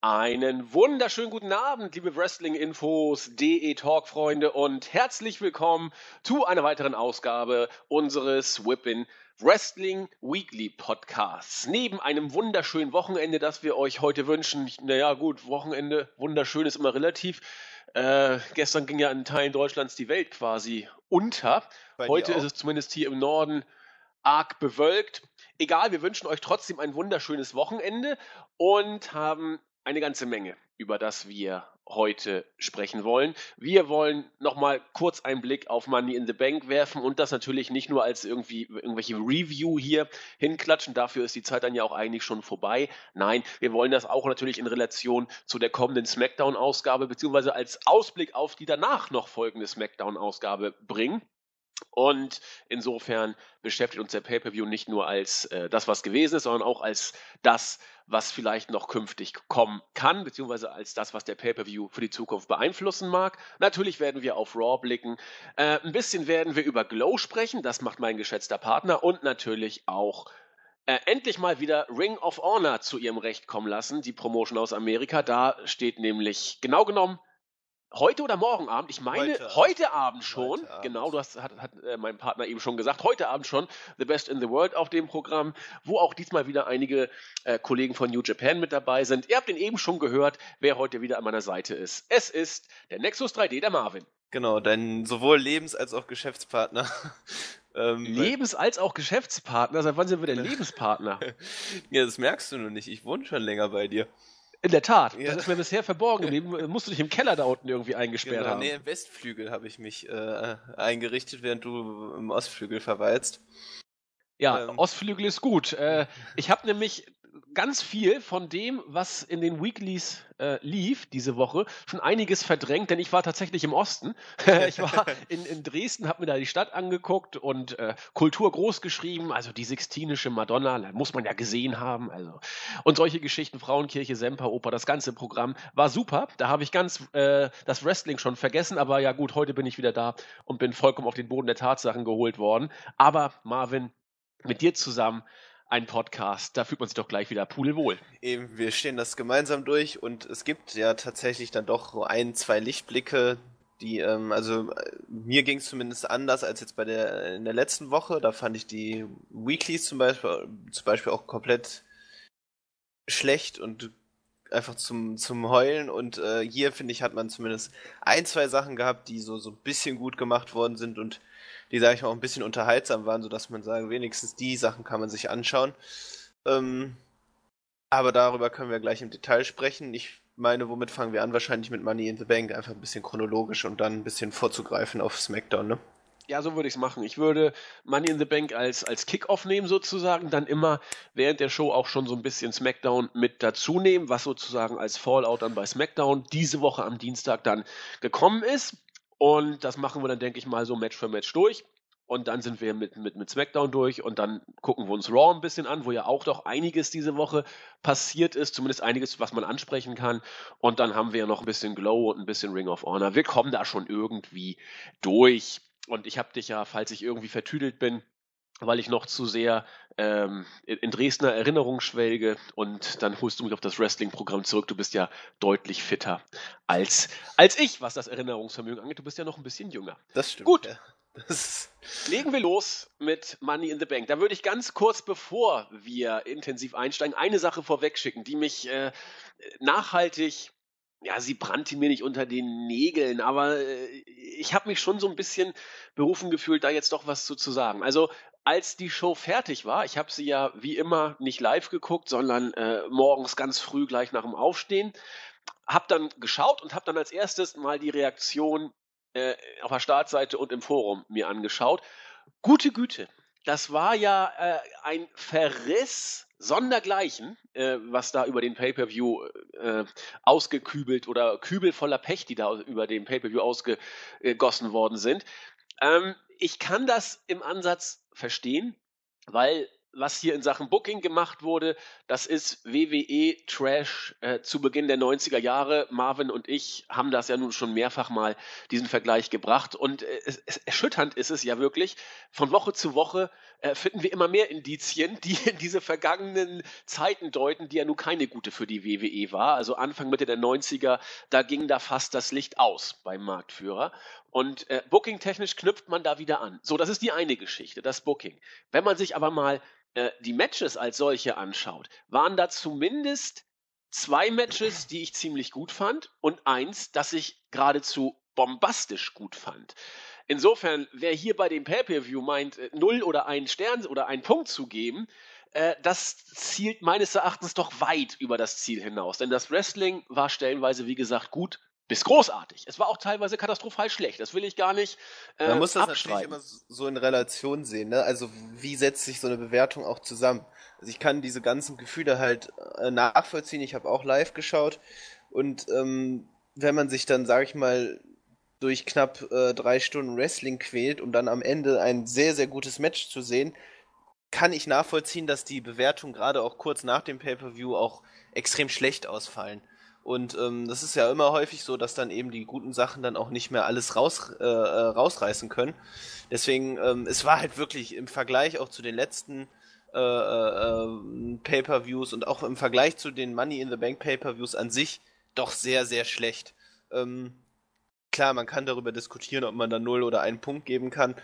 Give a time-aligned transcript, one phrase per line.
[0.00, 7.68] Einen wunderschönen guten Abend, liebe Wrestling-Infos, DE Talk-Freunde und herzlich willkommen zu einer weiteren Ausgabe
[7.88, 9.08] unseres Whippin
[9.40, 11.66] Wrestling Weekly Podcasts.
[11.66, 16.94] Neben einem wunderschönen Wochenende, das wir euch heute wünschen, naja gut, Wochenende, wunderschön ist immer
[16.94, 17.40] relativ.
[17.94, 21.64] Äh, gestern ging ja in Teilen Deutschlands die Welt quasi unter.
[21.96, 23.64] Bei Heute ist es zumindest hier im Norden
[24.22, 25.22] arg bewölkt.
[25.58, 28.16] Egal, wir wünschen euch trotzdem ein wunderschönes Wochenende
[28.58, 29.58] und haben
[29.88, 33.34] eine ganze Menge, über das wir heute sprechen wollen.
[33.56, 37.70] Wir wollen nochmal kurz einen Blick auf Money in the Bank werfen und das natürlich
[37.70, 40.06] nicht nur als irgendwie irgendwelche Review hier
[40.36, 40.92] hinklatschen.
[40.92, 42.90] Dafür ist die Zeit dann ja auch eigentlich schon vorbei.
[43.14, 48.34] Nein, wir wollen das auch natürlich in Relation zu der kommenden SmackDown-Ausgabe beziehungsweise als Ausblick
[48.34, 51.22] auf die danach noch folgende SmackDown-Ausgabe bringen.
[51.90, 56.62] Und insofern beschäftigt uns der Pay-Per-View nicht nur als äh, das, was gewesen ist, sondern
[56.62, 61.88] auch als das, was vielleicht noch künftig kommen kann, beziehungsweise als das, was der Pay-Per-View
[61.88, 63.38] für die Zukunft beeinflussen mag.
[63.58, 65.16] Natürlich werden wir auf Raw blicken.
[65.56, 69.02] Äh, ein bisschen werden wir über Glow sprechen, das macht mein geschätzter Partner.
[69.02, 70.26] Und natürlich auch
[70.86, 74.72] äh, endlich mal wieder Ring of Honor zu ihrem Recht kommen lassen, die Promotion aus
[74.72, 75.22] Amerika.
[75.22, 77.18] Da steht nämlich genau genommen
[77.94, 80.82] heute oder morgen Abend, ich meine heute, Heute Abend, schon, Heute Abend.
[80.82, 83.66] genau, du hast, hat, hat äh, mein Partner eben schon gesagt, heute Abend schon
[83.98, 87.08] The Best in the World auf dem Programm, wo auch diesmal wieder einige
[87.44, 89.28] äh, Kollegen von New Japan mit dabei sind.
[89.28, 92.04] Ihr habt ihn eben schon gehört, wer heute wieder an meiner Seite ist.
[92.08, 94.04] Es ist der Nexus 3D, der Marvin.
[94.30, 96.86] Genau, dein sowohl Lebens- als auch Geschäftspartner.
[97.74, 101.18] ähm, Lebens- als auch Geschäftspartner, seit wann sind wir denn Lebenspartner?
[101.90, 102.88] ja, das merkst du noch nicht.
[102.88, 104.06] Ich wohne schon länger bei dir.
[104.62, 105.26] In der Tat, Ja.
[105.28, 106.66] das ist mir bisher verborgen geblieben.
[106.70, 108.58] Musst du dich im Keller da unten irgendwie eingesperrt Genau, haben.
[108.60, 113.40] nee, im Westflügel habe ich mich äh, eingerichtet, während du im Ostflügel verweilst.
[114.38, 114.78] Ja, Ähm.
[114.78, 115.72] Ostflügel ist gut.
[115.74, 117.06] Äh, ich habe nämlich
[117.54, 122.90] ganz viel von dem, was in den Weeklies äh, lief diese Woche, schon einiges verdrängt,
[122.90, 124.14] denn ich war tatsächlich im Osten.
[124.68, 128.80] ich war in, in Dresden, habe mir da die Stadt angeguckt und äh, Kultur groß
[128.80, 132.10] geschrieben, also die Sixtinische Madonna, muss man ja gesehen haben.
[132.10, 132.40] Also.
[132.84, 136.28] Und solche Geschichten, Frauenkirche, Semperoper, das ganze Programm war super.
[136.36, 139.78] Da habe ich ganz äh, das Wrestling schon vergessen, aber ja gut, heute bin ich
[139.78, 142.70] wieder da und bin vollkommen auf den Boden der Tatsachen geholt worden.
[142.96, 143.90] Aber Marvin,
[144.44, 145.22] mit dir zusammen
[145.68, 147.98] ein Podcast, da fühlt man sich doch gleich wieder pudelwohl.
[148.22, 152.34] Eben, wir stehen das gemeinsam durch und es gibt ja tatsächlich dann doch so ein,
[152.34, 153.38] zwei Lichtblicke,
[153.80, 154.72] die, ähm, also
[155.08, 158.20] mir ging es zumindest anders als jetzt bei der in der letzten Woche.
[158.20, 161.84] Da fand ich die Weeklies zum Beispiel, zum Beispiel auch komplett
[163.06, 163.90] schlecht und
[164.50, 165.90] einfach zum, zum Heulen.
[165.90, 169.50] Und äh, hier, finde ich, hat man zumindest ein, zwei Sachen gehabt, die so, so
[169.50, 171.20] ein bisschen gut gemacht worden sind und
[171.70, 174.84] die, sage ich mal, auch ein bisschen unterhaltsam waren, sodass man sagen, wenigstens die Sachen
[174.84, 175.74] kann man sich anschauen.
[176.46, 176.96] Ähm,
[177.90, 179.94] aber darüber können wir gleich im Detail sprechen.
[179.94, 181.32] Ich meine, womit fangen wir an?
[181.32, 185.00] Wahrscheinlich mit Money in the Bank, einfach ein bisschen chronologisch und dann ein bisschen vorzugreifen
[185.00, 185.78] auf SmackDown, ne?
[186.28, 187.04] Ja, so würde ich es machen.
[187.04, 187.54] Ich würde
[187.84, 190.78] Money in the Bank als, als Kick-Off nehmen sozusagen, dann immer
[191.14, 194.98] während der Show auch schon so ein bisschen SmackDown mit dazu nehmen, was sozusagen als
[194.98, 197.64] Fallout dann bei SmackDown diese Woche am Dienstag dann
[198.02, 198.76] gekommen ist.
[199.18, 201.64] Und das machen wir dann, denke ich mal, so Match für Match durch.
[202.06, 205.34] Und dann sind wir mit, mit, mit SmackDown durch und dann gucken wir uns Raw
[205.34, 207.44] ein bisschen an, wo ja auch doch einiges diese Woche
[207.82, 210.22] passiert ist, zumindest einiges, was man ansprechen kann.
[210.58, 213.14] Und dann haben wir ja noch ein bisschen Glow und ein bisschen Ring of Honor.
[213.14, 214.56] Wir kommen da schon irgendwie
[215.02, 215.60] durch.
[215.86, 218.02] Und ich habe dich ja, falls ich irgendwie vertüdelt bin,
[218.60, 219.64] weil ich noch zu sehr
[219.96, 224.68] ähm, in Dresdner Erinnerung schwelge und dann holst du mich auf das Wrestling-Programm zurück.
[224.68, 225.10] Du bist ja
[225.40, 226.22] deutlich fitter
[226.66, 228.98] als, als ich, was das Erinnerungsvermögen angeht.
[228.98, 229.96] Du bist ja noch ein bisschen jünger.
[230.14, 230.46] Das stimmt.
[230.46, 230.66] Gut.
[230.66, 230.78] Ja.
[231.26, 231.70] Das
[232.08, 234.06] Legen wir los mit Money in the Bank.
[234.06, 238.92] Da würde ich ganz kurz, bevor wir intensiv einsteigen, eine Sache vorwegschicken, die mich äh,
[239.58, 240.52] nachhaltig,
[241.00, 245.08] ja, sie brannte mir nicht unter den Nägeln, aber äh, ich habe mich schon so
[245.08, 245.54] ein bisschen
[245.94, 247.82] berufen gefühlt, da jetzt doch was zu, zu sagen.
[247.82, 248.10] Also
[248.48, 252.54] als die Show fertig war, ich habe sie ja wie immer nicht live geguckt, sondern
[252.54, 254.94] äh, morgens ganz früh gleich nach dem Aufstehen,
[255.66, 258.72] habe dann geschaut und habe dann als erstes mal die Reaktion
[259.12, 261.82] äh, auf der Startseite und im Forum mir angeschaut.
[262.40, 263.06] Gute Güte,
[263.44, 269.26] das war ja äh, ein Verriss sondergleichen, äh, was da über den Pay-per-View
[269.60, 269.84] äh,
[270.22, 275.26] ausgekübelt oder Kübel voller Pech, die da über den Pay-per-View ausgegossen worden sind.
[275.82, 278.74] Ähm, ich kann das im Ansatz verstehen,
[279.26, 281.76] weil was hier in Sachen Booking gemacht wurde,
[282.06, 285.86] das ist WWE Trash äh, zu Beginn der 90er Jahre.
[285.90, 288.36] Marvin und ich haben das ja nun schon mehrfach mal
[288.70, 291.96] diesen Vergleich gebracht und äh, es, es, erschütternd ist es ja wirklich.
[292.30, 293.30] Von Woche zu Woche
[293.60, 297.96] äh, finden wir immer mehr Indizien, die in diese vergangenen Zeiten deuten, die ja nun
[297.96, 299.54] keine gute für die WWE war.
[299.54, 301.00] Also Anfang Mitte der 90er,
[301.30, 303.92] da ging da fast das Licht aus beim Marktführer.
[304.30, 306.60] Und äh, Booking-technisch knüpft man da wieder an.
[306.62, 308.38] So, das ist die eine Geschichte, das Booking.
[308.70, 309.62] Wenn man sich aber mal
[309.94, 313.46] äh, die Matches als solche anschaut, waren da zumindest
[313.90, 319.74] zwei Matches, die ich ziemlich gut fand und eins, das ich geradezu bombastisch gut fand.
[320.26, 324.48] Insofern, wer hier bei dem Pay-Per-View meint, äh, null oder einen Stern oder einen Punkt
[324.48, 325.08] zu geben,
[325.52, 329.18] äh, das zielt meines Erachtens doch weit über das Ziel hinaus.
[329.18, 332.64] Denn das Wrestling war stellenweise, wie gesagt, gut bis großartig.
[332.66, 334.20] Es war auch teilweise katastrophal schlecht.
[334.20, 334.98] Das will ich gar nicht.
[335.38, 337.88] Äh, Man muss das natürlich immer so in Relation sehen.
[337.88, 338.02] Ne?
[338.02, 340.44] Also wie setzt sich so eine Bewertung auch zusammen?
[340.78, 343.62] Also ich kann diese ganzen Gefühle halt äh, nachvollziehen.
[343.62, 344.78] Ich habe auch live geschaut
[345.30, 348.00] und ähm, wenn man sich dann, sage ich mal,
[348.60, 352.78] durch knapp äh, drei Stunden Wrestling quält, um dann am Ende ein sehr, sehr gutes
[352.78, 353.54] Match zu sehen,
[354.30, 358.02] kann ich nachvollziehen, dass die Bewertungen gerade auch kurz nach dem Pay-per-View auch
[358.32, 359.62] extrem schlecht ausfallen.
[360.08, 363.14] Und ähm, das ist ja immer häufig so, dass dann eben die guten Sachen dann
[363.14, 365.74] auch nicht mehr alles raus, äh, äh, rausreißen können.
[366.30, 369.48] Deswegen, ähm, es war halt wirklich im Vergleich auch zu den letzten
[369.92, 374.70] äh, äh, Pay-per-Views und auch im Vergleich zu den Money in the Bank Pay-per-Views an
[374.70, 375.02] sich
[375.34, 376.54] doch sehr, sehr schlecht.
[376.90, 377.34] Ähm,
[378.18, 381.14] klar, man kann darüber diskutieren, ob man da null oder einen Punkt geben kann.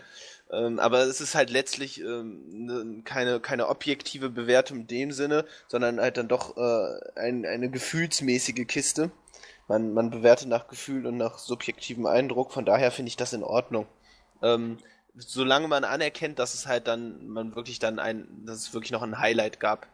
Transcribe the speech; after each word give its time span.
Ähm, 0.49 0.79
aber 0.79 0.99
es 0.99 1.19
ist 1.19 1.35
halt 1.35 1.49
letztlich 1.49 1.99
ähm, 1.99 2.45
ne, 2.47 3.01
keine, 3.03 3.41
keine 3.41 3.67
objektive 3.67 4.29
Bewertung 4.29 4.77
in 4.79 4.87
dem 4.87 5.11
Sinne, 5.11 5.43
sondern 5.67 5.99
halt 5.99 6.15
dann 6.15 6.29
doch 6.29 6.55
äh, 6.55 7.19
ein, 7.19 7.45
eine 7.45 7.69
gefühlsmäßige 7.69 8.65
Kiste. 8.65 9.11
Man, 9.67 9.93
man 9.93 10.09
bewertet 10.09 10.47
nach 10.47 10.69
Gefühl 10.69 11.05
und 11.05 11.17
nach 11.17 11.37
subjektivem 11.37 12.05
Eindruck, 12.05 12.53
von 12.53 12.63
daher 12.63 12.91
finde 12.91 13.09
ich 13.09 13.17
das 13.17 13.33
in 13.33 13.43
Ordnung. 13.43 13.87
Ähm, 14.41 14.77
solange 15.15 15.67
man 15.67 15.83
anerkennt, 15.83 16.39
dass 16.39 16.53
es 16.53 16.65
halt 16.65 16.87
dann, 16.87 17.27
man 17.27 17.57
wirklich 17.57 17.79
dann 17.79 17.99
ein, 17.99 18.45
dass 18.45 18.59
es 18.59 18.73
wirklich 18.73 18.91
noch 18.91 19.01
ein 19.01 19.19
Highlight 19.19 19.59
gab. 19.59 19.87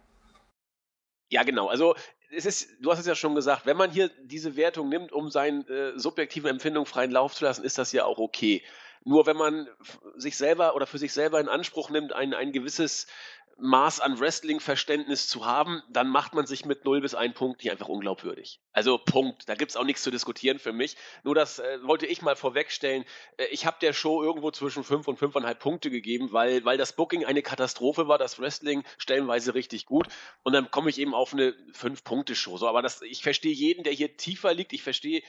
Ja, 1.29 1.41
genau. 1.41 1.67
Also 1.67 1.95
es 2.31 2.45
ist, 2.45 2.69
du 2.79 2.91
hast 2.91 2.99
es 2.99 3.05
ja 3.05 3.15
schon 3.15 3.35
gesagt, 3.35 3.65
wenn 3.65 3.77
man 3.77 3.91
hier 3.91 4.09
diese 4.23 4.55
Wertung 4.55 4.89
nimmt, 4.89 5.11
um 5.11 5.29
seinen 5.29 5.67
äh, 5.67 5.97
subjektiven 5.99 6.49
Empfindungen 6.49 6.85
freien 6.85 7.11
Lauf 7.11 7.35
zu 7.35 7.43
lassen, 7.43 7.63
ist 7.63 7.77
das 7.77 7.91
ja 7.91 8.05
auch 8.05 8.19
okay. 8.19 8.63
Nur 9.03 9.25
wenn 9.25 9.37
man 9.37 9.67
sich 10.15 10.37
selber 10.37 10.75
oder 10.75 10.85
für 10.85 10.99
sich 10.99 11.11
selber 11.11 11.39
in 11.39 11.49
Anspruch 11.49 11.89
nimmt, 11.89 12.13
ein, 12.13 12.33
ein 12.33 12.51
gewisses 12.51 13.07
Maß 13.57 13.99
an 13.99 14.19
Wrestling-Verständnis 14.19 15.27
zu 15.27 15.45
haben, 15.45 15.83
dann 15.89 16.07
macht 16.07 16.33
man 16.33 16.45
sich 16.45 16.65
mit 16.65 16.85
0 16.85 17.01
bis 17.01 17.15
1 17.15 17.35
Punkt 17.35 17.63
nicht 17.63 17.71
einfach 17.71 17.87
unglaubwürdig. 17.87 18.59
Also 18.71 18.97
Punkt. 18.97 19.47
Da 19.47 19.55
gibt 19.55 19.71
es 19.71 19.77
auch 19.77 19.83
nichts 19.83 20.03
zu 20.03 20.11
diskutieren 20.11 20.59
für 20.59 20.73
mich. 20.73 20.95
Nur 21.23 21.35
das 21.35 21.59
äh, 21.59 21.79
wollte 21.83 22.05
ich 22.05 22.21
mal 22.21 22.35
vorwegstellen. 22.35 23.05
Äh, 23.37 23.45
ich 23.51 23.65
habe 23.65 23.77
der 23.81 23.93
Show 23.93 24.23
irgendwo 24.23 24.51
zwischen 24.51 24.83
5 24.83 25.07
und 25.07 25.19
5,5 25.19 25.53
Punkte 25.55 25.89
gegeben, 25.89 26.31
weil, 26.31 26.65
weil 26.65 26.77
das 26.77 26.93
Booking 26.93 27.25
eine 27.25 27.41
Katastrophe 27.41 28.07
war, 28.07 28.17
das 28.17 28.39
Wrestling 28.39 28.83
stellenweise 28.97 29.53
richtig 29.53 29.85
gut. 29.85 30.07
Und 30.43 30.53
dann 30.53 30.71
komme 30.71 30.89
ich 30.89 30.99
eben 30.99 31.13
auf 31.13 31.33
eine 31.33 31.51
5-Punkte-Show. 31.73 32.57
So, 32.57 32.67
aber 32.67 32.81
das, 32.81 33.01
ich 33.01 33.21
verstehe 33.21 33.53
jeden, 33.53 33.83
der 33.83 33.93
hier 33.93 34.17
tiefer 34.17 34.53
liegt. 34.53 34.73
Ich 34.73 34.83
verstehe 34.83 35.21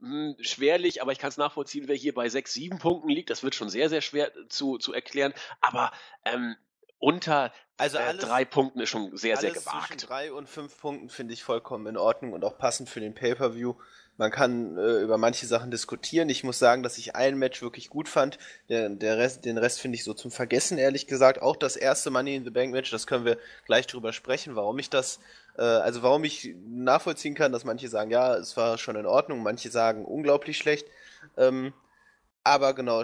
hm, 0.00 0.36
schwerlich, 0.40 1.00
aber 1.02 1.12
ich 1.12 1.18
kann 1.18 1.28
es 1.28 1.36
nachvollziehen, 1.36 1.88
wer 1.88 1.96
hier 1.96 2.14
bei 2.14 2.28
sechs, 2.28 2.52
sieben 2.52 2.78
Punkten 2.78 3.08
liegt. 3.08 3.30
Das 3.30 3.42
wird 3.42 3.54
schon 3.54 3.68
sehr, 3.68 3.88
sehr 3.88 4.02
schwer 4.02 4.32
zu, 4.48 4.78
zu 4.78 4.92
erklären. 4.92 5.32
Aber 5.60 5.92
ähm, 6.24 6.56
unter 6.98 7.52
also 7.78 7.98
äh, 7.98 8.14
drei 8.14 8.44
Punkten 8.44 8.80
ist 8.80 8.88
schon 8.88 9.16
sehr, 9.16 9.36
sehr 9.36 9.50
gewagt. 9.50 9.88
Zwischen 9.88 10.08
drei 10.08 10.32
und 10.32 10.48
fünf 10.48 10.78
Punkten 10.80 11.10
finde 11.10 11.34
ich 11.34 11.44
vollkommen 11.44 11.86
in 11.86 11.96
Ordnung 11.98 12.32
und 12.32 12.44
auch 12.44 12.56
passend 12.56 12.88
für 12.88 13.00
den 13.00 13.14
Pay-Per-View. 13.14 13.74
Man 14.18 14.30
kann 14.30 14.78
äh, 14.78 15.02
über 15.02 15.18
manche 15.18 15.46
Sachen 15.46 15.70
diskutieren. 15.70 16.30
Ich 16.30 16.42
muss 16.42 16.58
sagen, 16.58 16.82
dass 16.82 16.96
ich 16.96 17.14
ein 17.14 17.36
Match 17.36 17.60
wirklich 17.60 17.90
gut 17.90 18.08
fand. 18.08 18.38
Der, 18.70 18.88
der 18.88 19.18
Rest, 19.18 19.44
den 19.44 19.58
Rest 19.58 19.78
finde 19.78 19.96
ich 19.96 20.04
so 20.04 20.14
zum 20.14 20.30
Vergessen, 20.30 20.78
ehrlich 20.78 21.06
gesagt. 21.06 21.42
Auch 21.42 21.54
das 21.54 21.76
erste 21.76 22.10
Money 22.10 22.34
in 22.34 22.44
the 22.44 22.50
Bank 22.50 22.72
Match, 22.72 22.90
das 22.90 23.06
können 23.06 23.26
wir 23.26 23.36
gleich 23.66 23.86
drüber 23.86 24.14
sprechen, 24.14 24.56
warum 24.56 24.78
ich 24.78 24.88
das, 24.88 25.20
äh, 25.58 25.62
also 25.62 26.02
warum 26.02 26.24
ich 26.24 26.54
nachvollziehen 26.66 27.34
kann, 27.34 27.52
dass 27.52 27.64
manche 27.64 27.88
sagen, 27.88 28.10
ja, 28.10 28.36
es 28.36 28.56
war 28.56 28.78
schon 28.78 28.96
in 28.96 29.04
Ordnung, 29.04 29.42
manche 29.42 29.70
sagen 29.70 30.06
unglaublich 30.06 30.56
schlecht. 30.56 30.86
Ähm, 31.36 31.74
aber 32.42 32.72
genau, 32.72 33.02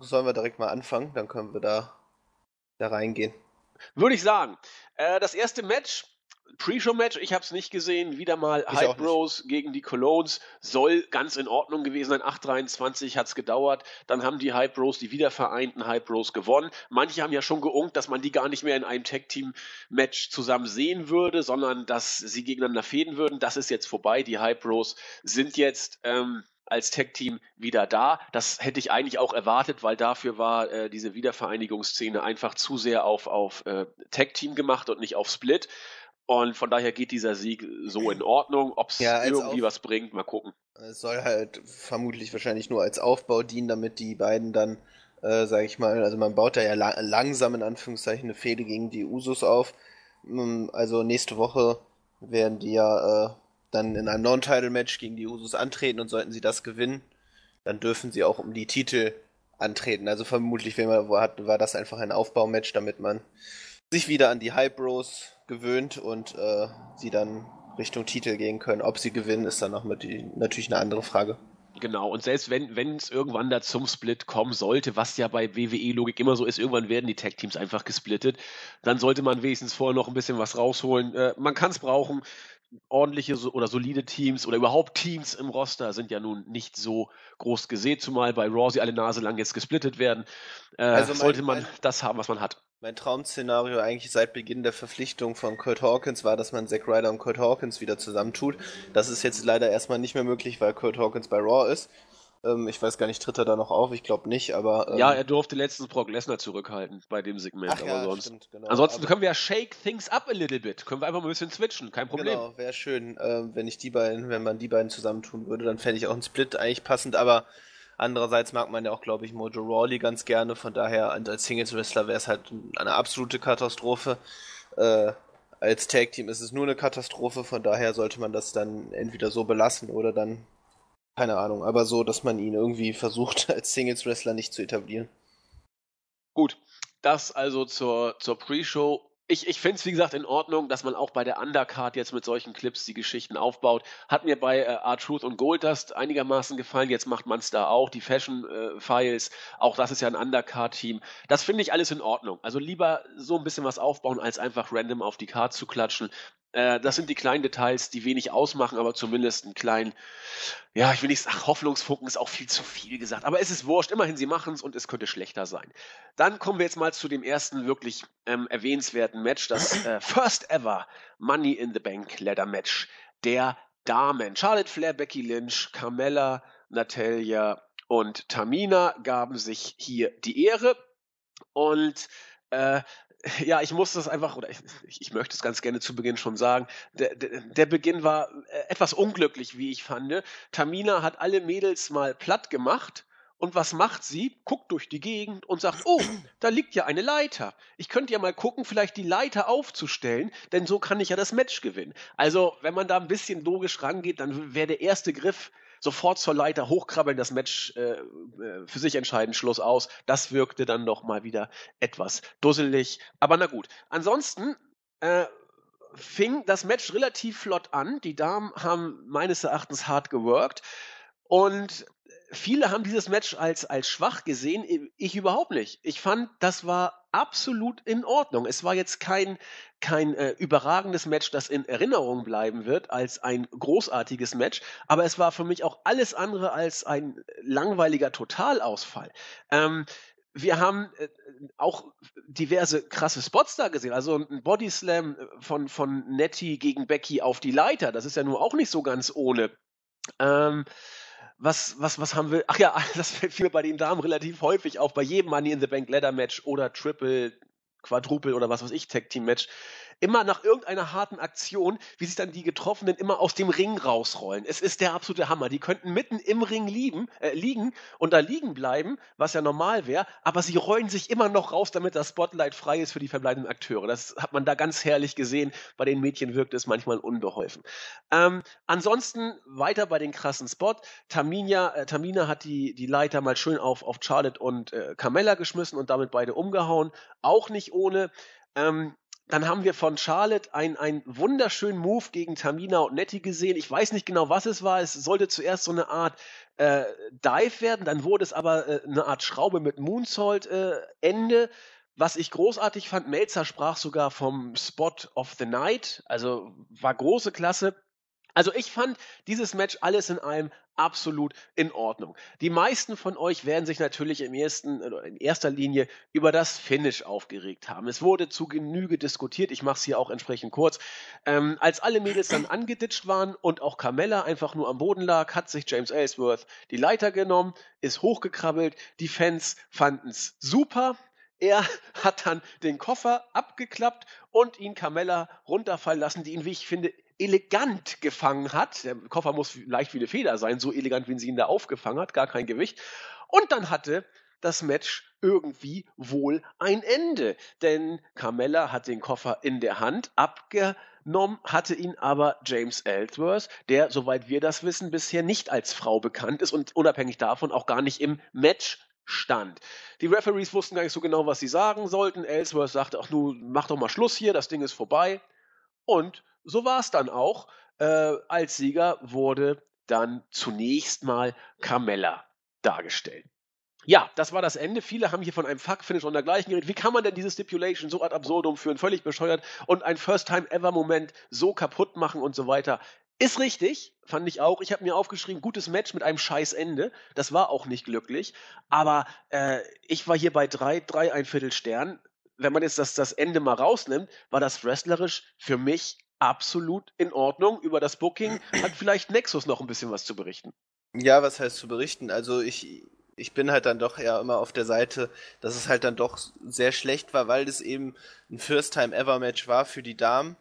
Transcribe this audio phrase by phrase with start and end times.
[0.00, 1.97] sollen wir direkt mal anfangen, dann können wir da,
[2.78, 3.34] da reingehen.
[3.94, 4.56] Würde ich sagen.
[4.96, 6.04] Äh, das erste Match
[6.56, 11.02] Pre-Show-Match, ich habe es nicht gesehen, wieder mal ich Hype Bros gegen die Colognes, soll
[11.10, 15.12] ganz in Ordnung gewesen sein, 8:23 hat es gedauert, dann haben die Hype Bros, die
[15.12, 16.70] wiedervereinten Hype Bros gewonnen.
[16.88, 20.66] Manche haben ja schon geunkt, dass man die gar nicht mehr in einem Tag-Team-Match zusammen
[20.66, 23.38] sehen würde, sondern dass sie gegeneinander fäden würden.
[23.38, 26.00] Das ist jetzt vorbei, die Hype Bros sind jetzt...
[26.02, 28.20] Ähm, als Tech-Team wieder da.
[28.32, 33.04] Das hätte ich eigentlich auch erwartet, weil dafür war äh, diese Wiedervereinigungsszene einfach zu sehr
[33.04, 35.68] auf, auf äh, Tech-Team gemacht und nicht auf Split.
[36.26, 38.74] Und von daher geht dieser Sieg so in Ordnung.
[38.76, 40.52] Ob es ja, irgendwie was bringt, mal gucken.
[40.74, 44.76] Es soll halt vermutlich wahrscheinlich nur als Aufbau dienen, damit die beiden dann,
[45.22, 48.64] äh, sag ich mal, also man baut da ja la langsam in Anführungszeichen eine Fehde
[48.64, 49.72] gegen die Usos auf.
[50.22, 51.78] Mm, also nächste Woche
[52.20, 53.30] werden die ja äh,
[53.70, 57.02] dann in einem Non-Title-Match gegen die Usos antreten und sollten sie das gewinnen,
[57.64, 59.12] dann dürfen sie auch um die Titel
[59.58, 60.08] antreten.
[60.08, 63.20] Also vermutlich war, war das einfach ein Aufbaumatch, damit man
[63.90, 67.46] sich wieder an die Hype Bros gewöhnt und äh, sie dann
[67.78, 68.82] Richtung Titel gehen können.
[68.82, 71.38] Ob sie gewinnen, ist dann noch die, natürlich eine andere Frage.
[71.80, 75.54] Genau, und selbst wenn wenn es irgendwann da zum Split kommen sollte, was ja bei
[75.54, 78.36] WWE-Logik immer so ist, irgendwann werden die Tag-Teams einfach gesplittet,
[78.82, 81.14] dann sollte man wenigstens vorher noch ein bisschen was rausholen.
[81.14, 82.22] Äh, man kann es brauchen.
[82.88, 87.08] Ordentliche oder solide Teams oder überhaupt Teams im Roster sind ja nun nicht so
[87.38, 90.24] groß gesehen, zumal bei Raw sie alle Nase lang jetzt gesplittet werden.
[90.76, 92.62] Äh, also mein, sollte man mein, das haben, was man hat.
[92.80, 97.10] Mein Traum-Szenario eigentlich seit Beginn der Verpflichtung von Kurt Hawkins war, dass man Zack Ryder
[97.10, 98.56] und Kurt Hawkins wieder zusammentut.
[98.92, 101.90] Das ist jetzt leider erstmal nicht mehr möglich, weil Kurt Hawkins bei Raw ist.
[102.44, 103.92] Ähm, ich weiß gar nicht, tritt er da noch auf?
[103.92, 104.88] Ich glaube nicht, aber.
[104.92, 108.26] Ähm, ja, er durfte letztens Brock Lesnar zurückhalten bei dem Segment, Ach, aber ja, sonst.
[108.26, 108.68] Stimmt, genau.
[108.68, 110.86] Ansonsten aber können wir ja shake things up a little bit.
[110.86, 112.38] Können wir einfach mal ein bisschen switchen, kein Problem.
[112.38, 115.78] Genau, wäre schön, ähm, wenn ich die beiden, wenn man die beiden zusammentun würde, dann
[115.78, 117.44] fände ich auch einen Split eigentlich passend, aber
[117.96, 121.74] andererseits mag man ja auch, glaube ich, Mojo Rawley ganz gerne, von daher als Singles
[121.74, 124.16] Wrestler wäre es halt eine absolute Katastrophe.
[124.76, 125.12] Äh,
[125.60, 129.32] als Tag Team ist es nur eine Katastrophe, von daher sollte man das dann entweder
[129.32, 130.46] so belassen oder dann
[131.18, 135.08] keine Ahnung, aber so, dass man ihn irgendwie versucht, als Singles-Wrestler nicht zu etablieren.
[136.34, 136.56] Gut,
[137.02, 140.94] das also zur, zur Pre-Show ich, ich finde es, wie gesagt, in Ordnung, dass man
[140.94, 143.82] auch bei der Undercard jetzt mit solchen Clips die Geschichten aufbaut.
[144.08, 146.88] Hat mir bei äh, R-Truth und Goldust einigermaßen gefallen.
[146.88, 147.90] Jetzt macht man es da auch.
[147.90, 149.18] Die Fashion äh,
[149.58, 151.00] auch das ist ja ein Undercard-Team.
[151.28, 152.38] Das finde ich alles in Ordnung.
[152.40, 156.08] Also lieber so ein bisschen was aufbauen, als einfach random auf die Card zu klatschen.
[156.52, 159.92] Äh, das sind die kleinen Details, die wenig ausmachen, aber zumindest einen kleinen,
[160.74, 163.66] ja, ich will nicht sagen, Hoffnungsfunken ist auch viel zu viel gesagt, aber es ist
[163.66, 163.90] wurscht.
[163.90, 165.72] Immerhin, sie machen es und es könnte schlechter sein.
[166.16, 170.50] Dann kommen wir jetzt mal zu dem ersten wirklich ähm, erwähnenswerten Match, das äh, First
[170.50, 170.86] Ever
[171.18, 172.88] Money in the Bank Ladder Match
[173.24, 174.36] der Damen.
[174.36, 180.76] Charlotte Flair, Becky Lynch, Carmella, Natalia und Tamina gaben sich hier die Ehre.
[181.52, 182.08] Und
[182.50, 182.82] äh,
[183.44, 186.36] ja, ich muss das einfach, oder ich, ich, möchte es ganz gerne zu Beginn schon
[186.36, 190.22] sagen, der, der, der, Beginn war äh, etwas unglücklich, wie ich fand.
[190.52, 193.04] Tamina hat alle Mädels mal platt gemacht.
[193.40, 194.36] Und was macht sie?
[194.44, 196.00] Guckt durch die Gegend und sagt, oh,
[196.40, 197.54] da liegt ja eine Leiter.
[197.76, 201.30] Ich könnte ja mal gucken, vielleicht die Leiter aufzustellen, denn so kann ich ja das
[201.30, 201.94] Match gewinnen.
[202.16, 206.34] Also, wenn man da ein bisschen logisch rangeht, dann wäre der erste Griff sofort zur
[206.34, 209.88] Leiter hochkrabbeln, das Match äh, äh, für sich entscheiden, Schluss aus.
[210.06, 213.00] Das wirkte dann noch mal wieder etwas dusselig.
[213.20, 213.68] Aber na gut.
[213.88, 214.56] Ansonsten
[215.00, 215.26] äh,
[215.94, 218.00] fing das Match relativ flott an.
[218.02, 220.62] Die Damen haben meines Erachtens hart geworkt.
[221.24, 221.86] Und
[222.30, 224.90] viele haben dieses Match als, als schwach gesehen.
[224.96, 225.80] Ich überhaupt nicht.
[225.82, 228.46] Ich fand, das war absolut in Ordnung.
[228.46, 229.38] Es war jetzt kein,
[229.80, 234.60] kein äh, überragendes Match, das in Erinnerung bleiben wird, als ein großartiges Match.
[234.86, 239.10] Aber es war für mich auch alles andere als ein langweiliger Totalausfall.
[239.50, 239.86] Ähm,
[240.34, 241.08] wir haben äh,
[241.56, 241.92] auch
[242.26, 243.92] diverse krasse Spots da gesehen.
[243.92, 247.90] Also ein Bodyslam von, von Nettie gegen Becky auf die Leiter.
[247.90, 249.50] Das ist ja nur auch nicht so ganz ohne.
[250.18, 250.64] Ähm,
[251.38, 252.44] was, was, was haben wir?
[252.48, 255.60] Ach ja, das fällt mir bei den Damen relativ häufig auf, bei jedem Money in
[255.60, 257.32] the Bank Ladder Match oder Triple,
[257.82, 259.48] Quadruple oder was weiß ich, Tag Team Match
[260.00, 264.44] immer nach irgendeiner harten Aktion, wie sich dann die Getroffenen immer aus dem Ring rausrollen.
[264.46, 265.48] Es ist der absolute Hammer.
[265.48, 269.86] Die könnten mitten im Ring liegen, äh, liegen und da liegen bleiben, was ja normal
[269.86, 273.08] wäre, aber sie rollen sich immer noch raus, damit das Spotlight frei ist für die
[273.08, 273.86] verbleibenden Akteure.
[273.86, 275.52] Das hat man da ganz herrlich gesehen.
[275.76, 277.62] Bei den Mädchen wirkt es manchmal unbeholfen.
[278.10, 280.76] Ähm, ansonsten weiter bei den krassen Spot.
[281.08, 285.34] Tamina, äh, Tamina hat die, die Leiter mal schön auf, auf Charlotte und äh, Carmella
[285.34, 286.92] geschmissen und damit beide umgehauen.
[287.22, 288.10] Auch nicht ohne.
[288.54, 288.94] Ähm,
[289.28, 293.56] dann haben wir von Charlotte einen wunderschönen Move gegen Tamina und Nettie gesehen.
[293.56, 294.80] Ich weiß nicht genau, was es war.
[294.80, 296.18] Es sollte zuerst so eine Art
[296.56, 301.50] äh, Dive werden, dann wurde es aber äh, eine Art Schraube mit Moonsault äh, Ende.
[301.94, 307.32] Was ich großartig fand, Melzer sprach sogar vom Spot of the Night, also war große
[307.32, 307.74] Klasse.
[308.38, 312.16] Also ich fand dieses Match alles in allem absolut in Ordnung.
[312.40, 317.02] Die meisten von euch werden sich natürlich im ersten, in erster Linie über das Finish
[317.02, 317.88] aufgeregt haben.
[317.88, 319.50] Es wurde zu Genüge diskutiert.
[319.50, 320.78] Ich mache es hier auch entsprechend kurz.
[321.26, 325.34] Ähm, als alle Mädels dann angeditscht waren und auch Carmella einfach nur am Boden lag,
[325.34, 328.76] hat sich James Ellsworth die Leiter genommen, ist hochgekrabbelt.
[329.00, 330.96] Die Fans fanden es super.
[331.40, 331.64] Er
[332.04, 336.92] hat dann den Koffer abgeklappt und ihn Carmella runterfallen lassen, die ihn, wie ich finde,
[337.18, 338.84] elegant gefangen hat.
[338.84, 342.00] Der Koffer muss leicht wie eine Feder sein, so elegant, wie sie ihn da aufgefangen
[342.00, 342.80] hat, gar kein Gewicht.
[343.28, 344.04] Und dann hatte
[344.40, 347.36] das Match irgendwie wohl ein Ende.
[347.62, 353.90] Denn Carmella hat den Koffer in der Hand abgenommen, hatte ihn aber James Ellsworth, der,
[353.90, 357.82] soweit wir das wissen, bisher nicht als Frau bekannt ist und unabhängig davon auch gar
[357.82, 359.60] nicht im Match stand.
[360.00, 362.24] Die Referees wussten gar nicht so genau, was sie sagen sollten.
[362.24, 365.20] Ellsworth sagte, ach du, mach doch mal Schluss hier, das Ding ist vorbei.
[365.86, 367.48] Und so war es dann auch.
[367.78, 372.24] Äh, als Sieger wurde dann zunächst mal Carmella
[372.62, 373.24] dargestellt.
[373.84, 374.82] Ja, das war das Ende.
[374.82, 376.68] Viele haben hier von einem Fuck-Finish und dergleichen geredet.
[376.68, 381.14] Wie kann man denn diese Stipulation so ad absurdum führen, völlig bescheuert und ein First-Time-Ever-Moment
[381.30, 382.80] so kaputt machen und so weiter?
[383.18, 384.60] Ist richtig, fand ich auch.
[384.60, 386.92] Ich habe mir aufgeschrieben, gutes Match mit einem scheiß Ende.
[387.14, 388.34] Das war auch nicht glücklich.
[388.68, 391.98] Aber äh, ich war hier bei drei, drei ein Viertel Stern.
[392.36, 397.12] Wenn man jetzt das, das Ende mal rausnimmt, war das wrestlerisch für mich absolut in
[397.12, 397.60] Ordnung.
[397.60, 400.52] Über das Booking hat vielleicht Nexus noch ein bisschen was zu berichten.
[400.94, 402.10] Ja, was heißt zu berichten?
[402.10, 402.84] Also ich,
[403.16, 405.10] ich bin halt dann doch ja immer auf der Seite,
[405.40, 407.94] dass es halt dann doch sehr schlecht war, weil es eben
[408.30, 410.36] ein First-Time-Ever-Match war für die Damen.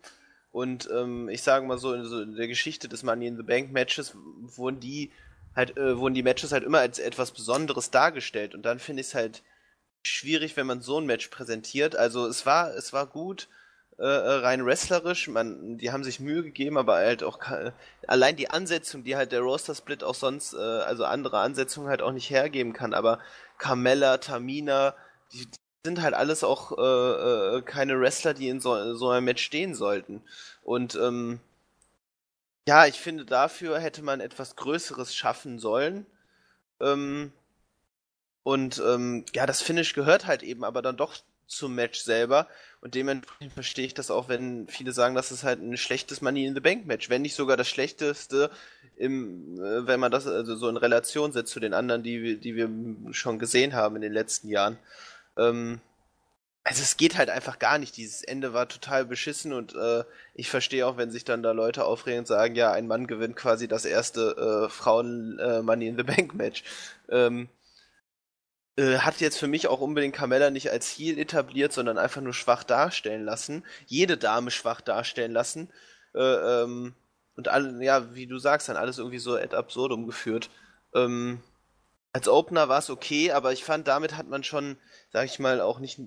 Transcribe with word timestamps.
Und 0.52 0.90
ähm, 0.92 1.30
ich 1.30 1.44
sage 1.44 1.66
mal 1.66 1.78
so 1.78 1.94
in, 1.94 2.06
so 2.06 2.24
der 2.24 2.48
Geschichte 2.48 2.88
des 2.88 3.04
Money 3.04 3.28
in 3.28 3.38
the 3.38 3.44
Bank 3.44 3.72
Matches 3.72 4.14
wurden 4.16 4.80
die 4.80 5.12
halt, 5.56 5.78
äh, 5.78 5.98
wurden 5.98 6.14
die 6.14 6.24
Matches 6.24 6.52
halt 6.52 6.64
immer 6.64 6.80
als 6.80 7.00
etwas 7.00 7.32
Besonderes 7.32 7.92
dargestellt. 7.92 8.56
Und 8.56 8.64
dann 8.64 8.80
finde 8.80 9.02
ich 9.02 9.08
es 9.08 9.16
halt 9.16 9.44
schwierig, 10.04 10.56
wenn 10.56 10.68
man 10.68 10.82
so 10.82 11.00
ein 11.00 11.06
Match 11.06 11.28
präsentiert. 11.28 11.96
Also 11.96 12.26
es 12.26 12.46
war, 12.46 12.74
es 12.74 12.94
war 12.94 13.08
gut, 13.08 13.50
äh, 14.00 14.04
äh, 14.04 14.34
rein 14.42 14.64
wrestlerisch. 14.64 15.28
Man, 15.28 15.80
die 15.80 15.92
haben 15.92 16.04
sich 16.04 16.20
Mühe 16.20 16.44
gegeben, 16.44 16.78
aber 16.78 16.96
halt 16.98 17.24
auch 17.24 17.40
allein 18.08 18.36
die 18.36 18.50
Ansetzung, 18.50 19.04
die 19.04 19.16
halt 19.16 19.32
der 19.32 19.42
Roster 19.42 19.74
Split 19.74 20.04
auch 20.04 20.14
sonst, 20.14 20.54
äh, 20.54 20.58
also 20.58 21.04
andere 21.06 21.40
Ansetzungen 21.40 21.90
halt 21.90 22.04
auch 22.04 22.12
nicht 22.12 22.30
hergeben 22.30 22.74
kann. 22.74 22.94
Aber 22.94 23.20
Carmella, 23.58 24.18
Tamina, 24.20 24.96
die, 25.34 25.48
die 25.48 25.58
sind 25.84 26.02
halt 26.02 26.14
alles 26.14 26.44
auch 26.44 26.78
äh, 26.78 27.58
äh, 27.58 27.62
keine 27.64 28.00
Wrestler, 28.00 28.36
die 28.36 28.50
in 28.50 28.62
so, 28.62 28.94
so 28.94 29.10
einem 29.10 29.26
Match 29.26 29.44
stehen 29.44 29.74
sollten. 29.74 30.22
Und 30.64 30.96
ähm, 30.96 31.40
ja, 32.68 32.86
ich 32.86 33.00
finde, 33.00 33.26
dafür 33.26 33.80
hätte 33.80 34.04
man 34.04 34.20
etwas 34.20 34.56
Größeres 34.58 35.16
schaffen 35.16 35.58
sollen. 35.58 36.06
Ähm, 36.80 37.32
und 38.44 38.80
ähm, 38.86 39.26
ja, 39.34 39.46
das 39.46 39.62
Finish 39.62 39.94
gehört 39.94 40.28
halt 40.28 40.44
eben 40.44 40.64
aber 40.64 40.82
dann 40.82 40.98
doch 40.98 41.16
zum 41.48 41.76
Match 41.76 42.00
selber. 42.00 42.48
Und 42.82 42.96
dementsprechend 42.96 43.54
verstehe 43.54 43.86
ich 43.86 43.94
das 43.94 44.12
auch, 44.12 44.30
wenn 44.30 44.68
viele 44.68 44.92
sagen, 44.92 45.16
das 45.16 45.32
ist 45.32 45.44
halt 45.44 45.62
ein 45.62 45.78
schlechtes 45.78 46.22
Money 46.22 46.46
in 46.46 46.54
the 46.54 46.62
Bank 46.62 46.86
Match. 46.86 47.10
Wenn 47.10 47.22
nicht 47.22 47.36
sogar 47.36 47.58
das 47.58 47.68
schlechteste, 47.68 48.52
im, 48.98 49.60
äh, 49.60 49.88
wenn 49.88 50.00
man 50.00 50.12
das 50.12 50.28
also 50.28 50.56
so 50.56 50.70
in 50.70 50.78
Relation 50.78 51.32
setzt 51.32 51.52
zu 51.52 51.60
den 51.60 51.74
anderen, 51.74 52.04
die, 52.04 52.40
die 52.40 52.56
wir 52.56 52.70
schon 53.14 53.40
gesehen 53.40 53.74
haben 53.74 53.96
in 53.96 54.02
den 54.02 54.14
letzten 54.14 54.50
Jahren. 54.50 54.78
Ähm, 55.38 55.82
also 56.64 56.82
es 56.82 56.98
geht 56.98 57.18
halt 57.18 57.30
einfach 57.30 57.60
gar 57.60 57.78
nicht. 57.78 57.96
Dieses 57.96 58.24
Ende 58.24 58.54
war 58.54 58.68
total 58.68 59.06
beschissen 59.06 59.54
und 59.54 59.74
äh, 59.74 60.04
ich 60.34 60.50
verstehe 60.50 60.86
auch, 60.86 60.98
wenn 60.98 61.12
sich 61.12 61.24
dann 61.24 61.42
da 61.42 61.52
Leute 61.52 61.86
aufregen 61.86 62.20
und 62.20 62.28
sagen, 62.28 62.56
ja, 62.56 62.74
ein 62.74 62.88
Mann 62.88 63.08
gewinnt 63.08 63.38
quasi 63.38 63.70
das 63.70 63.86
erste 63.86 64.66
äh, 64.66 64.70
Frauen 64.70 65.40
äh, 65.40 65.62
Money 65.62 65.88
in 65.88 65.96
the 65.96 66.04
Bank 66.04 66.36
Match. 66.36 66.64
Ähm, 67.10 67.48
äh, 68.78 69.00
hat 69.00 69.20
jetzt 69.20 69.38
für 69.40 69.48
mich 69.48 69.68
auch 69.68 69.82
unbedingt 69.82 70.16
Carmella 70.16 70.52
nicht 70.52 70.72
als 70.72 70.88
Heal 70.88 71.18
etabliert, 71.18 71.74
sondern 71.74 71.98
einfach 71.98 72.22
nur 72.22 72.34
schwach 72.34 72.64
darstellen 72.64 73.26
lassen. 73.26 73.66
Jede 73.88 74.18
Dame 74.18 74.52
schwach 74.52 74.82
darstellen 74.82 75.32
lassen. 75.32 75.70
Äh, 76.14 76.22
ähm, 76.22 76.94
und 77.36 77.48
alle, 77.48 77.84
ja, 77.84 78.14
wie 78.16 78.28
du 78.28 78.38
sagst, 78.40 78.70
dann 78.70 78.78
alles 78.78 78.98
irgendwie 79.00 79.20
so 79.20 79.36
ad 79.36 79.56
absurdum 79.56 80.06
geführt. 80.06 80.50
Ähm, 80.94 81.42
als 82.14 82.28
Opener 82.28 82.70
war 82.70 82.80
es 82.80 82.90
okay, 82.90 83.32
aber 83.32 83.52
ich 83.52 83.64
fand, 83.64 83.88
damit 83.88 84.16
hat 84.16 84.28
man 84.28 84.44
schon, 84.44 84.78
sag 85.12 85.26
ich 85.26 85.40
mal, 85.40 85.62
auch 85.62 85.80
nicht 85.80 86.00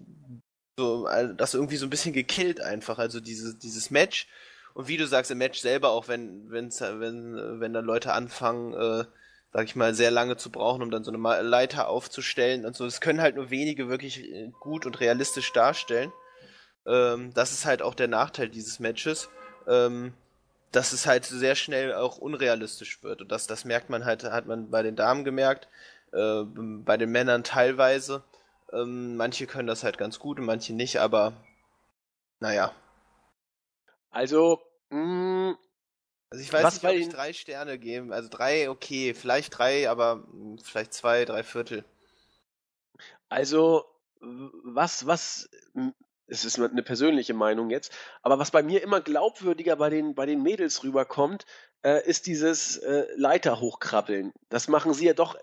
so, 0.77 1.09
das 1.37 1.55
irgendwie 1.55 1.77
so 1.77 1.87
ein 1.87 1.91
bisschen 1.91 2.13
gekillt 2.13 2.61
einfach. 2.61 2.99
Also 2.99 3.21
diese, 3.21 3.57
dieses 3.57 3.91
Match. 3.91 4.29
Und 4.75 4.89
wie 4.89 4.97
du 4.97 5.07
sagst, 5.07 5.31
im 5.31 5.39
Match 5.39 5.61
selber, 5.61 5.91
auch 5.91 6.09
wenn, 6.09 6.51
wenn's, 6.51 6.81
wenn, 6.81 7.61
wenn 7.61 7.73
dann 7.73 7.85
Leute 7.85 8.13
anfangen, 8.13 8.75
äh, 8.75 9.05
sag 9.53 9.65
ich 9.65 9.77
mal, 9.77 9.95
sehr 9.95 10.11
lange 10.11 10.37
zu 10.37 10.51
brauchen, 10.51 10.83
um 10.83 10.91
dann 10.91 11.05
so 11.05 11.13
eine 11.13 11.43
Leiter 11.43 11.89
aufzustellen 11.89 12.65
und 12.65 12.77
so. 12.77 12.85
Das 12.85 13.01
können 13.01 13.21
halt 13.21 13.37
nur 13.37 13.51
wenige 13.51 13.89
wirklich 13.89 14.23
äh, 14.31 14.51
gut 14.61 14.87
und 14.87 15.01
realistisch 15.01 15.53
darstellen. 15.53 16.13
Ähm, 16.87 17.33
das 17.35 17.53
ist 17.53 17.67
halt 17.67 17.83
auch 17.83 17.95
der 17.95 18.09
Nachteil 18.09 18.49
dieses 18.49 18.79
Matches, 18.79 19.29
ähm, 19.67 20.15
dass 20.73 20.93
es 20.93 21.07
halt 21.07 21.25
sehr 21.25 21.57
schnell 21.57 21.95
auch 21.95 22.19
unrealistisch 22.19 23.03
wird. 23.03 23.23
Und 23.23 23.33
das, 23.33 23.47
das 23.47 23.65
merkt 23.65 23.91
man 23.91 24.05
halt, 24.05 24.25
hat 24.25 24.47
man 24.47 24.71
bei 24.71 24.83
den 24.83 24.97
Damen 24.97 25.25
gemerkt, 25.25 25.69
äh, 26.13 26.43
bei 26.45 26.97
den 26.97 27.11
Männern 27.11 27.45
teilweise. 27.45 28.23
Ähm, 28.73 29.17
manche 29.17 29.47
können 29.47 29.67
das 29.67 29.83
halt 29.83 29.99
ganz 29.99 30.21
gut 30.21 30.39
und 30.39 30.47
manche 30.47 30.73
nicht, 30.75 30.99
aber 30.99 31.33
naja. 32.39 32.73
Also, 34.11 34.61
mh, 34.91 35.53
mm, 35.53 35.59
also 36.31 36.43
ich 36.43 36.53
weiß 36.53 36.63
Was 36.63 36.83
nicht, 36.83 36.93
ob 36.93 36.99
ich 36.99 37.09
drei 37.09 37.33
Sterne 37.33 37.79
geben. 37.79 38.13
Also 38.13 38.29
drei, 38.29 38.71
okay, 38.71 39.15
vielleicht 39.15 39.59
drei, 39.59 39.91
aber 39.91 40.25
vielleicht 40.63 40.93
zwei, 40.93 41.25
drei 41.25 41.43
Viertel. 41.43 41.85
Also, 43.29 43.85
was, 44.21 45.07
was, 45.07 45.51
es 46.27 46.45
ist 46.45 46.59
eine 46.59 46.83
persönliche 46.83 47.35
Meinung 47.35 47.71
jetzt, 47.71 47.93
aber 48.23 48.39
was 48.39 48.51
bei 48.51 48.63
mir 48.63 48.83
immer 48.83 49.01
glaubwürdiger 49.01 49.77
bei 49.77 49.91
den, 49.91 50.15
bei 50.15 50.27
den 50.27 50.43
Mädels 50.43 50.85
rüberkommt, 50.85 51.47
äh, 51.83 52.07
ist 52.07 52.27
dieses 52.27 52.77
äh, 52.79 53.07
Leiter 53.17 53.61
hochkrabbeln. 53.61 54.33
Das 54.49 54.69
machen 54.69 54.95
sie 54.95 55.07
ja 55.07 55.15
doch 55.15 55.37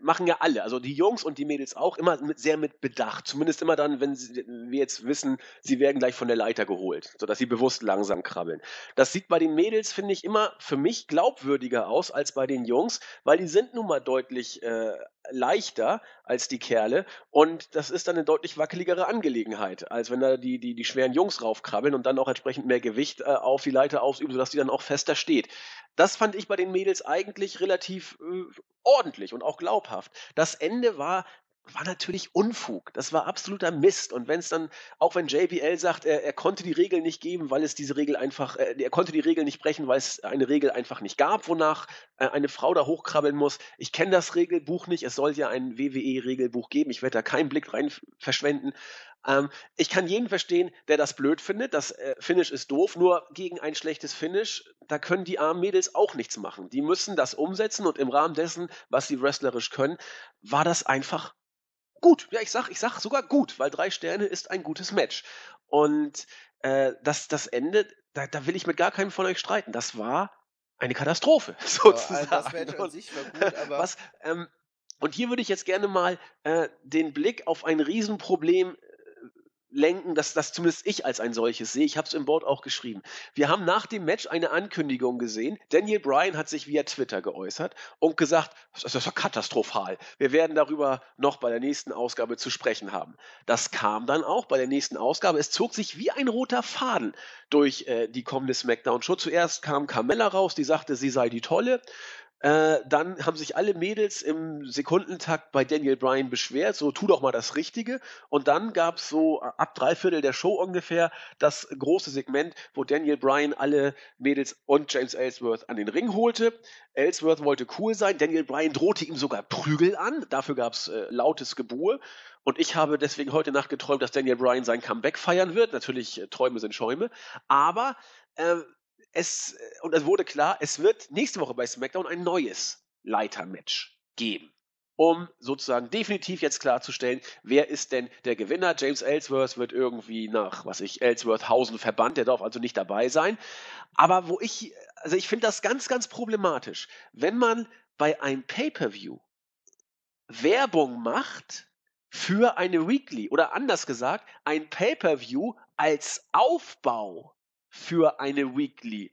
machen 0.00 0.26
ja 0.26 0.36
alle, 0.40 0.62
also 0.62 0.78
die 0.78 0.92
Jungs 0.92 1.24
und 1.24 1.38
die 1.38 1.44
Mädels 1.44 1.76
auch, 1.76 1.96
immer 1.98 2.20
mit, 2.22 2.38
sehr 2.38 2.56
mit 2.56 2.80
Bedacht. 2.80 3.26
Zumindest 3.26 3.62
immer 3.62 3.76
dann, 3.76 4.00
wenn 4.00 4.14
sie, 4.14 4.44
wir 4.46 4.78
jetzt 4.78 5.04
wissen, 5.06 5.38
sie 5.60 5.78
werden 5.78 5.98
gleich 5.98 6.14
von 6.14 6.28
der 6.28 6.36
Leiter 6.36 6.66
geholt, 6.66 7.14
sodass 7.18 7.38
sie 7.38 7.46
bewusst 7.46 7.82
langsam 7.82 8.22
krabbeln. 8.22 8.60
Das 8.96 9.12
sieht 9.12 9.28
bei 9.28 9.38
den 9.38 9.54
Mädels, 9.54 9.92
finde 9.92 10.12
ich, 10.12 10.24
immer 10.24 10.52
für 10.58 10.76
mich 10.76 11.06
glaubwürdiger 11.06 11.88
aus 11.88 12.10
als 12.10 12.32
bei 12.32 12.46
den 12.46 12.64
Jungs, 12.64 13.00
weil 13.24 13.38
die 13.38 13.48
sind 13.48 13.74
nun 13.74 13.86
mal 13.86 14.00
deutlich 14.00 14.62
äh, 14.62 14.92
leichter 15.30 16.02
als 16.24 16.48
die 16.48 16.58
Kerle 16.58 17.06
und 17.30 17.74
das 17.74 17.90
ist 17.90 18.08
dann 18.08 18.16
eine 18.16 18.24
deutlich 18.24 18.58
wackeligere 18.58 19.06
Angelegenheit, 19.06 19.90
als 19.90 20.10
wenn 20.10 20.20
da 20.20 20.36
die, 20.36 20.58
die, 20.58 20.74
die 20.74 20.84
schweren 20.84 21.12
Jungs 21.12 21.42
raufkrabbeln 21.42 21.94
und 21.94 22.06
dann 22.06 22.18
auch 22.18 22.28
entsprechend 22.28 22.66
mehr 22.66 22.80
Gewicht 22.80 23.20
äh, 23.20 23.24
auf 23.24 23.62
die 23.62 23.70
Leiter 23.70 24.02
ausüben, 24.02 24.32
sodass 24.32 24.50
die 24.50 24.58
dann 24.58 24.70
auch 24.70 24.82
fester 24.82 25.14
steht. 25.14 25.48
Das 25.96 26.16
fand 26.16 26.34
ich 26.34 26.48
bei 26.48 26.56
den 26.56 26.72
Mädels 26.72 27.02
eigentlich 27.04 27.60
relativ 27.60 28.18
äh, 28.20 28.60
ordentlich 28.84 29.34
und 29.34 29.42
auch 29.42 29.56
glaubhaft. 29.56 30.12
Das 30.34 30.54
Ende 30.54 30.98
war 30.98 31.24
war 31.74 31.84
natürlich 31.84 32.34
Unfug. 32.34 32.92
Das 32.94 33.12
war 33.12 33.26
absoluter 33.26 33.70
Mist. 33.70 34.12
Und 34.12 34.28
wenn 34.28 34.40
es 34.40 34.48
dann, 34.48 34.70
auch 34.98 35.14
wenn 35.14 35.26
JBL 35.26 35.78
sagt, 35.78 36.04
er, 36.04 36.24
er, 36.24 36.32
konnte 36.32 36.62
die 36.62 36.72
Regel 36.72 37.00
nicht 37.00 37.20
geben, 37.20 37.50
weil 37.50 37.62
es 37.62 37.74
diese 37.74 37.96
Regel 37.96 38.16
einfach, 38.16 38.56
äh, 38.56 38.74
er 38.78 38.90
konnte 38.90 39.12
die 39.12 39.20
Regel 39.20 39.44
nicht 39.44 39.60
brechen, 39.60 39.86
weil 39.86 39.98
es 39.98 40.20
eine 40.20 40.48
Regel 40.48 40.70
einfach 40.70 41.00
nicht 41.00 41.18
gab, 41.18 41.48
wonach 41.48 41.86
äh, 42.16 42.28
eine 42.28 42.48
Frau 42.48 42.74
da 42.74 42.86
hochkrabbeln 42.86 43.36
muss. 43.36 43.58
Ich 43.76 43.92
kenne 43.92 44.10
das 44.10 44.34
Regelbuch 44.34 44.86
nicht. 44.86 45.02
Es 45.02 45.14
soll 45.14 45.32
ja 45.32 45.48
ein 45.48 45.78
WWE-Regelbuch 45.78 46.70
geben. 46.70 46.90
Ich 46.90 47.02
werde 47.02 47.18
da 47.18 47.22
keinen 47.22 47.48
Blick 47.48 47.72
rein 47.72 47.92
verschwenden. 48.18 48.72
Ähm, 49.26 49.50
ich 49.76 49.90
kann 49.90 50.06
jeden 50.06 50.28
verstehen, 50.28 50.70
der 50.88 50.96
das 50.96 51.14
blöd 51.14 51.40
findet. 51.40 51.74
Das 51.74 51.90
äh, 51.90 52.14
Finish 52.18 52.50
ist 52.50 52.70
doof. 52.70 52.96
Nur 52.96 53.26
gegen 53.32 53.60
ein 53.60 53.74
schlechtes 53.74 54.14
Finish, 54.14 54.64
da 54.86 54.98
können 54.98 55.24
die 55.24 55.38
armen 55.38 55.60
Mädels 55.60 55.94
auch 55.94 56.14
nichts 56.14 56.36
machen. 56.36 56.70
Die 56.70 56.82
müssen 56.82 57.16
das 57.16 57.34
umsetzen 57.34 57.86
und 57.86 57.98
im 57.98 58.08
Rahmen 58.08 58.34
dessen, 58.34 58.68
was 58.88 59.08
sie 59.08 59.20
wrestlerisch 59.20 59.70
können, 59.70 59.98
war 60.42 60.64
das 60.64 60.84
einfach 60.84 61.34
gut. 62.00 62.28
Ja, 62.30 62.40
ich 62.40 62.50
sag, 62.50 62.68
ich 62.68 62.78
sag 62.78 63.00
sogar 63.00 63.22
gut, 63.22 63.58
weil 63.58 63.70
drei 63.70 63.90
Sterne 63.90 64.24
ist 64.26 64.50
ein 64.50 64.62
gutes 64.62 64.92
Match. 64.92 65.24
Und 65.66 66.26
äh, 66.60 66.92
das, 67.02 67.28
das 67.28 67.46
Ende, 67.46 67.86
da, 68.14 68.26
da 68.26 68.46
will 68.46 68.56
ich 68.56 68.66
mit 68.66 68.76
gar 68.76 68.90
keinem 68.90 69.10
von 69.10 69.26
euch 69.26 69.38
streiten. 69.38 69.72
Das 69.72 69.96
war 69.98 70.32
eine 70.78 70.94
Katastrophe, 70.94 71.56
sozusagen. 71.64 72.28
Ja, 72.30 72.42
das 72.42 72.52
Match 72.52 72.74
an 72.74 72.90
sich 72.90 73.14
war 73.14 73.24
gut, 73.24 73.54
aber. 73.62 73.78
Was, 73.78 73.96
ähm, 74.22 74.48
und 75.00 75.14
hier 75.14 75.28
würde 75.28 75.42
ich 75.42 75.48
jetzt 75.48 75.64
gerne 75.64 75.86
mal 75.86 76.18
äh, 76.42 76.68
den 76.82 77.12
Blick 77.12 77.46
auf 77.46 77.64
ein 77.64 77.80
Riesenproblem 77.80 78.76
lenken, 79.70 80.14
dass 80.14 80.32
das 80.32 80.52
zumindest 80.52 80.86
ich 80.86 81.04
als 81.04 81.20
ein 81.20 81.34
solches 81.34 81.72
sehe. 81.72 81.84
Ich 81.84 81.96
habe 81.96 82.06
es 82.06 82.14
im 82.14 82.24
Board 82.24 82.44
auch 82.44 82.62
geschrieben. 82.62 83.02
Wir 83.34 83.48
haben 83.48 83.64
nach 83.64 83.86
dem 83.86 84.04
Match 84.04 84.26
eine 84.26 84.50
Ankündigung 84.50 85.18
gesehen. 85.18 85.58
Daniel 85.70 86.00
Bryan 86.00 86.36
hat 86.36 86.48
sich 86.48 86.66
via 86.66 86.82
Twitter 86.84 87.22
geäußert 87.22 87.74
und 87.98 88.16
gesagt, 88.16 88.56
das 88.72 88.94
ist 88.94 89.06
doch 89.06 89.14
katastrophal. 89.14 89.98
Wir 90.18 90.32
werden 90.32 90.56
darüber 90.56 91.02
noch 91.16 91.36
bei 91.36 91.50
der 91.50 91.60
nächsten 91.60 91.92
Ausgabe 91.92 92.36
zu 92.36 92.50
sprechen 92.50 92.92
haben. 92.92 93.16
Das 93.46 93.70
kam 93.70 94.06
dann 94.06 94.24
auch 94.24 94.46
bei 94.46 94.56
der 94.56 94.68
nächsten 94.68 94.96
Ausgabe. 94.96 95.38
Es 95.38 95.50
zog 95.50 95.74
sich 95.74 95.98
wie 95.98 96.10
ein 96.10 96.28
roter 96.28 96.62
Faden 96.62 97.14
durch 97.50 97.86
äh, 97.86 98.08
die 98.08 98.24
kommende 98.24 98.54
Smackdown-Show. 98.54 99.16
Zuerst 99.16 99.62
kam 99.62 99.86
Carmella 99.86 100.28
raus, 100.28 100.54
die 100.54 100.64
sagte, 100.64 100.96
sie 100.96 101.10
sei 101.10 101.28
die 101.28 101.40
Tolle. 101.40 101.82
Äh, 102.40 102.78
dann 102.86 103.26
haben 103.26 103.36
sich 103.36 103.56
alle 103.56 103.74
Mädels 103.74 104.22
im 104.22 104.64
Sekundentakt 104.64 105.50
bei 105.50 105.64
Daniel 105.64 105.96
Bryan 105.96 106.30
beschwert, 106.30 106.76
so 106.76 106.92
tu 106.92 107.08
doch 107.08 107.20
mal 107.20 107.32
das 107.32 107.56
Richtige. 107.56 108.00
Und 108.28 108.46
dann 108.46 108.72
gab 108.72 108.98
es 108.98 109.08
so 109.08 109.40
ab 109.40 109.74
drei 109.74 109.96
Viertel 109.96 110.20
der 110.20 110.32
Show 110.32 110.54
ungefähr 110.54 111.10
das 111.40 111.66
große 111.76 112.10
Segment, 112.10 112.54
wo 112.74 112.84
Daniel 112.84 113.16
Bryan 113.16 113.54
alle 113.54 113.94
Mädels 114.18 114.56
und 114.66 114.92
James 114.92 115.14
Ellsworth 115.14 115.68
an 115.68 115.76
den 115.76 115.88
Ring 115.88 116.14
holte. 116.14 116.52
Ellsworth 116.92 117.42
wollte 117.42 117.66
cool 117.78 117.94
sein, 117.94 118.18
Daniel 118.18 118.44
Bryan 118.44 118.72
drohte 118.72 119.04
ihm 119.04 119.16
sogar 119.16 119.42
Prügel 119.42 119.96
an, 119.96 120.24
dafür 120.30 120.54
gab 120.54 120.74
es 120.74 120.88
äh, 120.88 121.06
lautes 121.10 121.56
Gebuhe. 121.56 121.98
Und 122.44 122.58
ich 122.58 122.76
habe 122.76 122.98
deswegen 122.98 123.32
heute 123.32 123.52
Nacht 123.52 123.68
geträumt, 123.68 124.00
dass 124.00 124.12
Daniel 124.12 124.36
Bryan 124.36 124.64
sein 124.64 124.80
Comeback 124.80 125.18
feiern 125.18 125.54
wird. 125.54 125.72
Natürlich, 125.72 126.20
äh, 126.20 126.28
Träume 126.28 126.60
sind 126.60 126.74
Schäume. 126.74 127.10
Aber 127.48 127.96
äh, 128.36 128.56
es, 129.12 129.56
und 129.82 129.94
es 129.94 130.04
wurde 130.04 130.24
klar, 130.24 130.58
es 130.60 130.80
wird 130.80 131.10
nächste 131.10 131.40
Woche 131.40 131.54
bei 131.54 131.66
SmackDown 131.66 132.06
ein 132.06 132.22
neues 132.22 132.84
Leitermatch 133.02 133.98
geben. 134.16 134.52
um 134.98 135.28
sozusagen 135.38 135.90
definitiv 135.90 136.42
jetzt 136.42 136.58
klarzustellen, 136.58 137.20
wer 137.44 137.68
ist 137.68 137.92
denn 137.92 138.10
der 138.24 138.34
Gewinner. 138.34 138.74
James 138.76 139.00
Ellsworth 139.00 139.56
wird 139.56 139.72
irgendwie 139.72 140.26
nach, 140.28 140.66
was 140.66 140.80
ich, 140.80 141.00
Ellsworthhausen 141.02 141.78
verbannt, 141.78 142.16
der 142.16 142.24
darf 142.24 142.42
also 142.42 142.58
nicht 142.58 142.76
dabei 142.76 143.08
sein. 143.08 143.38
Aber 143.94 144.28
wo 144.28 144.40
ich, 144.40 144.74
also 144.96 145.14
ich 145.16 145.28
finde 145.28 145.46
das 145.46 145.62
ganz, 145.62 145.86
ganz 145.86 146.08
problematisch, 146.08 146.88
wenn 147.12 147.38
man 147.38 147.68
bei 147.96 148.20
einem 148.20 148.42
Pay-per-View 148.42 149.20
Werbung 150.26 151.00
macht 151.00 151.68
für 152.10 152.58
eine 152.58 152.88
Weekly 152.88 153.28
oder 153.30 153.54
anders 153.54 153.86
gesagt, 153.86 154.28
ein 154.44 154.68
Pay-per-View 154.68 155.54
als 155.76 156.26
Aufbau 156.32 157.36
für 157.78 158.20
eine 158.20 158.56
Weekly 158.56 159.12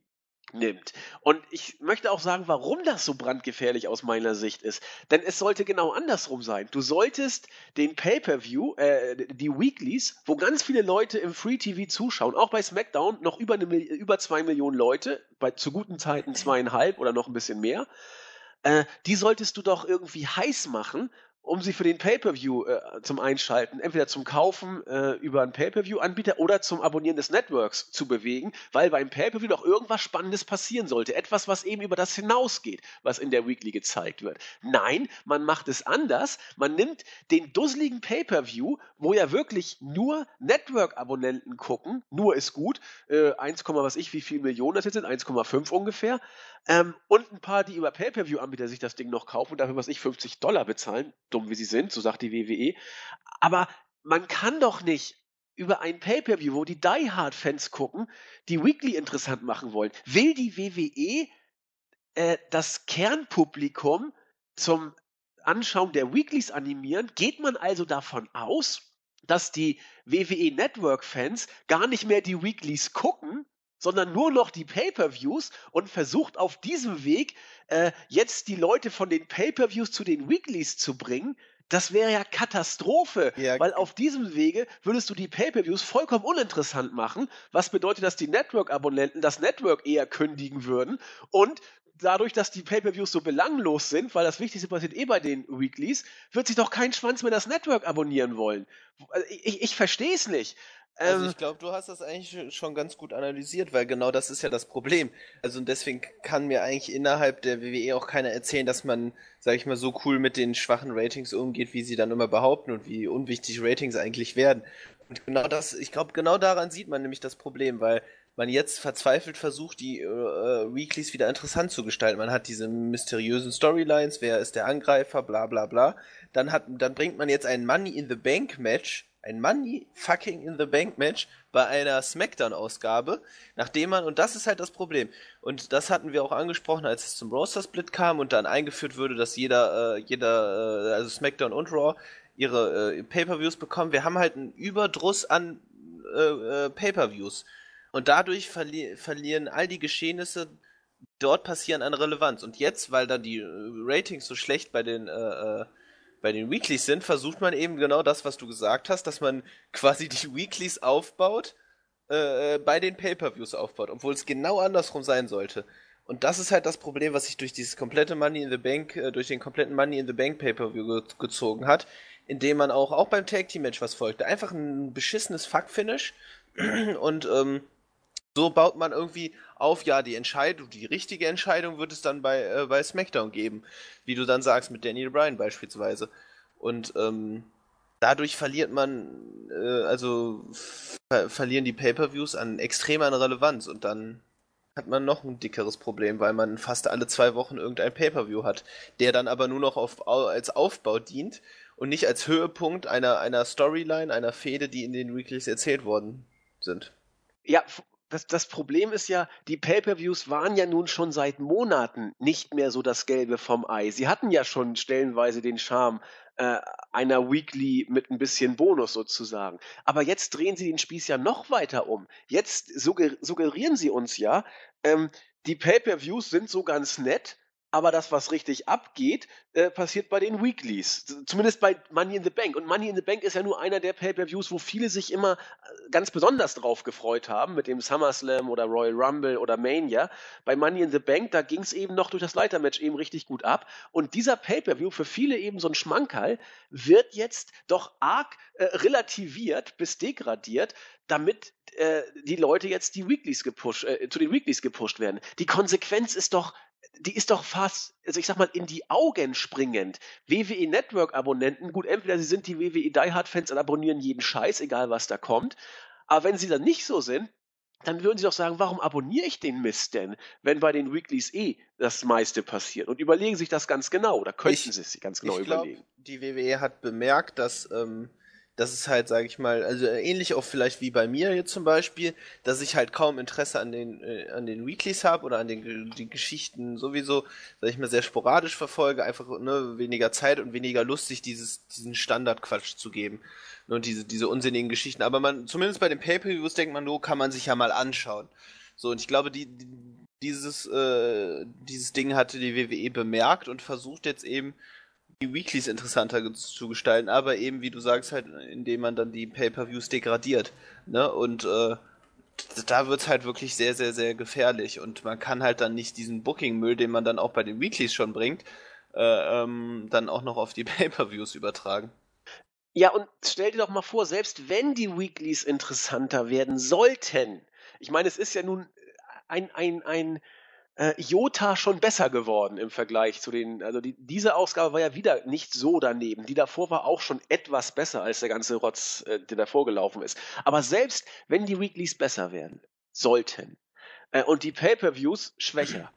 nimmt. 0.56 0.94
Und 1.22 1.42
ich 1.52 1.80
möchte 1.80 2.12
auch 2.12 2.20
sagen, 2.20 2.44
warum 2.48 2.84
das 2.84 3.06
so 3.06 3.14
brandgefährlich 3.14 3.88
aus 3.88 4.04
meiner 4.04 4.36
Sicht 4.36 4.62
ist. 4.62 4.82
Denn 5.12 5.22
es 5.22 5.38
sollte 5.40 5.66
genau 5.66 5.92
andersrum 5.92 6.42
sein. 6.42 6.68
Du 6.72 6.82
solltest 6.82 7.48
den 7.78 7.96
Pay-per-View, 7.96 8.76
äh, 8.76 9.28
die 9.28 9.50
Weeklies, 9.50 10.22
wo 10.26 10.36
ganz 10.36 10.64
viele 10.64 10.82
Leute 10.82 11.20
im 11.20 11.34
Free 11.34 11.58
TV 11.58 11.88
zuschauen, 11.88 12.36
auch 12.36 12.50
bei 12.50 12.62
SmackDown 12.62 13.22
noch 13.22 13.40
über, 13.40 13.56
eine, 13.56 13.66
über 13.66 14.18
zwei 14.18 14.44
Millionen 14.44 14.78
Leute, 14.78 15.24
bei 15.40 15.52
zu 15.52 15.72
guten 15.72 16.00
Zeiten 16.00 16.36
zweieinhalb 16.36 17.00
oder 17.00 17.14
noch 17.14 17.28
ein 17.28 17.34
bisschen 17.34 17.60
mehr, 17.60 17.88
äh, 18.64 18.86
die 19.06 19.16
solltest 19.16 19.58
du 19.58 19.62
doch 19.62 19.86
irgendwie 19.86 20.26
heiß 20.26 20.68
machen 20.68 21.12
um 21.46 21.62
sie 21.62 21.74
für 21.74 21.84
den 21.84 21.98
Pay-per-View 21.98 22.66
äh, 22.66 23.02
zum 23.02 23.20
Einschalten, 23.20 23.80
entweder 23.80 24.08
zum 24.08 24.24
Kaufen 24.24 24.86
äh, 24.88 25.12
über 25.14 25.44
einen 25.44 25.52
Pay-per-View-Anbieter 25.52 26.40
oder 26.40 26.62
zum 26.62 26.82
Abonnieren 26.82 27.16
des 27.16 27.30
Networks 27.30 27.92
zu 27.92 28.08
bewegen, 28.08 28.52
weil 28.72 28.90
beim 28.90 29.10
Pay-per-View 29.10 29.48
doch 29.48 29.64
irgendwas 29.64 30.02
Spannendes 30.02 30.44
passieren 30.44 30.88
sollte, 30.88 31.16
etwas, 31.16 31.48
was 31.48 31.64
eben 31.64 31.82
über 31.82 31.96
das 31.96 32.16
hinausgeht, 32.16 32.82
was 33.04 33.20
in 33.20 33.30
der 33.30 33.48
Weekly 33.48 33.72
gezeigt 33.72 34.24
wird. 34.24 34.40
Nein, 34.62 35.08
man 35.24 35.44
macht 35.44 35.68
es 35.68 35.86
anders. 35.86 36.40
Man 36.58 36.76
nimmt 36.76 37.04
den 37.32 37.54
dusseligen 37.54 38.02
Pay-per-View, 38.02 38.78
wo 38.98 39.14
ja 39.14 39.32
wirklich 39.32 39.78
nur 39.82 40.26
Network-Abonnenten 40.40 41.58
gucken, 41.58 42.04
nur 42.10 42.36
ist 42.36 42.54
gut, 42.54 42.80
äh, 43.08 43.34
1, 43.34 43.64
was 43.66 43.96
ich, 43.96 44.14
wie 44.14 44.22
viel 44.22 44.40
Millionen 44.40 44.76
das 44.76 44.86
jetzt 44.86 44.96
sind, 44.96 45.06
1,5 45.06 45.72
ungefähr, 45.72 46.20
ähm, 46.68 46.96
und 47.08 47.32
ein 47.32 47.40
paar, 47.40 47.64
die 47.64 47.76
über 47.76 47.92
Pay-Per-View-Anbieter 47.92 48.68
sich 48.68 48.80
das 48.80 48.96
Ding 48.96 49.10
noch 49.10 49.28
kaufen 49.28 49.54
und 49.54 49.60
dafür, 49.60 49.76
was 49.76 49.88
ich, 49.88 50.00
50 50.00 50.40
Dollar 50.40 50.66
bezahlen, 50.66 51.14
dumm 51.36 51.50
wie 51.50 51.56
sie 51.56 51.66
sind, 51.66 51.92
so 51.92 52.02
sagt 52.02 52.22
die 52.22 52.32
WWE. 52.32 52.74
Aber 53.42 53.68
man 54.04 54.28
kann 54.28 54.60
doch 54.60 54.82
nicht 54.82 55.18
über 55.56 55.82
ein 55.82 56.00
Pay-Per-View, 56.00 56.54
wo 56.54 56.66
die 56.66 56.80
Die 56.80 57.12
Hard-Fans 57.12 57.72
gucken, 57.72 58.10
die 58.50 58.64
Weekly 58.64 58.96
interessant 58.96 59.44
machen 59.44 59.74
wollen. 59.74 59.92
Will 60.06 60.34
die 60.34 60.58
WWE 60.58 61.28
äh, 62.16 62.38
das 62.52 62.86
Kernpublikum 62.86 64.14
zum 64.56 64.94
Anschauen 65.44 65.92
der 65.92 66.14
Weeklies 66.14 66.52
animieren? 66.52 67.12
Geht 67.16 67.40
man 67.40 67.56
also 67.56 67.86
davon 67.86 68.30
aus, 68.34 68.82
dass 69.24 69.52
die 69.52 69.80
WWE 70.06 70.54
Network-Fans 70.56 71.48
gar 71.68 71.88
nicht 71.88 72.06
mehr 72.06 72.22
die 72.22 72.42
Weeklies 72.42 72.94
gucken, 72.94 73.46
sondern 73.86 74.14
nur 74.14 74.32
noch 74.32 74.50
die 74.50 74.66
Pay-per-Views 74.66 75.52
und 75.70 75.92
versucht 75.92 76.40
auf 76.40 76.60
diesem 76.60 77.04
Weg 77.06 77.36
äh, 77.68 77.92
jetzt 78.10 78.48
die 78.48 78.56
Leute 78.56 78.90
von 78.90 79.12
den 79.12 79.28
Pay-per-Views 79.28 79.92
zu 79.92 80.04
den 80.04 80.28
Weeklies 80.28 80.76
zu 80.76 80.98
bringen. 80.98 81.38
Das 81.70 81.94
wäre 81.94 82.12
ja 82.12 82.24
Katastrophe, 82.24 83.32
ja. 83.38 83.60
weil 83.60 83.76
auf 83.76 83.94
diesem 83.94 84.34
Wege 84.34 84.66
würdest 84.82 85.08
du 85.12 85.14
die 85.14 85.28
Pay-per-Views 85.28 85.84
vollkommen 85.84 86.26
uninteressant 86.26 86.94
machen, 86.94 87.30
was 87.52 87.70
bedeutet, 87.70 88.04
dass 88.04 88.16
die 88.16 88.28
Network-Abonnenten 88.28 89.22
das 89.22 89.40
Network 89.40 89.86
eher 89.86 90.08
kündigen 90.08 90.64
würden 90.66 90.98
und 91.30 91.62
dadurch, 92.02 92.34
dass 92.34 92.50
die 92.50 92.64
Pay-per-Views 92.64 93.12
so 93.12 93.22
belanglos 93.22 93.90
sind, 93.90 94.16
weil 94.16 94.26
das 94.26 94.40
Wichtigste 94.40 94.68
passiert 94.68 94.96
eh 94.96 95.06
bei 95.06 95.20
den 95.20 95.46
Weeklies, 95.48 96.06
wird 96.32 96.48
sich 96.48 96.56
doch 96.56 96.72
kein 96.72 96.92
Schwanz 96.92 97.22
mehr 97.22 97.32
das 97.32 97.46
Network 97.46 97.88
abonnieren 97.88 98.36
wollen. 98.36 98.66
Ich, 99.30 99.62
ich 99.62 99.76
verstehe 99.76 100.16
es 100.16 100.28
nicht. 100.28 100.58
Also 100.98 101.24
ähm, 101.24 101.30
ich 101.30 101.38
glaube, 101.38 101.60
du 101.60 101.72
hast 101.72 101.90
das 101.90 102.02
eigentlich 102.02 102.56
schon 102.56 102.74
ganz 102.74 102.98
gut 102.98 103.12
analysiert, 103.12 103.74
weil 103.74 103.86
genau 103.86 104.12
das 104.12 104.30
ist 104.30 104.42
ja 104.42 104.50
das 104.50 104.66
Problem. 104.66 105.10
Also 105.42 105.60
und 105.60 105.68
deswegen 105.68 106.02
kann 106.24 106.48
mir 106.48 106.64
eigentlich 106.64 106.94
innerhalb 106.94 107.42
der 107.42 107.62
WWE 107.62 107.96
auch 107.96 108.08
keiner 108.08 108.30
erzählen, 108.30 108.66
dass 108.66 108.84
man, 108.84 109.12
sag 109.40 109.56
ich 109.56 109.66
mal, 109.66 109.76
so 109.76 110.00
cool 110.06 110.20
mit 110.20 110.38
den 110.38 110.56
schwachen 110.56 110.92
Ratings 110.92 111.34
umgeht, 111.34 111.74
wie 111.74 111.84
sie 111.84 111.96
dann 111.96 112.12
immer 112.12 112.28
behaupten 112.28 112.72
und 112.72 112.88
wie 112.88 113.08
unwichtig 113.08 113.62
Ratings 113.62 113.96
eigentlich 113.96 114.36
werden. 114.36 114.64
Und 115.10 115.26
genau 115.26 115.48
das, 115.48 115.74
ich 115.74 115.92
glaube, 115.92 116.14
genau 116.14 116.38
daran 116.38 116.72
sieht 116.72 116.88
man 116.88 117.02
nämlich 117.02 117.20
das 117.20 117.36
Problem, 117.36 117.80
weil 117.80 118.02
man 118.38 118.50
jetzt 118.50 118.80
verzweifelt 118.80 119.38
versucht, 119.38 119.80
die 119.80 120.02
äh, 120.02 120.08
Weeklies 120.08 121.14
wieder 121.14 121.30
interessant 121.30 121.72
zu 121.72 121.84
gestalten. 121.86 122.18
Man 122.18 122.32
hat 122.32 122.48
diese 122.48 122.68
mysteriösen 122.68 123.52
Storylines, 123.52 124.22
wer 124.22 124.40
ist 124.40 124.56
der 124.56 124.66
Angreifer, 124.66 125.24
bla 125.24 125.46
bla 125.48 125.68
bla. 125.68 125.96
Dann 126.34 126.52
hat, 126.52 126.66
dann 126.68 126.96
bringt 126.96 127.18
man 127.18 127.30
jetzt 127.30 127.46
ein 127.46 127.66
Money 127.66 127.92
in 127.92 128.10
the 128.10 128.16
Bank 128.16 128.60
Match 128.60 129.08
ein 129.26 129.42
Money 129.42 129.88
fucking 129.94 130.44
in 130.44 130.58
the 130.58 130.66
Bank 130.66 130.98
Match 130.98 131.28
bei 131.52 131.66
einer 131.66 132.02
Smackdown-Ausgabe, 132.02 133.22
nachdem 133.56 133.90
man, 133.90 134.06
und 134.06 134.20
das 134.20 134.36
ist 134.36 134.46
halt 134.46 134.60
das 134.60 134.72
Problem, 134.72 135.10
und 135.42 135.74
das 135.74 135.90
hatten 135.90 136.14
wir 136.14 136.24
auch 136.24 136.32
angesprochen, 136.32 136.86
als 136.86 137.06
es 137.06 137.16
zum 137.16 137.32
Roster-Split 137.32 137.92
kam 137.92 138.20
und 138.20 138.34
dann 138.34 138.46
eingeführt 138.46 138.98
wurde, 138.98 139.16
dass 139.16 139.36
jeder, 139.36 139.96
äh, 139.96 140.00
jeder, 140.00 140.92
äh, 140.92 140.94
also 140.94 141.10
Smackdown 141.10 141.54
und 141.54 141.72
Raw 141.72 141.96
ihre 142.36 142.96
äh, 142.96 143.04
Pay-Per-Views 143.04 143.56
bekommen. 143.58 143.92
Wir 143.92 144.04
haben 144.04 144.18
halt 144.18 144.36
einen 144.36 144.54
Überdruss 144.54 145.26
an 145.26 145.60
äh, 146.14 146.66
äh, 146.66 146.70
Pay-Per-Views. 146.70 147.46
Und 147.92 148.10
dadurch 148.10 148.50
verli 148.50 148.96
verlieren 148.98 149.48
all 149.48 149.68
die 149.68 149.80
Geschehnisse, 149.80 150.50
dort 151.20 151.44
passieren 151.44 151.82
an 151.82 151.94
Relevanz. 151.94 152.44
Und 152.44 152.58
jetzt, 152.58 152.92
weil 152.92 153.08
da 153.08 153.18
die 153.18 153.40
äh, 153.40 153.46
Ratings 153.48 154.28
so 154.28 154.36
schlecht 154.36 154.72
bei 154.72 154.84
den 154.84 155.08
äh, 155.08 155.12
äh 155.12 155.66
bei 156.26 156.32
den 156.32 156.50
Weeklies 156.50 156.88
sind, 156.88 157.04
versucht 157.04 157.40
man 157.40 157.54
eben 157.54 157.78
genau 157.78 158.02
das, 158.02 158.26
was 158.26 158.36
du 158.36 158.48
gesagt 158.48 158.90
hast, 158.90 159.04
dass 159.04 159.22
man 159.22 159.44
quasi 159.72 160.10
die 160.10 160.34
Weeklies 160.34 160.80
aufbaut, 160.80 161.54
äh, 162.10 162.56
äh, 162.56 162.58
bei 162.58 162.80
den 162.80 162.96
Pay-Per-Views 162.96 163.54
aufbaut, 163.54 163.92
obwohl 163.92 164.16
es 164.16 164.26
genau 164.26 164.60
andersrum 164.60 165.04
sein 165.04 165.28
sollte. 165.28 165.66
Und 166.08 166.24
das 166.24 166.40
ist 166.40 166.52
halt 166.52 166.66
das 166.66 166.78
Problem, 166.78 167.14
was 167.14 167.28
sich 167.28 167.38
durch 167.38 167.54
dieses 167.54 167.78
komplette 167.78 168.16
Money 168.16 168.42
in 168.42 168.50
the 168.50 168.58
Bank, 168.58 168.96
äh, 168.96 169.12
durch 169.12 169.28
den 169.28 169.40
kompletten 169.40 169.76
Money 169.76 170.00
in 170.00 170.08
the 170.08 170.14
Bank 170.14 170.40
Pay-Per-View 170.40 170.88
ge 170.88 171.04
gezogen 171.20 171.68
hat, 171.68 171.86
indem 172.26 172.58
man 172.58 172.72
auch, 172.72 172.92
auch 172.92 173.10
beim 173.10 173.28
Tag 173.28 173.50
Team 173.50 173.62
Match 173.62 173.80
was 173.80 173.94
folgte. 173.94 174.26
Einfach 174.26 174.52
ein 174.52 174.94
beschissenes 174.94 175.46
Fuck-Finish 175.46 176.16
und 177.00 177.30
ähm, 177.32 177.62
so 178.36 178.50
baut 178.50 178.76
man 178.76 178.92
irgendwie 178.92 179.34
auf, 179.56 179.84
ja, 179.84 180.02
die 180.02 180.16
Entscheidung, 180.16 180.70
die 180.70 180.86
richtige 180.86 181.28
Entscheidung 181.28 181.78
wird 181.78 181.92
es 181.92 182.02
dann 182.02 182.22
bei, 182.22 182.44
äh, 182.44 182.66
bei 182.68 182.84
SmackDown 182.84 183.32
geben, 183.32 183.64
wie 184.04 184.16
du 184.16 184.26
dann 184.26 184.42
sagst 184.42 184.72
mit 184.72 184.84
Daniel 184.84 185.10
Bryan 185.10 185.38
beispielsweise. 185.38 186.10
Und 186.60 186.94
ähm, 186.98 187.44
dadurch 188.00 188.36
verliert 188.36 188.72
man, 188.72 189.50
äh, 189.50 189.84
also 189.84 190.46
ver 190.52 191.30
verlieren 191.30 191.66
die 191.66 191.74
Pay-per-Views 191.74 192.36
an 192.36 192.60
extrem 192.60 193.02
an 193.02 193.14
Relevanz 193.14 193.68
und 193.68 193.86
dann 193.86 194.20
hat 194.76 194.88
man 194.88 195.06
noch 195.06 195.24
ein 195.24 195.40
dickeres 195.40 195.78
Problem, 195.78 196.20
weil 196.20 196.34
man 196.34 196.58
fast 196.58 196.90
alle 196.90 197.08
zwei 197.08 197.34
Wochen 197.34 197.58
irgendein 197.58 197.94
Pay-per-View 197.94 198.44
hat, 198.44 198.66
der 199.00 199.14
dann 199.14 199.30
aber 199.30 199.48
nur 199.48 199.62
noch 199.62 199.78
auf, 199.78 200.06
als 200.08 200.50
Aufbau 200.50 201.00
dient 201.00 201.42
und 201.78 201.88
nicht 201.88 202.08
als 202.08 202.28
Höhepunkt 202.28 202.86
einer, 202.86 203.20
einer 203.20 203.46
Storyline, 203.46 204.14
einer 204.14 204.34
Fehde, 204.34 204.68
die 204.68 204.84
in 204.84 204.92
den 204.92 205.16
Weeklies 205.16 205.48
erzählt 205.48 205.86
worden 205.86 206.26
sind. 206.60 206.92
Ja, 207.46 207.64
das, 208.16 208.28
das 208.28 208.46
Problem 208.46 208.94
ist 208.94 209.10
ja, 209.10 209.28
die 209.50 209.58
Pay-per-Views 209.58 210.30
waren 210.30 210.56
ja 210.56 210.66
nun 210.66 210.88
schon 210.88 211.12
seit 211.12 211.40
Monaten 211.40 212.14
nicht 212.18 212.54
mehr 212.54 212.72
so 212.72 212.82
das 212.82 213.06
Gelbe 213.06 213.38
vom 213.38 213.70
Ei. 213.70 213.92
Sie 213.92 214.08
hatten 214.08 214.32
ja 214.32 214.46
schon 214.46 214.78
stellenweise 214.78 215.42
den 215.42 215.60
Charme 215.60 216.00
äh, 216.38 216.60
einer 216.94 217.30
Weekly 217.30 217.86
mit 217.90 218.10
ein 218.10 218.18
bisschen 218.18 218.56
Bonus 218.56 218.94
sozusagen. 218.94 219.60
Aber 219.84 220.02
jetzt 220.02 220.30
drehen 220.30 220.56
sie 220.56 220.68
den 220.68 220.78
Spieß 220.78 221.10
ja 221.10 221.18
noch 221.18 221.50
weiter 221.50 221.90
um. 221.90 222.08
Jetzt 222.28 222.80
sugger 222.80 223.12
suggerieren 223.20 223.76
sie 223.76 223.90
uns 223.90 224.18
ja, 224.18 224.46
ähm, 224.86 225.10
die 225.46 225.56
Pay-per-Views 225.56 226.30
sind 226.30 226.50
so 226.50 226.64
ganz 226.64 226.98
nett, 226.98 227.38
aber 227.76 227.92
das, 227.92 228.10
was 228.10 228.32
richtig 228.32 228.70
abgeht, 228.70 229.28
äh, 229.52 229.70
passiert 229.70 230.08
bei 230.08 230.22
den 230.22 230.42
Weeklies. 230.42 231.14
Zumindest 231.26 231.60
bei 231.60 231.76
Money 231.92 232.16
in 232.16 232.24
the 232.24 232.30
Bank. 232.30 232.56
Und 232.56 232.66
Money 232.66 232.88
in 232.88 232.96
the 232.96 233.02
Bank 233.02 233.22
ist 233.22 233.34
ja 233.34 233.44
nur 233.44 233.60
einer 233.60 233.82
der 233.82 233.92
Pay-Per-Views, 233.92 234.50
wo 234.50 234.60
viele 234.60 234.90
sich 234.90 235.12
immer 235.12 235.34
äh, 235.34 235.90
ganz 235.92 236.10
besonders 236.10 236.54
drauf 236.54 236.84
gefreut 236.84 237.28
haben, 237.28 237.54
mit 237.54 237.68
dem 237.68 237.82
SummerSlam 237.82 238.50
oder 238.50 238.64
Royal 238.64 238.94
Rumble 238.94 239.38
oder 239.38 239.58
Mania. 239.58 240.10
Bei 240.46 240.56
Money 240.56 240.84
in 240.84 240.92
the 240.92 241.00
Bank, 241.00 241.32
da 241.32 241.42
ging 241.42 241.64
es 241.64 241.74
eben 241.74 241.96
noch 241.96 242.10
durch 242.10 242.22
das 242.22 242.34
Leitermatch 242.34 242.80
eben 242.80 242.96
richtig 242.96 243.26
gut 243.26 243.44
ab. 243.44 243.68
Und 243.92 244.14
dieser 244.14 244.38
Pay-Per-View, 244.38 244.90
für 244.90 245.04
viele 245.04 245.38
eben 245.38 245.60
so 245.60 245.68
ein 245.68 245.76
Schmankerl, 245.76 246.40
wird 246.70 247.14
jetzt 247.14 247.52
doch 247.68 247.92
arg 248.00 248.38
äh, 248.54 248.64
relativiert 248.64 249.76
bis 249.76 249.98
degradiert, 249.98 250.76
damit 251.08 251.54
äh, 251.76 252.04
die 252.24 252.38
Leute 252.38 252.70
jetzt 252.70 252.96
die 252.96 253.08
Weeklies 253.10 253.44
gepusht, 253.44 253.84
äh, 253.84 254.08
zu 254.10 254.18
den 254.18 254.32
Weeklies 254.32 254.62
gepusht 254.62 255.02
werden. 255.02 255.20
Die 255.40 255.46
Konsequenz 255.46 256.16
ist 256.16 256.34
doch 256.34 256.54
die 257.00 257.16
ist 257.16 257.32
doch 257.32 257.44
fast, 257.44 257.96
also 258.06 258.20
ich 258.20 258.26
sag 258.26 258.38
mal, 258.38 258.50
in 258.54 258.66
die 258.66 258.90
Augen 258.90 259.34
springend. 259.34 260.00
WWE 260.28 260.68
Network 260.68 261.14
Abonnenten, 261.14 261.72
gut, 261.72 261.86
entweder 261.86 262.18
sie 262.18 262.26
sind 262.26 262.48
die 262.48 262.60
WWE 262.60 262.92
Die 262.92 263.14
Hard 263.14 263.28
Fans 263.28 263.52
und 263.52 263.58
abonnieren 263.58 264.00
jeden 264.00 264.22
Scheiß, 264.22 264.62
egal 264.62 264.90
was 264.90 265.08
da 265.08 265.18
kommt. 265.18 265.56
Aber 266.08 266.24
wenn 266.24 266.38
sie 266.38 266.48
dann 266.48 266.62
nicht 266.62 266.86
so 266.86 267.02
sind, 267.02 267.30
dann 267.84 268.04
würden 268.04 268.18
sie 268.18 268.24
doch 268.24 268.34
sagen, 268.34 268.60
warum 268.60 268.80
abonniere 268.80 269.28
ich 269.28 269.40
den 269.40 269.62
Mist 269.62 269.94
denn, 269.94 270.16
wenn 270.42 270.60
bei 270.60 270.72
den 270.72 270.94
Weeklies 270.94 271.34
eh 271.34 271.58
das 271.78 272.04
meiste 272.04 272.42
passiert? 272.42 272.88
Und 272.88 273.00
überlegen 273.00 273.36
sich 273.36 273.50
das 273.50 273.68
ganz 273.68 273.92
genau, 273.92 274.18
oder 274.18 274.34
könnten 274.34 274.54
ich, 274.54 274.76
sie 274.76 274.82
es 274.82 274.92
sich 274.92 275.02
ganz 275.02 275.22
genau 275.22 275.40
ich 275.40 275.46
glaub, 275.46 275.66
überlegen. 275.66 275.86
Die 275.98 276.22
WWE 276.22 276.60
hat 276.60 276.82
bemerkt, 276.82 277.38
dass 277.40 277.70
ähm, 277.72 278.10
das 278.56 278.72
ist 278.74 278.88
halt, 278.88 279.08
sage 279.08 279.28
ich 279.28 279.38
mal, 279.38 279.64
also 279.64 279.86
ähnlich 279.86 280.34
auch 280.34 280.44
vielleicht 280.44 280.80
wie 280.80 280.92
bei 280.92 281.08
mir 281.08 281.36
jetzt 281.36 281.52
zum 281.52 281.66
Beispiel, 281.66 282.14
dass 282.44 282.62
ich 282.62 282.76
halt 282.76 282.94
kaum 282.94 283.20
Interesse 283.20 283.60
an 283.60 283.72
den 283.72 284.02
äh, 284.02 284.30
an 284.30 284.46
den 284.46 284.66
Weeklies 284.66 285.04
habe 285.04 285.26
oder 285.26 285.40
an 285.40 285.48
den 285.48 285.92
die 285.92 286.10
Geschichten 286.10 286.78
sowieso, 286.78 287.26
sag 287.60 287.70
ich 287.70 287.78
mal, 287.78 287.90
sehr 287.90 288.02
sporadisch 288.02 288.56
verfolge, 288.56 289.04
einfach 289.04 289.28
ne, 289.40 289.78
weniger 289.78 290.12
Zeit 290.12 290.40
und 290.40 290.54
weniger 290.54 290.86
lustig 290.86 291.22
dieses 291.22 291.68
diesen 291.68 291.96
Standardquatsch 291.96 292.78
zu 292.78 292.92
geben 292.92 293.20
und 293.68 293.86
diese 293.86 294.06
diese 294.06 294.30
unsinnigen 294.30 294.70
Geschichten. 294.70 295.04
Aber 295.04 295.20
man 295.20 295.48
zumindest 295.48 295.82
bei 295.82 295.90
den 295.90 296.00
Pay-per-Views 296.00 296.54
denkt 296.54 296.74
man, 296.74 296.86
nur 296.86 297.02
kann 297.02 297.18
man 297.18 297.32
sich 297.32 297.48
ja 297.48 297.56
mal 297.56 297.72
anschauen. 297.72 298.30
So 298.78 298.90
und 298.90 299.02
ich 299.02 299.08
glaube, 299.08 299.32
die, 299.32 299.48
die 299.48 299.68
dieses 300.22 300.66
äh, 300.66 301.46
dieses 301.68 301.94
Ding 301.94 302.16
hatte 302.16 302.40
die 302.40 302.56
WWE 302.56 302.90
bemerkt 302.90 303.50
und 303.50 303.62
versucht 303.62 304.06
jetzt 304.06 304.24
eben 304.24 304.54
die 305.22 305.34
Weeklies 305.34 305.68
interessanter 305.68 306.34
zu 306.34 306.68
gestalten, 306.68 307.10
aber 307.10 307.38
eben, 307.38 307.62
wie 307.62 307.72
du 307.72 307.80
sagst, 307.80 308.12
halt, 308.12 308.28
indem 308.50 308.82
man 308.82 308.96
dann 308.96 309.12
die 309.12 309.28
Pay-Per-Views 309.28 309.90
degradiert. 309.90 310.52
Ne? 310.86 311.12
Und 311.12 311.46
äh, 311.46 311.76
da 312.66 312.88
wird's 312.88 313.08
halt 313.08 313.24
wirklich 313.24 313.56
sehr, 313.56 313.74
sehr, 313.74 313.94
sehr 313.94 314.16
gefährlich. 314.16 314.80
Und 314.80 315.04
man 315.04 315.20
kann 315.20 315.44
halt 315.44 315.62
dann 315.62 315.74
nicht 315.74 315.98
diesen 315.98 316.24
Booking-Müll, 316.24 316.76
den 316.76 316.92
man 316.92 317.06
dann 317.06 317.20
auch 317.20 317.32
bei 317.32 317.44
den 317.44 317.60
Weeklies 317.60 317.94
schon 317.94 318.14
bringt, 318.14 318.44
äh, 318.94 319.44
ähm, 319.44 319.88
dann 319.90 320.10
auch 320.10 320.22
noch 320.22 320.38
auf 320.38 320.54
die 320.54 320.64
Pay-Per-Views 320.66 321.36
übertragen. 321.36 321.92
Ja, 322.74 322.90
und 322.92 323.08
stell 323.24 323.52
dir 323.52 323.60
doch 323.60 323.70
mal 323.70 323.82
vor, 323.82 324.06
selbst 324.06 324.50
wenn 324.50 324.74
die 324.74 324.98
Weeklies 324.98 325.44
interessanter 325.44 326.30
werden 326.30 326.60
sollten, 326.60 327.42
ich 327.80 327.90
meine, 327.90 328.08
es 328.08 328.18
ist 328.18 328.34
ja 328.34 328.44
nun 328.44 328.68
ein, 329.28 329.50
ein, 329.54 329.82
ein 329.84 330.20
äh, 330.76 330.94
Jota 330.98 331.56
schon 331.56 331.80
besser 331.80 332.10
geworden 332.10 332.58
im 332.58 332.70
Vergleich 332.70 333.22
zu 333.22 333.32
den, 333.32 333.64
also 333.64 333.82
die, 333.82 333.96
diese 333.98 334.36
Ausgabe 334.36 334.74
war 334.74 334.82
ja 334.82 334.94
wieder 334.94 335.26
nicht 335.26 335.54
so 335.54 335.80
daneben. 335.80 336.26
Die 336.26 336.34
davor 336.34 336.70
war 336.70 336.86
auch 336.86 337.02
schon 337.02 337.22
etwas 337.30 337.74
besser 337.74 338.02
als 338.04 338.20
der 338.20 338.30
ganze 338.30 338.56
Rotz, 338.56 339.04
äh, 339.08 339.20
der 339.20 339.38
davor 339.38 339.66
gelaufen 339.66 340.02
ist. 340.02 340.18
Aber 340.44 340.62
selbst 340.62 341.06
wenn 341.28 341.46
die 341.46 341.60
Weeklies 341.60 341.98
besser 341.98 342.32
werden 342.32 342.62
sollten 342.92 343.58
äh, 344.12 344.24
und 344.24 344.44
die 344.44 344.52
Pay-per-Views 344.52 345.34
schwächer, 345.38 345.92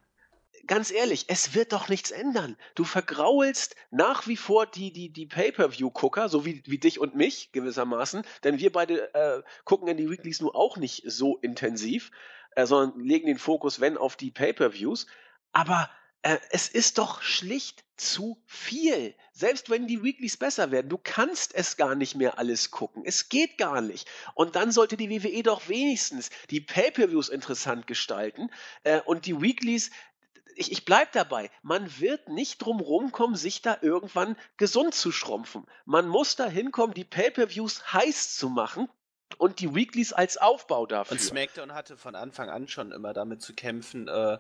ganz 0.67 0.93
ehrlich, 0.93 1.25
es 1.29 1.55
wird 1.55 1.73
doch 1.73 1.89
nichts 1.89 2.13
ändern. 2.13 2.57
Du 2.77 2.85
vergraulst 2.85 3.75
nach 3.91 4.29
wie 4.29 4.37
vor 4.37 4.67
die, 4.67 4.93
die, 4.93 5.13
die 5.13 5.27
Pay-Per-View-Gucker, 5.27 6.29
so 6.29 6.45
wie, 6.45 6.63
wie 6.67 6.79
dich 6.79 7.01
und 7.01 7.17
mich 7.17 7.51
gewissermaßen, 7.51 8.23
denn 8.45 8.59
wir 8.59 8.71
beide 8.71 9.13
äh, 9.15 9.43
gucken 9.65 9.89
in 9.89 9.97
die 9.97 10.11
Weeklies 10.11 10.41
nur 10.41 10.55
auch 10.55 10.77
nicht 10.77 11.03
so 11.07 11.39
intensiv 11.39 12.13
äh, 12.59 12.67
sondern 12.67 12.99
legen 12.99 13.29
den 13.29 13.39
Fokus, 13.39 13.79
wenn, 13.79 13.97
auf 13.97 14.17
die 14.17 14.33
Pay-per-Views. 14.33 15.07
Aber 15.53 15.89
äh, 16.23 16.39
es 16.51 16.69
ist 16.69 16.99
doch 16.99 17.23
schlicht 17.23 17.85
zu 17.97 18.43
viel. 18.47 19.15
Selbst 19.33 19.71
wenn 19.71 19.87
die 19.87 20.03
Weeklies 20.03 20.37
besser 20.37 20.73
werden, 20.73 20.89
du 20.89 20.99
kannst 20.99 21.55
es 21.55 21.77
gar 21.77 21.95
nicht 21.95 22.17
mehr 22.17 22.37
alles 22.37 22.73
gucken. 22.73 23.05
Es 23.07 23.29
geht 23.29 23.59
gar 23.59 23.81
nicht. 23.81 24.11
Und 24.35 24.57
dann 24.57 24.73
sollte 24.73 24.97
die 24.97 25.09
WWE 25.09 25.45
doch 25.45 25.69
wenigstens 25.69 26.31
die 26.51 26.61
Pay-per-Views 26.61 27.29
interessant 27.29 27.87
gestalten 27.87 28.51
äh, 28.83 29.01
und 29.03 29.27
die 29.27 29.41
Weeklies 29.41 29.93
ich, 30.57 30.73
ich 30.73 30.85
bleib 30.85 31.13
dabei. 31.13 31.53
Man 31.63 32.01
wird 32.01 32.29
nicht 32.29 32.59
drum 32.59 32.81
rumkommen, 32.81 33.37
sich 33.37 33.63
da 33.63 33.79
irgendwann 33.81 34.35
gesund 34.57 34.93
zu 34.93 35.13
schrumpfen. 35.13 35.65
Man 35.85 36.09
muss 36.09 36.35
da 36.35 36.49
hinkommen, 36.49 36.95
die 36.95 37.05
Pay-per-Views 37.05 37.93
heiß 37.93 38.35
zu 38.35 38.49
machen 38.49 38.89
und 39.37 39.61
die 39.61 39.75
Weeklies 39.75 40.13
als 40.13 40.39
Aufbau 40.39 40.87
dafür. 40.87 41.13
Und 41.13 41.21
SmackDown 41.21 41.75
hatte 41.75 41.97
von 41.97 42.15
Anfang 42.15 42.49
an 42.49 42.69
schon 42.69 42.93
immer 42.93 43.13
damit 43.13 43.43
zu 43.43 43.55
kämpfen, 43.55 44.09
äh, 44.09 44.39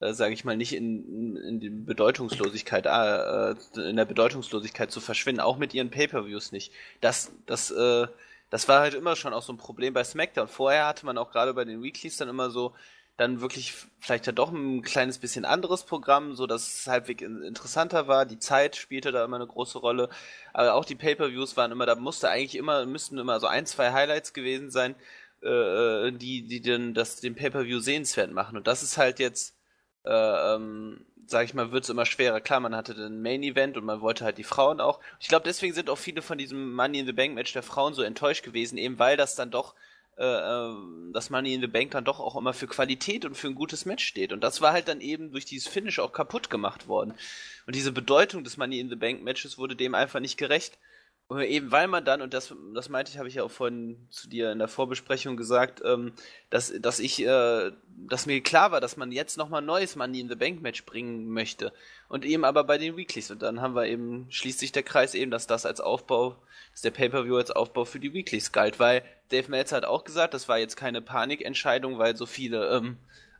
äh, 0.00 0.12
sage 0.12 0.34
ich 0.34 0.44
mal, 0.44 0.56
nicht 0.56 0.72
in, 0.72 1.36
in 1.36 1.60
die 1.60 1.70
Bedeutungslosigkeit, 1.70 2.86
äh, 2.86 3.50
äh, 3.50 3.88
in 3.88 3.96
der 3.96 4.04
Bedeutungslosigkeit 4.04 4.90
zu 4.90 5.00
verschwinden, 5.00 5.40
auch 5.40 5.58
mit 5.58 5.74
ihren 5.74 5.90
Pay-per-Views 5.90 6.52
nicht. 6.52 6.72
Das, 7.00 7.32
das, 7.46 7.70
äh, 7.70 8.06
das 8.50 8.68
war 8.68 8.80
halt 8.80 8.94
immer 8.94 9.16
schon 9.16 9.34
auch 9.34 9.42
so 9.42 9.52
ein 9.52 9.58
Problem 9.58 9.94
bei 9.94 10.04
SmackDown. 10.04 10.48
Vorher 10.48 10.86
hatte 10.86 11.06
man 11.06 11.18
auch 11.18 11.30
gerade 11.30 11.54
bei 11.54 11.64
den 11.64 11.82
Weeklies 11.82 12.16
dann 12.16 12.28
immer 12.28 12.50
so 12.50 12.74
dann 13.16 13.40
wirklich 13.40 13.72
vielleicht 14.00 14.26
ja 14.26 14.32
doch 14.32 14.50
ein 14.50 14.82
kleines 14.82 15.18
bisschen 15.18 15.44
anderes 15.44 15.84
Programm, 15.84 16.34
so 16.34 16.46
dass 16.46 16.80
es 16.80 16.86
halbwegs 16.88 17.22
interessanter 17.22 18.08
war. 18.08 18.26
Die 18.26 18.38
Zeit 18.38 18.74
spielte 18.76 19.12
da 19.12 19.24
immer 19.24 19.36
eine 19.36 19.46
große 19.46 19.78
Rolle, 19.78 20.08
aber 20.52 20.74
auch 20.74 20.84
die 20.84 20.96
Pay-per-Views 20.96 21.56
waren 21.56 21.70
immer, 21.70 21.86
da 21.86 21.94
musste 21.94 22.28
eigentlich 22.28 22.56
immer, 22.56 22.86
müssten 22.86 23.18
immer 23.18 23.38
so 23.38 23.46
ein, 23.46 23.66
zwei 23.66 23.92
Highlights 23.92 24.32
gewesen 24.32 24.70
sein, 24.70 24.96
äh, 25.42 26.08
äh 26.08 26.12
die, 26.12 26.46
die 26.46 26.60
dann 26.60 26.94
das 26.94 27.20
den 27.20 27.36
Pay-per-View 27.36 27.78
sehenswert 27.78 28.32
machen. 28.32 28.56
Und 28.56 28.66
das 28.66 28.82
ist 28.82 28.98
halt 28.98 29.20
jetzt, 29.20 29.56
äh, 30.04 30.10
ähm, 30.54 31.06
sag 31.26 31.44
ich 31.44 31.54
mal, 31.54 31.70
wird 31.70 31.84
es 31.84 31.90
immer 31.90 32.06
schwerer. 32.06 32.40
Klar, 32.40 32.60
man 32.60 32.74
hatte 32.74 32.94
den 32.94 33.22
Main-Event 33.22 33.76
und 33.76 33.84
man 33.84 34.00
wollte 34.00 34.24
halt 34.24 34.38
die 34.38 34.44
Frauen 34.44 34.80
auch. 34.80 34.98
Ich 35.20 35.28
glaube, 35.28 35.44
deswegen 35.44 35.72
sind 35.72 35.88
auch 35.88 35.98
viele 35.98 36.20
von 36.20 36.36
diesem 36.36 36.74
Money 36.74 36.98
in 36.98 37.06
the 37.06 37.12
Bank 37.12 37.34
Match 37.34 37.52
der 37.52 37.62
Frauen 37.62 37.94
so 37.94 38.02
enttäuscht 38.02 38.44
gewesen, 38.44 38.76
eben 38.76 38.98
weil 38.98 39.16
das 39.16 39.36
dann 39.36 39.52
doch 39.52 39.74
dass 40.16 41.30
Money 41.30 41.54
in 41.54 41.60
the 41.60 41.66
Bank 41.66 41.90
dann 41.92 42.04
doch 42.04 42.20
auch 42.20 42.36
immer 42.36 42.52
für 42.52 42.66
Qualität 42.66 43.24
und 43.24 43.36
für 43.36 43.48
ein 43.48 43.54
gutes 43.54 43.84
Match 43.84 44.04
steht. 44.04 44.32
Und 44.32 44.42
das 44.42 44.60
war 44.60 44.72
halt 44.72 44.88
dann 44.88 45.00
eben 45.00 45.32
durch 45.32 45.44
dieses 45.44 45.68
Finish 45.68 45.98
auch 45.98 46.12
kaputt 46.12 46.50
gemacht 46.50 46.86
worden. 46.86 47.14
Und 47.66 47.74
diese 47.74 47.92
Bedeutung 47.92 48.44
des 48.44 48.56
Money 48.56 48.78
in 48.78 48.88
the 48.88 48.96
Bank 48.96 49.22
Matches 49.22 49.58
wurde 49.58 49.76
dem 49.76 49.94
einfach 49.94 50.20
nicht 50.20 50.36
gerecht. 50.36 50.78
Eben 51.30 51.72
weil 51.72 51.88
man 51.88 52.04
dann, 52.04 52.20
und 52.20 52.34
das, 52.34 52.54
das 52.74 52.90
meinte 52.90 53.10
ich, 53.10 53.16
habe 53.16 53.28
ich 53.28 53.36
ja 53.36 53.44
auch 53.44 53.50
vorhin 53.50 53.96
zu 54.10 54.28
dir 54.28 54.52
in 54.52 54.58
der 54.58 54.68
Vorbesprechung 54.68 55.38
gesagt, 55.38 55.80
ähm, 55.82 56.12
dass, 56.50 56.72
dass 56.80 57.00
ich, 57.00 57.24
äh, 57.24 57.72
dass 58.06 58.26
mir 58.26 58.42
klar 58.42 58.72
war, 58.72 58.80
dass 58.82 58.98
man 58.98 59.10
jetzt 59.10 59.38
nochmal 59.38 59.62
ein 59.62 59.66
neues 59.66 59.96
Money 59.96 60.20
in 60.20 60.28
the 60.28 60.34
Bank 60.34 60.60
Match 60.60 60.84
bringen 60.84 61.30
möchte. 61.30 61.72
Und 62.08 62.26
eben 62.26 62.44
aber 62.44 62.64
bei 62.64 62.76
den 62.76 62.98
Weeklies. 62.98 63.30
Und 63.30 63.40
dann 63.40 63.62
haben 63.62 63.74
wir 63.74 63.86
eben, 63.86 64.26
schließt 64.28 64.58
sich 64.58 64.72
der 64.72 64.82
Kreis 64.82 65.14
eben, 65.14 65.30
dass 65.30 65.46
das 65.46 65.64
als 65.64 65.80
Aufbau, 65.80 66.36
dass 66.72 66.82
der 66.82 66.90
Pay-Per-View 66.90 67.36
als 67.36 67.50
Aufbau 67.50 67.86
für 67.86 68.00
die 68.00 68.12
Weeklies 68.12 68.52
galt. 68.52 68.78
Weil 68.78 69.02
Dave 69.34 69.50
Meltzer 69.50 69.76
hat 69.76 69.84
auch 69.84 70.04
gesagt, 70.04 70.34
das 70.34 70.48
war 70.48 70.58
jetzt 70.58 70.76
keine 70.76 71.02
Panikentscheidung, 71.02 71.98
weil 71.98 72.16
so 72.16 72.26
viele, 72.26 72.68
ähm, 72.76 72.96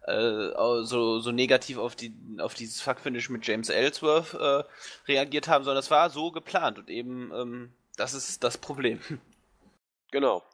äh, 0.06 0.50
so, 0.84 1.20
so 1.20 1.30
negativ 1.30 1.78
auf, 1.78 1.94
die, 1.94 2.12
auf 2.38 2.54
dieses 2.54 2.80
Fuck-Finish 2.80 3.30
mit 3.30 3.46
James 3.46 3.68
Ellsworth 3.68 4.34
äh, 4.34 4.64
reagiert 5.06 5.48
haben, 5.48 5.64
sondern 5.64 5.80
es 5.80 5.90
war 5.90 6.10
so 6.10 6.30
geplant 6.30 6.78
und 6.78 6.90
eben 6.90 7.30
ähm, 7.34 7.72
das 7.96 8.14
ist 8.14 8.42
das 8.44 8.58
Problem. 8.58 9.00
Genau. 10.10 10.44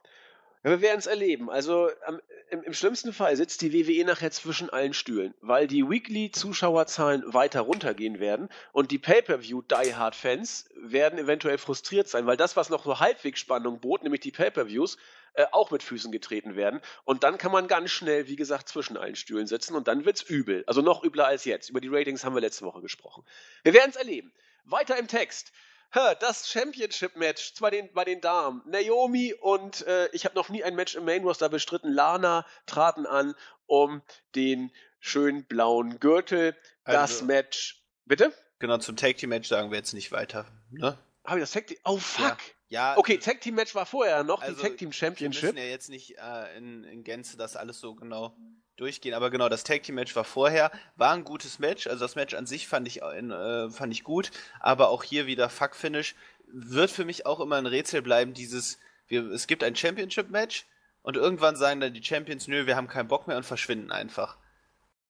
Ja, 0.63 0.71
wir 0.71 0.81
werden 0.81 0.97
es 0.97 1.05
erleben. 1.05 1.51
Also 1.51 1.89
am, 2.07 2.19
im, 2.49 2.63
im, 2.63 2.73
schlimmsten 2.73 3.13
Fall 3.13 3.35
sitzt 3.35 3.61
die 3.61 3.73
WWE 3.73 4.05
nachher 4.05 4.31
zwischen 4.31 4.69
allen 4.71 4.93
Stühlen, 4.93 5.35
weil 5.41 5.67
die 5.67 5.87
Weekly-Zuschauerzahlen 5.87 7.31
weiter 7.33 7.61
runtergehen 7.61 8.19
werden 8.19 8.49
und 8.71 8.89
die 8.89 8.97
Pay-Per-View-Die-Hard-Fans 8.97 10.69
werden 10.75 11.19
eventuell 11.19 11.59
frustriert 11.59 12.07
sein, 12.07 12.25
weil 12.25 12.37
das, 12.37 12.55
was 12.55 12.69
noch 12.69 12.83
so 12.85 12.99
halbwegs 12.99 13.39
Spannung 13.39 13.79
bot, 13.79 14.01
nämlich 14.03 14.21
die 14.21 14.31
Pay-Per-Views, 14.31 14.97
äh, 15.33 15.45
auch 15.51 15.71
mit 15.71 15.83
Füßen 15.83 16.11
getreten 16.11 16.55
werden. 16.55 16.81
Und 17.03 17.23
dann 17.23 17.37
kann 17.37 17.51
man 17.51 17.67
ganz 17.67 17.91
schnell, 17.91 18.27
wie 18.27 18.35
gesagt, 18.35 18.67
zwischen 18.67 18.97
allen 18.97 19.15
Stühlen 19.15 19.47
sitzen 19.47 19.75
und 19.75 19.87
dann 19.87 20.05
wird's 20.05 20.23
übel. 20.23 20.63
Also 20.67 20.81
noch 20.81 21.03
übler 21.03 21.27
als 21.27 21.45
jetzt. 21.45 21.69
Über 21.69 21.81
die 21.81 21.87
Ratings 21.87 22.25
haben 22.25 22.35
wir 22.35 22.41
letzte 22.41 22.65
Woche 22.65 22.81
gesprochen. 22.81 23.23
Wir 23.63 23.73
werden 23.73 23.91
es 23.91 23.95
erleben. 23.95 24.33
Weiter 24.65 24.97
im 24.97 25.07
Text. 25.07 25.51
Das 25.93 26.49
Championship-Match 26.49 27.55
bei 27.59 27.69
den, 27.69 27.91
bei 27.93 28.05
den 28.05 28.21
Damen. 28.21 28.61
Naomi 28.65 29.33
und 29.33 29.85
äh, 29.87 30.07
ich 30.13 30.23
habe 30.23 30.35
noch 30.35 30.47
nie 30.47 30.63
ein 30.63 30.75
Match 30.75 30.95
im 30.95 31.03
Main 31.03 31.23
Roster 31.23 31.49
bestritten. 31.49 31.91
Lana 31.91 32.45
traten 32.65 33.05
an 33.05 33.35
um 33.65 34.01
den 34.35 34.71
schönen 34.99 35.43
blauen 35.45 35.99
Gürtel. 35.99 36.55
Das 36.85 36.95
also, 36.95 37.25
Match. 37.25 37.83
Bitte? 38.05 38.33
Genau, 38.59 38.77
zum 38.77 38.95
Tag 38.95 39.17
Team 39.17 39.29
Match 39.29 39.49
sagen 39.49 39.71
wir 39.71 39.77
jetzt 39.77 39.93
nicht 39.93 40.11
weiter. 40.11 40.45
Ne? 40.69 40.97
Habe 41.25 41.39
ich 41.39 41.43
das 41.43 41.51
Tag 41.51 41.67
Team? 41.67 41.77
Oh 41.83 41.97
fuck! 41.97 42.23
Ja. 42.29 42.37
Ja, 42.71 42.97
okay, 42.97 43.17
Tag 43.17 43.41
Team 43.41 43.55
Match 43.55 43.75
war 43.75 43.85
vorher 43.85 44.23
noch, 44.23 44.41
also, 44.41 44.55
die 44.55 44.61
Tag 44.61 44.77
Team 44.77 44.93
Championship. 44.93 45.41
Wir 45.41 45.49
müssen 45.49 45.57
ja 45.57 45.69
jetzt 45.69 45.89
nicht 45.89 46.17
äh, 46.17 46.57
in, 46.57 46.85
in 46.85 47.03
Gänze 47.03 47.35
das 47.35 47.57
alles 47.57 47.81
so 47.81 47.95
genau 47.95 48.33
durchgehen, 48.77 49.13
aber 49.13 49.29
genau, 49.29 49.49
das 49.49 49.65
Tag 49.65 49.83
Team 49.83 49.95
Match 49.95 50.15
war 50.15 50.23
vorher, 50.23 50.71
war 50.95 51.11
ein 51.11 51.25
gutes 51.25 51.59
Match, 51.59 51.85
also 51.87 51.99
das 51.99 52.15
Match 52.15 52.33
an 52.33 52.45
sich 52.45 52.69
fand 52.69 52.87
ich, 52.87 53.01
äh, 53.01 53.69
fand 53.69 53.91
ich 53.91 54.05
gut, 54.05 54.31
aber 54.61 54.87
auch 54.87 55.03
hier 55.03 55.27
wieder 55.27 55.49
Fuck 55.49 55.75
Finish 55.75 56.15
wird 56.47 56.89
für 56.89 57.03
mich 57.03 57.25
auch 57.25 57.41
immer 57.41 57.57
ein 57.57 57.65
Rätsel 57.65 58.01
bleiben, 58.01 58.33
dieses, 58.33 58.79
wir, 59.07 59.29
es 59.31 59.47
gibt 59.47 59.65
ein 59.65 59.75
Championship 59.75 60.29
Match 60.29 60.65
und 61.01 61.17
irgendwann 61.17 61.57
sagen 61.57 61.81
dann 61.81 61.93
die 61.93 62.03
Champions, 62.03 62.47
nö, 62.47 62.67
wir 62.67 62.77
haben 62.77 62.87
keinen 62.87 63.09
Bock 63.09 63.27
mehr 63.27 63.35
und 63.35 63.45
verschwinden 63.45 63.91
einfach. 63.91 64.37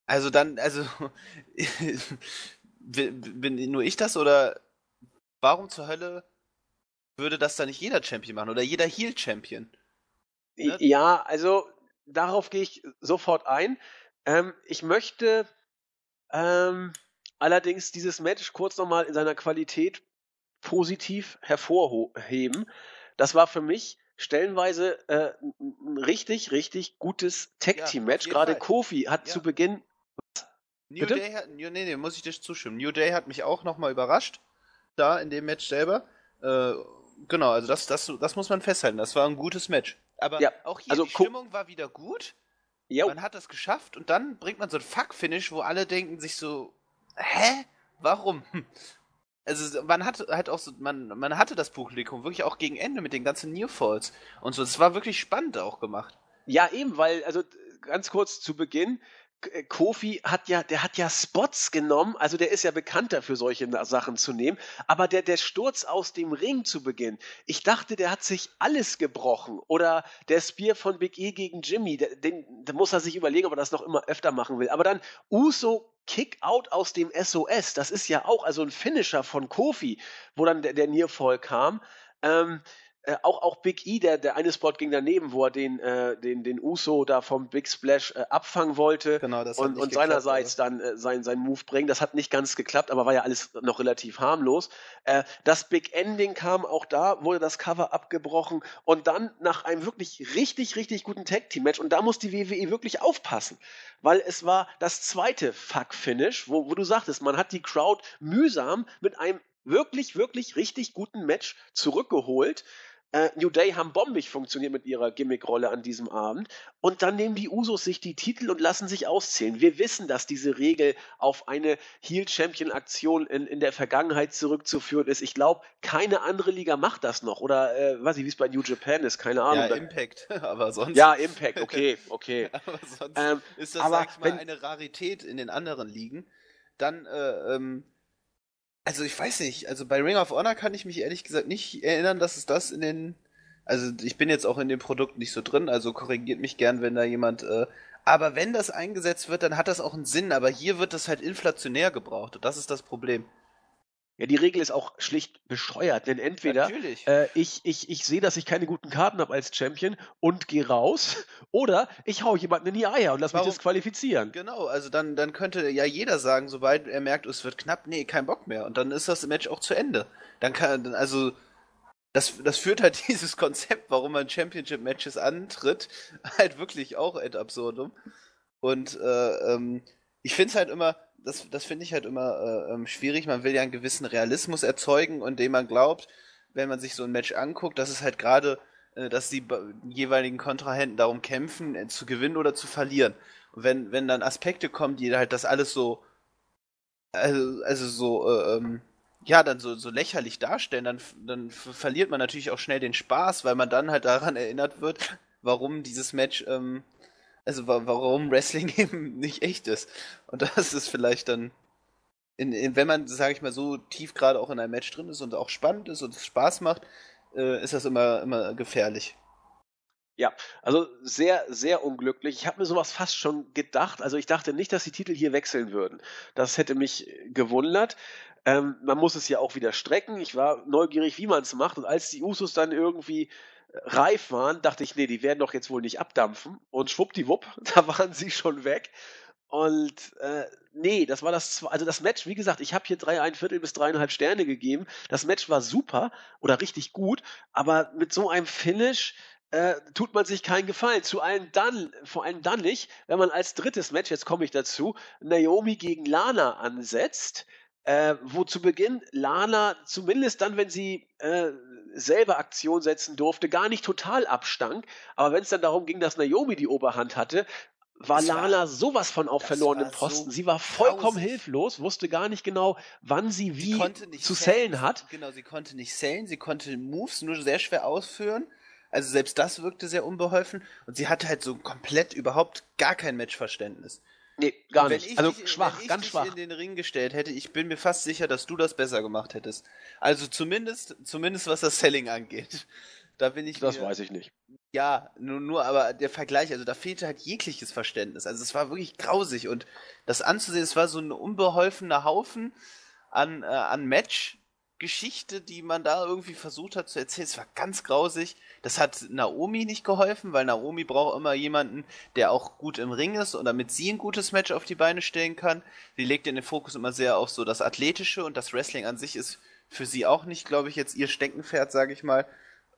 Also 0.08 0.32
dann, 0.32 0.58
also, 0.58 0.84
bin 2.80 3.72
nur 3.72 3.84
ich 3.84 3.98
das 3.98 4.18
oder 4.18 4.60
warum 5.42 5.70
zur 5.70 5.88
Hölle 5.88 6.24
würde 7.18 7.38
das 7.38 7.56
dann 7.56 7.68
nicht 7.68 7.82
jeder 7.82 8.02
Champion 8.02 8.36
machen 8.36 8.50
oder 8.50 8.62
jeder 8.62 8.86
Heel 8.86 9.18
Champion. 9.18 9.72
Ne? 10.56 10.78
Ja, 10.80 11.22
also 11.24 11.68
darauf 12.06 12.50
gehe 12.50 12.62
ich 12.62 12.84
sofort 13.00 13.46
ein. 13.48 13.78
Ähm, 14.26 14.54
ich 14.66 14.84
möchte 14.84 15.48
ähm, 16.32 16.94
allerdings 17.40 17.92
dieses 17.92 18.20
Match 18.20 18.54
kurz 18.54 18.78
nochmal 18.78 19.06
in 19.06 19.14
seiner 19.14 19.36
Qualität 19.36 20.04
positiv 20.62 21.38
hervorheben. 21.42 22.70
Das 23.18 23.36
war 23.36 23.48
für 23.48 23.62
mich 23.62 23.98
stellenweise 24.16 24.98
äh, 25.10 25.34
ein 25.60 25.98
richtig, 25.98 26.52
richtig 26.52 27.00
gutes 27.00 27.56
Tag-Team-Match. 27.60 28.28
Ja, 28.28 28.34
Gerade 28.34 28.56
Kofi 28.56 29.04
hat 29.04 29.28
ja. 29.28 29.34
zu 29.34 29.42
Beginn. 29.42 29.84
New 30.90 31.00
Bitte? 31.02 31.16
Day 31.16 31.32
hat, 31.34 31.50
nee, 31.50 31.70
nee, 31.70 31.96
muss 31.96 32.16
ich 32.16 32.22
dir 32.22 32.32
zustimmen. 32.32 32.78
New 32.78 32.92
Day 32.92 33.12
hat 33.12 33.28
mich 33.28 33.44
auch 33.44 33.64
nochmal 33.64 33.92
überrascht. 33.92 34.40
Da 34.96 35.20
in 35.20 35.30
dem 35.30 35.46
Match 35.46 35.68
selber. 35.68 36.06
Äh, 36.42 36.74
genau, 37.28 37.52
also 37.52 37.68
das, 37.68 37.86
das, 37.86 38.12
das 38.20 38.36
muss 38.36 38.50
man 38.50 38.62
festhalten. 38.62 38.98
Das 38.98 39.16
war 39.16 39.28
ein 39.28 39.36
gutes 39.36 39.70
Match. 39.70 39.98
Aber 40.18 40.40
ja, 40.42 40.52
auch 40.64 40.80
hier 40.80 40.92
also 40.92 41.06
die 41.06 41.10
Stimmung 41.12 41.52
war 41.52 41.68
wieder 41.68 41.90
gut. 41.90 42.36
Jo. 42.88 43.08
Man 43.08 43.22
hat 43.22 43.36
das 43.36 43.48
geschafft 43.48 43.96
und 43.96 44.10
dann 44.10 44.38
bringt 44.38 44.60
man 44.60 44.70
so 44.70 44.78
ein 44.78 44.84
Fuck-Finish, 44.84 45.52
wo 45.52 45.62
alle 45.62 45.86
denken 45.86 46.20
sich 46.20 46.36
so, 46.36 46.74
hä? 47.16 47.66
Warum? 48.00 48.44
Also 49.44 49.82
man 49.84 50.06
hat 50.06 50.20
halt 50.30 50.50
auch 50.50 50.60
so, 50.60 50.72
man, 50.78 51.08
man 51.08 51.36
hatte 51.38 51.56
das 51.56 51.72
Publikum 51.72 52.24
wirklich 52.24 52.44
auch 52.44 52.60
gegen 52.60 52.78
Ende 52.78 53.02
mit 53.02 53.12
den 53.12 53.24
ganzen 53.24 53.52
Nearfalls 53.52 54.14
und 54.40 54.54
so. 54.54 54.62
Es 54.62 54.78
war 54.78 54.94
wirklich 54.94 55.20
spannend 55.20 55.58
auch 55.58 55.80
gemacht. 55.80 56.16
Ja, 56.46 56.70
eben, 56.72 56.96
weil, 56.96 57.24
also 57.24 57.44
ganz 57.82 58.12
kurz 58.12 58.40
zu 58.40 58.56
Beginn, 58.56 59.02
Kofi 59.70 60.22
hat 60.24 60.50
ja, 60.50 60.64
der 60.64 60.84
hat 60.84 60.98
ja 60.98 61.10
Spots 61.10 61.72
genommen, 61.72 62.16
also 62.18 62.38
der 62.38 62.52
ist 62.52 62.64
ja 62.64 62.72
bekannter 62.72 63.22
für 63.22 63.36
solche 63.36 63.68
Sachen 63.86 64.18
zu 64.18 64.34
nehmen, 64.34 64.58
aber 64.88 65.08
der, 65.08 65.22
der 65.22 65.38
Sturz 65.38 65.84
aus 65.84 66.14
dem 66.14 66.32
Ring 66.32 66.64
zu 66.64 66.84
Beginn, 66.84 67.18
ich 67.46 67.64
dachte, 67.64 67.96
der 67.96 68.12
hat 68.12 68.24
sich 68.24 68.50
alles 68.60 68.98
gebrochen 68.98 69.60
oder 69.68 70.04
der 70.30 70.42
Spear 70.42 70.76
von 70.76 71.00
Big 71.00 71.18
E 71.18 71.32
gegen 71.32 71.62
Jimmy, 71.62 71.98
den, 71.98 72.46
den 72.66 72.76
muss 72.76 72.94
er 72.94 73.00
sich 73.00 73.16
überlegen, 73.16 73.48
ob 73.48 73.54
er 73.54 73.58
das 73.58 73.72
noch 73.72 73.82
immer 73.82 74.04
öfter 74.08 74.32
machen 74.32 74.60
will, 74.60 74.70
aber 74.70 74.84
dann 74.84 75.02
Uso 75.30 75.92
Kick-Out 76.08 76.72
aus 76.72 76.94
dem 76.94 77.12
SOS, 77.14 77.74
das 77.74 77.92
ist 77.92 78.08
ja 78.08 78.26
auch 78.26 78.44
also 78.44 78.62
ein 78.62 78.72
Finisher 78.72 79.24
von 79.24 79.50
Kofi, 79.50 80.00
wo 80.36 80.46
dann 80.46 80.62
der, 80.62 80.74
der 80.74 80.88
Nearfall 80.88 81.40
kam, 81.40 81.82
ähm, 82.22 82.62
äh, 83.04 83.18
auch, 83.24 83.42
auch 83.42 83.58
Big 83.58 83.88
E, 83.88 84.00
der, 84.00 84.18
der 84.20 84.36
eine 84.36 84.52
Spot 84.52 84.74
ging 84.74 84.92
daneben, 84.92 85.32
wo 85.32 85.46
er 85.46 85.52
den, 85.52 85.80
äh, 85.80 86.16
den, 86.18 86.44
den 86.44 86.60
Uso 86.60 87.04
da 87.04 87.22
vom 87.22 87.50
Big 87.50 87.68
Splash 87.68 88.14
äh, 88.16 88.26
abfangen 88.30 88.78
wollte 88.78 89.20
genau, 89.20 89.44
das 89.44 89.58
und, 89.58 89.78
und 89.78 89.92
seinerseits 89.92 90.56
dann 90.56 90.80
äh, 90.80 90.98
sein, 90.98 91.24
sein 91.24 91.40
Move 91.40 91.62
bringen. 91.66 91.88
Das 91.88 92.00
hat 92.00 92.14
nicht 92.14 92.30
ganz 92.30 92.56
geklappt, 92.56 92.92
aber 92.92 93.08
war 93.08 93.14
ja 93.14 93.22
alles 93.22 93.54
noch 93.62 93.80
relativ 93.80 94.20
harmlos. 94.20 94.70
Äh, 95.06 95.24
das 95.44 95.68
Big 95.68 95.94
Ending 95.94 96.36
kam 96.36 96.64
auch 96.64 96.86
da, 96.86 97.24
wurde 97.24 97.40
das 97.40 97.58
Cover 97.58 97.92
abgebrochen 97.92 98.62
und 98.86 99.08
dann 99.08 99.32
nach 99.40 99.66
einem 99.66 99.84
wirklich 99.86 100.36
richtig, 100.36 100.76
richtig 100.76 101.04
guten 101.04 101.26
Tag 101.26 101.50
Team 101.50 101.64
Match 101.64 101.80
und 101.80 101.90
da 101.90 102.04
muss 102.04 102.20
die 102.20 102.32
WWE 102.32 102.70
wirklich 102.70 103.02
aufpassen, 103.02 103.58
weil 104.02 104.22
es 104.26 104.44
war 104.46 104.68
das 104.80 105.02
zweite 105.02 105.54
Fuck 105.54 105.96
Finish, 105.96 106.48
wo, 106.50 106.70
wo 106.70 106.76
du 106.76 106.84
sagtest, 106.84 107.24
man 107.24 107.36
hat 107.36 107.52
die 107.52 107.64
Crowd 107.64 108.04
mühsam 108.20 108.86
mit 109.00 109.20
einem 109.20 109.40
wirklich, 109.64 110.16
wirklich 110.16 110.56
richtig 110.56 110.94
guten 110.94 111.26
Match 111.26 111.56
zurückgeholt. 111.74 112.64
Äh, 113.14 113.30
New 113.36 113.50
Day 113.50 113.72
haben 113.74 113.92
bombig 113.92 114.30
funktioniert 114.30 114.72
mit 114.72 114.86
ihrer 114.86 115.12
Gimmickrolle 115.12 115.70
an 115.70 115.84
diesem 115.84 116.08
Abend. 116.08 116.48
Und 116.80 117.02
dann 117.02 117.18
nehmen 117.18 117.36
die 117.36 117.50
Usos 117.50 117.84
sich 117.84 118.00
die 118.00 118.16
Titel 118.16 118.50
und 118.50 118.62
lassen 118.62 118.88
sich 118.88 119.06
auszählen. 119.08 119.60
Wir 119.60 119.78
wissen, 119.78 120.08
dass 120.08 120.28
diese 120.28 120.58
Regel 120.58 120.96
auf 121.18 121.50
eine 121.50 121.78
Heel-Champion-Aktion 122.00 123.28
in, 123.28 123.48
in 123.48 123.60
der 123.60 123.74
Vergangenheit 123.74 124.34
zurückzuführen 124.34 125.08
ist. 125.08 125.22
Ich 125.22 125.34
glaube, 125.34 125.62
keine 125.82 126.22
andere 126.22 126.52
Liga 126.52 126.78
macht 126.78 127.04
das 127.04 127.22
noch. 127.22 127.42
Oder 127.42 127.78
äh, 127.78 128.02
weiß 128.02 128.16
ich, 128.18 128.24
wie 128.24 128.30
es 128.30 128.38
bei 128.38 128.48
New 128.48 128.62
Japan 128.62 129.04
ist, 129.04 129.18
keine 129.18 129.44
Ahnung. 129.44 129.70
Ja, 129.70 129.76
Impact, 129.76 130.32
aber 130.42 130.72
sonst. 130.72 130.96
Ja, 130.96 131.14
Impact, 131.14 131.60
okay, 131.60 131.98
okay. 132.10 132.50
aber 132.52 132.80
sonst 132.98 133.18
ähm, 133.18 133.42
ist 133.58 133.76
das, 133.76 133.82
aber 133.82 133.98
sag 133.98 134.12
ich 134.12 134.20
mal, 134.20 134.32
wenn, 134.32 134.40
eine 134.40 134.64
Rarität 134.64 135.24
in 135.24 135.36
den 135.36 135.50
anderen 135.50 135.90
Ligen. 135.90 136.26
Dann, 136.78 137.06
äh, 137.06 137.56
ähm, 137.56 137.84
also 138.86 139.04
ich 139.04 139.18
weiß 139.18 139.42
nicht, 139.42 139.68
also 139.70 139.86
bei 139.86 140.02
Ring 140.02 140.16
of 140.16 140.32
Honor 140.32 140.56
kann 140.56 140.74
ich 140.74 140.86
mich 140.86 141.00
ehrlich 141.00 141.24
gesagt 141.24 141.48
nicht 141.48 141.84
erinnern, 141.84 142.20
dass 142.20 142.38
es 142.38 142.46
das 142.46 142.72
in 142.72 142.82
den. 142.82 143.16
Also 143.66 143.92
ich 144.02 144.18
bin 144.18 144.30
jetzt 144.30 144.46
auch 144.46 144.58
in 144.58 144.70
dem 144.70 144.80
Produkt 144.80 145.18
nicht 145.18 145.32
so 145.32 145.42
drin, 145.42 145.70
also 145.70 145.94
korrigiert 145.94 146.40
mich 146.40 146.58
gern, 146.58 146.82
wenn 146.82 146.96
da 146.96 147.04
jemand. 147.04 147.44
Äh, 147.44 147.68
aber 148.04 148.36
wenn 148.36 148.54
das 148.54 148.72
eingesetzt 148.72 149.30
wird, 149.30 149.44
dann 149.44 149.56
hat 149.58 149.68
das 149.68 149.80
auch 149.80 149.94
einen 149.94 150.06
Sinn, 150.06 150.32
aber 150.32 150.50
hier 150.50 150.80
wird 150.80 150.94
das 150.94 151.08
halt 151.08 151.22
inflationär 151.22 151.92
gebraucht 151.92 152.36
und 152.36 152.44
das 152.46 152.58
ist 152.58 152.72
das 152.72 152.82
Problem. 152.82 153.26
Ja, 154.22 154.28
die 154.28 154.36
Regel 154.36 154.62
ist 154.62 154.70
auch 154.70 154.94
schlicht 155.00 155.48
bescheuert, 155.48 156.06
denn 156.06 156.20
entweder 156.20 156.70
äh, 157.08 157.28
ich, 157.34 157.62
ich, 157.64 157.90
ich 157.90 158.06
sehe, 158.06 158.22
dass 158.22 158.38
ich 158.38 158.46
keine 158.46 158.68
guten 158.68 158.92
Karten 158.92 159.18
habe 159.18 159.34
als 159.34 159.50
Champion 159.52 159.98
und 160.20 160.48
gehe 160.48 160.68
raus, 160.68 161.26
oder 161.52 161.90
ich 162.06 162.22
hau 162.22 162.36
jemanden 162.36 162.68
in 162.68 162.76
die 162.76 162.86
Eier 162.86 163.14
und 163.14 163.20
lass 163.20 163.34
Warum? 163.34 163.48
mich 163.48 163.56
disqualifizieren. 163.56 164.32
Genau, 164.32 164.68
also 164.68 164.90
dann, 164.90 165.16
dann 165.16 165.34
könnte 165.34 165.68
ja 165.72 165.86
jeder 165.86 166.20
sagen, 166.20 166.50
sobald 166.50 166.88
er 166.88 167.02
merkt, 167.02 167.26
es 167.26 167.44
wird 167.44 167.58
knapp, 167.58 167.88
nee, 167.88 168.06
kein 168.06 168.28
Bock 168.28 168.46
mehr. 168.46 168.68
Und 168.68 168.78
dann 168.78 168.92
ist 168.92 169.08
das 169.08 169.26
Match 169.26 169.48
auch 169.48 169.60
zu 169.60 169.74
Ende. 169.74 170.06
Dann 170.40 170.54
kann, 170.54 170.94
also, 170.94 171.32
das, 172.14 172.44
das 172.44 172.60
führt 172.60 172.84
halt 172.84 173.02
dieses 173.08 173.38
Konzept, 173.38 173.90
warum 173.90 174.12
man 174.12 174.30
Championship-Matches 174.30 175.18
antritt, 175.18 175.90
halt 176.38 176.60
wirklich 176.60 176.96
auch 176.96 177.16
ad 177.16 177.36
absurdum. 177.36 177.92
Und 178.60 179.00
äh, 179.00 179.54
ähm, 179.56 179.82
ich 180.22 180.36
finde 180.36 180.52
es 180.52 180.56
halt 180.56 180.70
immer, 180.70 180.96
das, 181.24 181.50
das 181.50 181.66
finde 181.66 181.84
ich 181.84 181.94
halt 181.94 182.06
immer 182.06 182.40
äh, 182.40 182.74
ähm, 182.74 182.88
schwierig. 182.88 183.28
Man 183.28 183.44
will 183.44 183.54
ja 183.54 183.62
einen 183.62 183.72
gewissen 183.72 184.06
Realismus 184.06 184.64
erzeugen 184.64 185.22
und 185.22 185.40
dem 185.40 185.52
man 185.52 185.68
glaubt, 185.68 186.08
wenn 186.54 186.70
man 186.70 186.80
sich 186.80 186.96
so 186.96 187.04
ein 187.04 187.12
Match 187.12 187.34
anguckt, 187.34 187.80
dass 187.80 187.90
es 187.90 188.02
halt 188.02 188.18
gerade, 188.18 188.60
äh, 188.96 189.10
dass 189.10 189.30
die 189.30 189.44
jeweiligen 189.90 190.38
Kontrahenten 190.38 190.98
darum 190.98 191.22
kämpfen, 191.22 191.76
äh, 191.76 191.88
zu 191.88 192.06
gewinnen 192.06 192.38
oder 192.38 192.54
zu 192.54 192.68
verlieren. 192.68 193.16
Und 193.54 193.64
wenn, 193.64 193.92
wenn 193.92 194.08
dann 194.08 194.24
Aspekte 194.24 194.70
kommen, 194.70 194.96
die 194.96 195.16
halt 195.16 195.34
das 195.34 195.46
alles 195.46 195.74
so, 195.74 196.04
also, 197.12 197.64
also 197.64 197.88
so, 197.88 198.30
äh, 198.30 198.58
ähm, 198.58 198.82
ja, 199.26 199.44
dann 199.44 199.60
so, 199.60 199.76
so 199.76 199.90
lächerlich 199.90 200.40
darstellen, 200.40 200.86
dann, 200.86 201.00
dann 201.26 201.50
verliert 201.52 202.10
man 202.10 202.20
natürlich 202.20 202.50
auch 202.50 202.58
schnell 202.58 202.80
den 202.80 202.94
Spaß, 202.94 203.46
weil 203.46 203.56
man 203.56 203.70
dann 203.70 203.92
halt 203.92 204.06
daran 204.06 204.36
erinnert 204.36 204.82
wird, 204.82 205.18
warum 205.42 205.84
dieses 205.84 206.14
Match 206.14 206.44
ähm, 206.48 206.84
also 207.46 207.68
warum 207.68 208.32
Wrestling 208.32 208.72
eben 208.78 209.18
nicht 209.20 209.44
echt 209.44 209.68
ist. 209.68 209.90
Und 210.28 210.42
das 210.42 210.74
ist 210.74 210.88
vielleicht 210.88 211.30
dann, 211.30 211.52
in, 212.38 212.54
in, 212.54 212.76
wenn 212.76 212.88
man, 212.88 213.08
sage 213.08 213.34
ich 213.34 213.42
mal, 213.42 213.52
so 213.52 213.78
tief 213.78 214.14
gerade 214.14 214.40
auch 214.40 214.50
in 214.50 214.60
einem 214.60 214.72
Match 214.72 214.90
drin 214.92 215.10
ist 215.10 215.22
und 215.22 215.36
auch 215.36 215.50
spannend 215.50 215.90
ist 215.90 216.02
und 216.02 216.16
Spaß 216.16 216.62
macht, 216.62 216.82
äh, 217.36 217.64
ist 217.64 217.74
das 217.74 217.86
immer, 217.86 218.22
immer 218.22 218.54
gefährlich. 218.54 219.16
Ja, 220.18 220.34
also 220.62 220.88
sehr, 221.02 221.46
sehr 221.48 221.84
unglücklich. 221.84 222.36
Ich 222.36 222.48
habe 222.48 222.60
mir 222.60 222.66
sowas 222.66 222.92
fast 222.92 223.18
schon 223.18 223.52
gedacht. 223.54 224.02
Also 224.04 224.18
ich 224.18 224.26
dachte 224.28 224.54
nicht, 224.54 224.72
dass 224.72 224.84
die 224.84 224.92
Titel 224.92 225.16
hier 225.16 225.32
wechseln 225.32 225.72
würden. 225.72 226.02
Das 226.36 226.58
hätte 226.58 226.76
mich 226.76 227.10
gewundert. 227.34 227.98
Ähm, 228.46 228.76
man 228.84 228.98
muss 228.98 229.16
es 229.16 229.28
ja 229.30 229.40
auch 229.40 229.56
wieder 229.56 229.72
strecken. 229.74 230.20
Ich 230.20 230.36
war 230.36 230.64
neugierig, 230.68 231.18
wie 231.18 231.28
man 231.28 231.42
es 231.42 231.54
macht. 231.54 231.78
Und 231.78 231.86
als 231.86 232.10
die 232.10 232.22
Usos 232.22 232.54
dann 232.54 232.72
irgendwie 232.72 233.30
reif 233.74 234.32
waren, 234.32 234.62
dachte 234.62 234.84
ich, 234.84 234.96
nee, 234.96 235.08
die 235.08 235.24
werden 235.24 235.40
doch 235.40 235.54
jetzt 235.54 235.70
wohl 235.70 235.82
nicht 235.82 236.00
abdampfen. 236.00 236.60
Und 236.70 236.90
schwuppdiwupp, 236.92 237.46
da 237.76 237.88
waren 237.88 238.14
sie 238.14 238.32
schon 238.32 238.64
weg. 238.64 238.92
Und 239.48 240.18
äh, 240.22 240.46
nee, 240.74 241.06
das 241.06 241.24
war 241.24 241.32
das, 241.32 241.66
also 241.66 241.86
das 241.86 242.00
Match, 242.02 242.26
wie 242.26 242.36
gesagt, 242.36 242.62
ich 242.62 242.74
habe 242.74 242.86
hier 242.88 242.98
drei, 242.98 243.22
ein 243.22 243.36
Viertel 243.36 243.60
bis 243.60 243.74
dreieinhalb 243.74 244.12
Sterne 244.12 244.46
gegeben. 244.46 244.88
Das 245.10 245.26
Match 245.26 245.50
war 245.50 245.62
super 245.62 246.12
oder 246.40 246.62
richtig 246.62 246.94
gut, 246.94 247.22
aber 247.52 247.92
mit 247.98 248.14
so 248.14 248.30
einem 248.30 248.46
Finish 248.46 249.14
äh, 249.52 249.76
tut 249.94 250.14
man 250.14 250.24
sich 250.24 250.44
keinen 250.44 250.68
Gefallen. 250.68 251.04
Zu 251.04 251.22
allem 251.22 251.52
dann, 251.52 251.94
vor 252.06 252.24
allem 252.24 252.42
dann 252.42 252.62
nicht, 252.62 252.90
wenn 253.08 253.20
man 253.20 253.30
als 253.30 253.54
drittes 253.54 253.92
Match, 253.92 254.10
jetzt 254.10 254.26
komme 254.26 254.46
ich 254.46 254.52
dazu, 254.52 254.96
Naomi 255.20 255.76
gegen 255.76 256.06
Lana 256.06 256.54
ansetzt 256.54 257.46
äh, 257.84 258.16
wo 258.24 258.44
zu 258.44 258.62
Beginn 258.62 259.02
Lana, 259.12 259.76
zumindest 259.86 260.42
dann, 260.42 260.58
wenn 260.58 260.70
sie 260.70 261.08
äh, 261.20 261.52
selber 261.94 262.38
Aktion 262.38 262.82
setzen 262.82 263.16
durfte, 263.16 263.50
gar 263.50 263.70
nicht 263.70 263.84
total 263.84 264.26
abstank. 264.28 264.86
Aber 265.16 265.34
wenn 265.34 265.44
es 265.44 265.50
dann 265.50 265.62
darum 265.62 265.86
ging, 265.86 266.00
dass 266.00 266.18
Naomi 266.18 266.56
die 266.56 266.68
Oberhand 266.68 267.16
hatte, 267.18 267.46
war 268.08 268.18
das 268.18 268.28
Lana 268.28 268.60
war, 268.60 268.68
sowas 268.68 269.12
von 269.12 269.30
auf 269.30 269.44
verlorenen 269.44 269.92
Posten. 269.92 270.26
So 270.26 270.32
sie 270.32 270.46
war 270.46 270.60
vollkommen 270.60 271.18
grausig. 271.18 271.30
hilflos, 271.30 271.80
wusste 271.80 272.10
gar 272.10 272.30
nicht 272.30 272.44
genau, 272.44 272.78
wann 273.02 273.32
sie 273.32 273.58
wie 273.58 273.74
sie 273.74 274.20
zu 274.20 274.34
sellen 274.34 274.82
hat. 274.82 275.06
Genau, 275.10 275.32
sie 275.32 275.44
konnte 275.44 275.76
nicht 275.76 275.96
sellen, 275.96 276.28
sie 276.28 276.38
konnte 276.38 276.78
Moves 276.78 277.22
nur 277.22 277.40
sehr 277.42 277.60
schwer 277.60 277.86
ausführen. 277.86 278.48
Also 278.90 279.10
selbst 279.10 279.38
das 279.38 279.62
wirkte 279.62 279.88
sehr 279.88 280.06
unbeholfen 280.06 280.64
und 280.86 280.98
sie 280.98 281.08
hatte 281.08 281.28
halt 281.28 281.44
so 281.44 281.56
komplett 281.56 282.14
überhaupt 282.14 282.66
gar 282.78 282.96
kein 282.96 283.16
Matchverständnis. 283.16 284.02
Nee, 284.38 284.54
gar 284.72 284.90
nicht. 284.90 285.18
Also 285.18 285.32
dich, 285.32 285.50
schwach, 285.50 285.78
wenn 285.78 285.84
ich 285.84 285.88
ganz 285.88 286.02
dich 286.04 286.12
schwach. 286.12 286.26
in 286.26 286.36
den 286.36 286.52
Ring 286.52 286.76
gestellt 286.76 287.14
hätte, 287.14 287.32
ich 287.32 287.54
bin 287.54 287.68
mir 287.68 287.78
fast 287.78 288.04
sicher, 288.04 288.28
dass 288.28 288.46
du 288.46 288.58
das 288.58 288.76
besser 288.76 289.02
gemacht 289.02 289.34
hättest. 289.34 289.66
Also 290.00 290.28
zumindest, 290.28 290.96
zumindest 291.04 291.48
was 291.48 291.62
das 291.62 291.80
Selling 291.80 292.10
angeht. 292.10 292.68
Da 293.18 293.30
bin 293.30 293.46
ich. 293.46 293.60
Das 293.60 293.78
mir, 293.78 293.86
weiß 293.86 294.00
ich 294.00 294.10
nicht. 294.10 294.32
Ja, 294.72 295.12
nur, 295.20 295.40
nur, 295.40 295.64
aber 295.64 295.94
der 295.94 296.10
Vergleich, 296.10 296.52
also 296.52 296.64
da 296.64 296.74
fehlte 296.74 297.06
halt 297.06 297.20
jegliches 297.20 297.72
Verständnis. 297.72 298.26
Also 298.26 298.42
es 298.42 298.56
war 298.56 298.72
wirklich 298.72 298.98
grausig 298.98 299.48
und 299.48 299.68
das 300.08 300.24
anzusehen, 300.24 300.64
es 300.64 300.76
war 300.76 300.88
so 300.88 300.98
ein 300.98 301.12
unbeholfener 301.12 302.04
Haufen 302.04 302.52
an, 303.12 303.44
äh, 303.44 303.46
an 303.46 303.86
Match, 303.86 304.40
Geschichte, 304.82 305.42
die 305.42 305.62
man 305.62 305.84
da 305.84 306.04
irgendwie 306.04 306.34
versucht 306.34 306.76
hat 306.76 306.90
zu 306.90 306.98
erzählen. 306.98 307.28
Es 307.28 307.38
war 307.38 307.46
ganz 307.54 307.84
grausig. 307.84 308.36
Das 308.64 308.80
hat 308.80 309.06
Naomi 309.10 309.66
nicht 309.66 309.84
geholfen, 309.84 310.34
weil 310.34 310.44
Naomi 310.44 310.84
braucht 310.84 311.16
immer 311.16 311.34
jemanden, 311.34 311.86
der 312.16 312.32
auch 312.32 312.58
gut 312.58 312.80
im 312.80 312.92
Ring 312.92 313.14
ist 313.16 313.36
und 313.36 313.46
damit 313.46 313.72
sie 313.72 313.92
ein 313.94 314.00
gutes 314.00 314.32
Match 314.32 314.52
auf 314.52 314.66
die 314.66 314.76
Beine 314.76 315.02
stellen 315.04 315.36
kann. 315.36 315.62
Sie 315.96 316.04
legt 316.04 316.26
den 316.26 316.42
Fokus 316.42 316.74
immer 316.76 316.92
sehr 316.92 317.18
auf 317.18 317.30
so 317.30 317.46
das 317.46 317.62
Athletische 317.62 318.26
und 318.26 318.36
das 318.36 318.54
Wrestling 318.54 318.86
an 318.88 318.98
sich 318.98 319.16
ist 319.16 319.40
für 319.70 319.86
sie 319.86 320.06
auch 320.06 320.26
nicht, 320.26 320.48
glaube 320.48 320.70
ich, 320.70 320.76
jetzt 320.76 320.96
ihr 320.96 321.08
Steckenpferd, 321.08 321.72
sage 321.72 321.94
ich 321.94 322.04
mal. 322.04 322.26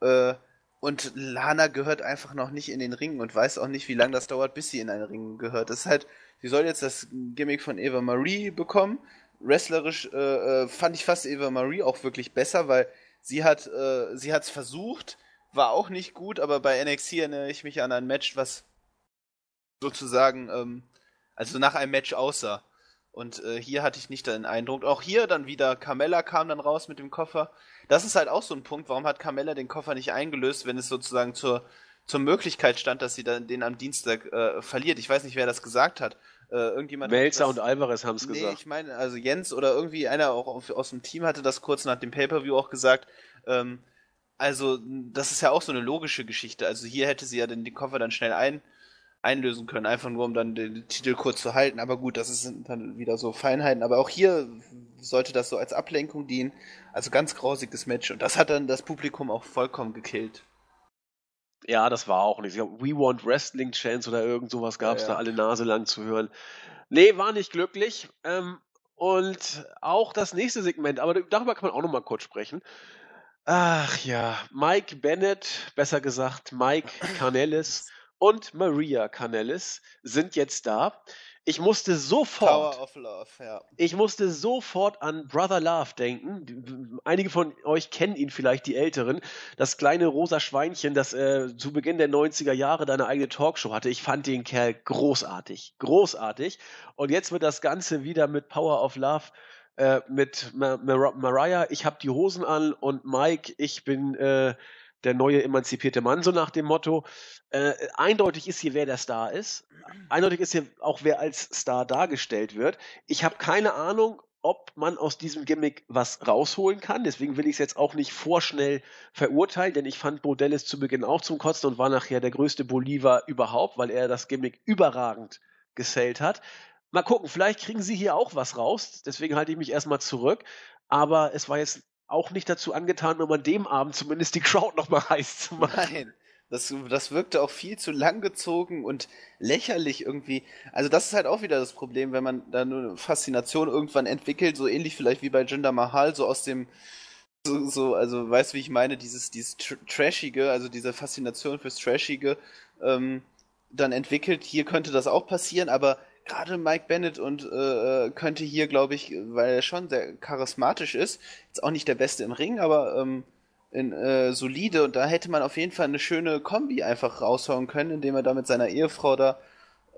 Äh, 0.02 0.34
Und 0.82 1.14
Lana 1.16 1.68
gehört 1.68 2.02
einfach 2.02 2.34
noch 2.34 2.52
nicht 2.52 2.68
in 2.70 2.80
den 2.80 2.92
Ring 2.92 3.22
und 3.22 3.34
weiß 3.34 3.58
auch 3.58 3.70
nicht, 3.70 3.88
wie 3.88 3.94
lange 3.96 4.12
das 4.12 4.28
dauert, 4.28 4.54
bis 4.54 4.70
sie 4.70 4.82
in 4.82 4.90
einen 4.90 5.06
Ring 5.06 5.38
gehört. 5.38 5.70
Das 5.70 5.80
ist 5.80 5.86
halt, 5.86 6.06
sie 6.42 6.50
soll 6.50 6.66
jetzt 6.66 6.84
das 6.84 7.08
Gimmick 7.36 7.62
von 7.62 7.78
Eva 7.78 8.02
Marie 8.02 8.52
bekommen. 8.52 9.00
Wrestlerisch 9.44 10.10
äh, 10.14 10.64
äh 10.64 10.68
fand 10.68 10.96
ich 10.96 11.06
fast 11.06 11.26
Eva 11.26 11.50
Marie 11.52 11.84
auch 11.84 12.04
wirklich 12.04 12.34
besser, 12.34 12.68
weil 12.68 12.88
sie 13.22 13.44
hat 13.44 13.68
äh, 13.68 14.16
sie 14.18 14.34
hat's 14.34 14.50
versucht, 14.50 15.18
war 15.54 15.72
auch 15.72 15.90
nicht 15.90 16.14
gut, 16.14 16.40
aber 16.40 16.60
bei 16.60 16.84
NXT 16.84 17.14
erinnere 17.14 17.50
ich 17.50 17.64
mich 17.64 17.82
an 17.82 17.92
ein 17.92 18.08
Match, 18.08 18.36
was 18.36 18.64
sozusagen 19.82 20.50
ähm, 20.50 20.84
also 21.36 21.60
nach 21.60 21.76
einem 21.76 21.92
Match 21.92 22.14
aussah. 22.14 22.64
Und 23.12 23.44
äh, 23.44 23.62
hier 23.62 23.84
hatte 23.84 24.00
ich 24.00 24.10
nicht 24.10 24.26
den 24.26 24.46
Eindruck. 24.46 24.84
Auch 24.84 25.04
hier 25.04 25.28
dann 25.28 25.46
wieder 25.46 25.76
Carmella 25.76 26.24
kam 26.24 26.48
dann 26.48 26.60
raus 26.60 26.88
mit 26.88 26.98
dem 26.98 27.12
Koffer. 27.12 27.52
Das 27.88 28.06
ist 28.06 28.16
halt 28.16 28.28
auch 28.28 28.42
so 28.42 28.56
ein 28.56 28.64
Punkt. 28.64 28.90
Warum 28.90 29.06
hat 29.06 29.20
Carmella 29.20 29.54
den 29.54 29.68
Koffer 29.68 29.94
nicht 29.94 30.12
eingelöst, 30.12 30.66
wenn 30.66 30.80
es 30.80 30.90
sozusagen 30.90 31.36
zur, 31.36 31.64
zur 32.08 32.20
Möglichkeit 32.20 32.80
stand, 32.80 33.04
dass 33.04 33.14
sie 33.14 33.24
dann 33.24 33.46
den 33.46 33.62
am 33.62 33.78
Dienstag 33.78 34.26
äh, 34.34 34.64
verliert? 34.64 34.98
Ich 34.98 35.08
weiß 35.08 35.24
nicht, 35.26 35.36
wer 35.36 35.46
das 35.46 35.62
gesagt 35.62 36.02
hat. 36.02 36.18
Äh, 36.54 36.70
irgendjemand 36.70 37.12
Melzer 37.12 37.48
und 37.48 37.58
Alvarez 37.58 38.06
haben 38.06 38.16
es 38.16 38.28
nee, 38.28 38.34
gesagt. 38.36 38.60
ich 38.60 38.68
meine, 38.68 38.96
also 38.96 39.18
Jens 39.18 39.54
oder 39.54 39.74
irgendwie 39.74 40.08
einer 40.08 40.34
auch 40.34 40.70
aus 40.70 40.92
dem 40.92 41.02
Team 41.02 41.24
hatte 41.24 41.42
das 41.42 41.62
kurz 41.62 41.84
nach 41.84 42.00
dem 42.00 42.12
Pay-Per-View 42.12 42.56
auch 42.56 42.70
gesagt. 42.70 43.08
Ähm, 43.48 43.80
also, 44.38 44.78
das 45.12 45.32
ist 45.32 45.42
ja 45.42 45.50
auch 45.50 45.64
so 45.64 45.72
eine 45.72 45.82
logische 45.82 46.26
Geschichte. 46.26 46.68
Also 46.68 46.86
hier 46.86 47.08
hätte 47.08 47.26
sie 47.26 47.40
ja 47.40 47.48
den, 47.48 47.64
den 47.64 47.74
Koffer 47.74 47.98
dann 47.98 48.12
schnell 48.12 48.34
ein, 48.34 48.62
einlösen 49.24 49.66
können, 49.66 49.88
einfach 49.88 50.12
nur 50.12 50.26
um 50.26 50.36
dann 50.36 50.54
den 50.54 50.88
Titel 50.88 51.16
kurz 51.16 51.42
zu 51.42 51.56
halten. 51.56 51.80
Aber 51.80 51.98
gut, 51.98 52.18
das 52.18 52.28
sind 52.28 52.70
dann 52.70 53.00
wieder 53.00 53.18
so 53.18 53.32
Feinheiten. 53.32 53.82
Aber 53.82 53.98
auch 53.98 54.10
hier 54.10 54.48
sollte 55.02 55.34
das 55.34 55.50
so 55.50 55.58
als 55.58 55.74
Ablenkung 55.74 56.28
dienen. 56.28 56.54
Also 56.92 57.10
ganz 57.10 57.34
grausiges 57.34 57.88
Match. 57.88 58.12
Und 58.12 58.22
das 58.22 58.38
hat 58.38 58.52
dann 58.52 58.68
das 58.68 58.84
Publikum 58.84 59.32
auch 59.32 59.44
vollkommen 59.44 59.94
gekillt. 59.94 60.44
Ja, 61.68 61.90
das 61.90 62.08
war 62.08 62.22
auch 62.22 62.40
nicht. 62.42 62.58
We 62.58 62.96
Want 62.98 63.26
Wrestling 63.26 63.72
Chance 63.72 64.10
oder 64.10 64.24
irgend 64.24 64.52
sowas 64.52 64.80
gab 64.80 64.98
es 64.98 65.04
ja, 65.04 65.10
ja. 65.10 65.14
da 65.14 65.20
alle 65.20 65.34
Nase 65.34 65.64
lang 65.64 65.86
zu 65.86 66.04
hören. 66.04 66.30
Nee, 66.90 67.18
war 67.18 67.32
nicht 67.32 67.52
glücklich. 67.52 68.10
Ähm, 68.24 68.60
und 68.96 69.66
auch 69.82 70.14
das 70.14 70.34
nächste 70.34 70.62
Segment, 70.62 71.00
aber 71.00 71.16
darüber 71.24 71.56
kann 71.56 71.70
man 71.70 71.78
auch 71.78 71.82
noch 71.82 71.92
mal 71.92 72.02
kurz 72.02 72.24
sprechen. 72.24 72.62
Ach 73.46 73.98
ja, 74.06 74.38
Mike 74.52 74.96
Bennett, 74.98 75.74
besser 75.76 76.00
gesagt 76.00 76.54
Mike 76.54 76.90
Canellis 77.18 77.90
und 78.18 78.54
Maria 78.54 79.10
Canellis 79.10 79.82
sind 80.04 80.36
jetzt 80.36 80.66
da. 80.66 81.02
Ich 81.46 81.60
musste 81.60 81.98
sofort, 81.98 82.52
Power 82.52 82.82
of 82.82 82.96
Love, 82.96 83.30
ja. 83.40 83.62
ich 83.76 83.96
musste 83.96 84.32
sofort 84.32 85.02
an 85.02 85.28
Brother 85.28 85.60
Love 85.60 85.92
denken. 85.98 87.00
Einige 87.04 87.30
von 87.30 87.54
euch 87.66 87.90
kennen 87.90 88.16
ihn 88.16 88.30
vielleicht, 88.30 88.66
die 88.66 88.78
Älteren. 88.78 89.20
Das 89.58 89.76
kleine 89.78 90.08
rosa 90.08 90.40
Schweinchen, 90.40 90.94
das 90.94 91.14
äh, 91.14 91.56
zu 91.58 91.74
Beginn 91.74 91.98
der 91.98 92.10
90er 92.10 92.54
Jahre 92.54 92.86
deine 92.86 93.08
eigene 93.08 93.28
Talkshow 93.28 93.74
hatte. 93.74 93.90
Ich 93.90 94.02
fand 94.02 94.26
den 94.26 94.46
Kerl 94.46 94.74
großartig, 94.74 95.76
großartig. 95.80 96.60
Und 96.96 97.12
jetzt 97.12 97.34
wird 97.34 97.44
das 97.44 97.60
Ganze 97.60 98.06
wieder 98.06 98.28
mit 98.28 98.48
Power 98.48 98.82
of 98.82 98.96
Love 98.96 99.26
äh, 99.76 100.02
mit 100.08 100.54
Mar 100.54 100.78
Mar 100.78 101.14
Mariah, 101.16 101.66
ich 101.70 101.86
habe 101.86 101.98
die 102.02 102.10
Hosen 102.10 102.46
an 102.46 102.74
und 102.74 103.06
Mike, 103.06 103.54
ich 103.58 103.84
bin 103.84 104.16
äh, 104.16 104.54
der 105.04 105.14
neue 105.14 105.44
emanzipierte 105.44 106.02
Mann, 106.02 106.24
so 106.24 106.32
nach 106.32 106.50
dem 106.50 106.66
Motto. 106.66 107.06
Äh, 107.50 107.74
eindeutig 107.96 108.48
ist 108.48 108.60
hier, 108.60 108.74
wer 108.74 108.86
der 108.86 108.98
Star 108.98 109.32
ist. 109.32 109.68
Eindeutig 110.10 110.40
ist 110.40 110.52
hier 110.52 110.66
auch, 110.80 111.00
wer 111.04 111.20
als 111.20 111.50
Star 111.54 111.86
dargestellt 111.86 112.56
wird. 112.56 112.78
Ich 113.08 113.24
habe 113.24 113.36
keine 113.38 113.74
Ahnung, 113.74 114.22
ob 114.42 114.72
man 114.76 114.98
aus 114.98 115.18
diesem 115.18 115.46
Gimmick 115.46 115.86
was 115.88 116.28
rausholen 116.28 116.82
kann. 116.82 117.04
Deswegen 117.04 117.38
will 117.38 117.48
ich 117.48 117.54
es 117.54 117.60
jetzt 117.60 117.78
auch 117.78 117.94
nicht 117.94 118.12
vorschnell 118.12 118.82
verurteilen, 119.14 119.74
denn 119.74 119.86
ich 119.86 119.98
fand 119.98 120.22
Bodellis 120.22 120.66
zu 120.66 120.80
Beginn 120.80 121.04
auch 121.04 121.22
zum 121.22 121.38
Kotzen 121.38 121.70
und 121.70 121.78
war 121.78 121.90
nachher 121.90 122.20
der 122.20 122.32
größte 122.32 122.66
Bolivar 122.66 123.24
überhaupt, 123.28 123.78
weil 123.78 123.90
er 123.90 124.08
das 124.08 124.28
Gimmick 124.28 124.62
überragend 124.66 125.40
gesellt 125.76 126.20
hat. 126.20 126.42
Mal 126.92 127.04
gucken, 127.04 127.30
vielleicht 127.30 127.60
kriegen 127.60 127.82
sie 127.82 127.96
hier 127.96 128.16
auch 128.16 128.36
was 128.36 128.58
raus. 128.58 129.02
Deswegen 129.06 129.36
halte 129.36 129.52
ich 129.52 129.58
mich 129.58 129.72
erstmal 129.72 130.02
zurück. 130.02 130.44
Aber 130.90 131.34
es 131.34 131.48
war 131.50 131.58
jetzt 131.58 131.82
auch 132.08 132.32
nicht 132.32 132.50
dazu 132.50 132.74
angetan, 132.74 133.22
um 133.22 133.32
an 133.32 133.44
dem 133.44 133.68
Abend 133.68 133.96
zumindest 133.96 134.36
die 134.36 134.42
Crowd 134.42 134.76
nochmal 134.76 135.08
heiß 135.10 135.40
zu 135.40 135.56
machen. 135.56 135.90
Nein. 135.92 136.14
Das, 136.50 136.72
das 136.88 137.12
wirkte 137.12 137.42
auch 137.42 137.50
viel 137.50 137.80
zu 137.80 137.92
langgezogen 137.92 138.86
und 138.86 139.08
lächerlich 139.40 140.06
irgendwie. 140.06 140.44
Also 140.72 140.88
das 140.88 141.08
ist 141.08 141.14
halt 141.14 141.26
auch 141.26 141.42
wieder 141.42 141.60
das 141.60 141.74
Problem, 141.74 142.12
wenn 142.12 142.24
man 142.24 142.44
da 142.52 142.62
eine 142.62 142.96
Faszination 142.96 143.70
irgendwann 143.70 144.06
entwickelt, 144.06 144.56
so 144.56 144.68
ähnlich 144.68 144.96
vielleicht 144.96 145.24
wie 145.24 145.32
bei 145.32 145.42
Jinder 145.42 145.72
Mahal, 145.72 146.16
so 146.16 146.28
aus 146.28 146.44
dem, 146.44 146.68
so, 147.44 147.68
so 147.70 147.96
also 147.96 148.30
weißt 148.30 148.54
du, 148.54 148.58
wie 148.58 148.62
ich 148.62 148.70
meine, 148.70 148.98
dieses, 148.98 149.32
dieses 149.32 149.58
Tr 149.58 149.78
Trashige, 149.88 150.52
also 150.52 150.70
diese 150.70 150.94
Faszination 150.94 151.58
fürs 151.58 151.78
Trashige, 151.78 152.38
ähm, 152.84 153.24
dann 153.72 153.92
entwickelt. 153.92 154.44
Hier 154.44 154.64
könnte 154.64 154.92
das 154.92 155.08
auch 155.08 155.26
passieren, 155.26 155.70
aber 155.70 155.98
gerade 156.26 156.58
Mike 156.58 156.86
Bennett 156.88 157.20
und 157.20 157.44
äh, 157.44 158.06
äh, 158.06 158.12
könnte 158.12 158.44
hier, 158.44 158.68
glaube 158.68 158.96
ich, 158.96 159.14
weil 159.14 159.56
er 159.56 159.62
schon 159.62 159.90
sehr 159.90 160.16
charismatisch 160.18 160.96
ist, 160.96 161.22
jetzt 161.48 161.64
auch 161.64 161.72
nicht 161.72 161.88
der 161.88 161.96
Beste 161.96 162.24
im 162.24 162.32
Ring, 162.32 162.60
aber 162.60 162.98
ähm, 162.98 163.24
in, 163.72 163.92
äh, 163.92 164.34
solide 164.34 164.84
und 164.84 164.96
da 164.96 165.06
hätte 165.06 165.32
man 165.32 165.42
auf 165.42 165.58
jeden 165.58 165.72
Fall 165.72 165.86
eine 165.86 166.00
schöne 166.00 166.40
Kombi 166.40 166.84
einfach 166.84 167.22
raushauen 167.22 167.68
können, 167.68 167.92
indem 167.92 168.16
er 168.16 168.24
da 168.24 168.34
mit 168.34 168.48
seiner 168.48 168.70
Ehefrau 168.70 169.16
da 169.16 169.40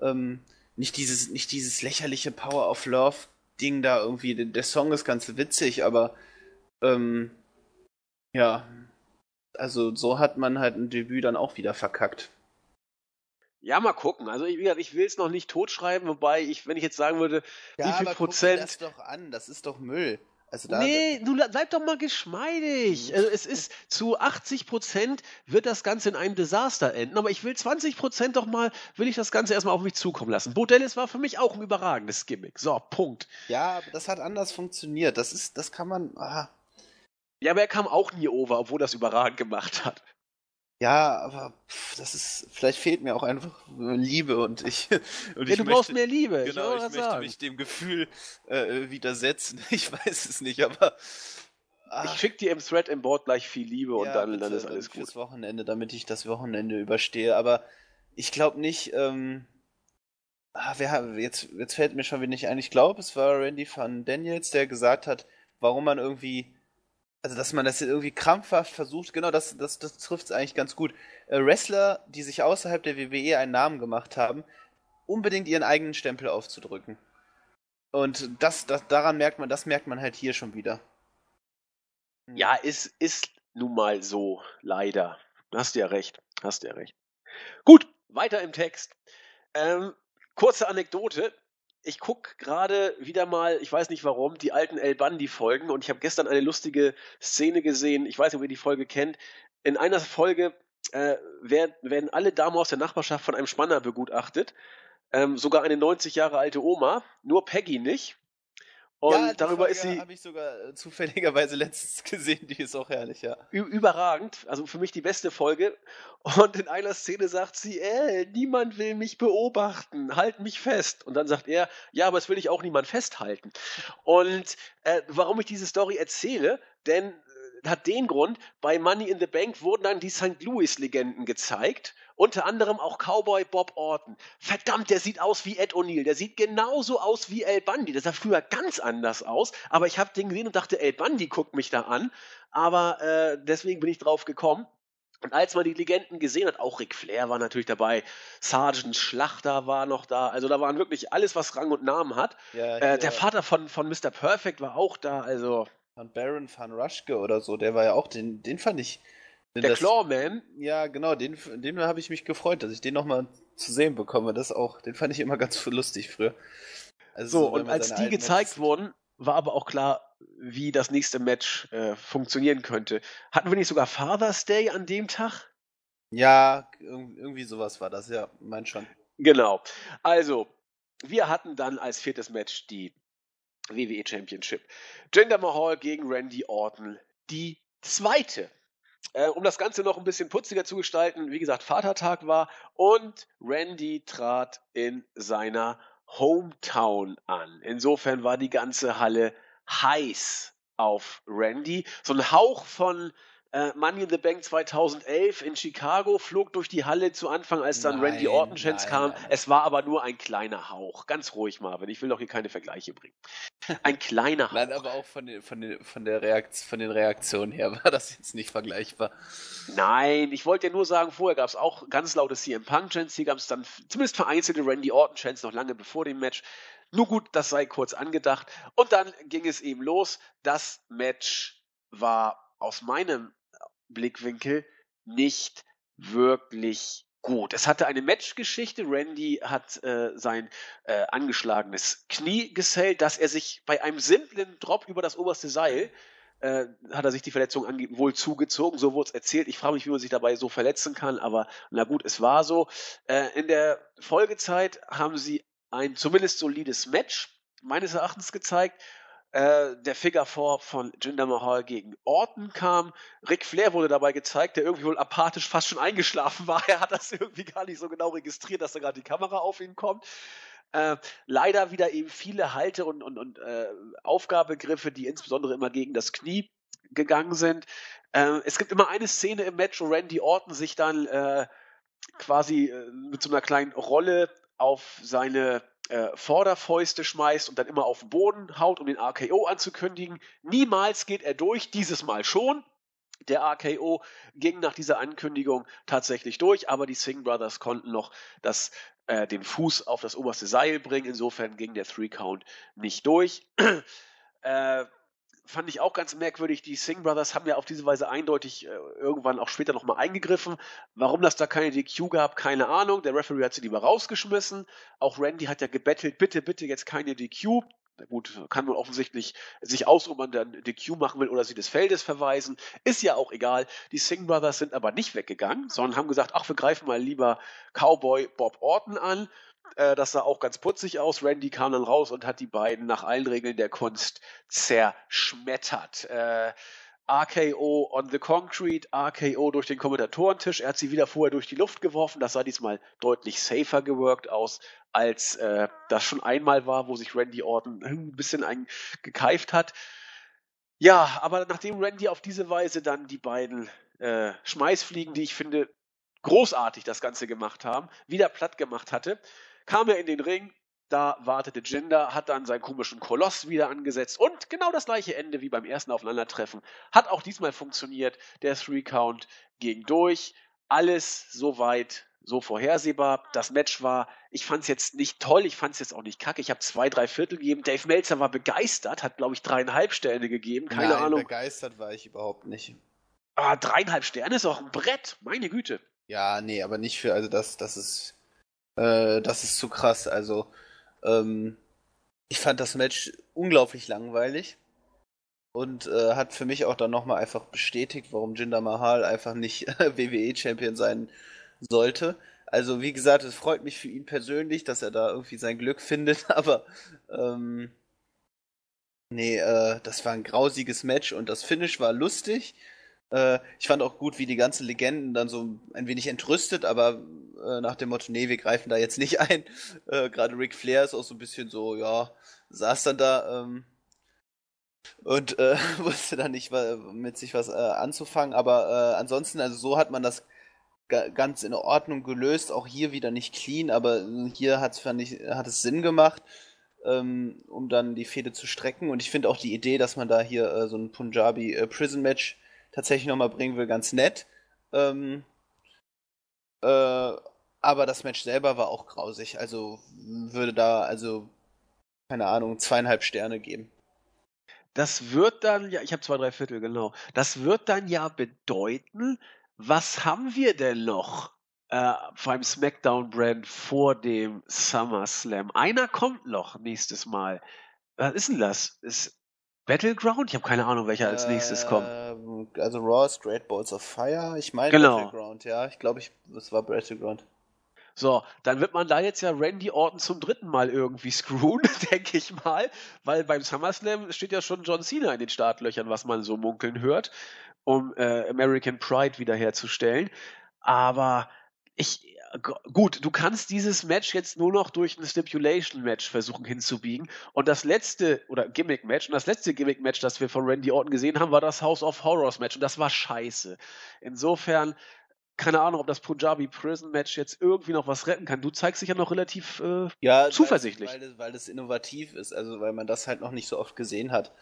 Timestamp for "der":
4.34-4.62, 64.50-64.66, 72.84-72.96, 102.70-102.78, 134.88-135.00, 136.04-136.14, 137.92-138.00, 152.98-153.12, 157.56-157.74, 159.54-159.62, 216.04-216.20, 253.48-253.80, 259.82-259.94, 264.56-264.64, 293.28-293.40, 301.74-301.84, 313.02-313.14, 333.56-333.68, 368.42-368.54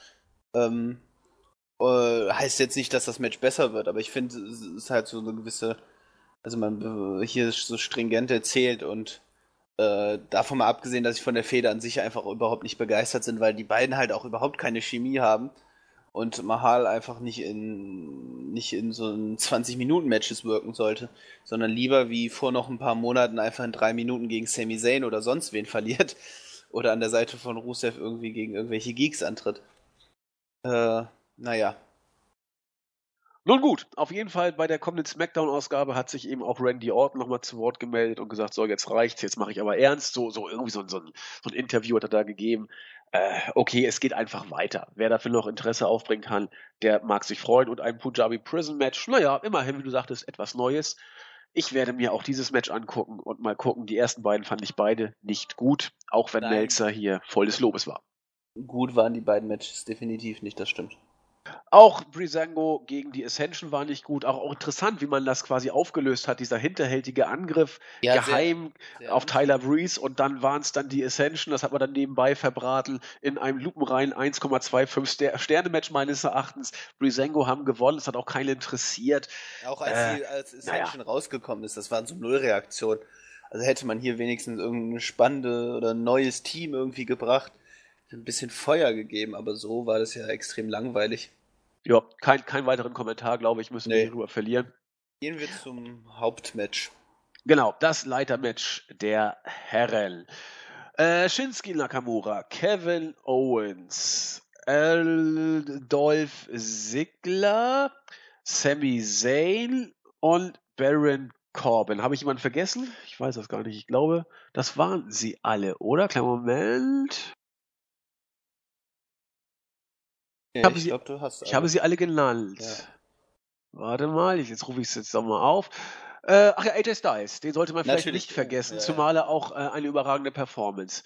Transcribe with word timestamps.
Ähm, 0.54 1.00
äh, 1.80 2.30
heißt 2.30 2.60
jetzt 2.60 2.76
nicht, 2.76 2.92
dass 2.92 3.06
das 3.06 3.18
Match 3.18 3.40
besser 3.40 3.72
wird, 3.72 3.88
aber 3.88 3.98
ich 3.98 4.10
finde, 4.10 4.38
es 4.38 4.60
ist 4.60 4.90
halt 4.90 5.08
so 5.08 5.18
eine 5.18 5.34
gewisse, 5.34 5.76
also 6.44 6.58
man 6.58 7.22
hier 7.24 7.48
ist 7.48 7.66
so 7.66 7.76
stringent 7.78 8.30
erzählt 8.30 8.82
und 8.84 9.22
äh, 9.78 10.18
davon 10.30 10.58
mal 10.58 10.68
abgesehen, 10.68 11.02
dass 11.02 11.16
ich 11.16 11.22
von 11.22 11.34
der 11.34 11.42
Feder 11.42 11.70
an 11.70 11.80
sich 11.80 12.00
einfach 12.00 12.24
überhaupt 12.26 12.62
nicht 12.62 12.78
begeistert 12.78 13.24
bin, 13.26 13.40
weil 13.40 13.54
die 13.54 13.64
beiden 13.64 13.96
halt 13.96 14.12
auch 14.12 14.24
überhaupt 14.24 14.58
keine 14.58 14.80
Chemie 14.80 15.18
haben 15.18 15.50
und 16.12 16.44
Mahal 16.44 16.86
einfach 16.86 17.18
nicht 17.18 17.40
in 17.42 18.52
nicht 18.52 18.72
in 18.72 18.92
so 18.92 19.10
ein 19.10 19.36
20 19.38 19.76
Minuten 19.78 20.08
Matches 20.08 20.44
wirken 20.44 20.74
sollte, 20.74 21.08
sondern 21.44 21.72
lieber 21.72 22.08
wie 22.10 22.28
vor 22.28 22.52
noch 22.52 22.68
ein 22.68 22.78
paar 22.78 22.94
Monaten 22.94 23.40
einfach 23.40 23.64
in 23.64 23.72
drei 23.72 23.92
Minuten 23.94 24.28
gegen 24.28 24.46
Sami 24.46 24.78
Zayn 24.78 25.04
oder 25.04 25.22
sonst 25.22 25.52
wen 25.52 25.66
verliert 25.66 26.16
oder 26.70 26.92
an 26.92 27.00
der 27.00 27.10
Seite 27.10 27.36
von 27.38 27.56
Rusev 27.56 27.98
irgendwie 27.98 28.32
gegen 28.32 28.54
irgendwelche 28.54 28.92
Geeks 28.92 29.22
antritt. 29.22 29.62
Äh, 30.62 31.04
naja. 31.36 31.76
Nun 33.46 33.60
gut, 33.60 33.86
auf 33.96 34.10
jeden 34.10 34.30
Fall 34.30 34.52
bei 34.52 34.66
der 34.66 34.78
kommenden 34.78 35.04
Smackdown-Ausgabe 35.04 35.94
hat 35.94 36.08
sich 36.08 36.28
eben 36.28 36.42
auch 36.42 36.60
Randy 36.60 36.90
Orton 36.90 37.20
nochmal 37.20 37.42
zu 37.42 37.58
Wort 37.58 37.78
gemeldet 37.78 38.18
und 38.18 38.30
gesagt, 38.30 38.54
so, 38.54 38.64
jetzt 38.64 38.90
reicht's, 38.90 39.20
jetzt 39.20 39.36
mache 39.36 39.50
ich 39.50 39.60
aber 39.60 39.76
ernst. 39.76 40.14
So, 40.14 40.30
so 40.30 40.48
irgendwie 40.48 40.70
so, 40.70 40.86
so, 40.88 41.00
ein, 41.00 41.12
so 41.42 41.50
ein 41.50 41.54
Interview 41.54 41.96
hat 41.96 42.04
er 42.04 42.08
da 42.08 42.22
gegeben 42.22 42.68
äh, 43.14 43.38
okay, 43.54 43.86
es 43.86 44.00
geht 44.00 44.12
einfach 44.12 44.50
weiter. 44.50 44.88
Wer 44.96 45.08
dafür 45.08 45.30
noch 45.30 45.46
Interesse 45.46 45.86
aufbringen 45.86 46.24
kann, 46.24 46.48
der 46.82 47.00
mag 47.04 47.22
sich 47.22 47.38
freuen. 47.38 47.68
Und 47.68 47.80
ein 47.80 47.96
Punjabi 47.96 48.38
Prison 48.38 48.76
Match, 48.76 49.06
naja, 49.06 49.36
immerhin, 49.36 49.78
wie 49.78 49.84
du 49.84 49.90
sagtest, 49.90 50.26
etwas 50.26 50.56
Neues. 50.56 50.96
Ich 51.52 51.72
werde 51.72 51.92
mir 51.92 52.12
auch 52.12 52.24
dieses 52.24 52.50
Match 52.50 52.72
angucken 52.72 53.20
und 53.20 53.38
mal 53.38 53.54
gucken. 53.54 53.86
Die 53.86 53.96
ersten 53.96 54.22
beiden 54.24 54.44
fand 54.44 54.62
ich 54.62 54.74
beide 54.74 55.14
nicht 55.22 55.54
gut, 55.54 55.92
auch 56.10 56.34
wenn 56.34 56.40
Nein. 56.40 56.54
Melzer 56.54 56.88
hier 56.88 57.20
voll 57.24 57.46
des 57.46 57.60
Lobes 57.60 57.86
war. 57.86 58.02
Gut 58.66 58.96
waren 58.96 59.14
die 59.14 59.20
beiden 59.20 59.48
Matches 59.48 59.84
definitiv 59.84 60.42
nicht, 60.42 60.58
das 60.58 60.68
stimmt. 60.68 60.98
Auch 61.70 62.04
Brisango 62.04 62.84
gegen 62.86 63.12
die 63.12 63.24
Ascension 63.24 63.70
war 63.70 63.84
nicht 63.84 64.04
gut. 64.04 64.24
Auch, 64.24 64.38
auch, 64.38 64.52
interessant, 64.52 65.02
wie 65.02 65.06
man 65.06 65.26
das 65.26 65.44
quasi 65.44 65.70
aufgelöst 65.70 66.26
hat, 66.26 66.40
dieser 66.40 66.56
hinterhältige 66.56 67.26
Angriff 67.26 67.80
ja, 68.00 68.14
geheim 68.14 68.72
sehr, 68.98 69.08
sehr 69.08 69.14
auf 69.14 69.26
Tyler 69.26 69.58
Breeze 69.58 70.00
und 70.00 70.20
dann 70.20 70.40
waren 70.40 70.62
es 70.62 70.72
dann 70.72 70.88
die 70.88 71.04
Ascension, 71.04 71.52
das 71.52 71.62
hat 71.62 71.72
man 71.72 71.80
dann 71.80 71.92
nebenbei 71.92 72.34
verbraten 72.34 73.00
in 73.20 73.36
einem 73.36 73.58
lupenreinen 73.58 74.14
1,25 74.14 75.36
Sterne-Match 75.36 75.90
meines 75.90 76.24
Erachtens. 76.24 76.72
Brisango 76.98 77.46
haben 77.46 77.64
gewonnen, 77.64 77.98
es 77.98 78.06
hat 78.06 78.16
auch 78.16 78.26
keinen 78.26 78.50
interessiert. 78.50 79.28
Auch 79.66 79.82
als, 79.82 79.98
äh, 79.98 80.16
die, 80.16 80.26
als 80.26 80.54
Ascension 80.54 80.98
naja. 80.98 81.02
rausgekommen 81.02 81.64
ist, 81.64 81.76
das 81.76 81.90
waren 81.90 82.06
so 82.06 82.14
Nullreaktionen. 82.14 83.04
Also 83.50 83.66
hätte 83.66 83.86
man 83.86 84.00
hier 84.00 84.16
wenigstens 84.18 84.58
irgendein 84.58 85.00
spannende 85.00 85.74
oder 85.76 85.92
neues 85.92 86.42
Team 86.42 86.72
irgendwie 86.72 87.04
gebracht 87.04 87.52
ein 88.14 88.24
bisschen 88.24 88.50
Feuer 88.50 88.92
gegeben, 88.92 89.34
aber 89.34 89.54
so 89.56 89.86
war 89.86 89.98
das 89.98 90.14
ja 90.14 90.26
extrem 90.28 90.68
langweilig. 90.68 91.30
Ja, 91.86 92.02
kein, 92.20 92.44
kein 92.46 92.64
weiteren 92.66 92.94
Kommentar, 92.94 93.36
glaube 93.38 93.60
ich, 93.60 93.70
müssen 93.70 93.90
nee. 93.90 94.04
wir 94.04 94.06
darüber 94.06 94.28
verlieren. 94.28 94.72
Gehen 95.20 95.38
wir 95.38 95.48
zum 95.62 96.04
Hauptmatch. 96.18 96.90
Genau, 97.44 97.74
das 97.80 98.06
Leitermatch 98.06 98.88
der 98.88 99.36
Herren. 99.44 100.26
Äh, 100.96 101.28
Shinsuke 101.28 101.76
Nakamura, 101.76 102.42
Kevin 102.44 103.14
Owens, 103.24 104.42
Dolph 104.66 106.48
Ziggler, 106.56 107.92
Sami 108.44 109.02
Zayn 109.02 109.92
und 110.20 110.58
Baron 110.76 111.32
Corbin. 111.52 112.02
Habe 112.02 112.14
ich 112.14 112.22
jemanden 112.22 112.40
vergessen? 112.40 112.90
Ich 113.06 113.20
weiß 113.20 113.34
das 113.34 113.48
gar 113.48 113.62
nicht. 113.62 113.76
Ich 113.76 113.86
glaube, 113.86 114.24
das 114.54 114.78
waren 114.78 115.10
sie 115.10 115.38
alle, 115.42 115.76
oder? 115.78 116.08
Kleinen 116.08 116.28
Moment. 116.28 117.34
Ich, 120.54 120.64
habe, 120.64 120.78
sie, 120.78 120.88
glaub, 120.88 121.08
ich 121.42 121.54
habe 121.54 121.68
sie 121.68 121.80
alle 121.80 121.96
genannt. 121.96 122.60
Ja. 122.60 122.66
Warte 123.72 124.06
mal, 124.06 124.38
jetzt 124.38 124.68
rufe 124.68 124.80
ich 124.80 124.86
es 124.88 124.94
jetzt 124.94 125.12
nochmal 125.12 125.42
auf. 125.42 125.68
Äh, 126.22 126.52
ach 126.56 126.64
ja, 126.64 126.72
AJ 126.74 126.94
Styles, 126.94 127.40
den 127.40 127.52
sollte 127.52 127.72
man 127.72 127.82
vielleicht 127.82 128.06
Natürlich, 128.06 128.28
nicht 128.28 128.32
vergessen, 128.32 128.74
ja, 128.74 128.80
zumal 128.80 129.16
er 129.16 129.28
auch 129.28 129.50
äh, 129.50 129.54
eine 129.54 129.88
überragende 129.88 130.30
Performance 130.30 131.02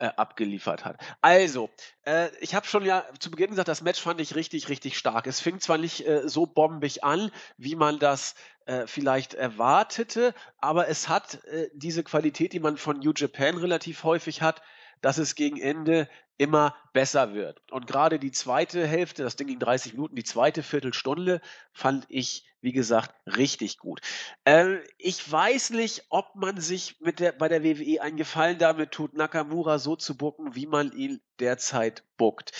äh, 0.00 0.10
abgeliefert 0.16 0.84
hat. 0.84 0.98
Also, 1.22 1.70
äh, 2.04 2.28
ich 2.40 2.54
habe 2.54 2.66
schon 2.66 2.84
ja 2.84 3.04
zu 3.18 3.30
Beginn 3.30 3.50
gesagt, 3.50 3.68
das 3.68 3.80
Match 3.80 4.00
fand 4.00 4.20
ich 4.20 4.34
richtig, 4.34 4.68
richtig 4.68 4.98
stark. 4.98 5.26
Es 5.26 5.40
fing 5.40 5.60
zwar 5.60 5.78
nicht 5.78 6.06
äh, 6.06 6.28
so 6.28 6.44
bombig 6.44 7.02
an, 7.02 7.30
wie 7.56 7.76
man 7.76 7.98
das 7.98 8.34
äh, 8.66 8.86
vielleicht 8.86 9.32
erwartete, 9.32 10.34
aber 10.58 10.88
es 10.88 11.08
hat 11.08 11.40
diese 11.72 12.04
Qualität, 12.04 12.52
die 12.52 12.60
man 12.60 12.76
von 12.76 12.98
New 12.98 13.12
Japan 13.16 13.56
relativ 13.56 14.04
häufig 14.04 14.42
hat, 14.42 14.60
dass 15.00 15.18
es 15.18 15.34
gegen 15.34 15.60
Ende 15.60 16.08
immer 16.40 16.74
besser 16.94 17.34
wird. 17.34 17.60
Und 17.70 17.86
gerade 17.86 18.18
die 18.18 18.32
zweite 18.32 18.86
Hälfte, 18.86 19.22
das 19.22 19.36
Ding 19.36 19.48
ging 19.48 19.58
30 19.58 19.92
Minuten, 19.92 20.16
die 20.16 20.24
zweite 20.24 20.62
Viertelstunde 20.62 21.42
fand 21.74 22.06
ich, 22.08 22.46
wie 22.62 22.72
gesagt, 22.72 23.14
richtig 23.26 23.76
gut. 23.76 24.00
Äh, 24.44 24.78
ich 24.96 25.30
weiß 25.30 25.70
nicht, 25.70 26.06
ob 26.08 26.34
man 26.34 26.58
sich 26.58 26.98
mit 27.00 27.20
der, 27.20 27.32
bei 27.32 27.48
der 27.48 27.62
WWE 27.62 28.00
einen 28.00 28.16
Gefallen 28.16 28.56
damit 28.56 28.92
tut, 28.92 29.12
Nakamura 29.12 29.78
so 29.78 29.96
zu 29.96 30.16
bucken, 30.16 30.54
wie 30.54 30.66
man 30.66 30.92
ihn 30.92 31.20
derzeit 31.40 32.04
buckt. 32.16 32.52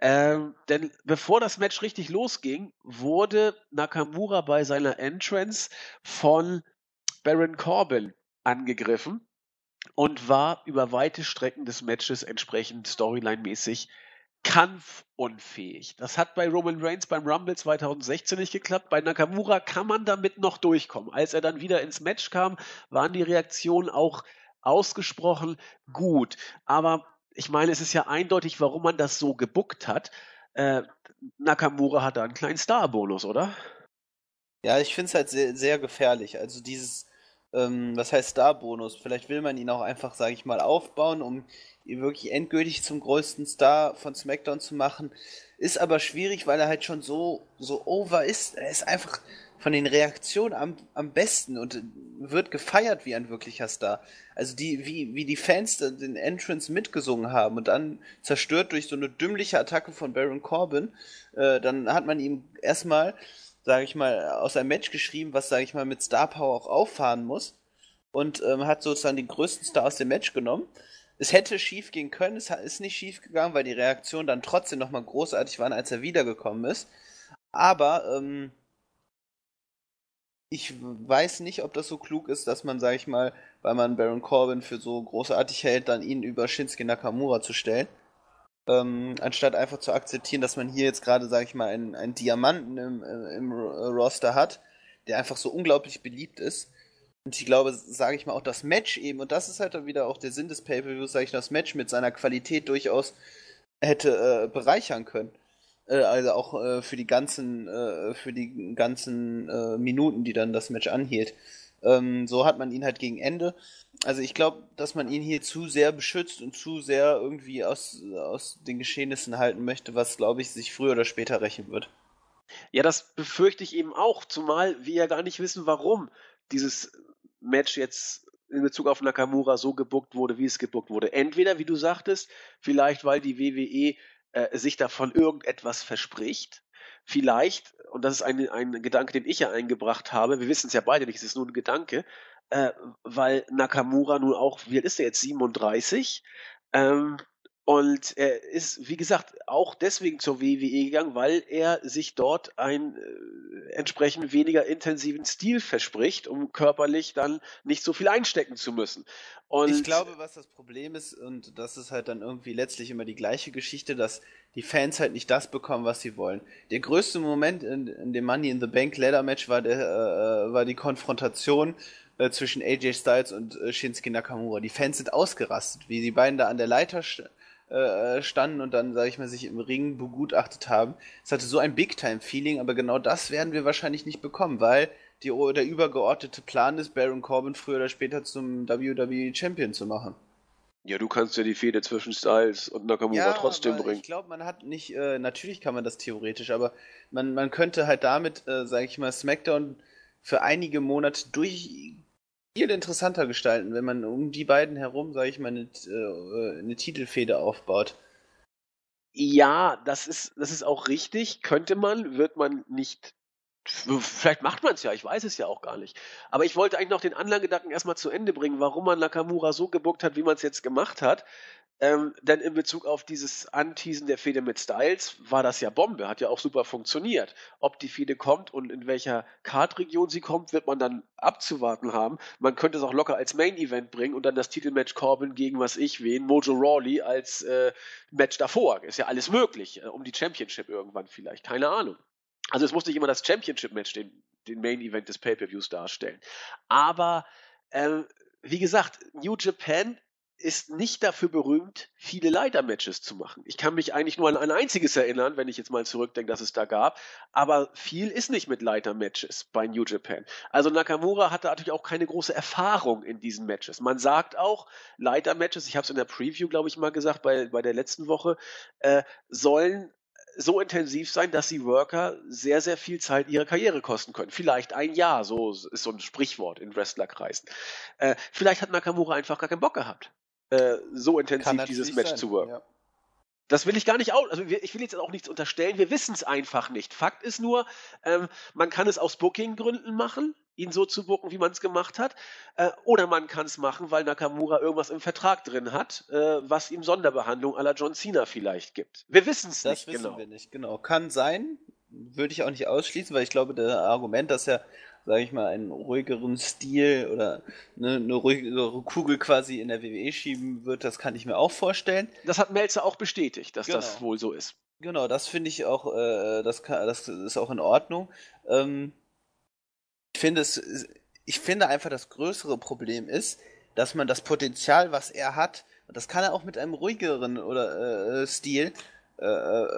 Ähm, 0.00 0.54
denn 0.70 0.90
bevor 1.04 1.38
das 1.38 1.58
Match 1.58 1.82
richtig 1.82 2.08
losging, 2.08 2.72
wurde 2.84 3.54
Nakamura 3.70 4.40
bei 4.40 4.64
seiner 4.64 4.98
Entrance 4.98 5.68
von 6.02 6.62
Baron 7.22 7.58
Corbin 7.58 8.14
angegriffen 8.44 9.25
und 9.94 10.28
war 10.28 10.62
über 10.64 10.92
weite 10.92 11.24
Strecken 11.24 11.64
des 11.64 11.82
Matches 11.82 12.22
entsprechend 12.22 12.88
storyline-mäßig 12.88 13.88
kampfunfähig. 14.42 15.96
Das 15.96 16.18
hat 16.18 16.34
bei 16.34 16.48
Roman 16.48 16.80
Reigns 16.80 17.06
beim 17.06 17.26
Rumble 17.26 17.56
2016 17.56 18.38
nicht 18.38 18.52
geklappt. 18.52 18.90
Bei 18.90 19.00
Nakamura 19.00 19.58
kann 19.60 19.86
man 19.86 20.04
damit 20.04 20.38
noch 20.38 20.58
durchkommen. 20.58 21.12
Als 21.12 21.34
er 21.34 21.40
dann 21.40 21.60
wieder 21.60 21.80
ins 21.80 22.00
Match 22.00 22.30
kam, 22.30 22.56
waren 22.88 23.12
die 23.12 23.22
Reaktionen 23.22 23.90
auch 23.90 24.22
ausgesprochen 24.60 25.56
gut. 25.92 26.36
Aber 26.64 27.06
ich 27.34 27.48
meine, 27.48 27.72
es 27.72 27.80
ist 27.80 27.92
ja 27.92 28.06
eindeutig, 28.06 28.60
warum 28.60 28.82
man 28.82 28.96
das 28.96 29.18
so 29.18 29.34
gebuckt 29.34 29.88
hat. 29.88 30.10
Äh, 30.54 30.82
Nakamura 31.38 32.02
hat 32.02 32.16
da 32.16 32.22
einen 32.22 32.34
kleinen 32.34 32.58
Star-Bonus, 32.58 33.24
oder? 33.24 33.54
Ja, 34.62 34.78
ich 34.78 34.94
finde 34.94 35.08
es 35.08 35.14
halt 35.14 35.28
sehr, 35.28 35.56
sehr 35.56 35.78
gefährlich. 35.78 36.38
Also 36.38 36.60
dieses 36.60 37.06
ähm, 37.52 37.96
was 37.96 38.12
heißt 38.12 38.30
Star-Bonus? 38.30 38.96
Vielleicht 38.96 39.28
will 39.28 39.40
man 39.40 39.56
ihn 39.56 39.70
auch 39.70 39.80
einfach, 39.80 40.14
sage 40.14 40.34
ich 40.34 40.44
mal, 40.44 40.60
aufbauen, 40.60 41.22
um 41.22 41.44
ihn 41.84 42.02
wirklich 42.02 42.32
endgültig 42.32 42.82
zum 42.82 43.00
größten 43.00 43.46
Star 43.46 43.94
von 43.94 44.14
SmackDown 44.14 44.60
zu 44.60 44.74
machen. 44.74 45.12
Ist 45.58 45.78
aber 45.80 45.98
schwierig, 46.00 46.46
weil 46.46 46.60
er 46.60 46.68
halt 46.68 46.84
schon 46.84 47.02
so, 47.02 47.46
so 47.58 47.86
over 47.86 48.24
ist. 48.24 48.56
Er 48.56 48.70
ist 48.70 48.86
einfach 48.86 49.20
von 49.58 49.72
den 49.72 49.86
Reaktionen 49.86 50.54
am, 50.54 50.76
am 50.94 51.12
besten 51.12 51.56
und 51.58 51.82
wird 52.18 52.50
gefeiert 52.50 53.06
wie 53.06 53.14
ein 53.14 53.28
wirklicher 53.30 53.68
Star. 53.68 54.00
Also 54.34 54.54
die, 54.54 54.84
wie, 54.84 55.14
wie 55.14 55.24
die 55.24 55.36
Fans 55.36 55.78
den 55.78 56.16
Entrance 56.16 56.70
mitgesungen 56.70 57.32
haben 57.32 57.56
und 57.56 57.68
dann 57.68 57.98
zerstört 58.22 58.72
durch 58.72 58.88
so 58.88 58.96
eine 58.96 59.08
dümmliche 59.08 59.58
Attacke 59.58 59.92
von 59.92 60.12
Baron 60.12 60.42
Corbin, 60.42 60.92
äh, 61.34 61.60
dann 61.60 61.92
hat 61.92 62.06
man 62.06 62.20
ihm 62.20 62.44
erstmal, 62.62 63.14
sage 63.66 63.84
ich 63.84 63.94
mal, 63.94 64.30
aus 64.30 64.56
einem 64.56 64.68
Match 64.68 64.90
geschrieben, 64.90 65.34
was, 65.34 65.50
sage 65.50 65.64
ich 65.64 65.74
mal, 65.74 65.84
mit 65.84 66.02
Star 66.02 66.28
Power 66.28 66.54
auch 66.56 66.66
auffahren 66.66 67.26
muss 67.26 67.54
und 68.12 68.42
ähm, 68.42 68.66
hat 68.66 68.82
sozusagen 68.82 69.18
den 69.18 69.28
größten 69.28 69.66
Star 69.66 69.84
aus 69.84 69.96
dem 69.96 70.08
Match 70.08 70.32
genommen 70.32 70.66
es 71.18 71.32
hätte 71.32 71.58
schief 71.58 71.92
gehen 71.92 72.10
können, 72.10 72.36
es 72.36 72.50
ist 72.50 72.80
nicht 72.80 72.96
schief 72.96 73.22
gegangen, 73.22 73.54
weil 73.54 73.64
die 73.64 73.72
Reaktionen 73.72 74.26
dann 74.26 74.42
trotzdem 74.42 74.78
nochmal 74.78 75.02
großartig 75.02 75.58
waren, 75.58 75.72
als 75.72 75.90
er 75.90 76.02
wiedergekommen 76.02 76.64
ist. 76.70 76.88
Aber 77.52 78.04
ähm, 78.16 78.52
ich 80.50 80.74
weiß 80.80 81.40
nicht, 81.40 81.62
ob 81.62 81.74
das 81.74 81.88
so 81.88 81.98
klug 81.98 82.28
ist, 82.28 82.46
dass 82.46 82.64
man, 82.64 82.80
sag 82.80 82.94
ich 82.94 83.06
mal, 83.06 83.32
weil 83.62 83.74
man 83.74 83.96
Baron 83.96 84.22
Corbin 84.22 84.62
für 84.62 84.78
so 84.78 85.02
großartig 85.02 85.64
hält, 85.64 85.88
dann 85.88 86.02
ihn 86.02 86.22
über 86.22 86.48
Shinsuke 86.48 86.84
Nakamura 86.84 87.40
zu 87.40 87.52
stellen. 87.52 87.88
Ähm, 88.68 89.14
anstatt 89.20 89.54
einfach 89.54 89.78
zu 89.78 89.92
akzeptieren, 89.92 90.42
dass 90.42 90.56
man 90.56 90.68
hier 90.68 90.84
jetzt 90.84 91.02
gerade, 91.02 91.28
sag 91.28 91.44
ich 91.44 91.54
mal, 91.54 91.68
einen, 91.68 91.94
einen 91.94 92.14
Diamanten 92.14 92.78
im, 92.78 93.02
im 93.02 93.52
Roster 93.52 94.34
hat, 94.34 94.60
der 95.06 95.18
einfach 95.18 95.36
so 95.36 95.50
unglaublich 95.50 96.02
beliebt 96.02 96.40
ist 96.40 96.68
und 97.26 97.34
ich 97.40 97.44
glaube, 97.44 97.72
sage 97.74 98.14
ich 98.14 98.24
mal, 98.24 98.34
auch 98.34 98.40
das 98.40 98.62
Match 98.62 98.98
eben, 98.98 99.18
und 99.18 99.32
das 99.32 99.48
ist 99.48 99.58
halt 99.58 99.74
dann 99.74 99.84
wieder 99.84 100.06
auch 100.06 100.16
der 100.16 100.30
Sinn 100.30 100.46
des 100.46 100.62
Pay-Per-Views, 100.62 101.10
sage 101.10 101.24
ich, 101.24 101.32
das 101.32 101.50
Match 101.50 101.74
mit 101.74 101.90
seiner 101.90 102.12
Qualität 102.12 102.68
durchaus 102.68 103.14
hätte 103.80 104.44
äh, 104.44 104.48
bereichern 104.48 105.04
können. 105.04 105.32
Äh, 105.88 105.96
also 105.96 106.30
auch 106.32 106.54
äh, 106.62 106.82
für 106.82 106.94
die 106.94 107.06
ganzen, 107.06 107.66
äh, 107.66 108.14
für 108.14 108.32
die 108.32 108.76
ganzen 108.76 109.48
äh, 109.48 109.76
Minuten, 109.76 110.22
die 110.22 110.34
dann 110.34 110.52
das 110.52 110.70
Match 110.70 110.86
anhielt. 110.86 111.34
Ähm, 111.82 112.28
so 112.28 112.46
hat 112.46 112.58
man 112.58 112.70
ihn 112.70 112.84
halt 112.84 113.00
gegen 113.00 113.18
Ende. 113.18 113.56
Also 114.06 114.22
ich 114.22 114.34
glaube, 114.34 114.62
dass 114.76 114.94
man 114.94 115.08
ihn 115.08 115.20
hier 115.20 115.42
zu 115.42 115.66
sehr 115.68 115.90
beschützt 115.90 116.40
und 116.40 116.56
zu 116.56 116.80
sehr 116.80 117.16
irgendwie 117.16 117.64
aus, 117.64 118.00
aus 118.14 118.56
den 118.62 118.78
Geschehnissen 118.78 119.36
halten 119.36 119.64
möchte, 119.64 119.96
was, 119.96 120.16
glaube 120.16 120.42
ich, 120.42 120.52
sich 120.52 120.72
früher 120.72 120.92
oder 120.92 121.04
später 121.04 121.40
rächen 121.40 121.72
wird. 121.72 121.90
Ja, 122.70 122.84
das 122.84 123.16
befürchte 123.16 123.64
ich 123.64 123.74
eben 123.74 123.92
auch, 123.92 124.24
zumal 124.24 124.76
wir 124.86 124.94
ja 124.94 125.06
gar 125.06 125.24
nicht 125.24 125.40
wissen, 125.40 125.66
warum 125.66 126.08
dieses 126.52 126.92
Match 127.40 127.76
jetzt 127.76 128.28
in 128.48 128.62
Bezug 128.62 128.86
auf 128.86 129.02
Nakamura 129.02 129.56
so 129.56 129.74
gebuckt 129.74 130.14
wurde, 130.14 130.38
wie 130.38 130.44
es 130.44 130.60
gebuckt 130.60 130.88
wurde. 130.88 131.12
Entweder, 131.12 131.58
wie 131.58 131.64
du 131.64 131.74
sagtest, 131.74 132.30
vielleicht 132.60 133.04
weil 133.04 133.20
die 133.20 133.40
WWE 133.40 133.96
äh, 134.30 134.56
sich 134.56 134.76
davon 134.76 135.10
irgendetwas 135.10 135.82
verspricht, 135.82 136.62
vielleicht, 137.04 137.74
und 137.90 138.04
das 138.04 138.14
ist 138.14 138.22
ein, 138.22 138.48
ein 138.50 138.82
Gedanke, 138.82 139.12
den 139.14 139.28
ich 139.28 139.40
ja 139.40 139.50
eingebracht 139.50 140.12
habe, 140.12 140.38
wir 140.38 140.46
wissen 140.46 140.68
es 140.68 140.74
ja 140.74 140.80
beide 140.80 141.06
nicht, 141.06 141.16
es 141.16 141.24
ist 141.24 141.34
nur 141.34 141.46
ein 141.46 141.52
Gedanke, 141.52 142.04
äh, 142.50 142.70
weil 143.02 143.44
Nakamura 143.50 144.18
nun 144.18 144.34
auch, 144.34 144.60
wie 144.66 144.78
ist 144.78 144.98
er 145.00 145.06
jetzt, 145.06 145.20
37, 145.20 146.22
ähm, 146.72 147.18
und 147.68 148.16
er 148.16 148.44
ist, 148.44 148.88
wie 148.88 148.96
gesagt, 148.96 149.34
auch 149.48 149.74
deswegen 149.74 150.20
zur 150.20 150.40
WWE 150.40 150.84
gegangen, 150.84 151.16
weil 151.16 151.42
er 151.48 151.80
sich 151.82 152.14
dort 152.14 152.56
einen 152.60 152.96
äh, 152.96 153.72
entsprechend 153.72 154.32
weniger 154.32 154.66
intensiven 154.66 155.24
Stil 155.24 155.58
verspricht, 155.58 156.28
um 156.28 156.52
körperlich 156.52 157.12
dann 157.12 157.40
nicht 157.64 157.82
so 157.82 157.92
viel 157.92 158.06
einstecken 158.06 158.54
zu 158.54 158.72
müssen. 158.72 159.04
Und 159.48 159.72
ich 159.72 159.82
glaube, 159.82 160.12
was 160.16 160.34
das 160.34 160.46
Problem 160.46 160.94
ist, 160.94 161.14
und 161.14 161.58
das 161.58 161.76
ist 161.76 161.90
halt 161.90 162.06
dann 162.06 162.22
irgendwie 162.22 162.52
letztlich 162.52 162.88
immer 162.90 163.04
die 163.04 163.16
gleiche 163.16 163.50
Geschichte, 163.50 163.96
dass 163.96 164.20
die 164.54 164.62
Fans 164.62 165.00
halt 165.00 165.12
nicht 165.12 165.28
das 165.28 165.50
bekommen, 165.50 165.84
was 165.84 166.00
sie 166.00 166.16
wollen. 166.16 166.42
Der 166.70 166.78
größte 166.78 167.18
Moment 167.18 167.64
in, 167.64 167.88
in 167.88 168.12
dem 168.12 168.26
Money 168.26 168.48
in 168.48 168.60
the 168.60 168.68
Bank 168.68 168.96
Ladder 168.96 169.24
Match 169.24 169.48
war, 169.48 169.60
der, 169.60 169.80
äh, 169.80 170.52
war 170.52 170.64
die 170.64 170.76
Konfrontation 170.76 171.74
äh, 172.18 172.30
zwischen 172.30 172.62
AJ 172.62 172.94
Styles 172.94 173.32
und 173.32 173.60
äh, 173.60 173.72
Shinsuke 173.72 174.10
Nakamura. 174.10 174.60
Die 174.60 174.68
Fans 174.68 174.98
sind 174.98 175.12
ausgerastet, 175.12 175.88
wie 175.88 176.00
die 176.00 176.10
beiden 176.10 176.38
da 176.38 176.48
an 176.48 176.58
der 176.58 176.66
Leiter 176.66 177.02
äh, 177.68 178.22
standen 178.22 178.60
und 178.60 178.72
dann, 178.72 178.94
sage 178.94 179.08
ich 179.08 179.18
mal, 179.18 179.28
sich 179.28 179.44
im 179.44 179.58
Ring 179.58 179.98
begutachtet 179.98 180.68
haben. 180.68 180.94
Es 181.24 181.32
hatte 181.32 181.44
so 181.44 181.58
ein 181.58 181.74
Big-Time-Feeling, 181.74 182.60
aber 182.60 182.74
genau 182.74 182.98
das 182.98 183.30
werden 183.30 183.52
wir 183.52 183.64
wahrscheinlich 183.64 184.06
nicht 184.06 184.22
bekommen, 184.22 184.60
weil 184.60 184.88
die, 185.22 185.32
der 185.54 185.64
übergeordnete 185.64 186.42
Plan 186.42 186.78
ist, 186.78 186.94
Baron 186.94 187.22
Corbin 187.22 187.54
früher 187.54 187.76
oder 187.76 187.88
später 187.88 188.22
zum 188.22 188.68
WWE 188.68 189.34
Champion 189.34 189.72
zu 189.72 189.86
machen. 189.86 190.14
Ja, 190.84 190.98
du 190.98 191.08
kannst 191.08 191.36
ja 191.36 191.42
die 191.42 191.56
Fehde 191.56 191.80
zwischen 191.80 192.12
Styles 192.12 192.68
und 192.68 192.86
Nakamura 192.86 193.26
ja, 193.26 193.32
trotzdem 193.32 193.76
bringen. 193.76 193.96
Ich 193.96 194.02
glaube, 194.02 194.28
man 194.28 194.44
hat 194.44 194.62
nicht, 194.62 194.94
äh, 194.94 195.18
natürlich 195.18 195.60
kann 195.60 195.74
man 195.74 195.82
das 195.82 195.98
theoretisch, 195.98 196.52
aber 196.52 196.72
man, 197.10 197.34
man 197.34 197.50
könnte 197.50 197.88
halt 197.88 198.04
damit, 198.04 198.46
äh, 198.46 198.66
sage 198.66 198.84
ich 198.84 198.96
mal, 198.96 199.10
SmackDown 199.10 199.74
für 200.22 200.42
einige 200.42 200.80
Monate 200.80 201.28
durch 201.32 201.96
viel 202.56 202.70
interessanter 202.70 203.26
gestalten, 203.26 203.74
wenn 203.74 203.84
man 203.84 204.04
um 204.04 204.32
die 204.32 204.46
beiden 204.46 204.76
herum, 204.76 205.12
sage 205.12 205.28
ich 205.28 205.38
mal, 205.38 205.48
eine, 205.48 205.68
äh, 205.86 206.58
eine 206.58 206.74
Titelfehde 206.74 207.38
aufbaut. 207.38 207.98
Ja, 209.12 209.82
das 209.84 210.06
ist, 210.06 210.32
das 210.36 210.50
ist 210.50 210.62
auch 210.62 210.88
richtig. 210.88 211.42
Könnte 211.42 211.76
man, 211.76 212.16
wird 212.16 212.36
man 212.36 212.64
nicht. 212.68 213.14
Vielleicht 213.66 214.42
macht 214.42 214.62
man 214.62 214.74
es 214.74 214.82
ja, 214.84 214.92
ich 214.92 215.04
weiß 215.04 215.24
es 215.24 215.36
ja 215.36 215.46
auch 215.46 215.60
gar 215.60 215.76
nicht. 215.76 215.98
Aber 216.30 216.44
ich 216.44 216.56
wollte 216.56 216.78
eigentlich 216.78 216.90
noch 216.90 217.00
den 217.00 217.14
Anlagegedanken 217.14 217.70
erstmal 217.70 217.96
zu 217.96 218.10
Ende 218.10 218.32
bringen, 218.32 218.60
warum 218.60 218.84
man 218.84 218.98
Nakamura 218.98 219.52
so 219.52 219.68
gebuckt 219.68 220.02
hat, 220.02 220.16
wie 220.16 220.22
man 220.22 220.36
es 220.36 220.42
jetzt 220.42 220.62
gemacht 220.62 221.02
hat. 221.02 221.24
Ähm, 221.78 222.14
denn 222.22 222.40
in 222.40 222.54
Bezug 222.54 222.86
auf 222.86 223.04
dieses 223.04 223.52
Anteasen 223.52 224.06
der 224.06 224.16
Fehde 224.16 224.40
mit 224.40 224.58
Styles 224.58 225.16
war 225.18 225.42
das 225.42 225.60
ja 225.60 225.68
Bombe, 225.68 226.08
hat 226.08 226.22
ja 226.22 226.30
auch 226.30 226.38
super 226.38 226.64
funktioniert. 226.64 227.34
Ob 227.60 227.78
die 227.78 227.88
Fehde 227.88 228.16
kommt 228.16 228.52
und 228.54 228.72
in 228.72 228.86
welcher 228.86 229.26
Kartregion 229.42 230.08
sie 230.08 230.22
kommt, 230.22 230.54
wird 230.54 230.66
man 230.66 230.78
dann 230.78 231.02
abzuwarten 231.18 231.92
haben. 231.92 232.16
Man 232.38 232.54
könnte 232.54 232.78
es 232.78 232.84
auch 232.84 232.94
locker 232.94 233.16
als 233.16 233.34
Main 233.34 233.58
Event 233.58 233.90
bringen 233.90 234.14
und 234.14 234.24
dann 234.24 234.34
das 234.34 234.48
Titelmatch 234.48 234.94
Corbin 234.94 235.34
gegen 235.34 235.58
was 235.58 235.76
ich 235.76 236.02
wen, 236.02 236.24
Mojo 236.24 236.54
Rawley 236.54 237.02
als 237.02 237.42
äh, 237.42 237.72
Match 238.10 238.38
davor. 238.38 238.82
Ist 238.82 238.98
ja 238.98 239.06
alles 239.06 239.30
möglich, 239.30 239.82
äh, 239.82 239.86
um 239.86 240.02
die 240.02 240.12
Championship 240.14 240.70
irgendwann 240.70 241.06
vielleicht, 241.06 241.44
keine 241.44 241.68
Ahnung. 241.68 241.96
Also 242.52 242.64
es 242.64 242.72
muss 242.72 242.86
nicht 242.86 242.96
immer 242.96 243.06
das 243.06 243.26
Championship-Match 243.26 243.92
den, 243.92 244.22
den 244.48 244.62
Main 244.62 244.80
Event 244.80 245.10
des 245.10 245.18
Pay-Per-Views 245.18 245.68
darstellen. 245.68 246.20
Aber 246.68 247.26
äh, 247.68 248.02
wie 248.40 248.58
gesagt, 248.58 249.00
New 249.12 249.36
Japan 249.38 249.98
ist 250.38 250.70
nicht 250.70 251.02
dafür 251.02 251.28
berühmt, 251.30 251.88
viele 251.94 252.28
Leitermatches 252.28 253.00
zu 253.00 253.14
machen. 253.16 253.42
Ich 253.46 253.56
kann 253.56 253.74
mich 253.74 253.94
eigentlich 253.94 254.18
nur 254.18 254.28
an 254.28 254.36
ein 254.36 254.50
einziges 254.50 254.96
erinnern, 254.96 255.36
wenn 255.36 255.48
ich 255.48 255.56
jetzt 255.56 255.70
mal 255.70 255.86
zurückdenke, 255.86 256.30
dass 256.30 256.40
es 256.40 256.52
da 256.52 256.66
gab. 256.66 256.98
Aber 257.32 257.70
viel 257.72 258.08
ist 258.08 258.30
nicht 258.30 258.46
mit 258.46 258.60
Leitermatches 258.60 259.44
bei 259.52 259.66
New 259.66 259.84
Japan. 259.84 260.26
Also 260.50 260.68
Nakamura 260.68 261.30
hatte 261.30 261.48
natürlich 261.48 261.72
auch 261.72 261.82
keine 261.82 262.06
große 262.06 262.34
Erfahrung 262.34 263.02
in 263.02 263.18
diesen 263.18 263.46
Matches. 263.46 263.80
Man 263.80 263.98
sagt 263.98 264.36
auch, 264.36 264.66
Leitermatches, 264.98 265.68
ich 265.68 265.76
habe 265.76 265.84
es 265.84 265.90
in 265.90 265.96
der 265.96 266.04
Preview, 266.04 266.48
glaube 266.48 266.68
ich, 266.68 266.76
mal 266.76 266.92
gesagt, 266.92 267.22
bei, 267.22 267.46
bei 267.46 267.62
der 267.62 267.74
letzten 267.74 268.06
Woche, 268.06 268.36
äh, 268.80 269.02
sollen 269.28 269.90
so 270.36 270.60
intensiv 270.60 271.10
sein, 271.10 271.30
dass 271.30 271.48
die 271.48 271.64
Worker 271.64 272.18
sehr, 272.28 272.60
sehr 272.60 272.76
viel 272.76 273.00
Zeit 273.00 273.28
ihrer 273.28 273.46
Karriere 273.46 273.80
kosten 273.80 274.12
können. 274.12 274.30
Vielleicht 274.30 274.74
ein 274.74 274.92
Jahr, 274.92 275.24
so 275.24 275.52
ist 275.52 275.82
so 275.82 275.90
ein 275.90 276.00
Sprichwort 276.00 276.58
in 276.58 276.76
Wrestlerkreisen. 276.76 277.48
Äh, 277.96 278.16
vielleicht 278.32 278.60
hat 278.60 278.70
Nakamura 278.70 279.14
einfach 279.14 279.38
gar 279.38 279.48
keinen 279.48 279.60
Bock 279.60 279.72
gehabt 279.72 280.12
äh, 280.50 280.76
so 280.92 281.18
intensiv 281.18 281.64
dieses 281.64 281.94
Match 281.94 282.10
sein. 282.10 282.18
zu 282.18 282.30
worken. 282.30 282.50
Ja. 282.50 282.62
Das 283.48 283.64
will 283.64 283.76
ich 283.76 283.84
gar 283.84 283.96
nicht 283.96 284.12
aus. 284.12 284.28
Also 284.30 284.42
ich 284.42 284.74
will 284.74 284.82
jetzt 284.82 284.96
auch 284.96 285.10
nichts 285.10 285.28
unterstellen. 285.28 285.78
Wir 285.78 285.90
wissen 285.90 286.14
es 286.14 286.24
einfach 286.24 286.68
nicht. 286.68 286.92
Fakt 286.92 287.22
ist 287.22 287.38
nur, 287.38 287.64
ähm, 288.04 288.28
man 288.54 288.70
kann 288.70 288.88
es 288.88 288.98
aus 288.98 289.16
Booking-Gründen 289.16 289.94
machen, 289.94 290.34
ihn 290.56 290.72
so 290.72 290.84
zu 290.84 291.06
booken, 291.06 291.30
wie 291.30 291.38
man 291.38 291.52
es 291.52 291.60
gemacht 291.60 292.00
hat. 292.00 292.16
Äh, 292.56 292.70
oder 292.84 293.06
man 293.06 293.28
kann 293.28 293.46
es 293.46 293.56
machen, 293.56 293.92
weil 293.92 294.02
Nakamura 294.02 294.58
irgendwas 294.60 294.90
im 294.90 295.00
Vertrag 295.00 295.44
drin 295.44 295.72
hat, 295.72 296.04
äh, 296.10 296.16
was 296.16 296.72
ihm 296.72 296.82
Sonderbehandlung 296.82 297.56
aller 297.56 297.74
John 297.74 297.94
Cena 297.94 298.26
vielleicht 298.26 298.74
gibt. 298.74 299.04
Wir 299.08 299.26
wissen 299.26 299.50
es 299.50 299.64
nicht 299.64 299.86
genau. 299.86 299.96
Das 299.96 300.04
wissen 300.04 300.18
wir 300.18 300.26
nicht, 300.26 300.50
genau. 300.50 300.78
Kann 300.78 301.10
sein, 301.10 301.58
würde 301.88 302.32
ich 302.32 302.42
auch 302.42 302.50
nicht 302.50 302.66
ausschließen, 302.66 303.14
weil 303.14 303.22
ich 303.22 303.30
glaube, 303.30 303.54
der 303.54 303.78
Argument, 303.80 304.30
dass 304.30 304.48
er 304.48 304.64
sage 305.06 305.22
ich 305.22 305.32
mal, 305.32 305.46
einen 305.46 305.70
ruhigeren 305.70 306.36
Stil 306.36 307.08
oder 307.12 307.42
eine, 307.76 307.94
eine 307.96 308.14
ruhigere 308.14 308.82
Kugel 308.82 309.18
quasi 309.18 309.60
in 309.60 309.68
der 309.68 309.82
WWE 309.82 310.12
schieben 310.12 310.64
wird, 310.64 310.82
das 310.82 310.98
kann 310.98 311.14
ich 311.14 311.24
mir 311.24 311.38
auch 311.38 311.52
vorstellen. 311.52 312.08
Das 312.24 312.38
hat 312.38 312.50
Melzer 312.50 312.84
auch 312.84 312.96
bestätigt, 312.96 313.56
dass 313.56 313.66
genau. 313.66 313.78
das 313.78 314.00
wohl 314.00 314.18
so 314.18 314.32
ist. 314.32 314.56
Genau, 314.80 315.08
das 315.08 315.28
finde 315.28 315.48
ich 315.48 315.64
auch, 315.64 315.94
äh, 315.94 316.42
das, 316.42 316.62
kann, 316.62 316.86
das 316.86 317.08
ist 317.08 317.36
auch 317.36 317.50
in 317.50 317.60
Ordnung. 317.60 318.08
Ähm, 318.48 318.92
ich 320.12 320.20
finde 320.20 320.40
es, 320.40 320.60
ich 321.24 321.40
finde 321.40 321.68
einfach 321.68 321.88
das 321.88 322.08
größere 322.08 322.58
Problem 322.58 323.08
ist, 323.08 323.38
dass 323.74 323.94
man 323.94 324.08
das 324.08 324.22
Potenzial, 324.22 324.90
was 324.90 325.10
er 325.10 325.36
hat, 325.36 325.64
und 325.86 325.96
das 325.96 326.08
kann 326.08 326.24
er 326.24 326.34
auch 326.34 326.42
mit 326.42 326.58
einem 326.58 326.74
ruhigeren 326.74 327.38
oder 327.38 328.22
äh, 328.22 328.26
Stil, 328.26 328.72
äh, 329.18 329.26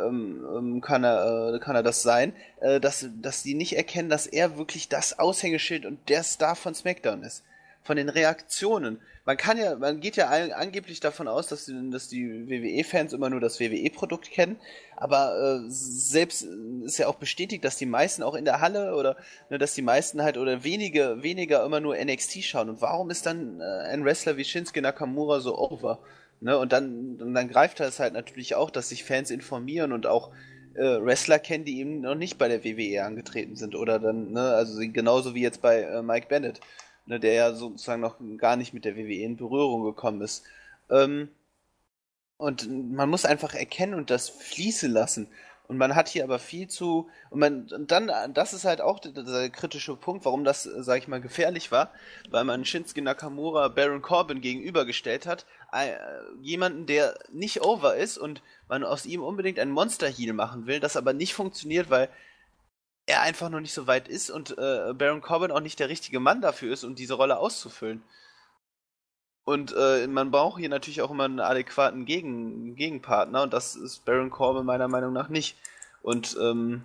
ähm, 0.07 0.45
ähm, 0.57 0.81
kann 0.81 1.05
er 1.05 1.55
äh, 1.55 1.59
kann 1.61 1.77
er 1.77 1.83
das 1.83 2.03
sein, 2.03 2.33
äh, 2.61 2.81
dass 2.81 3.07
dass 3.23 3.43
die 3.43 3.55
nicht 3.55 3.77
erkennen, 3.77 4.09
dass 4.09 4.27
er 4.27 4.59
wirklich 4.59 4.89
das 4.89 5.19
Aushängeschild 5.19 5.87
und 5.87 6.09
der 6.09 6.23
Star 6.25 6.57
von 6.57 6.75
SmackDown 6.75 7.23
ist. 7.23 7.45
von 7.83 7.97
den 7.97 8.11
Reaktionen. 8.11 9.01
Man 9.25 9.39
kann 9.39 9.57
ja, 9.59 9.77
man 9.77 10.01
geht 10.01 10.17
ja 10.17 10.29
angeblich 10.29 11.01
davon 11.01 11.27
aus, 11.27 11.47
dass 11.49 11.65
die, 11.67 11.91
dass 11.91 12.09
die 12.09 12.49
WWE-Fans 12.49 13.15
immer 13.15 13.31
nur 13.31 13.41
das 13.41 13.61
WWE-Produkt 13.61 14.31
kennen, 14.31 14.57
aber 14.97 15.63
äh, 15.65 15.71
selbst 15.71 16.47
ist 16.85 16.99
ja 16.99 17.09
auch 17.09 17.15
bestätigt, 17.17 17.65
dass 17.65 17.79
die 17.79 17.87
meisten 17.87 18.23
auch 18.23 18.35
in 18.35 18.45
der 18.45 18.61
Halle 18.61 18.95
oder 18.95 19.17
ne, 19.49 19.59
dass 19.59 19.75
die 19.75 19.83
meisten 19.83 20.23
halt 20.23 20.37
oder 20.37 20.65
wenige, 20.65 21.23
weniger 21.23 21.65
immer 21.65 21.81
nur 21.81 21.97
NXT 21.97 22.45
schauen. 22.45 22.69
Und 22.69 22.83
warum 22.83 23.11
ist 23.11 23.25
dann 23.27 23.61
äh, 23.61 23.65
ein 23.65 24.05
Wrestler 24.05 24.37
wie 24.37 24.45
Shinsuke 24.45 24.83
Nakamura 24.83 25.41
so 25.41 25.57
over? 25.59 25.99
Ne? 26.41 26.59
Und 26.59 26.73
dann, 26.73 27.21
und 27.21 27.35
dann 27.35 27.49
greift 27.49 27.81
das 27.81 28.01
halt 28.01 28.13
natürlich 28.13 28.55
auch, 28.55 28.71
dass 28.71 28.91
sich 28.91 29.05
Fans 29.05 29.31
informieren 29.31 29.93
und 29.93 30.07
auch 30.07 30.31
äh, 30.75 31.05
Wrestler 31.05 31.39
kennen, 31.39 31.65
die 31.65 31.81
eben 31.81 32.01
noch 32.03 32.15
nicht 32.15 32.39
bei 32.39 32.49
der 32.49 32.65
WWE 32.65 33.05
angetreten 33.05 33.57
sind 33.57 33.75
oder 33.75 33.99
dann, 33.99 34.33
ne, 34.33 34.53
also 34.53 34.79
genauso 34.81 35.35
wie 35.35 35.43
jetzt 35.43 35.61
bei 35.61 35.83
äh, 35.83 36.03
Mike 36.03 36.29
Bennett, 36.29 36.61
ne, 37.07 37.19
der 37.19 37.33
ja 37.33 37.53
sozusagen 37.53 38.01
noch 38.01 38.17
gar 38.39 38.57
nicht 38.57 38.75
mit 38.75 38.85
der 38.85 38.97
WWE 38.97 39.23
in 39.23 39.37
Berührung 39.37 39.83
gekommen 39.85 40.23
ist. 40.23 40.45
Ähm, 40.91 41.29
und 42.37 42.71
man 42.93 43.11
muss 43.11 43.25
einfach 43.25 43.55
erkennen 43.55 43.95
und 43.95 44.11
das 44.11 44.29
fließen 44.29 44.93
lassen. 44.93 45.27
Und 45.69 45.77
man 45.77 45.95
hat 45.95 46.09
hier 46.09 46.25
aber 46.25 46.39
viel 46.39 46.67
zu, 46.67 47.11
und 47.29 47.41
man, 47.41 47.69
und 47.71 47.91
dann, 47.91 48.11
das 48.33 48.55
ist 48.55 48.65
halt 48.65 48.81
auch 48.81 48.99
der, 49.01 49.13
der 49.13 49.51
kritische 49.51 49.95
Punkt, 49.97 50.25
warum 50.25 50.43
das, 50.43 50.63
sag 50.63 50.97
ich 50.97 51.09
mal, 51.09 51.21
gefährlich 51.21 51.71
war, 51.71 51.93
weil 52.31 52.45
man 52.45 52.65
Shinsuke 52.65 53.03
Nakamura 53.03 53.69
Baron 53.69 54.01
Corbin 54.01 54.41
gegenübergestellt 54.41 55.27
hat, 55.27 55.45
äh, 55.71 55.93
jemanden, 56.41 56.87
der 56.87 57.19
nicht 57.31 57.63
over 57.63 57.97
ist 57.97 58.17
und 58.17 58.43
man 58.67 58.83
aus 58.83 59.05
ihm 59.05 59.23
unbedingt 59.23 59.59
ein 59.59 59.71
Monster-Heal 59.71 60.33
machen 60.33 60.67
will, 60.67 60.81
das 60.81 60.97
aber 60.97 61.13
nicht 61.13 61.35
funktioniert, 61.35 61.91
weil 61.91 62.09
er 63.05 63.21
einfach 63.21 63.51
noch 63.51 63.61
nicht 63.61 63.75
so 63.75 63.87
weit 63.87 64.09
ist 64.09 64.31
und 64.31 64.57
äh, 64.57 64.95
Baron 64.95 65.21
Corbin 65.21 65.51
auch 65.51 65.61
nicht 65.61 65.81
der 65.81 65.91
richtige 65.91 66.19
Mann 66.19 66.41
dafür 66.41 66.73
ist, 66.73 66.85
um 66.85 66.95
diese 66.95 67.15
Rolle 67.15 67.39
auszufüllen. 67.39 68.03
Und 69.49 69.75
äh, 69.75 70.07
man 70.07 70.31
braucht 70.31 70.61
hier 70.61 70.69
natürlich 70.69 71.01
auch 71.01 71.11
immer 71.11 71.25
einen 71.25 71.41
adäquaten 71.41 72.05
Gegen 72.05 72.77
Gegenpartner 72.77 73.45
und 73.45 73.55
das 73.55 73.77
ist 73.77 74.05
Baron 74.05 74.29
Corbin 74.29 74.67
meiner 74.67 74.89
Meinung 74.89 75.15
nach 75.15 75.31
nicht. 75.31 75.57
Und 76.03 76.37
ähm, 76.39 76.83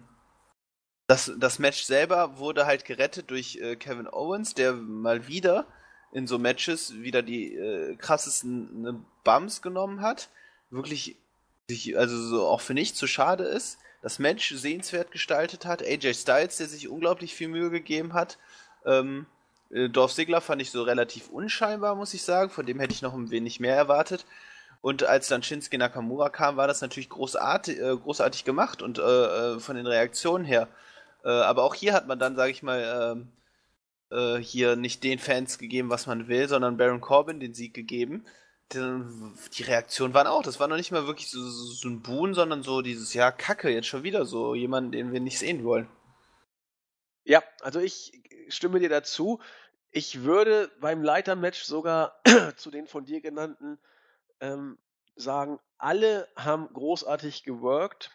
das, 1.05 1.33
das 1.37 1.59
Match 1.59 1.83
selber 1.83 2.37
wurde 2.37 2.65
halt 2.65 2.85
gerettet 2.85 3.31
durch 3.31 3.57
äh, 3.57 3.75
Kevin 3.75 4.07
Owens, 4.07 4.53
der 4.53 4.71
mal 4.71 5.27
wieder 5.27 5.67
in 6.13 6.25
so 6.25 6.39
Matches 6.39 6.93
wieder 7.01 7.21
die 7.21 7.53
äh, 7.53 7.97
krassesten 7.97 8.81
ne, 8.81 9.05
Bums 9.25 9.61
genommen 9.61 9.99
hat. 9.99 10.29
Wirklich 10.69 11.17
also 11.97 12.17
so 12.17 12.47
auch 12.47 12.61
für 12.61 12.73
nichts 12.73 12.97
zu 12.97 13.07
schade 13.07 13.43
ist. 13.43 13.77
Das 14.01 14.19
Match 14.19 14.53
sehenswert 14.55 15.11
gestaltet 15.11 15.65
hat. 15.65 15.83
AJ 15.83 16.13
Styles, 16.13 16.55
der 16.59 16.67
sich 16.67 16.87
unglaublich 16.87 17.35
viel 17.35 17.49
Mühe 17.49 17.71
gegeben 17.71 18.13
hat. 18.13 18.37
Ähm, 18.85 19.25
äh, 19.73 19.89
Dorf 19.89 20.11
Sigler 20.11 20.41
fand 20.41 20.61
ich 20.61 20.71
so 20.71 20.83
relativ 20.83 21.29
unscheinbar, 21.29 21.95
muss 21.95 22.13
ich 22.13 22.23
sagen. 22.23 22.49
Von 22.49 22.65
dem 22.65 22.79
hätte 22.79 22.93
ich 22.93 23.01
noch 23.01 23.13
ein 23.13 23.31
wenig 23.31 23.59
mehr 23.59 23.75
erwartet. 23.75 24.25
Und 24.81 25.03
als 25.03 25.27
dann 25.29 25.43
Shinsuke 25.43 25.77
Nakamura 25.77 26.29
kam, 26.29 26.57
war 26.57 26.67
das 26.67 26.81
natürlich 26.81 27.09
großartig, 27.09 27.79
äh, 27.79 27.95
großartig 27.95 28.43
gemacht 28.43 28.81
und 28.81 28.99
äh, 28.99 29.01
äh, 29.55 29.59
von 29.59 29.75
den 29.75 29.87
Reaktionen 29.87 30.45
her. 30.45 30.67
Äh, 31.23 31.29
aber 31.29 31.63
auch 31.63 31.73
hier 31.75 31.93
hat 31.93 32.07
man 32.07 32.19
dann, 32.19 32.35
sage 32.35 32.51
ich 32.51 32.63
mal, 32.63 33.15
ähm, 33.15 33.31
äh, 34.11 34.41
hier 34.41 34.75
nicht 34.75 35.03
den 35.03 35.19
Fans 35.19 35.57
gegeben, 35.57 35.89
was 35.89 36.05
man 36.05 36.27
will, 36.27 36.47
sondern 36.49 36.77
Baron 36.77 37.01
Corbin 37.01 37.39
den 37.39 37.53
Sieg 37.53 37.73
gegeben. 37.73 38.25
Die 38.73 39.63
Reaktionen 39.63 40.15
waren 40.15 40.25
auch, 40.25 40.41
das 40.41 40.59
war 40.59 40.67
noch 40.67 40.77
nicht 40.77 40.91
mal 40.91 41.05
wirklich 41.05 41.29
so, 41.29 41.39
so 41.47 41.87
ein 41.87 42.01
Buhn, 42.01 42.33
sondern 42.33 42.63
so 42.63 42.81
dieses, 42.81 43.13
ja, 43.13 43.31
Kacke, 43.31 43.69
jetzt 43.69 43.87
schon 43.87 44.03
wieder 44.03 44.25
so 44.25 44.55
jemanden, 44.55 44.91
den 44.91 45.13
wir 45.13 45.19
nicht 45.19 45.37
sehen 45.37 45.63
wollen. 45.63 45.87
Ja, 47.23 47.43
also 47.61 47.79
ich 47.79 48.11
stimme 48.49 48.79
dir 48.79 48.89
dazu. 48.89 49.39
Ich 49.95 50.23
würde 50.23 50.71
beim 50.81 51.03
Leitermatch 51.03 51.61
sogar 51.63 52.19
zu 52.57 52.71
den 52.71 52.87
von 52.87 53.05
dir 53.05 53.21
genannten 53.21 53.79
ähm, 54.39 54.79
sagen, 55.15 55.59
alle 55.77 56.27
haben 56.35 56.67
großartig 56.73 57.43
geworkt, 57.43 58.09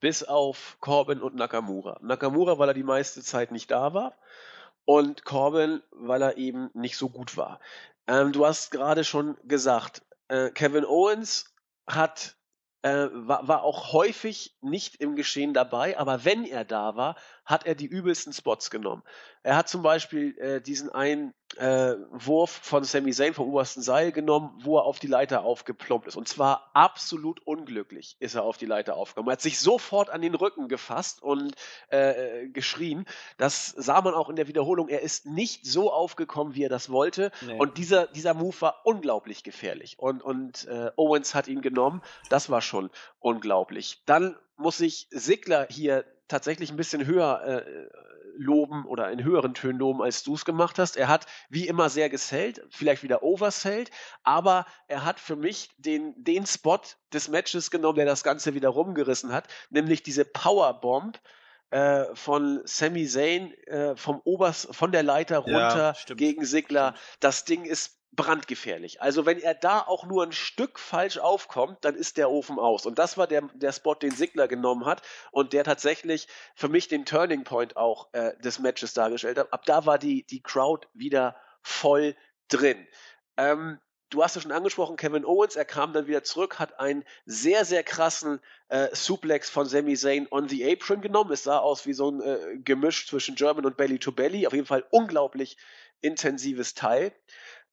bis 0.00 0.24
auf 0.24 0.76
Corbin 0.80 1.22
und 1.22 1.36
Nakamura. 1.36 2.00
Nakamura, 2.02 2.58
weil 2.58 2.70
er 2.70 2.74
die 2.74 2.82
meiste 2.82 3.22
Zeit 3.22 3.52
nicht 3.52 3.70
da 3.70 3.94
war 3.94 4.18
und 4.84 5.24
Corbin, 5.24 5.80
weil 5.92 6.22
er 6.22 6.38
eben 6.38 6.70
nicht 6.74 6.96
so 6.96 7.08
gut 7.08 7.36
war. 7.36 7.60
Ähm, 8.08 8.32
du 8.32 8.44
hast 8.44 8.72
gerade 8.72 9.04
schon 9.04 9.36
gesagt, 9.44 10.02
äh, 10.26 10.50
Kevin 10.50 10.84
Owens 10.84 11.54
hat 11.86 12.36
äh, 12.84 13.08
war, 13.12 13.48
war 13.48 13.62
auch 13.62 13.92
häufig 13.94 14.58
nicht 14.60 14.96
im 14.96 15.16
Geschehen 15.16 15.54
dabei, 15.54 15.96
aber 15.98 16.26
wenn 16.26 16.44
er 16.44 16.66
da 16.66 16.96
war, 16.96 17.16
hat 17.46 17.64
er 17.64 17.74
die 17.74 17.86
übelsten 17.86 18.34
Spots 18.34 18.70
genommen. 18.70 19.02
Er 19.44 19.56
hat 19.56 19.68
zum 19.68 19.82
Beispiel 19.82 20.36
äh, 20.38 20.62
diesen 20.62 20.90
einen 20.90 21.34
äh, 21.58 21.94
Wurf 22.10 22.50
von 22.50 22.82
Sami 22.82 23.12
Zayn 23.12 23.34
vom 23.34 23.50
obersten 23.50 23.82
Seil 23.82 24.10
genommen, 24.10 24.58
wo 24.62 24.78
er 24.78 24.84
auf 24.84 24.98
die 24.98 25.06
Leiter 25.06 25.44
aufgeplombt 25.44 26.06
ist. 26.06 26.16
Und 26.16 26.26
zwar 26.28 26.70
absolut 26.72 27.46
unglücklich 27.46 28.16
ist 28.20 28.34
er 28.34 28.42
auf 28.42 28.56
die 28.56 28.64
Leiter 28.64 28.96
aufgekommen. 28.96 29.28
Er 29.28 29.34
hat 29.34 29.42
sich 29.42 29.60
sofort 29.60 30.08
an 30.08 30.22
den 30.22 30.34
Rücken 30.34 30.68
gefasst 30.68 31.22
und 31.22 31.54
äh, 31.88 32.48
geschrien. 32.48 33.04
Das 33.36 33.68
sah 33.68 34.00
man 34.00 34.14
auch 34.14 34.30
in 34.30 34.36
der 34.36 34.48
Wiederholung. 34.48 34.88
Er 34.88 35.02
ist 35.02 35.26
nicht 35.26 35.66
so 35.66 35.92
aufgekommen, 35.92 36.54
wie 36.54 36.64
er 36.64 36.70
das 36.70 36.88
wollte. 36.88 37.30
Nee. 37.42 37.58
Und 37.58 37.76
dieser, 37.76 38.06
dieser 38.06 38.32
Move 38.32 38.58
war 38.60 38.80
unglaublich 38.84 39.44
gefährlich. 39.44 39.98
Und, 39.98 40.22
und 40.22 40.66
äh, 40.68 40.90
Owens 40.96 41.34
hat 41.34 41.48
ihn 41.48 41.60
genommen. 41.60 42.00
Das 42.30 42.48
war 42.48 42.62
schon 42.62 42.88
unglaublich. 43.20 44.02
Dann 44.06 44.36
muss 44.56 44.80
ich 44.80 45.06
Sigler 45.10 45.66
hier 45.68 46.06
tatsächlich 46.28 46.70
ein 46.70 46.76
bisschen 46.76 47.06
höher 47.06 47.42
äh, 47.44 47.88
loben 48.36 48.84
oder 48.84 49.10
in 49.10 49.24
höheren 49.24 49.54
Tönen 49.54 49.78
loben, 49.78 50.02
als 50.02 50.22
du 50.22 50.34
es 50.34 50.44
gemacht 50.44 50.78
hast. 50.78 50.96
Er 50.96 51.08
hat 51.08 51.26
wie 51.48 51.66
immer 51.66 51.88
sehr 51.88 52.08
gesellt, 52.08 52.62
vielleicht 52.70 53.02
wieder 53.02 53.22
oversellt, 53.22 53.90
aber 54.22 54.66
er 54.88 55.04
hat 55.04 55.20
für 55.20 55.36
mich 55.36 55.70
den, 55.78 56.14
den 56.16 56.46
Spot 56.46 56.80
des 57.12 57.28
Matches 57.28 57.70
genommen, 57.70 57.96
der 57.96 58.06
das 58.06 58.24
Ganze 58.24 58.54
wieder 58.54 58.68
rumgerissen 58.68 59.32
hat, 59.32 59.48
nämlich 59.70 60.02
diese 60.02 60.24
Powerbomb 60.24 61.20
äh, 61.70 62.04
von 62.14 62.60
Sami 62.64 63.06
Zayn 63.06 63.52
äh, 63.66 63.96
vom 63.96 64.20
Obers, 64.24 64.68
von 64.70 64.92
der 64.92 65.02
Leiter 65.02 65.38
runter 65.38 65.96
ja, 66.08 66.14
gegen 66.14 66.44
Sigler. 66.44 66.94
Das 67.20 67.44
Ding 67.44 67.64
ist 67.64 67.98
brandgefährlich. 68.16 69.00
Also 69.00 69.26
wenn 69.26 69.40
er 69.40 69.54
da 69.54 69.80
auch 69.80 70.06
nur 70.06 70.24
ein 70.24 70.32
Stück 70.32 70.78
falsch 70.78 71.18
aufkommt, 71.18 71.78
dann 71.84 71.94
ist 71.94 72.16
der 72.16 72.30
Ofen 72.30 72.58
aus. 72.58 72.86
Und 72.86 72.98
das 72.98 73.16
war 73.18 73.26
der, 73.26 73.42
der 73.54 73.72
Spot, 73.72 73.94
den 73.94 74.10
Sigler 74.10 74.48
genommen 74.48 74.86
hat 74.86 75.02
und 75.30 75.52
der 75.52 75.64
tatsächlich 75.64 76.28
für 76.54 76.68
mich 76.68 76.88
den 76.88 77.04
Turning 77.04 77.44
Point 77.44 77.76
auch 77.76 78.08
äh, 78.12 78.36
des 78.38 78.58
Matches 78.58 78.94
dargestellt 78.94 79.38
hat. 79.38 79.52
Ab 79.52 79.64
da 79.66 79.86
war 79.86 79.98
die, 79.98 80.24
die 80.26 80.42
Crowd 80.42 80.86
wieder 80.92 81.36
voll 81.62 82.14
drin. 82.48 82.86
Ähm, 83.36 83.78
du 84.10 84.22
hast 84.22 84.36
es 84.36 84.42
schon 84.42 84.52
angesprochen, 84.52 84.96
Kevin 84.96 85.24
Owens, 85.24 85.56
er 85.56 85.64
kam 85.64 85.92
dann 85.92 86.06
wieder 86.06 86.22
zurück, 86.22 86.58
hat 86.58 86.78
einen 86.78 87.04
sehr, 87.26 87.64
sehr 87.64 87.82
krassen 87.82 88.40
äh, 88.68 88.88
Suplex 88.94 89.50
von 89.50 89.66
Sami 89.66 89.96
Zayn 89.96 90.28
on 90.30 90.48
the 90.48 90.70
Apron 90.70 91.00
genommen. 91.00 91.32
Es 91.32 91.42
sah 91.42 91.58
aus 91.58 91.86
wie 91.86 91.94
so 91.94 92.10
ein 92.10 92.20
äh, 92.20 92.58
Gemisch 92.58 93.08
zwischen 93.08 93.34
German 93.34 93.66
und 93.66 93.76
Belly 93.76 93.98
to 93.98 94.12
Belly. 94.12 94.46
Auf 94.46 94.52
jeden 94.52 94.66
Fall 94.66 94.84
unglaublich 94.90 95.56
intensives 96.00 96.74
Teil. 96.74 97.12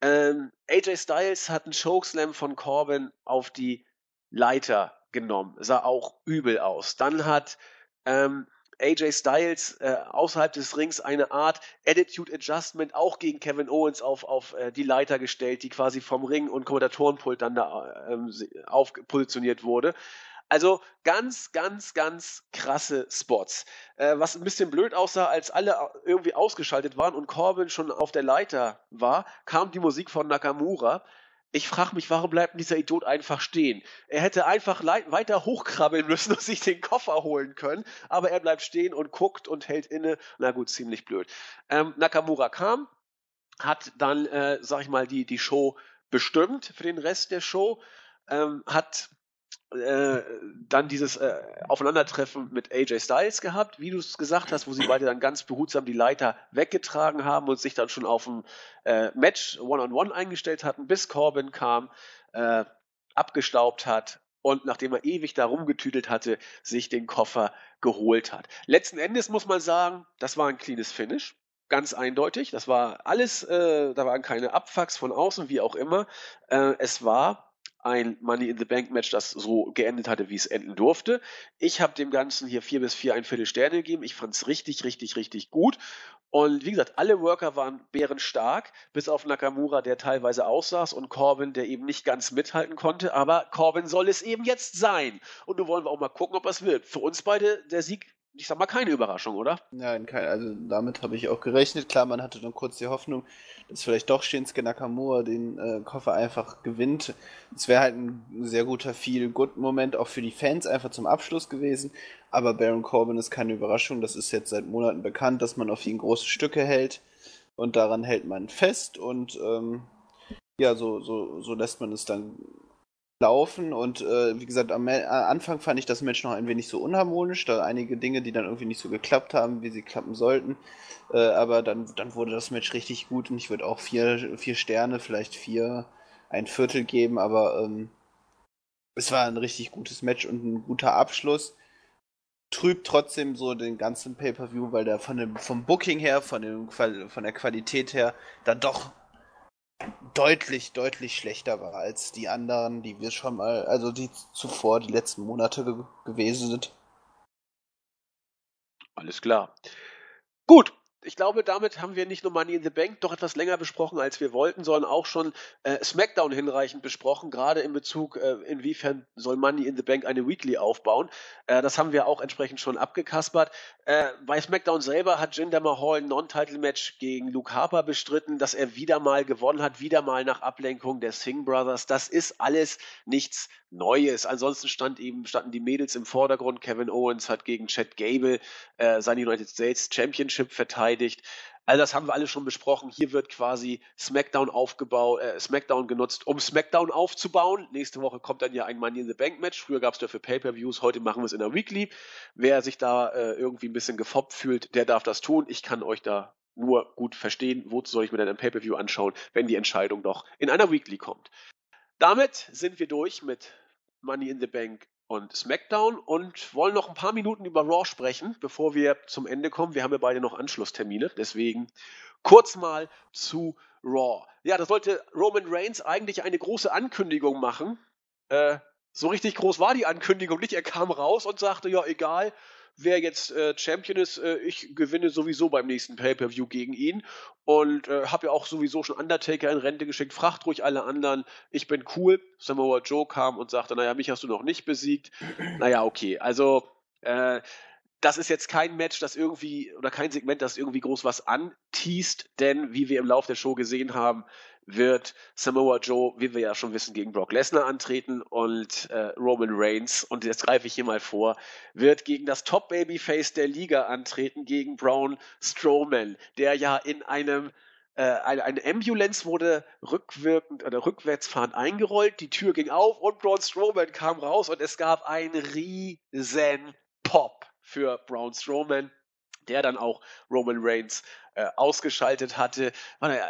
Ähm, 0.01 0.51
AJ 0.69 0.97
Styles 0.97 1.49
hat 1.49 1.65
einen 1.65 1.73
Chokeslam 1.73 2.33
von 2.33 2.55
Corbin 2.55 3.11
auf 3.23 3.51
die 3.51 3.85
Leiter 4.31 4.97
genommen. 5.11 5.55
Sah 5.59 5.83
auch 5.83 6.15
übel 6.25 6.59
aus. 6.59 6.95
Dann 6.95 7.25
hat 7.25 7.57
ähm, 8.05 8.47
AJ 8.81 9.11
Styles 9.11 9.77
äh, 9.79 9.95
außerhalb 10.09 10.51
des 10.53 10.75
Rings 10.75 10.99
eine 10.99 11.31
Art 11.31 11.61
Attitude 11.85 12.33
Adjustment 12.33 12.95
auch 12.95 13.19
gegen 13.19 13.39
Kevin 13.39 13.69
Owens 13.69 14.01
auf, 14.01 14.23
auf 14.23 14.53
äh, 14.53 14.71
die 14.71 14.83
Leiter 14.83 15.19
gestellt, 15.19 15.61
die 15.63 15.69
quasi 15.69 16.01
vom 16.01 16.25
Ring 16.25 16.49
und 16.49 16.65
Kommentatorenpult 16.65 17.41
dann 17.41 17.53
da 17.53 18.07
ähm, 18.09 18.33
auf 18.65 18.93
positioniert 19.07 19.63
wurde. 19.63 19.93
Also 20.51 20.81
ganz, 21.05 21.53
ganz, 21.53 21.93
ganz 21.93 22.43
krasse 22.51 23.07
Spots. 23.09 23.65
Äh, 23.95 24.19
was 24.19 24.35
ein 24.35 24.43
bisschen 24.43 24.69
blöd 24.69 24.93
aussah, 24.93 25.27
als 25.27 25.49
alle 25.49 25.77
irgendwie 26.03 26.33
ausgeschaltet 26.33 26.97
waren 26.97 27.15
und 27.15 27.27
Corbin 27.27 27.69
schon 27.69 27.89
auf 27.89 28.11
der 28.11 28.23
Leiter 28.23 28.83
war, 28.89 29.25
kam 29.45 29.71
die 29.71 29.79
Musik 29.79 30.09
von 30.09 30.27
Nakamura. 30.27 31.05
Ich 31.53 31.69
frage 31.69 31.95
mich, 31.95 32.09
warum 32.09 32.31
bleibt 32.31 32.59
dieser 32.59 32.75
Idiot 32.75 33.05
einfach 33.05 33.39
stehen? 33.39 33.81
Er 34.09 34.19
hätte 34.19 34.45
einfach 34.45 34.83
weiter 34.83 35.45
hochkrabbeln 35.45 36.05
müssen 36.07 36.33
und 36.33 36.41
sich 36.41 36.59
den 36.59 36.81
Koffer 36.81 37.23
holen 37.23 37.55
können, 37.55 37.85
aber 38.09 38.29
er 38.31 38.41
bleibt 38.41 38.61
stehen 38.61 38.93
und 38.93 39.11
guckt 39.11 39.47
und 39.47 39.69
hält 39.69 39.85
inne. 39.85 40.17
Na 40.37 40.51
gut, 40.51 40.69
ziemlich 40.69 41.05
blöd. 41.05 41.31
Ähm, 41.69 41.93
Nakamura 41.95 42.49
kam, 42.49 42.89
hat 43.57 43.93
dann, 43.97 44.25
äh, 44.25 44.57
sag 44.59 44.81
ich 44.81 44.89
mal, 44.89 45.07
die, 45.07 45.25
die 45.25 45.39
Show 45.39 45.77
bestimmt 46.09 46.73
für 46.75 46.83
den 46.83 46.97
Rest 46.97 47.31
der 47.31 47.39
Show, 47.39 47.81
ähm, 48.27 48.63
hat 48.65 49.09
äh, 49.73 50.21
dann 50.67 50.87
dieses 50.87 51.17
äh, 51.17 51.41
Aufeinandertreffen 51.69 52.49
mit 52.51 52.73
AJ 52.73 52.99
Styles 52.99 53.41
gehabt, 53.41 53.79
wie 53.79 53.89
du 53.89 53.99
es 53.99 54.17
gesagt 54.17 54.51
hast, 54.51 54.67
wo 54.67 54.73
sie 54.73 54.85
beide 54.85 55.05
dann 55.05 55.19
ganz 55.19 55.43
behutsam 55.43 55.85
die 55.85 55.93
Leiter 55.93 56.35
weggetragen 56.51 57.23
haben 57.23 57.47
und 57.47 57.59
sich 57.59 57.73
dann 57.73 57.87
schon 57.87 58.05
auf 58.05 58.27
ein 58.27 58.43
äh, 58.83 59.11
Match 59.15 59.59
One-on-One 59.59 60.09
-on 60.09 60.11
-one 60.11 60.11
eingestellt 60.11 60.63
hatten, 60.63 60.87
bis 60.87 61.07
Corbin 61.07 61.51
kam, 61.51 61.89
äh, 62.33 62.65
abgestaubt 63.15 63.85
hat 63.85 64.19
und 64.41 64.65
nachdem 64.65 64.93
er 64.93 65.05
ewig 65.05 65.33
da 65.33 65.45
rumgetüdelt 65.45 66.09
hatte, 66.09 66.37
sich 66.63 66.89
den 66.89 67.07
Koffer 67.07 67.53
geholt 67.79 68.33
hat. 68.33 68.47
Letzten 68.65 68.97
Endes 68.97 69.29
muss 69.29 69.47
man 69.47 69.61
sagen, 69.61 70.05
das 70.19 70.37
war 70.37 70.47
ein 70.47 70.57
cleanes 70.57 70.91
Finish. 70.91 71.35
ganz 71.69 71.93
eindeutig. 71.93 72.51
Das 72.51 72.67
war 72.67 72.99
alles, 73.05 73.43
äh, 73.43 73.93
da 73.93 74.05
waren 74.05 74.21
keine 74.21 74.53
Abfucks 74.53 74.97
von 74.97 75.13
außen, 75.13 75.47
wie 75.47 75.61
auch 75.61 75.75
immer. 75.75 76.05
Äh, 76.49 76.73
es 76.79 77.05
war 77.05 77.50
ein 77.83 78.17
Money 78.21 78.49
in 78.49 78.57
the 78.57 78.65
Bank 78.65 78.91
Match, 78.91 79.09
das 79.09 79.31
so 79.31 79.71
geendet 79.73 80.07
hatte, 80.07 80.29
wie 80.29 80.35
es 80.35 80.45
enden 80.45 80.75
durfte. 80.75 81.21
Ich 81.57 81.81
habe 81.81 81.93
dem 81.93 82.11
Ganzen 82.11 82.47
hier 82.47 82.61
vier 82.61 82.79
bis 82.79 82.93
vier 82.93 83.13
ein 83.13 83.23
Viertel 83.23 83.45
Sterne 83.45 83.77
gegeben. 83.77 84.03
Ich 84.03 84.15
fand 84.15 84.33
es 84.33 84.47
richtig, 84.47 84.83
richtig, 84.83 85.15
richtig 85.15 85.51
gut. 85.51 85.77
Und 86.31 86.63
wie 86.63 86.71
gesagt, 86.71 86.97
alle 86.97 87.19
Worker 87.19 87.57
waren 87.57 87.85
bärenstark, 87.91 88.71
bis 88.93 89.09
auf 89.09 89.25
Nakamura, 89.25 89.81
der 89.81 89.97
teilweise 89.97 90.45
aussaß 90.45 90.93
und 90.93 91.09
Corbin, 91.09 91.51
der 91.51 91.67
eben 91.67 91.85
nicht 91.85 92.05
ganz 92.05 92.31
mithalten 92.31 92.77
konnte. 92.77 93.13
Aber 93.13 93.47
Corbin 93.51 93.85
soll 93.85 94.07
es 94.07 94.21
eben 94.21 94.45
jetzt 94.45 94.79
sein. 94.79 95.19
Und 95.45 95.57
nun 95.57 95.67
wollen 95.67 95.83
wir 95.83 95.89
auch 95.89 95.99
mal 95.99 96.07
gucken, 96.07 96.37
ob 96.37 96.45
es 96.45 96.61
wird. 96.61 96.85
Für 96.85 96.99
uns 96.99 97.21
beide 97.21 97.61
der 97.67 97.83
Sieg 97.83 98.15
ich 98.33 98.47
sag 98.47 98.57
mal, 98.57 98.65
keine 98.65 98.91
Überraschung, 98.91 99.35
oder? 99.35 99.59
Nein, 99.71 100.05
kein, 100.05 100.25
also 100.25 100.53
damit 100.67 101.01
habe 101.01 101.15
ich 101.15 101.27
auch 101.27 101.41
gerechnet. 101.41 101.89
Klar, 101.89 102.05
man 102.05 102.21
hatte 102.21 102.39
dann 102.39 102.53
kurz 102.53 102.77
die 102.77 102.87
Hoffnung, 102.87 103.25
dass 103.69 103.83
vielleicht 103.83 104.09
doch 104.09 104.23
Shinsuke 104.23 104.63
Nakamura 104.63 105.23
den 105.23 105.57
äh, 105.59 105.81
Koffer 105.83 106.13
einfach 106.13 106.63
gewinnt. 106.63 107.13
Es 107.55 107.67
wäre 107.67 107.81
halt 107.81 107.95
ein 107.95 108.25
sehr 108.41 108.63
guter 108.63 108.93
Feel-Good-Moment 108.93 109.95
auch 109.95 110.07
für 110.07 110.21
die 110.21 110.31
Fans 110.31 110.65
einfach 110.65 110.91
zum 110.91 111.07
Abschluss 111.07 111.49
gewesen. 111.49 111.91
Aber 112.31 112.53
Baron 112.53 112.83
Corbin 112.83 113.17
ist 113.17 113.31
keine 113.31 113.53
Überraschung. 113.53 113.99
Das 113.99 114.15
ist 114.15 114.31
jetzt 114.31 114.49
seit 114.49 114.65
Monaten 114.65 115.03
bekannt, 115.03 115.41
dass 115.41 115.57
man 115.57 115.69
auf 115.69 115.85
ihn 115.85 115.97
große 115.97 116.25
Stücke 116.25 116.63
hält. 116.63 117.01
Und 117.57 117.75
daran 117.75 118.03
hält 118.03 118.25
man 118.25 118.47
fest. 118.47 118.97
Und 118.97 119.37
ähm, 119.43 119.81
ja, 120.57 120.75
so, 120.75 121.01
so, 121.01 121.41
so 121.41 121.53
lässt 121.53 121.81
man 121.81 121.91
es 121.91 122.05
dann 122.05 122.35
laufen 123.21 123.71
und 123.71 124.01
äh, 124.01 124.39
wie 124.39 124.45
gesagt, 124.45 124.71
am 124.71 124.87
Anfang 124.87 125.59
fand 125.59 125.79
ich 125.79 125.85
das 125.85 126.01
Match 126.01 126.23
noch 126.23 126.31
ein 126.31 126.47
wenig 126.47 126.67
so 126.67 126.79
unharmonisch, 126.79 127.45
da 127.45 127.63
einige 127.63 127.95
Dinge, 127.95 128.21
die 128.21 128.33
dann 128.33 128.45
irgendwie 128.45 128.65
nicht 128.65 128.81
so 128.81 128.89
geklappt 128.89 129.33
haben, 129.33 129.61
wie 129.61 129.69
sie 129.69 129.83
klappen 129.83 130.15
sollten. 130.15 130.57
Äh, 131.13 131.19
aber 131.19 131.61
dann, 131.61 131.85
dann 131.95 132.15
wurde 132.15 132.31
das 132.31 132.51
Match 132.51 132.73
richtig 132.73 133.07
gut 133.07 133.31
und 133.31 133.37
ich 133.37 133.49
würde 133.49 133.65
auch 133.65 133.79
vier, 133.79 134.37
vier 134.37 134.55
Sterne, 134.55 134.99
vielleicht 134.99 135.35
vier, 135.35 135.85
ein 136.29 136.47
Viertel 136.47 136.83
geben, 136.83 137.19
aber 137.19 137.61
ähm, 137.63 137.89
es 138.95 139.11
war 139.11 139.25
ein 139.25 139.37
richtig 139.37 139.71
gutes 139.71 140.01
Match 140.01 140.25
und 140.25 140.43
ein 140.43 140.63
guter 140.63 140.93
Abschluss. 140.93 141.55
Trübt 142.49 142.85
trotzdem 142.85 143.35
so 143.35 143.53
den 143.53 143.77
ganzen 143.77 144.15
Pay-Per-View, 144.15 144.71
weil 144.71 144.83
der 144.83 144.99
von 144.99 145.17
dem, 145.17 145.37
vom 145.37 145.63
Booking 145.63 145.99
her, 145.99 146.21
von, 146.21 146.41
dem, 146.41 146.69
von 146.69 147.23
der 147.23 147.31
Qualität 147.31 147.93
her, 147.93 148.13
dann 148.43 148.59
doch 148.59 148.91
deutlich, 150.13 150.73
deutlich 150.73 151.15
schlechter 151.15 151.61
war 151.61 151.75
als 151.75 152.11
die 152.11 152.27
anderen, 152.27 152.81
die 152.81 152.99
wir 152.99 153.11
schon 153.11 153.35
mal, 153.35 153.65
also 153.65 153.91
die 153.91 154.09
zuvor, 154.33 154.79
die 154.79 154.91
letzten 154.91 155.23
Monate 155.23 155.63
ge 155.63 155.75
gewesen 156.05 156.49
sind. 156.49 156.73
Alles 158.95 159.21
klar. 159.21 159.55
Gut, 160.47 160.73
ich 161.03 161.15
glaube, 161.15 161.43
damit 161.43 161.81
haben 161.81 161.95
wir 161.95 162.05
nicht 162.05 162.23
nur 162.23 162.31
Money 162.31 162.53
in 162.53 162.63
the 162.63 162.69
Bank 162.69 163.01
doch 163.01 163.11
etwas 163.11 163.35
länger 163.35 163.57
besprochen, 163.57 163.99
als 163.99 164.19
wir 164.19 164.33
wollten, 164.33 164.63
sondern 164.63 164.89
auch 164.89 165.07
schon 165.07 165.33
äh, 165.63 165.83
SmackDown 165.83 166.31
hinreichend 166.31 166.83
besprochen, 166.83 167.31
gerade 167.31 167.61
in 167.61 167.73
Bezug, 167.73 168.17
äh, 168.17 168.33
inwiefern 168.45 169.07
soll 169.15 169.35
Money 169.35 169.65
in 169.65 169.75
the 169.75 169.81
Bank 169.81 170.05
eine 170.05 170.27
Weekly 170.27 170.57
aufbauen. 170.57 171.09
Äh, 171.47 171.63
das 171.63 171.79
haben 171.79 171.91
wir 171.91 172.05
auch 172.05 172.21
entsprechend 172.21 172.59
schon 172.59 172.77
abgekaspert. 172.77 173.51
Äh, 173.85 174.09
bei 174.25 174.39
SmackDown 174.39 174.79
selber 174.81 175.19
hat 175.19 175.35
Jinder 175.35 175.59
Mahal 175.59 175.97
ein 175.97 176.07
Non-Title-Match 176.07 176.99
gegen 176.99 177.29
Luke 177.29 177.53
Harper 177.53 177.81
bestritten, 177.81 178.37
dass 178.37 178.53
er 178.53 178.75
wieder 178.75 178.99
mal 178.99 179.25
gewonnen 179.25 179.61
hat, 179.61 179.79
wieder 179.79 180.03
mal 180.03 180.23
nach 180.23 180.41
Ablenkung 180.41 180.99
der 180.99 181.11
Singh 181.11 181.43
Brothers. 181.45 181.87
Das 181.87 182.07
ist 182.07 182.39
alles 182.39 182.77
nichts 183.05 183.49
Neues. 183.71 184.25
Ansonsten 184.25 184.67
stand 184.67 184.99
eben, 184.99 185.25
standen 185.25 185.51
die 185.51 185.61
Mädels 185.61 185.95
im 185.95 186.05
Vordergrund. 186.05 186.61
Kevin 186.61 186.89
Owens 186.89 187.29
hat 187.29 187.45
gegen 187.45 187.67
Chad 187.67 187.97
Gable 187.97 188.39
äh, 188.77 189.01
sein 189.01 189.17
United 189.17 189.49
States 189.49 189.89
Championship 189.91 190.51
verteidigt. 190.51 191.23
All 191.65 191.77
das 191.77 191.93
haben 191.93 192.07
wir 192.07 192.13
alle 192.13 192.27
schon 192.27 192.43
besprochen. 192.43 192.89
Hier 192.89 193.11
wird 193.11 193.29
quasi 193.29 193.81
SmackDown 193.97 194.49
aufgebaut, 194.49 195.21
äh, 195.21 195.39
SmackDown 195.39 195.87
genutzt, 195.87 196.25
um 196.25 196.39
SmackDown 196.39 196.91
aufzubauen. 196.91 197.67
Nächste 197.71 198.01
Woche 198.01 198.19
kommt 198.19 198.41
dann 198.41 198.53
ja 198.53 198.65
ein 198.65 198.77
Money 198.77 199.01
in 199.01 199.07
the 199.07 199.13
Bank 199.13 199.39
Match. 199.39 199.61
Früher 199.61 199.79
gab 199.79 199.93
es 199.93 199.99
dafür 199.99 200.19
Pay-per-Views, 200.19 200.81
heute 200.81 200.99
machen 200.99 201.21
wir 201.21 201.25
es 201.25 201.33
in 201.33 201.39
der 201.39 201.53
Weekly. 201.53 201.89
Wer 202.35 202.61
sich 202.61 202.77
da 202.77 203.09
äh, 203.09 203.33
irgendwie 203.33 203.69
ein 203.69 203.73
bisschen 203.73 203.97
gefoppt 203.97 204.33
fühlt, 204.33 204.73
der 204.75 204.85
darf 204.85 205.03
das 205.03 205.21
tun. 205.21 205.45
Ich 205.47 205.61
kann 205.61 205.83
euch 205.83 206.01
da 206.01 206.33
nur 206.55 206.93
gut 206.95 207.15
verstehen, 207.15 207.63
wozu 207.67 207.91
soll 207.91 208.05
ich 208.05 208.11
mir 208.11 208.17
dann 208.17 208.27
ein 208.27 208.37
Pay-per-View 208.37 208.75
anschauen, 208.75 209.13
wenn 209.33 209.47
die 209.47 209.55
Entscheidung 209.55 210.03
doch 210.03 210.25
in 210.39 210.49
einer 210.49 210.71
Weekly 210.71 210.97
kommt. 210.97 211.29
Damit 211.99 212.49
sind 212.51 212.79
wir 212.79 212.87
durch 212.87 213.21
mit 213.21 213.53
Money 214.01 214.29
in 214.29 214.39
the 214.39 214.47
Bank 214.47 214.87
und 215.11 215.35
SmackDown 215.35 215.99
und 215.99 216.53
wollen 216.55 216.73
noch 216.73 216.87
ein 216.87 216.93
paar 216.93 217.11
Minuten 217.11 217.43
über 217.43 217.63
Raw 217.63 217.83
sprechen, 217.83 218.37
bevor 218.39 218.73
wir 218.73 218.95
zum 219.07 219.27
Ende 219.27 219.49
kommen. 219.49 219.75
Wir 219.75 219.83
haben 219.83 219.91
ja 219.91 219.97
beide 219.97 220.21
noch 220.21 220.33
Anschlusstermine, 220.33 221.11
deswegen 221.17 221.67
kurz 222.23 222.55
mal 222.55 222.87
zu 223.11 223.57
Raw. 223.83 224.25
Ja, 224.43 224.57
da 224.57 224.65
sollte 224.65 225.03
Roman 225.13 225.43
Reigns 225.47 225.81
eigentlich 225.81 226.23
eine 226.23 226.37
große 226.37 226.71
Ankündigung 226.71 227.41
machen. 227.41 227.77
Äh, 228.29 228.59
so 228.93 229.09
richtig 229.09 229.35
groß 229.35 229.59
war 229.59 229.73
die 229.73 229.85
Ankündigung 229.85 230.39
nicht. 230.39 230.53
Er 230.53 230.63
kam 230.63 230.91
raus 230.91 231.25
und 231.25 231.39
sagte, 231.39 231.67
ja, 231.67 231.83
egal, 231.85 232.31
wer 232.77 232.99
jetzt 232.99 233.31
äh, 233.31 233.53
Champion 233.57 233.97
ist, 233.97 234.17
äh, 234.17 234.37
ich 234.37 234.75
gewinne 234.75 235.09
sowieso 235.09 235.49
beim 235.49 235.67
nächsten 235.67 235.95
Pay-Per-View 235.95 236.47
gegen 236.47 236.73
ihn. 236.73 237.03
Und 237.43 237.87
äh, 237.87 238.07
habe 238.07 238.27
ja 238.27 238.31
auch 238.31 238.45
sowieso 238.45 238.83
schon 238.83 238.97
Undertaker 238.97 239.51
in 239.51 239.57
Rente 239.57 239.85
geschickt, 239.85 240.13
fragt 240.13 240.45
ruhig 240.45 240.63
alle 240.63 240.83
anderen, 240.83 241.25
ich 241.49 241.67
bin 241.67 241.83
cool. 241.95 242.21
Samoa 242.37 242.79
Joe 242.79 243.05
kam 243.07 243.37
und 243.37 243.51
sagte, 243.51 243.75
naja, 243.75 243.93
mich 243.93 244.09
hast 244.09 244.23
du 244.23 244.27
noch 244.27 244.43
nicht 244.43 244.65
besiegt. 244.65 245.11
Naja, 245.59 245.83
okay, 245.83 246.17
also 246.17 246.67
äh, 247.01 247.41
das 248.01 248.17
ist 248.17 248.29
jetzt 248.29 248.47
kein 248.47 248.75
Match, 248.77 248.99
das 248.99 249.15
irgendwie, 249.15 249.73
oder 249.75 249.91
kein 249.91 250.09
Segment, 250.09 250.41
das 250.41 250.57
irgendwie 250.57 250.79
groß 250.79 251.03
was 251.03 251.27
anteast, 251.27 252.29
denn 252.39 252.73
wie 252.73 252.89
wir 252.89 252.99
im 252.99 253.05
Laufe 253.05 253.27
der 253.27 253.35
Show 253.35 253.53
gesehen 253.53 253.93
haben, 253.93 254.25
wird 254.65 255.15
Samoa 255.35 255.77
Joe, 255.77 256.13
wie 256.17 256.33
wir 256.33 256.41
ja 256.41 256.55
schon 256.55 256.73
wissen, 256.73 256.93
gegen 256.93 257.11
Brock 257.11 257.31
Lesnar 257.31 257.65
antreten 257.65 258.21
und 258.21 258.89
äh, 258.89 259.13
Roman 259.17 259.49
Reigns, 259.51 260.03
und 260.03 260.23
jetzt 260.23 260.45
greife 260.45 260.67
ich 260.67 260.73
hier 260.73 260.83
mal 260.83 260.99
vor, 260.99 261.35
wird 261.73 262.05
gegen 262.05 262.25
das 262.25 262.43
Top-Babyface 262.43 263.33
der 263.33 263.47
Liga 263.47 263.83
antreten, 263.83 264.45
gegen 264.45 264.75
Braun 264.75 265.17
Strowman, 265.41 266.17
der 266.37 266.55
ja 266.55 266.77
in 266.77 267.03
einem 267.03 267.51
äh, 267.95 268.03
eine, 268.03 268.43
eine 268.43 268.65
Ambulance 268.65 269.25
wurde 269.25 269.65
rückwirkend 269.81 270.63
oder 270.63 270.85
rückwärtsfahrend 270.85 271.55
eingerollt, 271.55 272.19
die 272.19 272.29
Tür 272.29 272.53
ging 272.53 272.69
auf 272.69 272.97
und 272.99 273.19
Braun 273.19 273.41
Strowman 273.41 273.91
kam 273.91 274.19
raus 274.19 274.49
und 274.49 274.61
es 274.61 274.77
gab 274.77 275.03
einen 275.03 275.35
riesen 275.35 276.73
Pop 277.03 277.45
für 277.61 277.99
Braun 278.07 278.33
Strowman 278.33 278.91
der 279.47 279.61
dann 279.61 279.77
auch 279.77 280.01
Roman 280.29 280.57
Reigns 280.59 281.03
äh, 281.33 281.47
ausgeschaltet 281.55 282.37
hatte. 282.37 282.73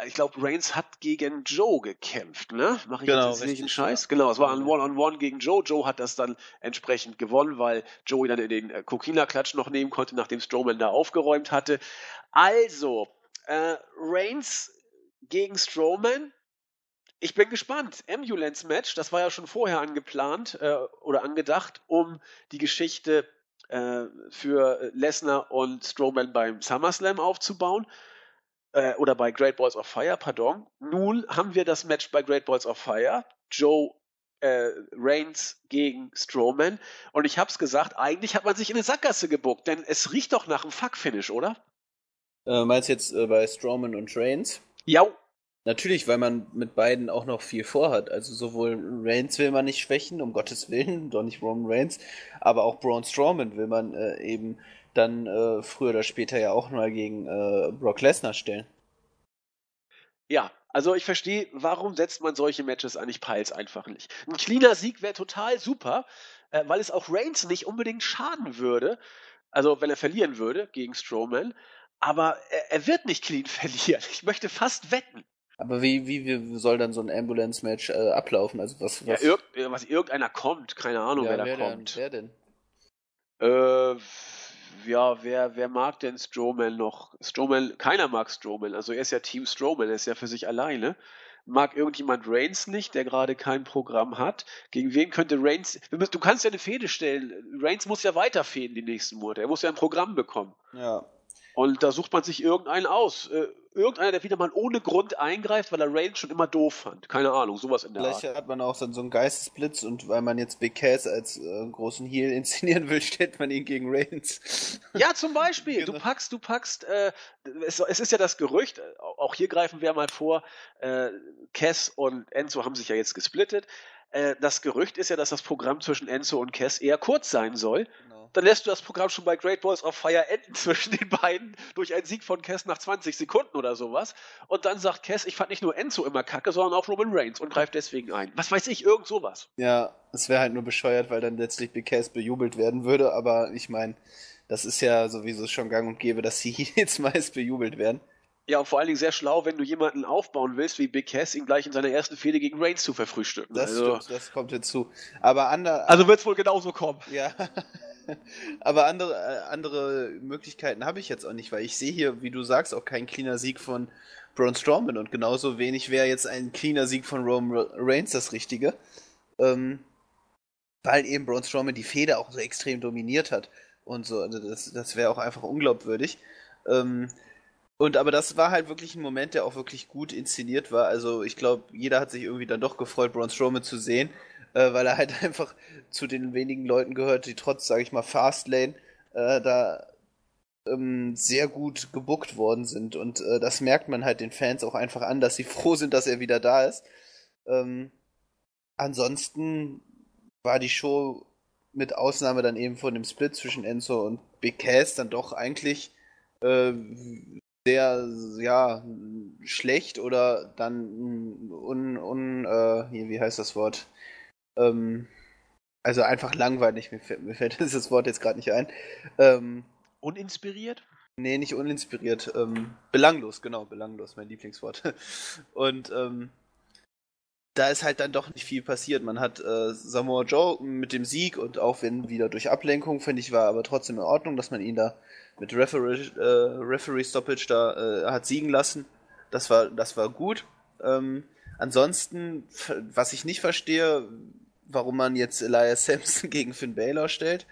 Ich 0.06 0.14
glaube, 0.14 0.42
Reigns 0.42 0.74
hat 0.74 1.00
gegen 1.00 1.44
Joe 1.44 1.80
gekämpft, 1.80 2.52
ne? 2.52 2.80
Mache 2.88 3.04
ich 3.04 3.10
genau, 3.10 3.30
jetzt 3.30 3.44
nicht 3.44 3.60
einen 3.60 3.68
Scheiß? 3.68 4.02
Ja. 4.02 4.08
Genau, 4.08 4.30
es 4.30 4.38
war 4.38 4.52
ein 4.52 4.62
One-on-One 4.62 4.92
-on 4.92 5.14
-One 5.14 5.18
gegen 5.18 5.38
Joe. 5.38 5.62
Joe 5.62 5.86
hat 5.86 6.00
das 6.00 6.16
dann 6.16 6.36
entsprechend 6.60 7.18
gewonnen, 7.18 7.58
weil 7.58 7.84
Joe 8.06 8.26
ihn 8.26 8.30
dann 8.30 8.40
in 8.40 8.48
den 8.48 8.70
äh, 8.70 8.82
Kokina-Klatsch 8.82 9.54
noch 9.54 9.70
nehmen 9.70 9.90
konnte, 9.90 10.16
nachdem 10.16 10.40
Strowman 10.40 10.78
da 10.78 10.88
aufgeräumt 10.88 11.52
hatte. 11.52 11.78
Also, 12.32 13.08
äh, 13.46 13.76
Reigns 13.96 14.72
gegen 15.28 15.56
Strowman. 15.56 16.32
Ich 17.20 17.34
bin 17.34 17.50
gespannt. 17.50 18.02
Ambulance-Match, 18.08 18.96
das 18.96 19.12
war 19.12 19.20
ja 19.20 19.30
schon 19.30 19.46
vorher 19.46 19.80
angeplant 19.80 20.58
äh, 20.60 20.74
oder 21.02 21.22
angedacht, 21.22 21.80
um 21.86 22.20
die 22.50 22.58
Geschichte 22.58 23.28
äh, 23.72 24.06
für 24.30 24.90
Lesnar 24.94 25.50
und 25.50 25.84
Strowman 25.84 26.32
beim 26.32 26.60
SummerSlam 26.60 27.18
aufzubauen. 27.18 27.86
Äh, 28.72 28.94
oder 28.96 29.14
bei 29.14 29.30
Great 29.30 29.56
Balls 29.56 29.76
of 29.76 29.86
Fire, 29.86 30.16
pardon. 30.16 30.66
Nun 30.78 31.26
haben 31.28 31.54
wir 31.54 31.64
das 31.64 31.84
Match 31.84 32.10
bei 32.10 32.22
Great 32.22 32.44
Balls 32.44 32.66
of 32.66 32.78
Fire. 32.78 33.24
Joe 33.50 33.94
äh, 34.40 34.70
Reigns 34.92 35.62
gegen 35.68 36.10
Strowman. 36.14 36.78
Und 37.12 37.24
ich 37.24 37.38
hab's 37.38 37.58
gesagt, 37.58 37.96
eigentlich 37.96 38.34
hat 38.34 38.44
man 38.44 38.54
sich 38.54 38.70
in 38.70 38.76
eine 38.76 38.82
Sackgasse 38.82 39.28
gebuckt, 39.28 39.66
denn 39.66 39.84
es 39.86 40.12
riecht 40.12 40.32
doch 40.32 40.46
nach 40.46 40.64
einem 40.64 40.72
Fuck-Finish, 40.72 41.30
oder? 41.30 41.56
Äh, 42.44 42.64
meinst 42.64 42.88
du 42.88 42.92
jetzt 42.92 43.12
äh, 43.12 43.26
bei 43.26 43.46
Strowman 43.46 43.94
und 43.94 44.14
Reigns? 44.16 44.60
Ja, 44.84 45.06
Natürlich, 45.64 46.08
weil 46.08 46.18
man 46.18 46.46
mit 46.52 46.74
beiden 46.74 47.08
auch 47.08 47.24
noch 47.24 47.40
viel 47.40 47.62
vorhat. 47.62 48.10
Also 48.10 48.34
sowohl 48.34 48.80
Reigns 49.04 49.38
will 49.38 49.52
man 49.52 49.64
nicht 49.64 49.78
schwächen, 49.78 50.20
um 50.20 50.32
Gottes 50.32 50.70
Willen, 50.70 51.10
doch 51.10 51.22
nicht 51.22 51.40
Roman 51.40 51.70
Reigns, 51.70 51.98
aber 52.40 52.64
auch 52.64 52.80
Braun 52.80 53.04
Strowman 53.04 53.56
will 53.56 53.68
man 53.68 53.94
äh, 53.94 54.20
eben 54.22 54.58
dann 54.94 55.26
äh, 55.26 55.62
früher 55.62 55.90
oder 55.90 56.02
später 56.02 56.38
ja 56.38 56.52
auch 56.52 56.70
mal 56.70 56.90
gegen 56.90 57.26
äh, 57.26 57.72
Brock 57.72 58.00
Lesnar 58.00 58.34
stellen. 58.34 58.66
Ja, 60.28 60.50
also 60.68 60.94
ich 60.94 61.04
verstehe, 61.04 61.48
warum 61.52 61.94
setzt 61.94 62.22
man 62.22 62.34
solche 62.34 62.62
Matches 62.64 62.96
an? 62.96 63.08
Ich 63.08 63.20
peil's 63.20 63.52
einfach 63.52 63.86
nicht. 63.86 64.12
Ein 64.26 64.36
cleaner 64.36 64.74
Sieg 64.74 65.02
wäre 65.02 65.12
total 65.12 65.58
super, 65.58 66.06
äh, 66.50 66.64
weil 66.66 66.80
es 66.80 66.90
auch 66.90 67.08
Reigns 67.08 67.44
nicht 67.44 67.66
unbedingt 67.66 68.02
schaden 68.02 68.58
würde. 68.58 68.98
Also 69.50 69.80
wenn 69.80 69.90
er 69.90 69.96
verlieren 69.96 70.38
würde 70.38 70.68
gegen 70.72 70.94
Strowman. 70.94 71.54
Aber 72.00 72.36
er, 72.50 72.72
er 72.72 72.86
wird 72.86 73.06
nicht 73.06 73.22
clean 73.22 73.46
verlieren. 73.46 74.02
Ich 74.10 74.24
möchte 74.24 74.48
fast 74.48 74.90
wetten. 74.90 75.24
Aber 75.58 75.82
wie, 75.82 76.06
wie, 76.06 76.24
wie 76.26 76.56
soll 76.58 76.78
dann 76.78 76.92
so 76.92 77.00
ein 77.00 77.10
Ambulance-Match 77.10 77.90
äh, 77.90 78.10
ablaufen? 78.10 78.60
Also 78.60 78.80
was, 78.80 79.06
was? 79.06 79.22
Ja, 79.22 79.28
irg 79.30 79.42
was, 79.70 79.84
irgendeiner 79.84 80.28
kommt, 80.28 80.76
keine 80.76 81.00
Ahnung, 81.00 81.26
ja, 81.26 81.36
wer, 81.36 81.44
wer 81.44 81.56
da 81.56 81.70
kommt. 81.70 81.96
Denn, 81.96 82.02
wer 82.02 82.10
denn? 82.10 82.30
Äh, 83.96 84.00
ja, 84.86 85.22
wer, 85.22 85.56
wer 85.56 85.68
mag 85.68 86.00
denn 86.00 86.18
Strowman 86.18 86.76
noch? 86.76 87.14
Strowman, 87.20 87.76
keiner 87.78 88.08
mag 88.08 88.30
Strowman. 88.30 88.74
Also 88.74 88.92
er 88.92 89.00
ist 89.00 89.10
ja 89.10 89.20
Team 89.20 89.46
Strowman, 89.46 89.88
er 89.88 89.94
ist 89.94 90.06
ja 90.06 90.14
für 90.14 90.26
sich 90.26 90.48
alleine. 90.48 90.96
Mag 91.44 91.76
irgendjemand 91.76 92.24
Reigns 92.28 92.68
nicht, 92.68 92.94
der 92.94 93.04
gerade 93.04 93.34
kein 93.34 93.64
Programm 93.64 94.18
hat? 94.18 94.46
Gegen 94.70 94.94
wen 94.94 95.10
könnte 95.10 95.38
Reigns. 95.40 95.80
Du 95.90 96.18
kannst 96.20 96.44
ja 96.44 96.50
eine 96.50 96.58
Fehde 96.60 96.86
stellen. 96.86 97.32
Reigns 97.60 97.86
muss 97.86 98.04
ja 98.04 98.14
weiterfäden 98.14 98.76
die 98.76 98.82
nächsten 98.82 99.16
Monate. 99.16 99.40
Er 99.40 99.48
muss 99.48 99.62
ja 99.62 99.68
ein 99.68 99.74
Programm 99.74 100.14
bekommen. 100.14 100.54
Ja. 100.72 101.04
Und 101.54 101.82
da 101.82 101.92
sucht 101.92 102.12
man 102.12 102.22
sich 102.22 102.42
irgendeinen 102.42 102.86
aus. 102.86 103.28
Äh, 103.28 103.48
irgendeiner, 103.74 104.12
der 104.12 104.22
wieder 104.22 104.36
mal 104.36 104.50
ohne 104.52 104.80
Grund 104.80 105.18
eingreift, 105.18 105.72
weil 105.72 105.80
er 105.80 105.92
Reigns 105.92 106.18
schon 106.18 106.30
immer 106.30 106.46
doof 106.46 106.74
fand. 106.74 107.08
Keine 107.08 107.32
Ahnung, 107.32 107.56
sowas 107.56 107.84
in 107.84 107.94
der 107.94 108.02
Vielleicht 108.02 108.24
Art. 108.26 108.36
hat 108.36 108.48
man 108.48 108.60
auch 108.60 108.74
so 108.74 108.84
einen 108.84 109.10
Geistesblitz 109.10 109.82
und 109.82 110.08
weil 110.08 110.22
man 110.22 110.38
jetzt 110.38 110.60
Big 110.60 110.74
Cass 110.74 111.06
als 111.06 111.38
äh, 111.38 111.66
großen 111.70 112.06
Heel 112.06 112.30
inszenieren 112.32 112.88
will, 112.88 113.00
stellt 113.00 113.38
man 113.38 113.50
ihn 113.50 113.64
gegen 113.64 113.94
Reigns. 113.94 114.80
Ja, 114.94 115.14
zum 115.14 115.34
Beispiel. 115.34 115.80
genau. 115.84 115.92
Du 115.92 115.98
packst, 115.98 116.32
du 116.32 116.38
packst, 116.38 116.84
äh, 116.84 117.12
es, 117.66 117.80
es, 117.80 118.00
ist 118.00 118.12
ja 118.12 118.18
das 118.18 118.36
Gerücht, 118.36 118.80
auch 118.98 119.34
hier 119.34 119.48
greifen 119.48 119.80
wir 119.80 119.92
mal 119.94 120.08
vor, 120.08 120.42
äh, 120.80 121.08
Cass 121.54 121.88
und 121.88 122.30
Enzo 122.32 122.64
haben 122.64 122.74
sich 122.74 122.88
ja 122.88 122.96
jetzt 122.96 123.14
gesplittet. 123.14 123.66
Äh, 124.10 124.36
das 124.40 124.62
Gerücht 124.62 124.98
ist 124.98 125.08
ja, 125.08 125.16
dass 125.16 125.30
das 125.30 125.42
Programm 125.42 125.80
zwischen 125.80 126.08
Enzo 126.08 126.38
und 126.38 126.52
Cass 126.52 126.78
eher 126.78 126.98
kurz 126.98 127.30
sein 127.30 127.56
soll. 127.56 127.86
Genau. 128.04 128.21
Dann 128.32 128.44
lässt 128.44 128.66
du 128.66 128.70
das 128.70 128.80
Programm 128.80 129.08
schon 129.08 129.24
bei 129.24 129.36
Great 129.36 129.60
Balls 129.60 129.84
of 129.84 129.94
Fire 129.94 130.28
enden 130.28 130.54
zwischen 130.54 130.96
den 130.96 131.08
beiden 131.08 131.56
durch 131.74 131.94
einen 131.94 132.04
Sieg 132.04 132.24
von 132.24 132.42
Cass 132.42 132.66
nach 132.66 132.78
20 132.78 133.16
Sekunden 133.16 133.56
oder 133.56 133.76
sowas. 133.76 134.14
Und 134.48 134.64
dann 134.64 134.78
sagt 134.78 135.02
Cass, 135.02 135.24
ich 135.24 135.36
fand 135.36 135.50
nicht 135.50 135.62
nur 135.62 135.76
Enzo 135.76 136.04
immer 136.04 136.22
kacke, 136.22 136.52
sondern 136.52 136.78
auch 136.78 136.88
Roman 136.88 137.12
Reigns 137.12 137.40
und 137.40 137.50
greift 137.50 137.74
deswegen 137.74 138.12
ein. 138.12 138.32
Was 138.34 138.50
weiß 138.50 138.68
ich, 138.68 138.84
irgend 138.84 139.06
sowas. 139.06 139.48
Ja, 139.56 139.94
es 140.12 140.28
wäre 140.28 140.40
halt 140.40 140.54
nur 140.54 140.62
bescheuert, 140.62 141.10
weil 141.10 141.20
dann 141.20 141.36
letztlich 141.36 141.72
Big 141.72 141.86
Cass 141.86 142.08
bejubelt 142.08 142.56
werden 142.56 142.84
würde. 142.84 143.12
Aber 143.12 143.52
ich 143.52 143.68
meine, 143.68 143.94
das 144.48 144.64
ist 144.64 144.80
ja 144.80 145.08
sowieso 145.08 145.46
schon 145.46 145.68
gang 145.68 145.88
und 145.88 145.98
gäbe, 145.98 146.22
dass 146.22 146.40
sie 146.40 146.50
jetzt 146.76 146.98
meist 146.98 147.34
bejubelt 147.34 147.78
werden. 147.78 148.00
Ja, 148.48 148.58
und 148.58 148.66
vor 148.66 148.80
allen 148.80 148.88
Dingen 148.88 148.98
sehr 148.98 149.12
schlau, 149.12 149.44
wenn 149.44 149.56
du 149.56 149.62
jemanden 149.62 150.04
aufbauen 150.04 150.56
willst, 150.56 150.80
wie 150.80 150.88
Big 150.88 151.06
Cass, 151.06 151.36
ihn 151.36 151.46
gleich 151.46 151.66
in 151.66 151.72
seiner 151.72 151.90
ersten 151.90 152.16
Fehde 152.16 152.40
gegen 152.40 152.60
Reigns 152.60 152.82
zu 152.82 152.92
verfrühstücken. 152.92 153.54
Das 153.54 153.70
also, 153.70 154.00
stimmt, 154.00 154.10
das 154.10 154.32
kommt 154.32 154.50
hinzu. 154.50 154.90
Aber 155.20 155.48
andere. 155.48 155.88
Also 155.88 156.08
wird 156.08 156.18
es 156.18 156.26
wohl 156.26 156.34
genauso 156.34 156.72
kommen. 156.72 156.98
Ja. 157.10 157.32
Aber 158.60 158.86
andere, 158.86 159.12
äh, 159.14 159.50
andere 159.50 160.10
Möglichkeiten 160.20 160.84
habe 160.84 161.00
ich 161.00 161.08
jetzt 161.08 161.24
auch 161.24 161.32
nicht, 161.32 161.52
weil 161.52 161.64
ich 161.64 161.76
sehe 161.76 161.92
hier, 161.92 162.22
wie 162.22 162.30
du 162.30 162.42
sagst, 162.42 162.74
auch 162.74 162.84
keinen 162.84 163.06
cleaner 163.06 163.38
Sieg 163.38 163.60
von 163.60 163.88
Braun 164.34 164.54
Strowman 164.54 164.96
und 164.96 165.10
genauso 165.10 165.58
wenig 165.58 165.90
wäre 165.90 166.06
jetzt 166.06 166.26
ein 166.26 166.52
cleaner 166.52 166.86
Sieg 166.86 167.04
von 167.04 167.24
Roman 167.24 167.66
Reigns 167.74 168.12
das 168.12 168.32
Richtige. 168.32 168.74
Ähm, 169.38 169.80
weil 170.82 171.06
eben 171.06 171.26
Braun 171.26 171.44
Strowman 171.44 171.74
die 171.74 171.84
Fehde 171.84 172.18
auch 172.18 172.32
so 172.32 172.38
extrem 172.38 172.80
dominiert 172.80 173.30
hat 173.30 173.50
und 173.84 174.06
so. 174.06 174.20
Also 174.20 174.38
das, 174.38 174.72
das 174.72 174.96
wäre 174.96 175.10
auch 175.10 175.18
einfach 175.18 175.42
unglaubwürdig. 175.42 176.18
Ähm, 176.66 177.08
und 177.76 177.96
aber 177.96 178.10
das 178.10 178.36
war 178.36 178.50
halt 178.50 178.68
wirklich 178.68 178.94
ein 178.94 179.02
Moment, 179.02 179.34
der 179.34 179.44
auch 179.44 179.54
wirklich 179.56 179.88
gut 179.88 180.12
inszeniert 180.12 180.70
war. 180.70 180.86
Also 180.86 181.22
ich 181.22 181.36
glaube, 181.36 181.64
jeder 181.72 182.00
hat 182.00 182.10
sich 182.10 182.22
irgendwie 182.22 182.46
dann 182.46 182.60
doch 182.60 182.76
gefreut, 182.76 183.12
Braun 183.12 183.30
Strowman 183.30 183.62
zu 183.62 183.78
sehen, 183.78 184.10
äh, 184.54 184.72
weil 184.72 184.86
er 184.86 184.96
halt 184.96 185.22
einfach 185.22 185.54
zu 185.90 186.06
den 186.06 186.34
wenigen 186.34 186.66
Leuten 186.66 186.94
gehört, 186.94 187.26
die 187.26 187.34
trotz, 187.34 187.66
sage 187.66 187.82
ich 187.82 187.92
mal, 187.92 188.02
Fastlane 188.02 188.74
äh, 189.14 189.40
da 189.40 189.86
ähm, 190.66 191.16
sehr 191.16 191.48
gut 191.48 191.92
gebuckt 191.92 192.36
worden 192.36 192.64
sind. 192.64 192.96
Und 192.96 193.20
äh, 193.20 193.40
das 193.40 193.60
merkt 193.60 193.88
man 193.88 194.04
halt 194.04 194.20
den 194.20 194.30
Fans 194.30 194.64
auch 194.64 194.74
einfach 194.74 195.02
an, 195.02 195.20
dass 195.20 195.36
sie 195.36 195.44
froh 195.44 195.74
sind, 195.76 195.94
dass 195.94 196.06
er 196.06 196.20
wieder 196.20 196.40
da 196.40 196.64
ist. 196.64 196.84
Ähm, 197.46 197.90
ansonsten 198.76 199.80
war 200.42 200.58
die 200.58 200.68
Show 200.68 201.26
mit 201.72 201.94
Ausnahme 201.96 202.42
dann 202.42 202.56
eben 202.56 202.76
von 202.76 202.94
dem 202.94 203.04
Split 203.04 203.34
zwischen 203.34 203.64
Enzo 203.64 204.06
und 204.06 204.20
Big 204.40 204.58
Cass 204.58 204.94
dann 204.94 205.08
doch 205.08 205.32
eigentlich 205.32 205.90
äh, 206.40 206.72
sehr, 207.64 208.08
ja, 208.38 208.84
schlecht 209.44 209.98
oder 209.98 210.52
dann 210.56 211.50
un, 211.50 211.96
un 211.96 212.44
äh, 212.44 212.88
hier, 212.90 213.08
wie 213.08 213.20
heißt 213.20 213.38
das 213.38 213.56
Wort? 213.56 213.86
Ähm, 214.56 215.08
also 215.82 216.02
einfach 216.02 216.34
langweilig, 216.34 216.92
mir 216.92 217.00
fällt, 217.00 217.22
mir 217.22 217.34
fällt 217.34 217.60
das 217.60 217.90
Wort 217.90 218.06
jetzt 218.06 218.20
gerade 218.20 218.36
nicht 218.36 218.52
ein. 218.52 218.68
Ähm, 219.18 219.64
uninspiriert? 220.00 220.82
Nee, 221.16 221.38
nicht 221.38 221.54
uninspiriert. 221.54 222.32
Ähm, 222.34 222.74
belanglos, 222.90 223.42
genau, 223.42 223.64
belanglos, 223.64 224.16
mein 224.16 224.28
Lieblingswort. 224.28 224.94
Und 225.54 225.90
ähm, 225.94 226.30
da 227.54 227.68
ist 227.68 227.82
halt 227.82 228.00
dann 228.00 228.12
doch 228.12 228.32
nicht 228.34 228.44
viel 228.44 228.62
passiert. 228.62 229.02
Man 229.02 229.20
hat 229.20 229.40
äh, 229.40 229.74
Samoa 229.74 230.22
Joe 230.22 230.62
mit 230.62 230.92
dem 230.92 231.04
Sieg 231.04 231.36
und 231.36 231.58
auch 231.58 231.82
wenn 231.82 232.08
wieder 232.08 232.30
durch 232.30 232.50
Ablenkung, 232.50 233.00
finde 233.00 233.20
ich, 233.20 233.30
war 233.30 233.46
aber 233.46 233.62
trotzdem 233.62 233.96
in 233.96 234.02
Ordnung, 234.02 234.36
dass 234.36 234.50
man 234.50 234.62
ihn 234.62 234.74
da 234.74 234.94
mit 235.38 235.54
Referee, 235.54 236.10
äh, 236.16 236.22
Referee 236.22 237.04
Stoppage 237.04 237.46
da 237.46 237.74
äh, 237.74 238.10
hat 238.10 238.24
siegen 238.24 238.48
lassen. 238.48 238.86
Das 239.30 239.50
war, 239.50 239.68
das 239.68 239.98
war 239.98 240.08
gut. 240.08 240.46
Ähm, 240.82 241.24
ansonsten, 241.58 242.44
was 242.94 243.12
ich 243.12 243.26
nicht 243.26 243.40
verstehe, 243.40 244.08
warum 244.72 244.96
man 244.96 245.16
jetzt 245.16 245.42
Elias 245.42 245.86
Sampson 245.86 246.30
gegen 246.30 246.54
Finn 246.54 246.74
Balor 246.74 247.08
stellt, 247.08 247.46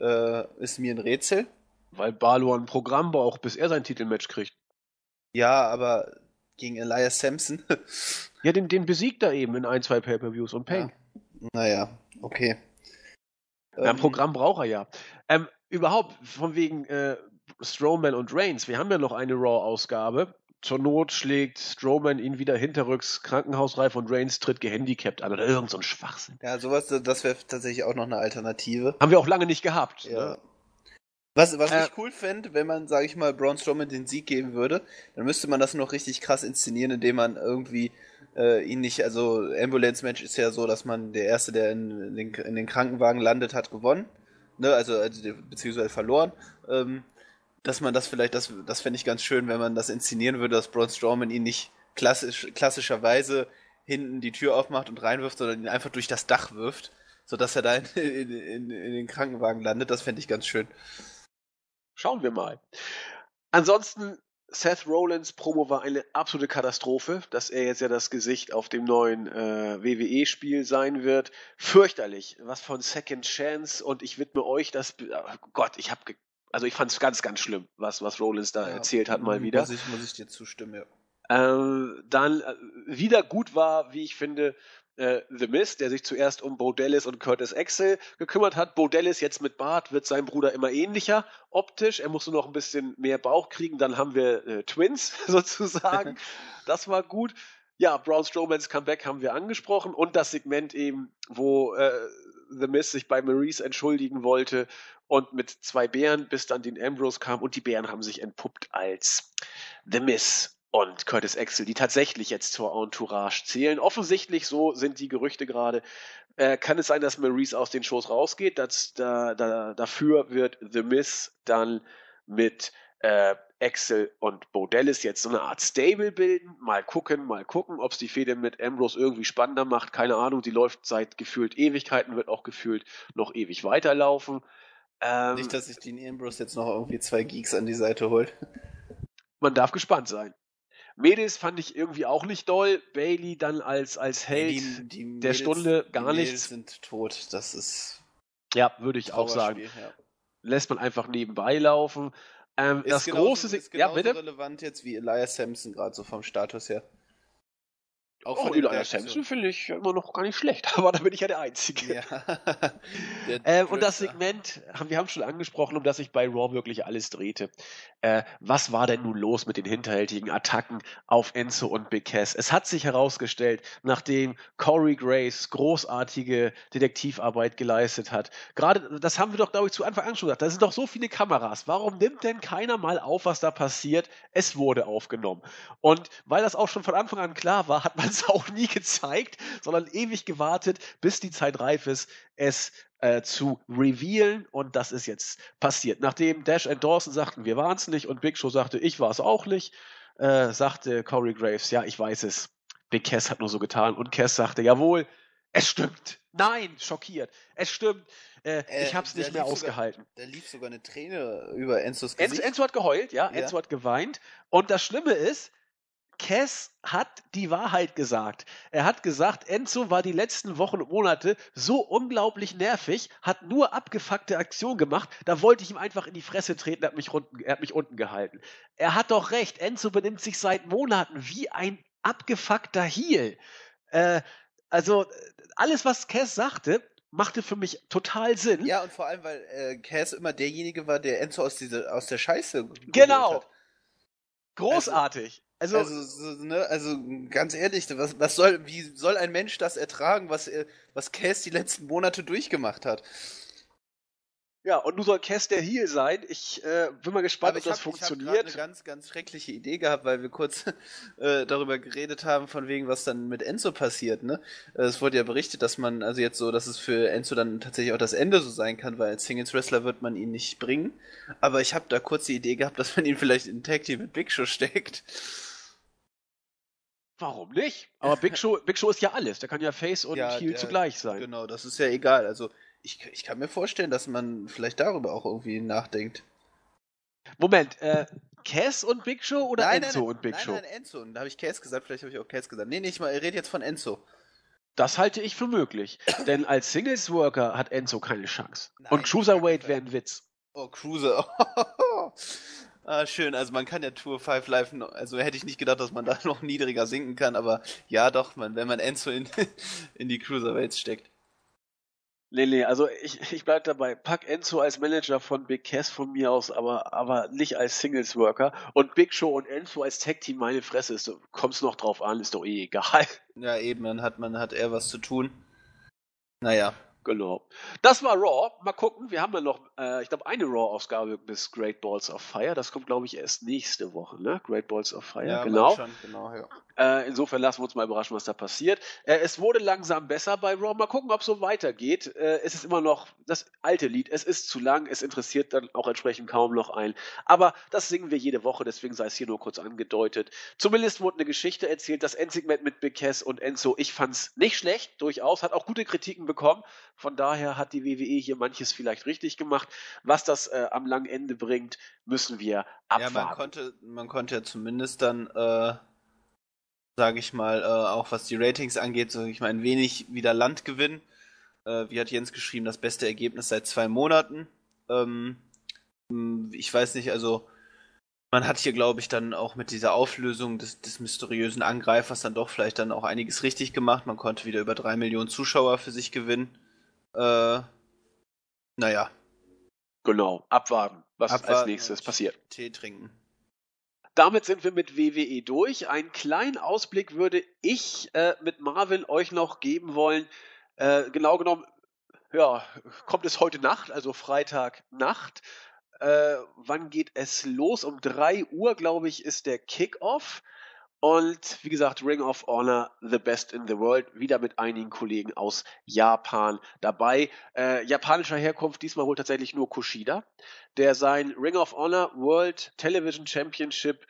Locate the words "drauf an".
321.74-322.20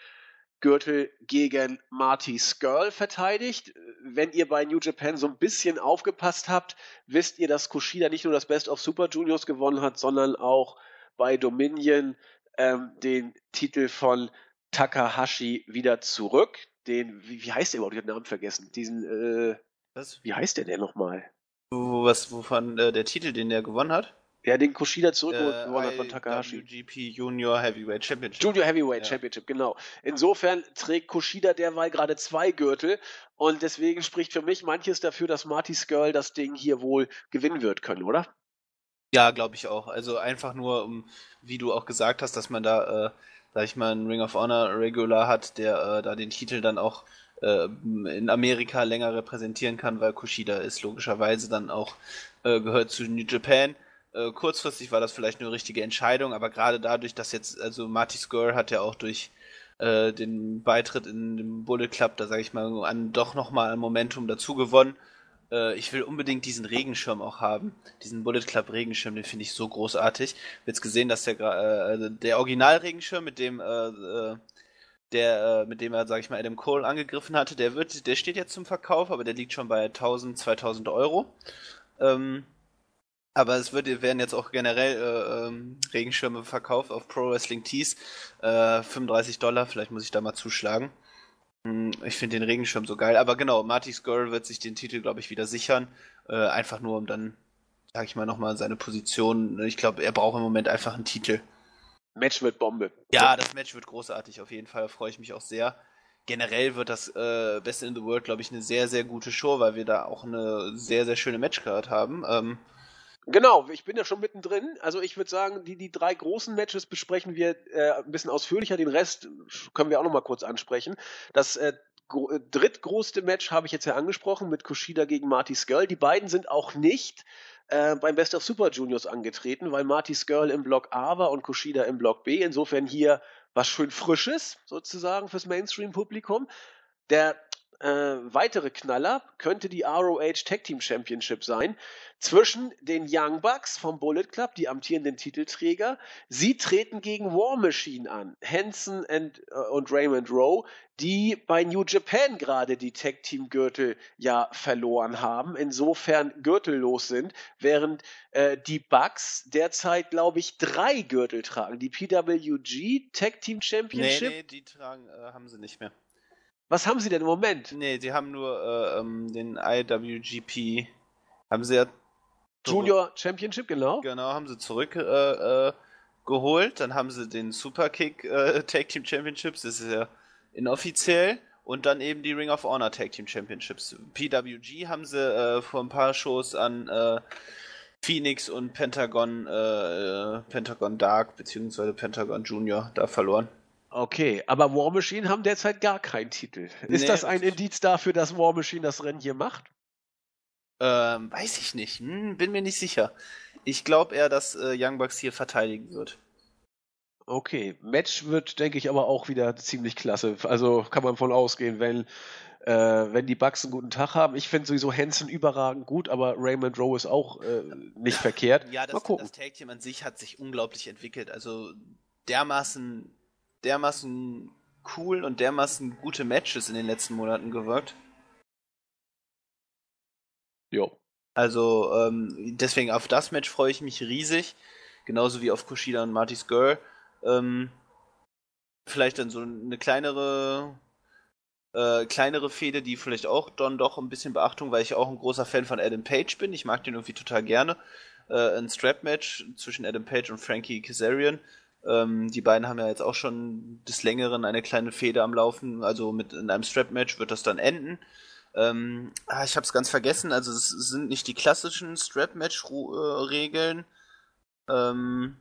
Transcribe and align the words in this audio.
Gürtel 0.61 1.11
gegen 1.21 1.81
Marty 1.91 2.39
Skrull 2.39 2.91
verteidigt. 2.91 3.73
Wenn 4.03 4.33
ihr 4.33 4.49
bei 4.49 4.65
New 4.65 4.79
Japan 4.81 5.17
so 5.17 5.29
ein 5.29 5.39
bisschen 5.39 5.79
aufgepasst 5.79 6.49
habt, 6.49 6.77
wisst 7.07 7.39
ihr, 7.39 7.47
dass 7.47 7.69
Kushida 7.69 8.09
nicht 8.09 8.25
nur 8.25 8.33
das 8.33 8.47
Best 8.47 8.69
of 8.69 8.81
Super 8.81 9.09
Juniors 9.09 9.47
gewonnen 9.47 9.81
hat, 9.81 9.97
sondern 9.97 10.35
auch 10.35 10.77
bei 11.17 11.37
Dominion 11.37 12.17
ähm, 12.59 12.91
den 13.03 13.33
Titel 13.53 13.89
von 13.89 14.31
Takahashi 14.71 15.65
wieder 15.67 16.01
zurück. 16.01 16.59
Den, 16.87 17.23
wie, 17.29 17.43
wie 17.45 17.53
heißt 17.53 17.73
der 17.73 17.79
überhaupt? 17.79 17.95
Ich 17.95 17.99
habe 17.99 18.07
den 18.07 18.15
Namen 18.15 18.25
vergessen. 18.25 18.71
Diesen, 18.73 19.05
äh, 19.05 19.57
was? 19.95 20.23
Wie 20.23 20.35
heißt 20.35 20.57
der 20.57 20.65
denn 20.65 20.81
nochmal? 20.81 21.25
Was, 21.71 22.33
wovon 22.33 22.79
äh, 22.79 22.93
der 22.93 23.05
Titel, 23.05 23.33
den 23.33 23.49
der 23.49 23.63
gewonnen 23.63 23.93
hat? 23.93 24.15
Ja, 24.43 24.57
den 24.57 24.73
Kushida 24.73 25.13
zurückgewonnen 25.13 25.87
hat 25.87 25.95
von 25.95 26.09
Takahashi. 26.09 26.63
GP 26.63 27.11
Junior 27.11 27.61
Heavyweight 27.61 28.05
Championship. 28.05 28.43
Junior 28.43 28.65
Heavyweight 28.65 29.03
ja. 29.03 29.09
Championship, 29.11 29.47
genau. 29.47 29.77
Insofern 30.03 30.65
trägt 30.75 31.09
Kushida 31.09 31.53
derweil 31.53 31.91
gerade 31.91 32.17
zwei 32.17 32.51
Gürtel 32.51 32.99
und 33.37 33.61
deswegen 33.61 34.03
spricht 34.03 34.33
für 34.33 34.41
mich 34.41 34.63
manches 34.63 35.01
dafür, 35.01 35.27
dass 35.27 35.45
Marty 35.45 35.75
Skrull 35.75 36.13
das 36.13 36.33
Ding 36.33 36.55
hier 36.55 36.81
wohl 36.81 37.07
gewinnen 37.31 37.61
wird 37.61 37.83
können, 37.83 38.03
oder? 38.03 38.27
Ja, 39.13 39.31
glaube 39.33 39.57
ich 39.57 39.67
auch. 39.67 39.89
Also 39.89 40.17
einfach 40.17 40.55
nur, 40.55 40.85
um, 40.85 41.09
wie 41.43 41.59
du 41.59 41.73
auch 41.75 41.85
gesagt 41.85 42.23
hast, 42.23 42.35
dass 42.35 42.49
man 42.49 42.63
da, 42.63 43.07
äh, 43.07 43.11
sag 43.55 43.65
ich 43.65 43.77
mal, 43.77 43.93
einen 43.93 44.07
Ring 44.07 44.21
of 44.21 44.35
Honor 44.35 44.79
Regular 44.79 45.27
hat, 45.27 45.59
der 45.59 45.99
äh, 45.99 46.03
da 46.03 46.15
den 46.15 46.31
Titel 46.31 46.61
dann 46.61 46.79
auch 46.79 47.05
äh, 47.43 47.65
in 47.65 48.31
Amerika 48.31 48.83
länger 48.83 49.15
repräsentieren 49.15 49.77
kann, 49.77 50.01
weil 50.01 50.13
Kushida 50.13 50.59
ist 50.59 50.83
logischerweise 50.83 51.49
dann 51.49 51.71
auch 51.71 51.95
äh, 52.45 52.61
gehört 52.61 52.91
zu 52.91 53.05
New 53.05 53.25
Japan. 53.27 53.75
Äh, 54.13 54.33
kurzfristig 54.33 54.93
war 54.93 55.01
das 55.01 55.13
vielleicht 55.13 55.41
eine 55.41 55.51
richtige 55.53 55.83
Entscheidung, 55.83 56.33
aber 56.33 56.51
gerade 56.51 56.81
dadurch, 56.81 57.15
dass 57.15 57.33
jetzt, 57.33 57.61
also 57.61 57.89
Marty 57.89 58.19
Skrull 58.19 58.55
hat 58.55 58.71
ja 58.71 58.81
auch 58.81 58.95
durch 58.95 59.31
äh, 59.79 60.13
den 60.13 60.63
Beitritt 60.63 61.07
in 61.07 61.37
den 61.37 61.65
Bullet 61.65 61.89
Club, 61.89 62.17
da 62.17 62.27
sage 62.27 62.43
ich 62.43 62.53
mal, 62.53 62.85
an, 62.85 63.13
doch 63.13 63.35
nochmal 63.35 63.73
ein 63.73 63.79
Momentum 63.79 64.27
dazu 64.27 64.55
gewonnen. 64.55 64.97
Äh, 65.51 65.75
ich 65.77 65.93
will 65.93 66.03
unbedingt 66.03 66.45
diesen 66.45 66.65
Regenschirm 66.65 67.23
auch 67.23 67.41
haben. 67.41 67.75
Diesen 68.03 68.25
Bullet 68.25 68.41
Club 68.41 68.73
Regenschirm, 68.73 69.15
den 69.15 69.25
finde 69.25 69.45
ich 69.45 69.53
so 69.53 69.69
großartig. 69.69 70.35
Jetzt 70.67 70.81
gesehen, 70.81 71.09
dass 71.09 71.25
der, 71.25 71.41
äh, 71.41 71.45
also 71.45 72.09
der 72.09 72.39
Original-Regenschirm, 72.39 73.25
mit 73.25 73.39
dem 73.39 73.61
äh, 73.61 73.65
äh 73.65 74.37
der, 75.13 75.63
äh, 75.63 75.67
mit 75.67 75.81
dem 75.81 75.93
er, 75.93 76.07
sag 76.07 76.21
ich 76.21 76.31
mal, 76.31 76.39
Adam 76.39 76.57
Cole 76.57 76.87
angegriffen 76.87 77.37
hatte, 77.37 77.57
der 77.57 77.75
wird, 77.75 78.07
der 78.07 78.17
steht 78.17 78.37
jetzt 78.37 78.53
zum 78.53 78.65
Verkauf, 78.65 79.11
aber 79.11 79.25
der 79.25 79.35
liegt 79.35 79.53
schon 79.53 79.69
bei 79.69 79.85
1000, 79.87 80.39
2000 80.39 80.89
Euro. 80.89 81.35
Ähm, 81.99 82.45
aber 83.35 83.57
es 83.57 83.73
wird, 83.73 83.87
werden 84.03 84.21
jetzt 84.21 84.35
auch 84.35 84.51
generell 84.51 84.97
äh, 84.97 85.47
ähm, 85.49 85.79
Regenschirme 85.93 86.45
verkauft 86.45 86.91
auf 86.91 87.09
Pro 87.09 87.31
Wrestling 87.31 87.63
Tees. 87.65 87.97
Äh, 88.43 88.83
35 88.83 89.39
Dollar, 89.39 89.67
vielleicht 89.67 89.91
muss 89.91 90.05
ich 90.05 90.11
da 90.11 90.21
mal 90.21 90.35
zuschlagen. 90.35 90.91
Hm, 91.65 91.93
ich 92.05 92.17
finde 92.17 92.39
den 92.39 92.45
Regenschirm 92.45 92.87
so 92.87 92.97
geil. 92.97 93.17
Aber 93.17 93.37
genau, 93.37 93.63
Marty 93.63 93.93
Skrull 93.93 94.31
wird 94.31 94.47
sich 94.47 94.59
den 94.59 94.75
Titel, 94.75 95.01
glaube 95.01 95.21
ich, 95.21 95.31
wieder 95.31 95.47
sichern. 95.47 95.89
Äh, 96.29 96.49
einfach 96.49 96.81
nur, 96.81 96.97
um 96.97 97.07
dann, 97.07 97.37
sag 97.93 98.05
ich 98.05 98.17
mal, 98.17 98.27
nochmal 98.27 98.57
seine 98.57 98.77
Position. 98.77 99.61
Ich 99.63 99.77
glaube, 99.77 100.03
er 100.03 100.13
braucht 100.13 100.37
im 100.37 100.43
Moment 100.43 100.69
einfach 100.69 100.95
einen 100.95 101.05
Titel. 101.05 101.41
Match 102.15 102.43
wird 102.43 102.59
Bombe. 102.59 102.91
Ja, 103.13 103.37
das 103.37 103.55
Match 103.55 103.75
wird 103.75 103.87
großartig, 103.87 104.41
auf 104.41 104.51
jeden 104.51 104.67
Fall. 104.67 104.89
freue 104.89 105.11
ich 105.11 105.19
mich 105.19 105.33
auch 105.33 105.41
sehr. 105.41 105.77
Generell 106.27 106.75
wird 106.75 106.89
das 106.89 107.09
äh, 107.09 107.61
Best 107.63 107.83
in 107.83 107.95
the 107.95 108.03
World, 108.03 108.25
glaube 108.25 108.43
ich, 108.43 108.51
eine 108.51 108.63
sehr, 108.63 108.89
sehr 108.89 109.05
gute 109.05 109.33
Show, 109.33 109.59
weil 109.59 109.75
wir 109.75 109.85
da 109.85 110.05
auch 110.05 110.25
eine 110.25 110.77
sehr, 110.77 111.05
sehr 111.05 111.17
schöne 111.17 111.39
Matchcard 111.39 111.89
haben. 111.89 112.25
Ähm, 112.29 112.59
Genau, 113.27 113.69
ich 113.69 113.85
bin 113.85 113.97
ja 113.97 114.05
schon 114.05 114.21
mittendrin. 114.21 114.77
Also 114.81 115.01
ich 115.01 115.17
würde 115.17 115.31
sagen, 115.31 115.65
die, 115.65 115.77
die 115.77 115.93
drei 115.93 116.15
großen 116.15 116.55
Matches 116.55 116.87
besprechen 116.87 117.35
wir 117.35 117.57
äh, 117.73 117.93
ein 118.03 118.11
bisschen 118.11 118.31
ausführlicher. 118.31 118.77
Den 118.77 118.89
Rest 118.89 119.29
können 119.75 119.91
wir 119.91 120.01
auch 120.01 120.05
noch 120.05 120.13
mal 120.13 120.23
kurz 120.23 120.43
ansprechen. 120.43 120.97
Das 121.33 121.57
äh, 121.57 121.75
äh 122.13 122.41
drittgrößte 122.51 123.23
Match 123.23 123.51
habe 123.51 123.67
ich 123.67 123.73
jetzt 123.73 123.85
ja 123.85 123.95
angesprochen 123.95 124.49
mit 124.49 124.65
Kushida 124.65 125.05
gegen 125.05 125.29
Marty 125.29 125.55
Skrull. 125.55 125.87
Die 125.87 125.97
beiden 125.97 126.29
sind 126.29 126.51
auch 126.51 126.75
nicht 126.75 127.25
äh, 127.69 127.95
beim 127.95 128.17
Best 128.17 128.35
of 128.35 128.43
Super 128.43 128.71
Juniors 128.71 129.07
angetreten, 129.07 129.71
weil 129.71 129.85
Marty 129.85 130.15
Skrull 130.15 130.51
im 130.51 130.63
Block 130.63 130.89
A 130.91 131.19
war 131.19 131.31
und 131.31 131.43
Kushida 131.43 131.85
im 131.85 131.99
Block 131.99 132.25
B. 132.25 132.43
Insofern 132.43 132.87
hier 132.87 133.21
was 133.55 133.69
schön 133.69 133.91
Frisches 133.91 134.59
sozusagen 134.65 135.29
fürs 135.29 135.47
Mainstream-Publikum. 135.47 136.49
Der 137.11 137.37
äh, 137.81 137.89
weitere 137.89 138.71
Knaller 138.71 139.23
könnte 139.39 139.69
die 139.69 139.83
ROH 139.83 140.45
Tag 140.45 140.65
Team 140.65 140.81
Championship 140.81 141.45
sein 141.45 141.77
zwischen 142.19 142.73
den 142.83 143.07
Young 143.09 143.41
Bucks 143.41 143.79
vom 143.79 143.99
Bullet 143.99 144.25
Club, 144.25 144.55
die 144.55 144.69
amtierenden 144.69 145.17
Titelträger. 145.17 145.99
Sie 146.29 146.57
treten 146.59 147.01
gegen 147.01 147.33
War 147.33 147.57
Machine 147.57 148.11
an, 148.11 148.37
Hanson 148.45 149.07
and, 149.07 149.43
äh, 149.51 149.55
und 149.71 149.91
Raymond 149.91 150.31
Rowe, 150.31 150.67
die 151.01 151.35
bei 151.35 151.65
New 151.65 151.83
Japan 151.87 152.37
gerade 152.37 152.77
die 152.77 152.93
Tag 152.93 153.23
Team 153.23 153.49
Gürtel 153.49 153.97
ja 154.19 154.51
verloren 154.53 155.23
haben, 155.23 155.57
insofern 155.57 156.35
gürtellos 156.43 157.09
sind, 157.09 157.33
während 157.59 158.03
äh, 158.33 158.59
die 158.59 158.79
Bucks 158.79 159.45
derzeit, 159.47 160.11
glaube 160.11 160.39
ich, 160.39 160.59
drei 160.59 161.01
Gürtel 161.01 161.41
tragen. 161.41 161.79
Die 161.79 161.89
PWG 161.89 163.11
Tag 163.15 163.41
Team 163.41 163.63
Championship. 163.63 164.29
Nee, 164.29 164.37
nee, 164.37 164.43
die 164.43 164.65
tragen, 164.65 165.09
äh, 165.09 165.33
haben 165.33 165.49
sie 165.49 165.59
nicht 165.59 165.81
mehr. 165.81 165.93
Was 166.71 166.87
haben 166.87 167.01
sie 167.01 167.09
denn 167.09 167.21
im 167.21 167.27
Moment? 167.27 167.73
Nee, 167.73 167.99
sie 167.99 168.13
haben 168.13 168.31
nur 168.31 168.63
äh, 168.63 169.01
ähm, 169.01 169.33
den 169.33 169.59
IWGP. 169.61 170.87
Haben 171.51 171.65
sie 171.65 171.75
ja. 171.75 171.87
Junior 172.65 173.11
Championship, 173.17 173.67
genau. 173.67 174.01
Genau, 174.03 174.33
haben 174.33 174.47
sie 174.47 174.57
zurückgeholt. 174.57 175.75
Äh, 175.75 176.67
äh, 176.67 176.73
Dann 176.77 176.95
haben 176.95 177.11
sie 177.11 177.29
den 177.29 177.51
Superkick 177.51 178.23
äh, 178.25 178.63
Tag 178.67 178.89
Team 178.89 179.05
Championships, 179.05 179.63
das 179.63 179.81
ist 179.81 179.91
ja 179.91 180.09
inoffiziell. 180.53 181.41
Und 181.65 181.87
dann 181.87 182.01
eben 182.01 182.23
die 182.23 182.33
Ring 182.33 182.51
of 182.51 182.63
Honor 182.63 182.93
Tag 182.93 183.11
Team 183.13 183.27
Championships. 183.27 183.97
PWG 184.15 184.87
haben 184.87 185.05
sie 185.05 185.19
äh, 185.19 185.63
vor 185.63 185.83
ein 185.83 185.89
paar 185.89 186.15
Shows 186.15 186.55
an 186.55 186.87
äh, 186.87 187.21
Phoenix 188.01 188.49
und 188.49 188.75
Pentagon, 188.75 189.49
äh, 189.49 190.41
Pentagon 190.49 190.99
Dark 190.99 191.37
beziehungsweise 191.37 191.95
Pentagon 191.95 192.45
Junior 192.45 192.93
da 192.95 193.09
verloren. 193.09 193.49
Okay, 193.91 194.45
aber 194.47 194.73
War 194.75 194.93
Machine 194.93 195.29
haben 195.29 195.43
derzeit 195.43 195.81
gar 195.81 195.99
keinen 195.99 196.31
Titel. 196.31 196.71
Ist 196.87 197.03
nee, 197.03 197.07
das 197.07 197.25
ein 197.25 197.43
Indiz 197.43 197.81
dafür, 197.81 198.13
dass 198.13 198.37
War 198.37 198.53
Machine 198.53 198.83
das 198.83 199.03
Rennen 199.03 199.21
hier 199.21 199.35
macht? 199.35 199.65
Ähm, 200.79 201.31
weiß 201.33 201.59
ich 201.59 201.75
nicht. 201.75 201.99
Hm, 201.99 202.37
bin 202.37 202.53
mir 202.53 202.63
nicht 202.63 202.79
sicher. 202.79 203.13
Ich 203.65 203.85
glaube 203.85 204.15
eher, 204.15 204.29
dass 204.29 204.55
äh, 204.55 204.77
Young 204.79 204.99
Bucks 204.99 205.19
hier 205.19 205.33
verteidigen 205.33 205.93
wird. 205.93 206.19
Okay, 207.27 207.77
Match 207.83 208.25
wird, 208.27 208.59
denke 208.59 208.79
ich, 208.79 208.89
aber 208.89 209.07
auch 209.07 209.29
wieder 209.29 209.55
ziemlich 209.57 209.97
klasse. 209.97 210.37
Also 210.45 210.85
kann 210.89 211.03
man 211.03 211.17
von 211.17 211.33
ausgehen, 211.33 211.81
wenn, 211.81 212.07
äh, 212.61 212.73
wenn 213.13 213.27
die 213.27 213.35
Bucks 213.35 213.65
einen 213.65 213.73
guten 213.73 213.91
Tag 213.91 214.15
haben. 214.15 214.37
Ich 214.37 214.49
finde 214.49 214.67
sowieso 214.67 214.93
Hansen 214.93 215.29
überragend 215.29 215.87
gut, 215.87 216.09
aber 216.09 216.35
Raymond 216.39 216.79
Rowe 216.79 216.97
ist 216.97 217.07
auch 217.07 217.41
äh, 217.43 217.63
nicht 217.95 218.17
verkehrt. 218.19 218.73
Ja, 218.73 218.87
das, 218.87 219.03
das 219.03 219.33
Tag 219.33 219.55
Team 219.55 219.71
an 219.71 219.81
sich 219.81 220.05
hat 220.05 220.19
sich 220.19 220.39
unglaublich 220.39 220.89
entwickelt. 220.89 221.31
Also 221.31 221.73
dermaßen 222.29 223.15
dermaßen 223.65 224.51
cool 224.97 225.25
und 225.25 225.41
dermaßen 225.41 225.99
gute 226.01 226.25
Matches 226.25 226.69
in 226.69 226.75
den 226.75 226.87
letzten 226.87 227.15
Monaten 227.15 227.51
gewirkt. 227.51 227.95
Jo. 230.71 230.97
Also, 231.35 231.93
ähm, 231.95 232.57
deswegen 232.57 232.91
auf 232.91 233.09
das 233.09 233.33
Match 233.33 233.49
freue 233.49 233.71
ich 233.71 233.81
mich 233.81 234.03
riesig. 234.03 234.57
Genauso 235.07 235.41
wie 235.43 235.51
auf 235.51 235.67
Kushida 235.67 236.03
und 236.03 236.13
Marty's 236.13 236.47
Girl. 236.47 236.79
Ähm, 237.25 237.71
vielleicht 238.87 239.19
dann 239.19 239.31
so 239.31 239.41
eine 239.41 239.79
kleinere, 239.79 240.79
äh, 241.73 242.07
kleinere 242.07 242.51
Fehde, 242.51 242.83
die 242.83 242.97
vielleicht 242.97 243.27
auch 243.27 243.51
dann 243.51 243.79
doch 243.79 243.99
ein 243.99 244.09
bisschen 244.09 244.33
Beachtung, 244.33 244.71
weil 244.71 244.83
ich 244.83 244.95
auch 244.95 245.09
ein 245.09 245.19
großer 245.19 245.47
Fan 245.47 245.65
von 245.65 245.81
Adam 245.81 246.05
Page 246.05 246.37
bin. 246.39 246.53
Ich 246.53 246.65
mag 246.65 246.85
den 246.85 246.95
irgendwie 246.95 247.13
total 247.13 247.43
gerne. 247.43 247.77
Äh, 248.29 248.59
ein 248.59 248.69
Strap-Match 248.69 249.47
zwischen 249.57 249.87
Adam 249.87 250.05
Page 250.05 250.31
und 250.31 250.39
Frankie 250.39 250.83
Kazarian 250.83 251.41
ähm, 251.87 252.31
die 252.31 252.43
beiden 252.43 252.69
haben 252.69 252.79
ja 252.79 252.89
jetzt 252.89 253.03
auch 253.03 253.15
schon 253.15 253.83
des 253.89 254.03
Längeren 254.03 254.45
eine 254.45 254.63
kleine 254.63 254.93
Feder 254.93 255.25
am 255.25 255.35
Laufen. 255.35 255.83
Also 255.83 256.13
mit 256.13 256.33
in 256.33 256.51
einem 256.51 256.63
Strap-Match 256.63 257.19
wird 257.19 257.31
das 257.31 257.43
dann 257.43 257.59
enden. 257.59 257.99
Ähm, 258.55 259.13
ah, 259.27 259.45
ich 259.45 259.57
habe 259.57 259.65
es 259.65 259.73
ganz 259.73 259.89
vergessen. 259.89 260.33
Also 260.33 260.53
es 260.53 260.69
sind 260.69 261.09
nicht 261.09 261.27
die 261.27 261.35
klassischen 261.35 261.97
Strap-Match-Regeln. 261.97 263.85
Ähm, 264.69 265.37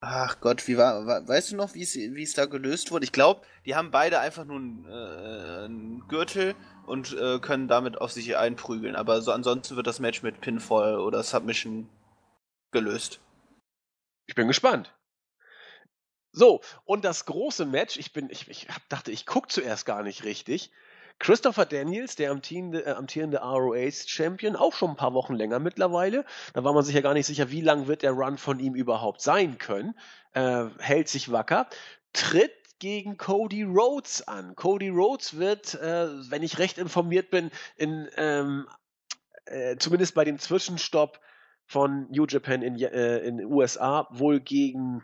ach 0.00 0.40
Gott, 0.40 0.66
wie 0.66 0.78
war, 0.78 1.06
war 1.06 1.28
weißt 1.28 1.52
du 1.52 1.56
noch, 1.56 1.74
wie 1.74 1.82
es 2.22 2.32
da 2.34 2.46
gelöst 2.46 2.90
wurde? 2.90 3.04
Ich 3.04 3.12
glaube, 3.12 3.42
die 3.66 3.74
haben 3.74 3.90
beide 3.90 4.20
einfach 4.20 4.44
nur 4.44 4.56
einen, 4.56 4.86
äh, 4.86 5.64
einen 5.64 6.08
Gürtel 6.08 6.54
und 6.86 7.12
äh, 7.18 7.38
können 7.38 7.68
damit 7.68 8.00
auf 8.00 8.12
sich 8.12 8.36
einprügeln. 8.36 8.96
Aber 8.96 9.20
so 9.20 9.32
ansonsten 9.32 9.76
wird 9.76 9.86
das 9.86 10.00
Match 10.00 10.22
mit 10.22 10.40
Pinfall 10.40 10.98
oder 10.98 11.22
Submission 11.22 11.90
gelöst. 12.70 13.20
Ich 14.26 14.34
bin 14.34 14.48
gespannt. 14.48 14.94
So, 16.38 16.60
und 16.84 17.04
das 17.04 17.26
große 17.26 17.66
Match, 17.66 17.96
ich 17.96 18.12
bin, 18.12 18.30
ich, 18.30 18.48
ich 18.48 18.68
dachte, 18.88 19.10
ich 19.10 19.26
gucke 19.26 19.48
zuerst 19.48 19.84
gar 19.86 20.04
nicht 20.04 20.22
richtig. 20.22 20.70
Christopher 21.18 21.66
Daniels, 21.66 22.14
der 22.14 22.30
amtierende, 22.30 22.86
äh, 22.86 22.92
amtierende 22.92 23.38
ROH-Champion, 23.38 24.54
auch 24.54 24.72
schon 24.72 24.90
ein 24.90 24.96
paar 24.96 25.14
Wochen 25.14 25.34
länger 25.34 25.58
mittlerweile. 25.58 26.24
Da 26.52 26.62
war 26.62 26.72
man 26.72 26.84
sich 26.84 26.94
ja 26.94 27.00
gar 27.00 27.14
nicht 27.14 27.26
sicher, 27.26 27.50
wie 27.50 27.60
lang 27.60 27.88
wird 27.88 28.02
der 28.02 28.12
Run 28.12 28.38
von 28.38 28.60
ihm 28.60 28.76
überhaupt 28.76 29.20
sein 29.20 29.58
können. 29.58 29.96
Äh, 30.32 30.66
hält 30.78 31.08
sich 31.08 31.32
wacker. 31.32 31.68
Tritt 32.12 32.52
gegen 32.78 33.16
Cody 33.16 33.64
Rhodes 33.64 34.28
an. 34.28 34.54
Cody 34.54 34.90
Rhodes 34.90 35.38
wird, 35.38 35.74
äh, 35.74 36.06
wenn 36.30 36.44
ich 36.44 36.60
recht 36.60 36.78
informiert 36.78 37.30
bin, 37.30 37.50
in, 37.74 38.08
ähm, 38.16 38.68
äh, 39.46 39.76
zumindest 39.78 40.14
bei 40.14 40.24
dem 40.24 40.38
Zwischenstopp 40.38 41.18
von 41.66 42.06
New 42.12 42.26
Japan 42.26 42.62
in, 42.62 42.78
äh, 42.78 43.18
in 43.18 43.44
USA 43.44 44.06
wohl 44.12 44.38
gegen 44.38 45.02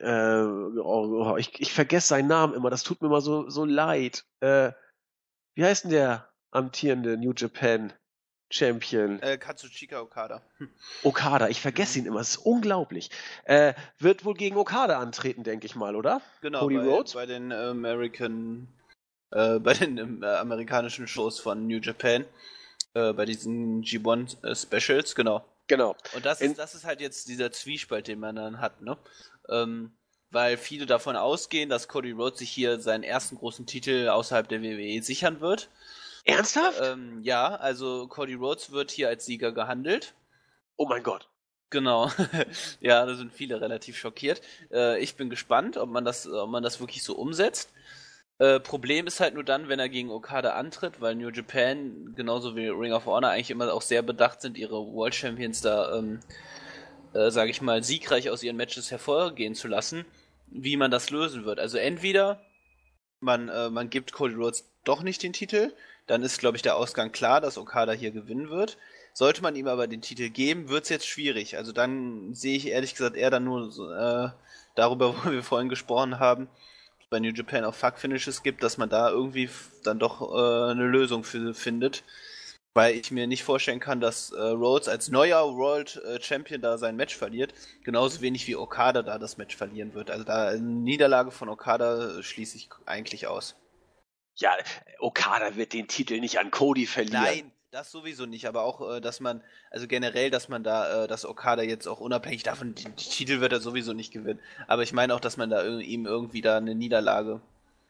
äh, 0.00 0.40
äh, 0.40 0.78
oh, 0.78 1.36
ich, 1.36 1.60
ich 1.60 1.72
vergesse 1.72 2.08
seinen 2.08 2.28
Namen 2.28 2.54
immer, 2.54 2.70
das 2.70 2.82
tut 2.82 3.02
mir 3.02 3.08
immer 3.08 3.20
so, 3.20 3.48
so 3.50 3.64
leid. 3.64 4.24
Äh, 4.40 4.72
wie 5.54 5.64
heißt 5.64 5.84
denn 5.84 5.90
der 5.90 6.28
amtierende 6.50 7.16
New 7.16 7.32
Japan 7.32 7.92
Champion? 8.50 9.20
Äh, 9.20 9.38
Katsuchika 9.38 10.00
Okada. 10.00 10.42
Okada, 11.02 11.48
ich 11.48 11.60
vergesse 11.60 11.98
ihn 11.98 12.06
immer, 12.06 12.20
es 12.20 12.30
ist 12.30 12.36
unglaublich. 12.38 13.10
Äh, 13.44 13.74
wird 13.98 14.24
wohl 14.24 14.34
gegen 14.34 14.56
Okada 14.56 14.98
antreten, 14.98 15.42
denke 15.42 15.66
ich 15.66 15.74
mal, 15.74 15.96
oder? 15.96 16.20
Genau, 16.40 16.60
Cody 16.60 16.76
bei, 16.76 16.84
Rhodes? 16.84 17.12
bei 17.14 17.26
den 17.26 17.52
American, 17.52 18.68
äh, 19.30 19.58
bei 19.60 19.74
den 19.74 20.22
äh, 20.22 20.26
amerikanischen 20.26 21.08
Shows 21.08 21.40
von 21.40 21.66
New 21.66 21.78
Japan, 21.78 22.24
äh, 22.94 23.12
bei 23.12 23.24
diesen 23.24 23.82
G1 23.82 24.44
äh, 24.44 24.54
Specials, 24.54 25.14
genau. 25.14 25.44
Genau. 25.66 25.96
Und 26.14 26.26
das 26.26 26.42
ist, 26.42 26.58
das 26.58 26.74
ist 26.74 26.84
halt 26.84 27.00
jetzt 27.00 27.28
dieser 27.28 27.50
Zwiespalt, 27.50 28.06
den 28.06 28.20
man 28.20 28.36
dann 28.36 28.60
hat, 28.60 28.82
ne? 28.82 28.98
Ähm, 29.48 29.96
weil 30.30 30.56
viele 30.56 30.86
davon 30.86 31.16
ausgehen, 31.16 31.68
dass 31.68 31.88
Cody 31.88 32.10
Rhodes 32.10 32.40
sich 32.40 32.50
hier 32.50 32.80
seinen 32.80 33.04
ersten 33.04 33.36
großen 33.36 33.66
Titel 33.66 34.08
außerhalb 34.08 34.48
der 34.48 34.62
WWE 34.62 35.02
sichern 35.02 35.40
wird. 35.40 35.70
Ernsthaft? 36.24 36.80
Ähm, 36.82 37.22
ja, 37.22 37.54
also 37.54 38.08
Cody 38.08 38.34
Rhodes 38.34 38.72
wird 38.72 38.90
hier 38.90 39.08
als 39.08 39.26
Sieger 39.26 39.52
gehandelt. 39.52 40.14
Oh 40.76 40.86
mein 40.86 41.02
Gott. 41.02 41.28
Genau. 41.70 42.10
ja, 42.80 43.04
da 43.04 43.14
sind 43.14 43.32
viele 43.32 43.60
relativ 43.60 43.96
schockiert. 43.96 44.40
Äh, 44.72 45.00
ich 45.00 45.16
bin 45.16 45.30
gespannt, 45.30 45.76
ob 45.76 45.90
man 45.90 46.04
das, 46.04 46.26
ob 46.26 46.50
man 46.50 46.62
das 46.62 46.80
wirklich 46.80 47.02
so 47.02 47.14
umsetzt. 47.14 47.70
Äh, 48.38 48.58
Problem 48.58 49.06
ist 49.06 49.20
halt 49.20 49.34
nur 49.34 49.44
dann, 49.44 49.68
wenn 49.68 49.78
er 49.78 49.88
gegen 49.88 50.10
Okada 50.10 50.54
antritt, 50.54 51.00
weil 51.00 51.14
New 51.14 51.30
Japan, 51.30 52.14
genauso 52.16 52.56
wie 52.56 52.68
Ring 52.68 52.92
of 52.92 53.06
Honor, 53.06 53.30
eigentlich 53.30 53.50
immer 53.50 53.72
auch 53.72 53.82
sehr 53.82 54.02
bedacht 54.02 54.40
sind, 54.40 54.58
ihre 54.58 54.92
World 54.92 55.14
Champions 55.14 55.60
da, 55.60 55.96
ähm, 55.96 56.20
äh, 57.14 57.30
sage 57.30 57.50
ich 57.50 57.62
mal, 57.62 57.82
siegreich 57.82 58.30
aus 58.30 58.42
ihren 58.42 58.56
Matches 58.56 58.90
hervorgehen 58.90 59.54
zu 59.54 59.68
lassen, 59.68 60.04
wie 60.46 60.76
man 60.76 60.90
das 60.90 61.10
lösen 61.10 61.44
wird. 61.44 61.58
Also 61.58 61.78
entweder 61.78 62.40
man, 63.20 63.48
äh, 63.48 63.70
man 63.70 63.90
gibt 63.90 64.12
Cody 64.12 64.34
Rhodes 64.34 64.64
doch 64.84 65.02
nicht 65.02 65.22
den 65.22 65.32
Titel, 65.32 65.72
dann 66.06 66.22
ist, 66.22 66.38
glaube 66.38 66.56
ich, 66.56 66.62
der 66.62 66.76
Ausgang 66.76 67.12
klar, 67.12 67.40
dass 67.40 67.56
Okada 67.56 67.92
hier 67.92 68.10
gewinnen 68.10 68.50
wird. 68.50 68.76
Sollte 69.14 69.42
man 69.42 69.56
ihm 69.56 69.68
aber 69.68 69.86
den 69.86 70.02
Titel 70.02 70.28
geben, 70.28 70.68
wird 70.68 70.84
es 70.84 70.90
jetzt 70.90 71.06
schwierig. 71.06 71.56
Also 71.56 71.72
dann 71.72 72.34
sehe 72.34 72.56
ich 72.56 72.66
ehrlich 72.66 72.94
gesagt 72.94 73.16
eher 73.16 73.30
dann 73.30 73.44
nur 73.44 73.68
äh, 73.68 74.30
darüber, 74.74 75.14
wo 75.24 75.30
wir 75.30 75.42
vorhin 75.42 75.68
gesprochen 75.68 76.18
haben, 76.18 76.48
bei 77.10 77.20
New 77.20 77.32
Japan 77.32 77.64
auch 77.64 77.74
Fuck-Finishes 77.74 78.42
gibt, 78.42 78.62
dass 78.62 78.76
man 78.76 78.88
da 78.88 79.08
irgendwie 79.08 79.48
dann 79.84 79.98
doch 79.98 80.20
äh, 80.20 80.72
eine 80.72 80.86
Lösung 80.86 81.22
für 81.22 81.54
findet. 81.54 82.02
Weil 82.74 82.96
ich 82.96 83.12
mir 83.12 83.28
nicht 83.28 83.44
vorstellen 83.44 83.78
kann, 83.78 84.00
dass 84.00 84.32
äh, 84.32 84.40
Rhodes 84.40 84.88
als 84.88 85.08
neuer 85.08 85.56
World 85.56 86.02
äh, 86.04 86.20
Champion 86.20 86.60
da 86.60 86.76
sein 86.76 86.96
Match 86.96 87.16
verliert. 87.16 87.54
Genauso 87.84 88.20
wenig 88.20 88.48
wie 88.48 88.56
Okada 88.56 89.02
da 89.02 89.18
das 89.18 89.36
Match 89.36 89.56
verlieren 89.56 89.94
wird. 89.94 90.10
Also 90.10 90.24
da 90.24 90.48
eine 90.48 90.60
Niederlage 90.60 91.30
von 91.30 91.48
Okada 91.48 92.20
schließe 92.20 92.56
ich 92.56 92.68
eigentlich 92.84 93.28
aus. 93.28 93.54
Ja, 94.36 94.50
Okada 94.98 95.54
wird 95.54 95.72
den 95.72 95.86
Titel 95.86 96.18
nicht 96.18 96.40
an 96.40 96.50
Cody 96.50 96.86
verlieren. 96.86 97.22
Nein, 97.22 97.52
das 97.70 97.92
sowieso 97.92 98.26
nicht, 98.26 98.46
aber 98.46 98.62
auch, 98.62 98.96
äh, 98.96 99.00
dass 99.00 99.20
man, 99.20 99.42
also 99.70 99.86
generell, 99.86 100.30
dass 100.30 100.48
man 100.48 100.64
da, 100.64 101.04
äh, 101.04 101.08
dass 101.08 101.24
Okada 101.24 101.62
jetzt 101.62 101.86
auch 101.86 102.00
unabhängig 102.00 102.42
davon, 102.42 102.74
den 102.74 102.96
Titel 102.96 103.40
wird 103.40 103.52
er 103.52 103.60
sowieso 103.60 103.92
nicht 103.92 104.12
gewinnen. 104.12 104.40
Aber 104.66 104.82
ich 104.82 104.92
meine 104.92 105.14
auch, 105.14 105.20
dass 105.20 105.36
man 105.36 105.50
da 105.50 105.64
ihm 105.64 106.06
irgendwie 106.06 106.40
da 106.40 106.56
eine 106.56 106.74
Niederlage. 106.74 107.40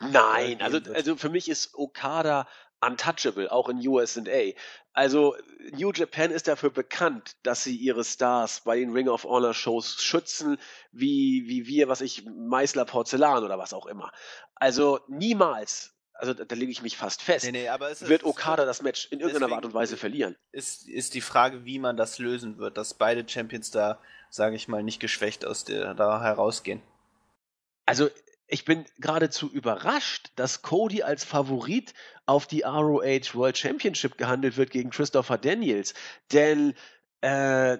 Nein, 0.00 0.60
also, 0.60 0.78
also 0.92 1.16
für 1.16 1.28
mich 1.28 1.48
ist 1.48 1.74
Okada 1.74 2.46
untouchable, 2.86 3.50
auch 3.50 3.68
in 3.68 3.86
USA. 3.86 4.52
Also 4.92 5.36
New 5.72 5.92
Japan 5.92 6.30
ist 6.30 6.46
dafür 6.46 6.70
bekannt, 6.70 7.36
dass 7.42 7.64
sie 7.64 7.76
ihre 7.76 8.04
Stars 8.04 8.60
bei 8.60 8.78
den 8.78 8.92
Ring 8.92 9.08
of 9.08 9.24
Honor 9.24 9.54
Shows 9.54 10.02
schützen, 10.02 10.58
wie, 10.92 11.44
wie 11.46 11.66
wir, 11.66 11.88
was 11.88 12.00
ich, 12.00 12.24
Meißler 12.24 12.84
Porzellan 12.84 13.42
oder 13.42 13.58
was 13.58 13.72
auch 13.72 13.86
immer. 13.86 14.12
Also 14.54 15.00
niemals 15.08 15.94
also 16.14 16.32
da, 16.32 16.44
da 16.44 16.54
lege 16.54 16.70
ich 16.70 16.80
mich 16.80 16.96
fast 16.96 17.22
fest, 17.22 17.44
nee, 17.44 17.50
nee, 17.50 17.86
ist, 17.90 18.08
wird 18.08 18.24
Okada 18.24 18.64
das 18.64 18.82
Match 18.82 19.08
in 19.10 19.20
irgendeiner 19.20 19.54
Art 19.54 19.64
und 19.64 19.74
Weise 19.74 19.96
verlieren. 19.96 20.36
Ist, 20.52 20.88
ist 20.88 21.14
die 21.14 21.20
Frage, 21.20 21.64
wie 21.64 21.78
man 21.78 21.96
das 21.96 22.18
lösen 22.18 22.58
wird, 22.58 22.76
dass 22.78 22.94
beide 22.94 23.28
Champions 23.28 23.70
da, 23.70 23.98
sage 24.30 24.56
ich 24.56 24.68
mal, 24.68 24.82
nicht 24.82 25.00
geschwächt 25.00 25.44
aus 25.44 25.64
der, 25.64 25.94
da 25.94 26.22
herausgehen. 26.22 26.80
Also 27.86 28.08
ich 28.46 28.64
bin 28.64 28.84
geradezu 28.98 29.50
überrascht, 29.50 30.30
dass 30.36 30.62
Cody 30.62 31.02
als 31.02 31.24
Favorit 31.24 31.94
auf 32.26 32.46
die 32.46 32.62
ROH 32.62 33.34
World 33.34 33.56
Championship 33.56 34.18
gehandelt 34.18 34.56
wird 34.56 34.70
gegen 34.70 34.90
Christopher 34.90 35.38
Daniels. 35.38 35.94
Denn 36.32 36.74
äh, 37.20 37.78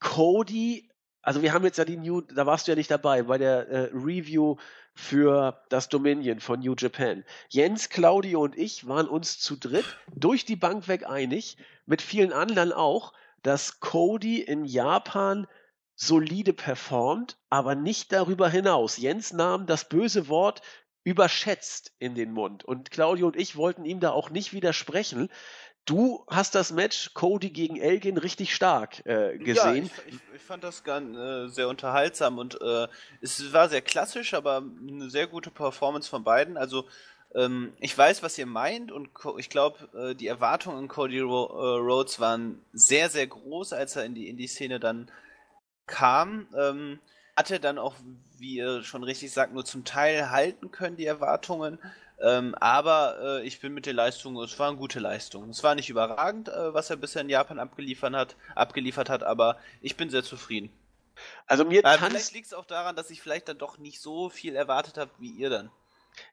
Cody, 0.00 0.88
also 1.22 1.42
wir 1.42 1.52
haben 1.52 1.64
jetzt 1.64 1.78
ja 1.78 1.84
die 1.84 1.96
New, 1.96 2.20
da 2.20 2.46
warst 2.46 2.66
du 2.66 2.72
ja 2.72 2.76
nicht 2.76 2.90
dabei, 2.90 3.22
bei 3.22 3.38
der 3.38 3.68
äh, 3.68 3.90
Review 3.94 4.56
für 4.94 5.62
das 5.68 5.88
Dominion 5.88 6.40
von 6.40 6.60
New 6.60 6.74
Japan. 6.76 7.24
Jens, 7.48 7.88
Claudio 7.88 8.42
und 8.42 8.58
ich 8.58 8.86
waren 8.86 9.08
uns 9.08 9.38
zu 9.38 9.56
dritt 9.56 9.86
durch 10.14 10.44
die 10.44 10.56
Bank 10.56 10.88
weg 10.88 11.08
einig, 11.08 11.56
mit 11.86 12.02
vielen 12.02 12.32
anderen 12.32 12.72
auch, 12.72 13.12
dass 13.42 13.80
Cody 13.80 14.40
in 14.42 14.64
Japan 14.64 15.46
solide 16.00 16.52
performt, 16.52 17.36
aber 17.50 17.74
nicht 17.74 18.12
darüber 18.12 18.48
hinaus. 18.48 18.98
Jens 18.98 19.32
nahm 19.32 19.66
das 19.66 19.88
böse 19.88 20.28
Wort 20.28 20.62
überschätzt 21.02 21.92
in 21.98 22.14
den 22.14 22.32
Mund 22.32 22.64
und 22.64 22.90
Claudio 22.92 23.26
und 23.26 23.36
ich 23.36 23.56
wollten 23.56 23.84
ihm 23.84 23.98
da 23.98 24.12
auch 24.12 24.30
nicht 24.30 24.52
widersprechen. 24.52 25.28
Du 25.86 26.24
hast 26.28 26.54
das 26.54 26.70
Match 26.70 27.14
Cody 27.14 27.50
gegen 27.50 27.76
Elgin 27.76 28.16
richtig 28.16 28.54
stark 28.54 29.04
äh, 29.06 29.38
gesehen. 29.38 29.86
Ja, 29.86 30.02
ich, 30.06 30.14
ich, 30.14 30.20
ich, 30.36 30.42
fand 30.42 30.62
das 30.62 30.84
ganz, 30.84 31.16
äh, 31.16 31.48
sehr 31.48 31.68
unterhaltsam 31.68 32.38
und 32.38 32.60
äh, 32.60 32.86
es 33.20 33.52
war 33.52 33.68
sehr 33.68 33.82
klassisch, 33.82 34.34
aber 34.34 34.58
eine 34.58 35.10
sehr 35.10 35.26
gute 35.26 35.50
Performance 35.50 36.08
von 36.08 36.22
beiden. 36.22 36.56
Also 36.56 36.84
ähm, 37.34 37.72
ich 37.80 37.96
weiß, 37.96 38.22
was 38.22 38.38
ihr 38.38 38.46
meint 38.46 38.92
und 38.92 39.08
ich 39.38 39.50
glaube, 39.50 39.88
äh, 39.98 40.14
die 40.14 40.28
Erwartungen 40.28 40.78
an 40.78 40.88
Cody 40.88 41.20
Ro 41.20 41.46
äh, 41.46 41.78
Rhodes 41.80 42.20
waren 42.20 42.62
sehr, 42.72 43.10
sehr 43.10 43.26
groß, 43.26 43.72
als 43.72 43.96
er 43.96 44.04
in 44.04 44.14
die 44.14 44.28
Indie-Szene 44.28 44.78
dann 44.78 45.10
kam. 45.88 46.46
Ähm, 46.56 47.00
hatte 47.36 47.60
dann 47.60 47.78
auch, 47.78 47.94
wie 48.38 48.56
ihr 48.56 48.82
schon 48.82 49.02
richtig 49.02 49.32
sagt, 49.32 49.52
nur 49.52 49.64
zum 49.64 49.84
Teil 49.84 50.30
halten 50.30 50.70
können, 50.70 50.96
die 50.96 51.06
Erwartungen. 51.06 51.78
Ähm, 52.20 52.54
aber 52.56 53.16
äh, 53.20 53.46
ich 53.46 53.60
bin 53.60 53.74
mit 53.74 53.86
der 53.86 53.94
Leistung, 53.94 54.36
es 54.42 54.58
waren 54.58 54.76
gute 54.76 54.98
Leistungen. 54.98 55.50
Es 55.50 55.62
war 55.62 55.74
nicht 55.74 55.88
überragend, 55.88 56.48
äh, 56.48 56.74
was 56.74 56.90
er 56.90 56.96
bisher 56.96 57.22
in 57.22 57.28
Japan 57.28 57.60
abgeliefert 57.60 58.14
hat, 58.14 58.36
abgeliefert 58.56 59.08
hat, 59.08 59.22
aber 59.22 59.58
ich 59.82 59.96
bin 59.96 60.10
sehr 60.10 60.24
zufrieden. 60.24 60.70
Also 61.46 61.64
mir 61.64 61.84
äh, 61.84 61.98
Vielleicht 61.98 62.32
liegt 62.32 62.46
es 62.46 62.54
auch 62.54 62.64
daran, 62.64 62.96
dass 62.96 63.10
ich 63.10 63.22
vielleicht 63.22 63.48
dann 63.48 63.58
doch 63.58 63.78
nicht 63.78 64.00
so 64.00 64.28
viel 64.30 64.56
erwartet 64.56 64.98
habe 64.98 65.10
wie 65.18 65.30
ihr 65.30 65.50
dann. 65.50 65.70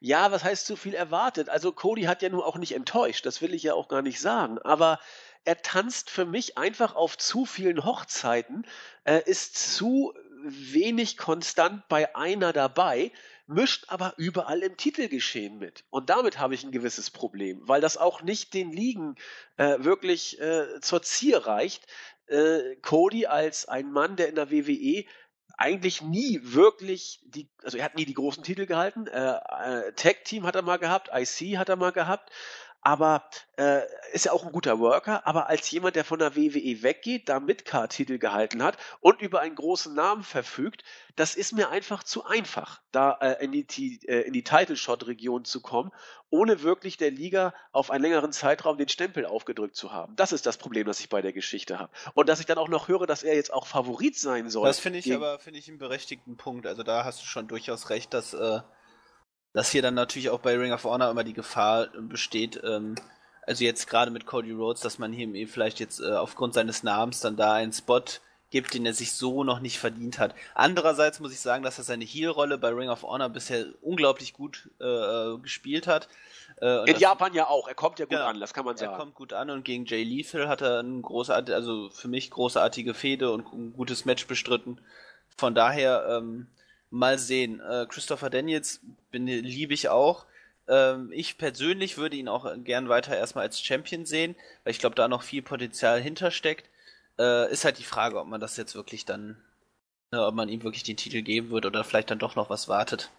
Ja, 0.00 0.32
was 0.32 0.42
heißt 0.42 0.66
zu 0.66 0.74
viel 0.74 0.94
erwartet? 0.94 1.48
Also 1.48 1.70
Cody 1.70 2.02
hat 2.02 2.22
ja 2.22 2.28
nun 2.28 2.42
auch 2.42 2.56
nicht 2.56 2.74
enttäuscht, 2.74 3.24
das 3.24 3.40
will 3.40 3.54
ich 3.54 3.62
ja 3.62 3.74
auch 3.74 3.86
gar 3.86 4.02
nicht 4.02 4.20
sagen. 4.20 4.58
Aber 4.58 4.98
er 5.46 5.62
tanzt 5.62 6.10
für 6.10 6.26
mich 6.26 6.58
einfach 6.58 6.94
auf 6.94 7.16
zu 7.16 7.44
vielen 7.44 7.84
Hochzeiten, 7.84 8.66
äh, 9.04 9.22
ist 9.24 9.56
zu 9.74 10.12
wenig 10.44 11.16
konstant 11.16 11.88
bei 11.88 12.14
einer 12.14 12.52
dabei 12.52 13.12
mischt 13.46 13.84
aber 13.88 14.14
überall 14.16 14.60
im 14.62 14.76
Titelgeschehen 14.76 15.58
mit. 15.58 15.84
Und 15.90 16.10
damit 16.10 16.38
habe 16.38 16.54
ich 16.54 16.64
ein 16.64 16.72
gewisses 16.72 17.10
Problem, 17.10 17.60
weil 17.62 17.80
das 17.80 17.96
auch 17.96 18.22
nicht 18.22 18.54
den 18.54 18.72
Ligen 18.72 19.14
äh, 19.56 19.76
wirklich 19.78 20.40
äh, 20.40 20.80
zur 20.80 21.02
Zier 21.02 21.46
reicht. 21.46 21.86
Äh, 22.26 22.76
Cody 22.82 23.26
als 23.26 23.68
ein 23.68 23.92
Mann, 23.92 24.16
der 24.16 24.28
in 24.28 24.34
der 24.34 24.50
WWE 24.50 25.04
eigentlich 25.58 26.02
nie 26.02 26.40
wirklich 26.42 27.20
die, 27.24 27.48
also 27.62 27.78
er 27.78 27.84
hat 27.84 27.94
nie 27.94 28.04
die 28.04 28.14
großen 28.14 28.42
Titel 28.42 28.66
gehalten. 28.66 29.06
Äh, 29.06 29.36
äh, 29.36 29.92
Tag 29.92 30.24
Team 30.24 30.46
hat 30.46 30.54
er 30.54 30.62
mal 30.62 30.78
gehabt, 30.78 31.08
IC 31.14 31.56
hat 31.56 31.68
er 31.68 31.76
mal 31.76 31.92
gehabt, 31.92 32.30
aber 32.86 33.24
äh, 33.56 33.80
ist 34.12 34.26
ja 34.26 34.32
auch 34.32 34.46
ein 34.46 34.52
guter 34.52 34.78
Worker, 34.78 35.26
aber 35.26 35.48
als 35.48 35.68
jemand, 35.72 35.96
der 35.96 36.04
von 36.04 36.20
der 36.20 36.36
WWE 36.36 36.84
weggeht, 36.84 37.28
da 37.28 37.40
Midcard-Titel 37.40 38.18
gehalten 38.18 38.62
hat 38.62 38.78
und 39.00 39.20
über 39.20 39.40
einen 39.40 39.56
großen 39.56 39.92
Namen 39.92 40.22
verfügt, 40.22 40.84
das 41.16 41.34
ist 41.34 41.52
mir 41.52 41.68
einfach 41.68 42.04
zu 42.04 42.24
einfach, 42.24 42.80
da 42.92 43.18
äh, 43.20 43.44
in 43.44 43.50
die, 43.50 43.98
äh, 44.06 44.20
in 44.20 44.32
die 44.32 44.44
Title-Shot-Region 44.44 45.44
zu 45.44 45.62
kommen, 45.62 45.90
ohne 46.30 46.62
wirklich 46.62 46.96
der 46.96 47.10
Liga 47.10 47.54
auf 47.72 47.90
einen 47.90 48.02
längeren 48.02 48.30
Zeitraum 48.30 48.78
den 48.78 48.88
Stempel 48.88 49.26
aufgedrückt 49.26 49.74
zu 49.74 49.90
haben. 49.90 50.14
Das 50.14 50.30
ist 50.30 50.46
das 50.46 50.56
Problem, 50.56 50.86
das 50.86 51.00
ich 51.00 51.08
bei 51.08 51.22
der 51.22 51.32
Geschichte 51.32 51.80
habe. 51.80 51.90
Und 52.14 52.28
dass 52.28 52.38
ich 52.38 52.46
dann 52.46 52.58
auch 52.58 52.68
noch 52.68 52.86
höre, 52.86 53.08
dass 53.08 53.24
er 53.24 53.34
jetzt 53.34 53.52
auch 53.52 53.66
Favorit 53.66 54.16
sein 54.16 54.48
soll. 54.48 54.64
Das 54.64 54.78
finde 54.78 55.00
ich 55.00 55.12
aber, 55.12 55.40
finde 55.40 55.58
ich 55.58 55.68
einen 55.68 55.78
berechtigten 55.78 56.36
Punkt. 56.36 56.68
Also 56.68 56.84
da 56.84 57.04
hast 57.04 57.20
du 57.20 57.26
schon 57.26 57.48
durchaus 57.48 57.90
recht, 57.90 58.14
dass 58.14 58.32
äh, 58.32 58.60
dass 59.56 59.70
hier 59.70 59.80
dann 59.80 59.94
natürlich 59.94 60.28
auch 60.28 60.40
bei 60.40 60.54
Ring 60.54 60.74
of 60.74 60.84
Honor 60.84 61.10
immer 61.10 61.24
die 61.24 61.32
Gefahr 61.32 61.86
besteht, 61.98 62.60
ähm, 62.62 62.94
also 63.46 63.64
jetzt 63.64 63.88
gerade 63.88 64.10
mit 64.10 64.26
Cody 64.26 64.52
Rhodes, 64.52 64.82
dass 64.82 64.98
man 64.98 65.14
hier 65.14 65.48
vielleicht 65.48 65.80
jetzt 65.80 65.98
äh, 65.98 66.12
aufgrund 66.12 66.52
seines 66.52 66.82
Namens 66.82 67.20
dann 67.20 67.36
da 67.36 67.54
einen 67.54 67.72
Spot 67.72 68.02
gibt, 68.50 68.74
den 68.74 68.84
er 68.84 68.92
sich 68.92 69.14
so 69.14 69.44
noch 69.44 69.60
nicht 69.60 69.78
verdient 69.78 70.18
hat. 70.18 70.34
Andererseits 70.54 71.20
muss 71.20 71.32
ich 71.32 71.40
sagen, 71.40 71.64
dass 71.64 71.78
er 71.78 71.84
seine 71.84 72.04
Heel-Rolle 72.04 72.58
bei 72.58 72.68
Ring 72.68 72.90
of 72.90 73.02
Honor 73.02 73.30
bisher 73.30 73.64
unglaublich 73.80 74.34
gut 74.34 74.68
äh, 74.78 75.38
gespielt 75.38 75.86
hat. 75.86 76.10
Äh, 76.60 76.90
In 76.90 76.98
Japan 76.98 77.32
ja 77.32 77.46
auch, 77.46 77.66
er 77.66 77.74
kommt 77.74 77.98
ja 77.98 78.04
gut 78.04 78.10
genau, 78.10 78.26
an, 78.26 78.40
das 78.40 78.52
kann 78.52 78.66
man 78.66 78.76
sagen. 78.76 78.92
Er 78.92 78.98
kommt 78.98 79.14
gut 79.14 79.32
an 79.32 79.48
und 79.48 79.64
gegen 79.64 79.86
Jay 79.86 80.04
Lethal 80.04 80.48
hat 80.48 80.60
er 80.60 80.80
ein 80.80 81.00
großartig, 81.00 81.54
also 81.54 81.88
für 81.88 82.08
mich 82.08 82.30
großartige 82.30 82.92
Fehde 82.92 83.30
und 83.30 83.50
ein 83.54 83.72
gutes 83.72 84.04
Match 84.04 84.26
bestritten. 84.26 84.82
Von 85.38 85.54
daher, 85.54 86.06
ähm, 86.10 86.46
mal 86.90 87.18
sehen. 87.18 87.60
Äh, 87.60 87.86
Christopher 87.88 88.30
Daniels 88.30 88.80
bin, 89.10 89.26
liebe 89.26 89.74
ich 89.74 89.88
auch. 89.88 90.26
Ähm, 90.68 91.10
ich 91.12 91.38
persönlich 91.38 91.96
würde 91.96 92.16
ihn 92.16 92.28
auch 92.28 92.46
gern 92.64 92.88
weiter 92.88 93.16
erstmal 93.16 93.44
als 93.44 93.60
Champion 93.60 94.04
sehen, 94.04 94.34
weil 94.64 94.72
ich 94.72 94.78
glaube, 94.78 94.94
da 94.94 95.08
noch 95.08 95.22
viel 95.22 95.42
Potenzial 95.42 96.00
hintersteckt. 96.00 96.68
Äh, 97.18 97.50
ist 97.50 97.64
halt 97.64 97.78
die 97.78 97.84
Frage, 97.84 98.20
ob 98.20 98.26
man 98.26 98.40
das 98.40 98.56
jetzt 98.56 98.74
wirklich 98.74 99.04
dann, 99.04 99.42
äh, 100.12 100.16
ob 100.16 100.34
man 100.34 100.48
ihm 100.48 100.62
wirklich 100.62 100.82
den 100.82 100.96
Titel 100.96 101.22
geben 101.22 101.50
wird 101.50 101.66
oder 101.66 101.84
vielleicht 101.84 102.10
dann 102.10 102.18
doch 102.18 102.36
noch 102.36 102.50
was 102.50 102.68
wartet. 102.68 103.10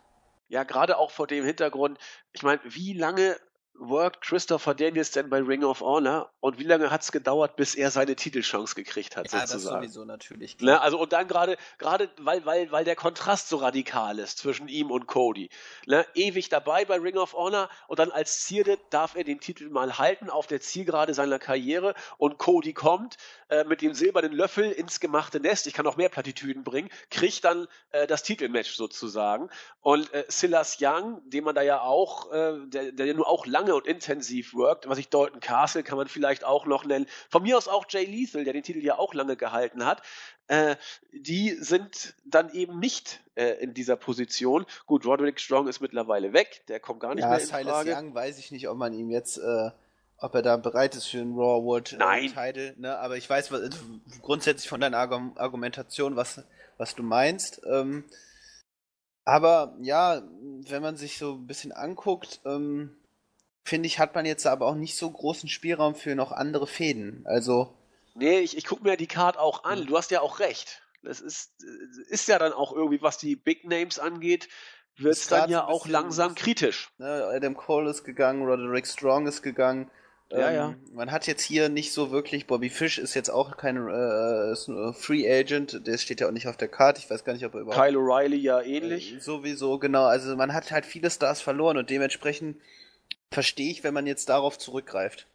Ja, 0.50 0.64
gerade 0.64 0.98
auch 0.98 1.12
vor 1.12 1.28
dem 1.28 1.44
Hintergrund, 1.44 1.98
ich 2.32 2.44
meine, 2.44 2.62
wie 2.64 2.94
lange 2.94 3.38
worked 3.80 4.22
Christopher 4.22 4.74
Daniels 4.74 5.12
denn 5.12 5.30
bei 5.30 5.40
Ring 5.40 5.64
of 5.64 5.82
Honor 5.82 6.32
und 6.40 6.60
wie 6.60 6.64
lange 6.64 6.92
hat 6.92 7.02
es 7.02 7.12
gedauert, 7.12 7.56
bis 7.56 7.76
er 7.76 7.92
seine 7.92 8.16
Titelchance 8.16 8.76
gekriegt 8.76 9.16
hat, 9.16 9.32
ja, 9.32 9.46
sozusagen? 9.46 9.84
Das 9.86 9.94
sowieso 9.94 10.06
natürlich. 10.06 10.60
Ne? 10.60 10.80
Also 10.82 11.00
und 11.00 11.14
dann 11.14 11.28
gerade, 11.28 11.58
gerade 11.78 12.10
weil, 12.18 12.46
weil, 12.46 12.72
weil 12.72 12.86
der 12.86 12.96
Kontrast 12.96 13.50
so 13.50 13.58
radikal 13.58 14.20
ist 14.20 14.40
zwischen 14.40 14.68
ihm 14.68 14.92
und 14.92 15.08
Cody. 15.08 15.50
Ne? 15.86 16.06
Ewig 16.14 16.50
dabei 16.50 16.86
bei 16.86 16.98
Ring 16.98 17.18
of 17.18 17.34
Honor 17.34 17.70
und 17.88 18.00
dann 18.00 18.12
als 18.12 18.46
Zierde 18.46 18.78
darf 18.90 19.16
er 19.16 19.24
den 19.24 19.40
Titel 19.40 19.70
mal 19.70 19.98
halten 19.98 20.30
auf 20.30 20.48
der 20.48 20.62
Zielgerade 20.62 21.14
seiner 21.14 21.40
Karriere 21.40 21.94
und 22.18 22.38
Cody 22.38 22.74
kommt 22.74 23.18
äh, 23.50 23.64
mit 23.64 23.82
dem 23.82 23.94
silbernen 23.94 24.32
Löffel 24.32 24.72
ins 24.72 25.00
gemachte 25.00 25.40
Nest, 25.40 25.68
ich 25.68 25.74
kann 25.74 25.86
noch 25.86 25.98
mehr 25.98 26.10
Plattitüden 26.10 26.64
bringen, 26.64 26.90
kriegt 27.10 27.44
dann 27.46 27.68
äh, 27.92 28.08
das 28.08 28.24
Titelmatch 28.24 28.76
sozusagen. 28.76 29.50
Und 29.82 30.14
äh, 30.14 30.26
Silas 30.28 30.78
Young, 30.82 31.22
den 31.30 31.44
man 31.44 31.56
da 31.56 31.62
ja 31.62 31.82
auch, 31.82 32.32
äh, 32.32 32.58
der, 32.66 32.92
der 32.92 33.06
ja 33.06 33.14
nur 33.14 33.28
auch 33.28 33.46
lange 33.68 33.76
und 33.76 33.88
intensiv 33.88 34.54
worked, 34.54 34.88
was 34.88 34.98
ich 34.98 35.10
Dalton 35.10 35.40
Castle 35.40 35.84
kann 35.84 35.98
man 35.98 36.08
vielleicht 36.08 36.44
auch 36.44 36.66
noch 36.66 36.86
nennen. 36.86 37.08
Von 37.30 37.44
mir 37.44 37.58
aus 37.58 37.68
auch 37.68 37.86
Jay 37.90 38.06
Lethal, 38.06 38.44
der 38.44 38.54
den 38.54 38.64
Titel 38.64 38.84
ja 38.84 38.98
auch 38.98 39.14
lange 39.14 39.36
gehalten 39.36 39.86
hat. 39.86 40.02
Äh, 40.48 40.76
die 41.12 41.52
sind 41.60 42.16
dann 42.26 42.52
eben 42.54 42.80
nicht 42.80 43.20
äh, 43.36 43.62
in 43.62 43.74
dieser 43.74 43.98
Position. 43.98 44.66
Gut, 44.86 45.06
Roderick 45.06 45.40
Strong 45.40 45.68
ist 45.68 45.82
mittlerweile 45.82 46.34
weg, 46.34 46.62
der 46.68 46.80
kommt 46.80 47.02
gar 47.02 47.16
nicht 47.16 47.24
ja, 47.24 47.30
mehr 47.30 47.40
in 47.40 47.46
Silas 47.46 47.64
Frage. 47.64 47.94
Young 47.94 48.16
weiß 48.16 48.40
ich 48.40 48.52
nicht, 48.52 48.70
ob 48.70 48.78
man 48.78 48.94
ihm 48.94 49.10
jetzt 49.12 49.38
äh, 49.38 49.72
ob 50.20 50.34
er 50.34 50.42
da 50.42 50.58
bereit 50.58 50.96
ist 50.96 51.08
für 51.08 51.20
einen 51.20 51.36
Raw 51.36 51.64
World 51.64 51.94
äh, 51.94 52.28
Title, 52.30 52.74
ne? 52.78 52.98
Aber 52.98 53.18
ich 53.18 53.30
weiß 53.30 53.52
was, 53.52 53.70
grundsätzlich 54.24 54.68
von 54.68 54.82
deiner 54.82 54.98
Argumentation, 54.98 56.16
was, 56.16 56.42
was 56.78 56.96
du 56.96 57.04
meinst. 57.04 57.62
Ähm, 57.70 58.04
aber 59.26 59.76
ja, 59.82 60.24
wenn 60.70 60.82
man 60.82 60.96
sich 60.96 61.20
so 61.20 61.34
ein 61.34 61.46
bisschen 61.46 61.72
anguckt, 61.72 62.40
ähm, 62.46 62.96
finde 63.68 63.88
ich, 63.88 64.00
hat 64.00 64.16
man 64.16 64.26
jetzt 64.26 64.48
aber 64.48 64.66
auch 64.66 64.76
nicht 64.76 64.96
so 64.96 65.12
großen 65.12 65.50
Spielraum 65.50 65.94
für 65.94 66.16
noch 66.16 66.32
andere 66.32 66.68
Fäden. 66.68 67.24
Also. 67.26 67.74
Nee, 68.16 68.40
ich, 68.40 68.58
ich 68.58 68.66
gucke 68.66 68.84
mir 68.84 68.96
die 68.96 69.08
Card 69.08 69.38
auch 69.38 69.66
an. 69.66 69.86
Du 69.86 69.98
hast 69.98 70.10
ja 70.12 70.22
auch 70.22 70.40
recht. 70.40 70.82
Das 71.04 71.20
ist, 71.20 71.52
ist 72.10 72.28
ja 72.28 72.40
dann 72.40 72.54
auch 72.54 72.74
irgendwie, 72.74 73.02
was 73.02 73.18
die 73.18 73.36
Big 73.36 73.66
Names 73.66 74.00
angeht, 74.00 74.48
wird 74.96 75.14
es 75.14 75.28
dann 75.28 75.50
ja 75.50 75.66
auch 75.66 75.86
langsam 75.86 76.34
kritisch. 76.34 76.90
Ne, 76.98 77.30
Adam 77.32 77.56
Cole 77.56 77.90
ist 77.90 78.04
gegangen, 78.04 78.44
Roderick 78.44 78.88
Strong 78.88 79.28
ist 79.28 79.44
gegangen. 79.44 79.92
Ja, 80.32 80.50
ähm, 80.50 80.56
ja. 80.56 80.76
Man 80.94 81.12
hat 81.12 81.28
jetzt 81.28 81.44
hier 81.44 81.70
nicht 81.70 81.94
so 81.94 82.12
wirklich, 82.12 82.48
Bobby 82.48 82.70
Fish 82.70 82.98
ist 82.98 83.14
jetzt 83.14 83.30
auch 83.30 83.56
kein 83.58 83.78
äh, 83.88 84.94
Free 84.94 85.30
Agent, 85.30 85.86
der 85.86 85.98
steht 85.98 86.22
ja 86.22 86.28
auch 86.28 86.32
nicht 86.32 86.48
auf 86.48 86.58
der 86.58 86.68
Karte, 86.68 87.02
ich 87.02 87.10
weiß 87.10 87.24
gar 87.24 87.34
nicht, 87.34 87.46
ob 87.46 87.54
er 87.54 87.62
überhaupt... 87.62 87.86
Kyle 87.86 87.98
O'Reilly 87.98 88.38
ja 88.38 88.62
ähnlich. 88.62 89.16
Äh, 89.16 89.20
sowieso, 89.20 89.78
genau, 89.78 90.06
also 90.06 90.36
man 90.36 90.54
hat 90.54 90.72
halt 90.72 90.86
viele 90.86 91.10
Stars 91.10 91.42
verloren 91.42 91.78
und 91.78 91.90
dementsprechend 91.90 92.58
verstehe 93.34 93.72
ich, 93.72 93.84
wenn 93.84 93.94
man 93.94 94.08
jetzt 94.08 94.30
darauf 94.30 94.58
zurückgreift. 94.58 95.28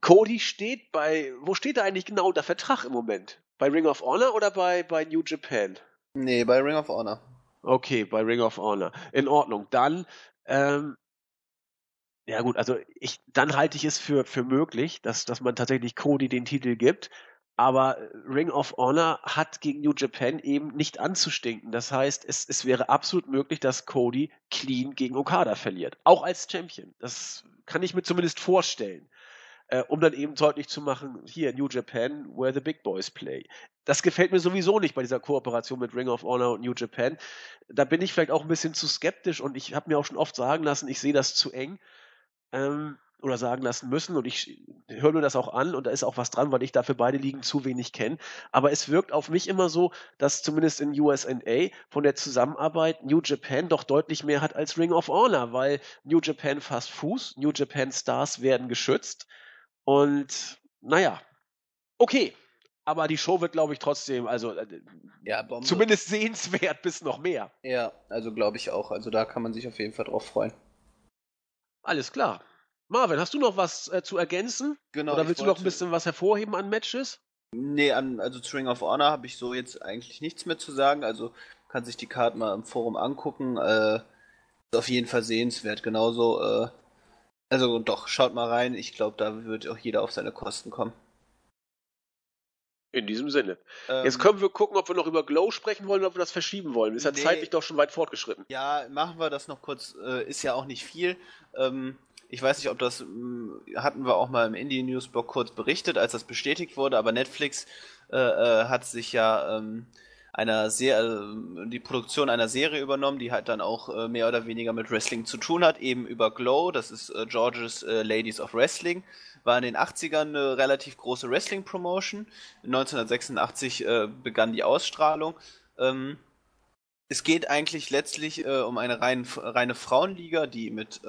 Cody 0.00 0.40
steht 0.40 0.92
bei, 0.92 1.32
wo 1.40 1.54
steht 1.54 1.76
da 1.76 1.82
eigentlich 1.82 2.04
genau 2.06 2.32
der 2.32 2.42
Vertrag 2.42 2.84
im 2.84 2.92
Moment? 2.92 3.40
Bei 3.58 3.68
Ring 3.68 3.86
of 3.86 4.02
Honor 4.02 4.34
oder 4.34 4.50
bei, 4.50 4.82
bei 4.82 5.04
New 5.04 5.22
Japan? 5.24 5.78
Nee, 6.14 6.44
bei 6.44 6.60
Ring 6.60 6.76
of 6.76 6.88
Honor. 6.88 7.20
Okay, 7.62 8.04
bei 8.04 8.20
Ring 8.20 8.40
of 8.40 8.58
Honor. 8.58 8.92
In 9.12 9.28
Ordnung. 9.28 9.66
Dann 9.70 10.06
ähm, 10.46 10.96
ja 12.26 12.40
gut, 12.40 12.56
also 12.56 12.78
ich, 12.94 13.20
dann 13.26 13.54
halte 13.54 13.76
ich 13.76 13.84
es 13.84 13.98
für, 13.98 14.24
für 14.24 14.44
möglich, 14.44 15.02
dass, 15.02 15.26
dass 15.26 15.40
man 15.40 15.56
tatsächlich 15.56 15.94
Cody 15.94 16.28
den 16.28 16.46
Titel 16.46 16.76
gibt. 16.76 17.10
Aber 17.56 17.98
Ring 18.28 18.50
of 18.50 18.74
Honor 18.76 19.20
hat 19.22 19.60
gegen 19.60 19.80
New 19.80 19.94
Japan 19.96 20.40
eben 20.40 20.68
nicht 20.74 20.98
anzustinken. 20.98 21.70
Das 21.70 21.92
heißt, 21.92 22.24
es, 22.24 22.48
es 22.48 22.64
wäre 22.64 22.88
absolut 22.88 23.28
möglich, 23.28 23.60
dass 23.60 23.86
Cody 23.86 24.32
clean 24.50 24.94
gegen 24.94 25.16
Okada 25.16 25.54
verliert. 25.54 25.96
Auch 26.02 26.24
als 26.24 26.48
Champion. 26.50 26.94
Das 26.98 27.44
kann 27.66 27.82
ich 27.82 27.94
mir 27.94 28.02
zumindest 28.02 28.40
vorstellen. 28.40 29.08
Äh, 29.68 29.82
um 29.88 30.00
dann 30.00 30.12
eben 30.12 30.34
deutlich 30.34 30.68
zu 30.68 30.82
machen, 30.82 31.22
hier 31.26 31.54
New 31.54 31.68
Japan, 31.68 32.26
where 32.36 32.52
the 32.52 32.60
big 32.60 32.82
boys 32.82 33.10
play. 33.10 33.46
Das 33.84 34.02
gefällt 34.02 34.30
mir 34.30 34.40
sowieso 34.40 34.78
nicht 34.78 34.94
bei 34.94 35.00
dieser 35.00 35.20
Kooperation 35.20 35.78
mit 35.78 35.94
Ring 35.94 36.08
of 36.08 36.22
Honor 36.22 36.52
und 36.52 36.60
New 36.60 36.74
Japan. 36.76 37.16
Da 37.68 37.84
bin 37.84 38.02
ich 38.02 38.12
vielleicht 38.12 38.30
auch 38.30 38.42
ein 38.42 38.48
bisschen 38.48 38.74
zu 38.74 38.86
skeptisch 38.86 39.40
und 39.40 39.56
ich 39.56 39.74
habe 39.74 39.88
mir 39.88 39.98
auch 39.98 40.04
schon 40.04 40.18
oft 40.18 40.36
sagen 40.36 40.64
lassen, 40.64 40.88
ich 40.88 41.00
sehe 41.00 41.14
das 41.14 41.34
zu 41.34 41.50
eng 41.50 41.78
ähm, 42.52 42.98
oder 43.24 43.38
sagen 43.38 43.62
lassen 43.62 43.88
müssen 43.88 44.16
und 44.16 44.26
ich 44.26 44.62
höre 44.88 45.12
mir 45.12 45.20
das 45.20 45.36
auch 45.36 45.52
an 45.52 45.74
und 45.74 45.86
da 45.86 45.90
ist 45.90 46.04
auch 46.04 46.16
was 46.16 46.30
dran, 46.30 46.52
weil 46.52 46.62
ich 46.62 46.72
dafür 46.72 46.94
beide 46.94 47.18
Ligen 47.18 47.42
zu 47.42 47.64
wenig 47.64 47.92
kenne. 47.92 48.18
Aber 48.52 48.70
es 48.70 48.88
wirkt 48.88 49.12
auf 49.12 49.30
mich 49.30 49.48
immer 49.48 49.68
so, 49.68 49.92
dass 50.18 50.42
zumindest 50.42 50.80
in 50.80 50.98
USA 51.00 51.32
von 51.88 52.02
der 52.02 52.14
Zusammenarbeit 52.14 53.04
New 53.04 53.20
Japan 53.24 53.68
doch 53.68 53.84
deutlich 53.84 54.24
mehr 54.24 54.40
hat 54.40 54.54
als 54.54 54.78
Ring 54.78 54.92
of 54.92 55.08
Honor, 55.08 55.52
weil 55.52 55.80
New 56.04 56.20
Japan 56.22 56.60
fasst 56.60 56.90
Fuß, 56.90 57.36
New 57.38 57.52
Japan 57.54 57.90
Stars 57.90 58.42
werden 58.42 58.68
geschützt 58.68 59.26
und 59.84 60.58
naja, 60.80 61.20
okay. 61.98 62.34
Aber 62.86 63.08
die 63.08 63.16
Show 63.16 63.40
wird, 63.40 63.52
glaube 63.52 63.72
ich, 63.72 63.78
trotzdem, 63.78 64.26
also 64.26 64.52
äh, 64.52 64.66
ja, 65.24 65.48
zumindest 65.62 66.08
sehenswert 66.08 66.82
bis 66.82 67.00
noch 67.00 67.18
mehr. 67.18 67.50
Ja, 67.62 67.92
also 68.10 68.34
glaube 68.34 68.58
ich 68.58 68.70
auch. 68.70 68.90
Also 68.90 69.08
da 69.08 69.24
kann 69.24 69.42
man 69.42 69.54
sich 69.54 69.66
auf 69.66 69.78
jeden 69.78 69.94
Fall 69.94 70.04
drauf 70.04 70.26
freuen. 70.26 70.52
Alles 71.82 72.12
klar. 72.12 72.44
Marvin, 72.88 73.18
hast 73.18 73.34
du 73.34 73.38
noch 73.38 73.56
was 73.56 73.88
äh, 73.88 74.02
zu 74.02 74.18
ergänzen? 74.18 74.78
Genau. 74.92 75.14
Oder 75.14 75.26
willst 75.26 75.40
du 75.40 75.46
noch 75.46 75.58
ein 75.58 75.64
bisschen 75.64 75.90
was 75.90 76.04
hervorheben 76.04 76.54
an 76.54 76.68
Matches? 76.68 77.20
Nee, 77.52 77.92
an, 77.92 78.20
also 78.20 78.40
zu 78.40 78.56
Ring 78.56 78.66
of 78.68 78.80
Honor 78.80 79.10
habe 79.10 79.26
ich 79.26 79.36
so 79.36 79.54
jetzt 79.54 79.80
eigentlich 79.82 80.20
nichts 80.20 80.44
mehr 80.44 80.58
zu 80.58 80.72
sagen. 80.72 81.04
Also 81.04 81.32
kann 81.68 81.84
sich 81.84 81.96
die 81.96 82.06
Karte 82.06 82.36
mal 82.36 82.54
im 82.54 82.64
Forum 82.64 82.96
angucken. 82.96 83.56
Äh, 83.56 83.96
ist 83.96 84.78
auf 84.78 84.88
jeden 84.88 85.06
Fall 85.06 85.22
sehenswert. 85.22 85.82
Genauso, 85.82 86.42
äh, 86.42 86.68
also 87.48 87.78
doch, 87.78 88.08
schaut 88.08 88.34
mal 88.34 88.48
rein. 88.48 88.74
Ich 88.74 88.94
glaube, 88.94 89.16
da 89.16 89.44
wird 89.44 89.68
auch 89.68 89.78
jeder 89.78 90.02
auf 90.02 90.12
seine 90.12 90.32
Kosten 90.32 90.70
kommen. 90.70 90.92
In 92.92 93.08
diesem 93.08 93.28
Sinne. 93.28 93.58
Ähm, 93.88 94.04
Jetzt 94.04 94.20
können 94.20 94.40
wir 94.40 94.48
gucken, 94.48 94.76
ob 94.76 94.88
wir 94.88 94.94
noch 94.94 95.08
über 95.08 95.26
Glow 95.26 95.50
sprechen 95.50 95.88
wollen 95.88 96.02
oder 96.02 96.08
ob 96.08 96.14
wir 96.14 96.20
das 96.20 96.30
verschieben 96.30 96.74
wollen. 96.74 96.94
Ist 96.94 97.04
ja 97.04 97.10
nee, 97.10 97.22
zeitlich 97.22 97.50
doch 97.50 97.62
schon 97.62 97.76
weit 97.76 97.90
fortgeschritten. 97.90 98.44
Ja, 98.48 98.86
machen 98.88 99.18
wir 99.18 99.30
das 99.30 99.48
noch 99.48 99.62
kurz. 99.62 99.96
Äh, 100.04 100.28
ist 100.28 100.44
ja 100.44 100.54
auch 100.54 100.64
nicht 100.64 100.84
viel. 100.84 101.16
Ähm, 101.56 101.98
ich 102.28 102.42
weiß 102.42 102.58
nicht, 102.58 102.70
ob 102.70 102.78
das 102.78 103.00
äh, 103.00 103.76
hatten 103.76 104.04
wir 104.04 104.16
auch 104.16 104.28
mal 104.28 104.46
im 104.46 104.54
Indie 104.54 104.82
Newsblog 104.82 105.26
kurz 105.26 105.50
berichtet, 105.50 105.98
als 105.98 106.12
das 106.12 106.24
bestätigt 106.24 106.76
wurde, 106.76 106.98
aber 106.98 107.12
Netflix 107.12 107.66
äh, 108.12 108.16
äh 108.16 108.64
hat 108.66 108.84
sich 108.84 109.12
ja 109.12 109.58
ähm, 109.58 109.86
einer 110.34 110.68
sehr 110.68 111.00
äh, 111.00 111.68
die 111.68 111.78
Produktion 111.78 112.28
einer 112.28 112.48
Serie 112.48 112.82
übernommen, 112.82 113.18
die 113.18 113.32
halt 113.32 113.48
dann 113.48 113.60
auch 113.60 113.88
äh, 113.88 114.08
mehr 114.08 114.28
oder 114.28 114.46
weniger 114.46 114.72
mit 114.72 114.90
Wrestling 114.90 115.24
zu 115.24 115.36
tun 115.36 115.64
hat, 115.64 115.78
eben 115.78 116.06
über 116.06 116.34
Glow, 116.34 116.72
das 116.72 116.90
ist 116.90 117.10
äh, 117.10 117.24
George's 117.26 117.82
äh, 117.84 118.02
Ladies 118.02 118.40
of 118.40 118.52
Wrestling 118.52 119.04
war 119.44 119.58
in 119.58 119.62
den 119.62 119.76
80ern 119.76 120.28
eine 120.28 120.56
relativ 120.56 120.96
große 120.96 121.28
Wrestling-Promotion. 121.28 122.26
1986 122.64 123.84
äh, 123.84 124.08
begann 124.22 124.54
die 124.54 124.62
Ausstrahlung. 124.62 125.34
Ähm, 125.78 126.16
es 127.10 127.24
geht 127.24 127.50
eigentlich 127.50 127.90
letztlich 127.90 128.46
um 128.46 128.78
eine 128.78 129.02
rein, 129.02 129.26
reine 129.36 129.74
Frauenliga, 129.74 130.46
die 130.46 130.70
mit, 130.70 131.02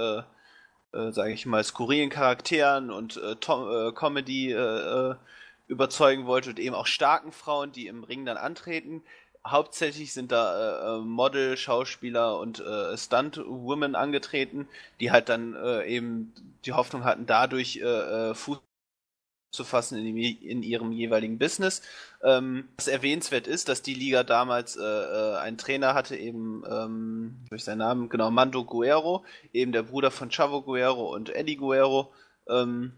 äh, 0.95 1.11
sage 1.11 1.33
ich 1.33 1.45
mal, 1.45 1.63
skurrilen 1.63 2.09
Charakteren 2.09 2.91
und 2.91 3.17
äh, 3.17 3.33
äh 3.33 3.91
Comedy 3.93 4.51
äh, 4.51 5.11
äh, 5.11 5.15
überzeugen 5.67 6.25
wollte 6.25 6.51
und 6.51 6.59
eben 6.59 6.75
auch 6.75 6.87
starken 6.87 7.31
Frauen, 7.31 7.71
die 7.71 7.87
im 7.87 8.03
Ring 8.03 8.25
dann 8.25 8.37
antreten. 8.37 9.03
Hauptsächlich 9.45 10.13
sind 10.13 10.31
da 10.31 10.95
äh, 10.95 10.97
äh, 10.97 11.01
Model, 11.01 11.57
Schauspieler 11.57 12.39
und 12.39 12.59
äh, 12.59 12.97
Stunt-Women 12.97 13.95
angetreten, 13.95 14.67
die 14.99 15.11
halt 15.11 15.29
dann 15.29 15.55
eben 15.85 16.33
die 16.65 16.73
Hoffnung 16.73 17.03
hatten, 17.03 17.25
dadurch 17.25 17.81
Fuß 18.33 18.59
zu 19.55 19.63
fassen 19.63 19.97
in, 19.97 20.17
in, 20.17 20.63
ihrem 20.63 20.91
jeweiligen 20.91 21.37
Business. 21.37 21.81
Ähm, 22.23 22.67
was 22.77 22.87
erwähnenswert 22.87 23.47
ist, 23.47 23.69
dass 23.69 23.81
die 23.81 23.93
Liga 23.93 24.23
damals 24.23 24.75
äh, 24.75 24.81
äh, 24.81 25.37
einen 25.37 25.57
Trainer 25.57 25.93
hatte, 25.93 26.15
eben, 26.15 26.63
ähm, 26.69 27.45
durch 27.49 27.63
seinen 27.63 27.79
Namen, 27.79 28.09
genau, 28.09 28.31
Mando 28.31 28.63
Guerrero, 28.63 29.25
eben 29.53 29.71
der 29.71 29.83
Bruder 29.83 30.11
von 30.11 30.29
Chavo 30.29 30.61
Guerrero 30.61 31.13
und 31.13 31.29
Eddie 31.29 31.57
Guerrero. 31.57 32.13
Ähm, 32.47 32.93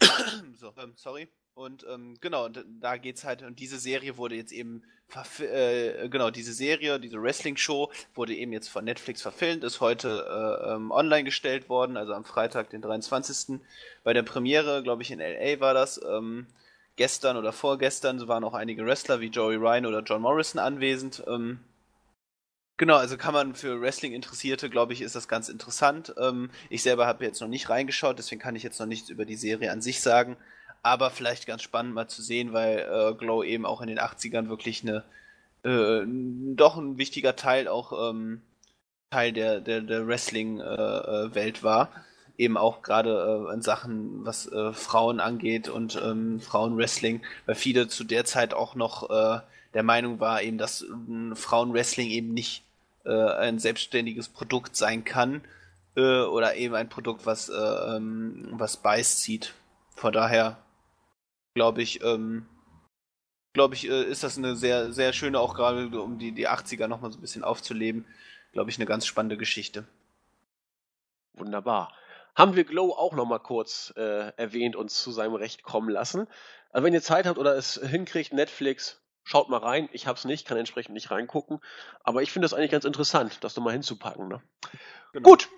so, 0.56 0.72
ähm, 0.76 0.92
sorry. 0.96 1.28
Und 1.56 1.86
ähm, 1.90 2.18
genau, 2.20 2.50
da 2.50 2.98
geht's 2.98 3.24
halt, 3.24 3.40
und 3.40 3.58
diese 3.60 3.78
Serie 3.78 4.18
wurde 4.18 4.34
jetzt 4.34 4.52
eben, 4.52 4.82
äh, 5.40 6.06
genau, 6.10 6.30
diese 6.30 6.52
Serie, 6.52 7.00
diese 7.00 7.22
Wrestling-Show 7.22 7.90
wurde 8.14 8.34
eben 8.34 8.52
jetzt 8.52 8.68
von 8.68 8.84
Netflix 8.84 9.22
verfilmt, 9.22 9.64
ist 9.64 9.80
heute 9.80 10.26
äh, 10.28 10.74
ähm, 10.74 10.90
online 10.90 11.24
gestellt 11.24 11.70
worden, 11.70 11.96
also 11.96 12.12
am 12.12 12.26
Freitag, 12.26 12.68
den 12.68 12.82
23. 12.82 13.58
Bei 14.04 14.12
der 14.12 14.22
Premiere, 14.22 14.82
glaube 14.82 15.00
ich, 15.00 15.10
in 15.10 15.18
LA 15.18 15.58
war 15.58 15.72
das. 15.72 15.98
Ähm, 16.06 16.46
gestern 16.96 17.38
oder 17.38 17.54
vorgestern 17.54 18.28
waren 18.28 18.44
auch 18.44 18.52
einige 18.52 18.84
Wrestler 18.84 19.20
wie 19.20 19.28
Joey 19.28 19.56
Ryan 19.56 19.86
oder 19.86 20.02
John 20.02 20.20
Morrison 20.20 20.60
anwesend. 20.60 21.24
Ähm, 21.26 21.60
Genau, 22.78 22.96
also 22.96 23.16
kann 23.16 23.32
man 23.32 23.54
für 23.54 23.80
Wrestling-Interessierte, 23.80 24.68
glaube 24.68 24.92
ich, 24.92 25.00
ist 25.00 25.16
das 25.16 25.28
ganz 25.28 25.48
interessant. 25.48 26.14
Ähm, 26.18 26.50
ich 26.68 26.82
selber 26.82 27.06
habe 27.06 27.24
jetzt 27.24 27.40
noch 27.40 27.48
nicht 27.48 27.70
reingeschaut, 27.70 28.18
deswegen 28.18 28.42
kann 28.42 28.54
ich 28.54 28.62
jetzt 28.62 28.78
noch 28.78 28.86
nichts 28.86 29.08
über 29.08 29.24
die 29.24 29.36
Serie 29.36 29.72
an 29.72 29.80
sich 29.80 30.02
sagen 30.02 30.36
aber 30.86 31.10
vielleicht 31.10 31.46
ganz 31.46 31.62
spannend 31.62 31.94
mal 31.94 32.08
zu 32.08 32.22
sehen, 32.22 32.52
weil 32.52 32.78
äh, 32.78 33.14
Glow 33.14 33.42
eben 33.42 33.66
auch 33.66 33.80
in 33.80 33.88
den 33.88 33.98
80ern 33.98 34.48
wirklich 34.48 34.82
eine 34.82 35.04
äh, 35.64 36.06
doch 36.54 36.76
ein 36.76 36.96
wichtiger 36.96 37.34
Teil 37.34 37.66
auch 37.66 38.10
ähm, 38.10 38.40
Teil 39.10 39.32
der, 39.32 39.60
der, 39.60 39.80
der 39.80 40.06
Wrestling-Welt 40.06 41.58
äh, 41.58 41.62
war. 41.62 41.90
Eben 42.38 42.56
auch 42.56 42.82
gerade 42.82 43.48
äh, 43.48 43.54
in 43.54 43.62
Sachen, 43.62 44.24
was 44.24 44.46
äh, 44.46 44.72
Frauen 44.72 45.18
angeht 45.20 45.68
und 45.68 46.00
ähm, 46.02 46.40
Frauenwrestling, 46.40 47.22
weil 47.46 47.54
viele 47.56 47.88
zu 47.88 48.04
der 48.04 48.24
Zeit 48.24 48.54
auch 48.54 48.74
noch 48.74 49.10
äh, 49.10 49.40
der 49.74 49.82
Meinung 49.82 50.20
war, 50.20 50.42
eben, 50.42 50.58
dass 50.58 50.82
äh, 50.82 51.34
Frauenwrestling 51.34 52.10
eben 52.10 52.32
nicht 52.32 52.62
äh, 53.04 53.10
ein 53.10 53.58
selbstständiges 53.58 54.28
Produkt 54.28 54.76
sein 54.76 55.04
kann 55.04 55.40
äh, 55.96 56.20
oder 56.20 56.54
eben 56.56 56.74
ein 56.74 56.88
Produkt, 56.88 57.26
was, 57.26 57.48
äh, 57.48 57.52
ähm, 57.54 58.50
was 58.52 58.76
beißt 58.76 59.20
zieht. 59.22 59.54
Von 59.96 60.12
daher 60.12 60.58
glaube 61.56 61.80
ich, 61.80 62.02
ähm, 62.04 62.46
glaube 63.54 63.74
ich, 63.74 63.88
äh, 63.88 64.04
ist 64.04 64.22
das 64.22 64.36
eine 64.36 64.56
sehr, 64.56 64.92
sehr 64.92 65.14
schöne, 65.14 65.40
auch 65.40 65.54
gerade 65.54 65.88
um 66.02 66.18
die, 66.18 66.32
die 66.32 66.48
80er 66.48 66.86
nochmal 66.86 67.10
so 67.10 67.16
ein 67.18 67.22
bisschen 67.22 67.44
aufzuleben, 67.44 68.04
glaube 68.52 68.68
ich, 68.68 68.76
eine 68.76 68.84
ganz 68.84 69.06
spannende 69.06 69.38
Geschichte. 69.38 69.84
Wunderbar. 71.32 71.94
Haben 72.34 72.56
wir 72.56 72.64
Glow 72.64 72.92
auch 72.92 73.14
nochmal 73.14 73.40
kurz 73.40 73.94
äh, 73.96 74.32
erwähnt, 74.36 74.76
uns 74.76 75.02
zu 75.02 75.12
seinem 75.12 75.34
Recht 75.34 75.62
kommen 75.62 75.88
lassen. 75.88 76.28
Also 76.72 76.84
wenn 76.84 76.92
ihr 76.92 77.00
Zeit 77.00 77.24
habt 77.24 77.38
oder 77.38 77.56
es 77.56 77.80
hinkriegt, 77.82 78.34
Netflix, 78.34 79.00
schaut 79.24 79.48
mal 79.48 79.56
rein. 79.56 79.88
Ich 79.92 80.06
habe 80.06 80.18
es 80.18 80.26
nicht, 80.26 80.46
kann 80.46 80.58
entsprechend 80.58 80.92
nicht 80.92 81.10
reingucken. 81.10 81.60
Aber 82.04 82.20
ich 82.20 82.32
finde 82.32 82.44
das 82.44 82.52
eigentlich 82.52 82.70
ganz 82.70 82.84
interessant, 82.84 83.42
das 83.42 83.56
nochmal 83.56 83.72
hinzupacken. 83.72 84.28
Ne? 84.28 84.42
Genau. 85.14 85.30
Gut, 85.30 85.48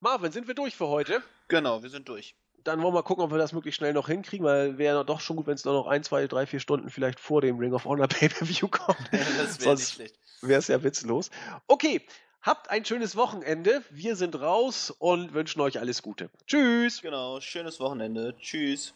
Marvin, 0.00 0.32
sind 0.32 0.48
wir 0.48 0.54
durch 0.54 0.74
für 0.74 0.88
heute? 0.88 1.22
Genau, 1.48 1.82
wir 1.82 1.90
sind 1.90 2.08
durch 2.08 2.34
dann 2.64 2.82
wollen 2.82 2.94
wir 2.94 2.98
mal 2.98 3.02
gucken, 3.02 3.24
ob 3.24 3.30
wir 3.30 3.38
das 3.38 3.52
möglichst 3.52 3.78
schnell 3.78 3.92
noch 3.92 4.08
hinkriegen, 4.08 4.44
weil 4.44 4.78
wäre 4.78 5.04
doch 5.04 5.20
schon 5.20 5.36
gut, 5.36 5.46
wenn 5.46 5.54
es 5.54 5.64
noch 5.64 5.86
ein, 5.86 6.02
zwei, 6.02 6.26
drei, 6.26 6.46
vier 6.46 6.60
Stunden 6.60 6.90
vielleicht 6.90 7.20
vor 7.20 7.40
dem 7.40 7.58
Ring 7.58 7.72
of 7.74 7.84
Honor 7.84 8.08
Pay-Per-View 8.08 8.68
kommt. 8.68 8.98
das 9.12 9.60
wäre 9.60 9.74
nicht 9.76 9.90
schlecht. 9.90 10.18
Wäre 10.40 10.58
es 10.58 10.68
ja 10.68 10.82
witzlos. 10.82 11.30
Okay, 11.66 12.02
habt 12.42 12.70
ein 12.70 12.84
schönes 12.84 13.16
Wochenende. 13.16 13.82
Wir 13.90 14.16
sind 14.16 14.40
raus 14.40 14.90
und 14.90 15.32
wünschen 15.32 15.60
euch 15.60 15.78
alles 15.78 16.02
Gute. 16.02 16.30
Tschüss. 16.46 17.00
Genau, 17.00 17.40
schönes 17.40 17.80
Wochenende. 17.80 18.36
Tschüss. 18.38 18.94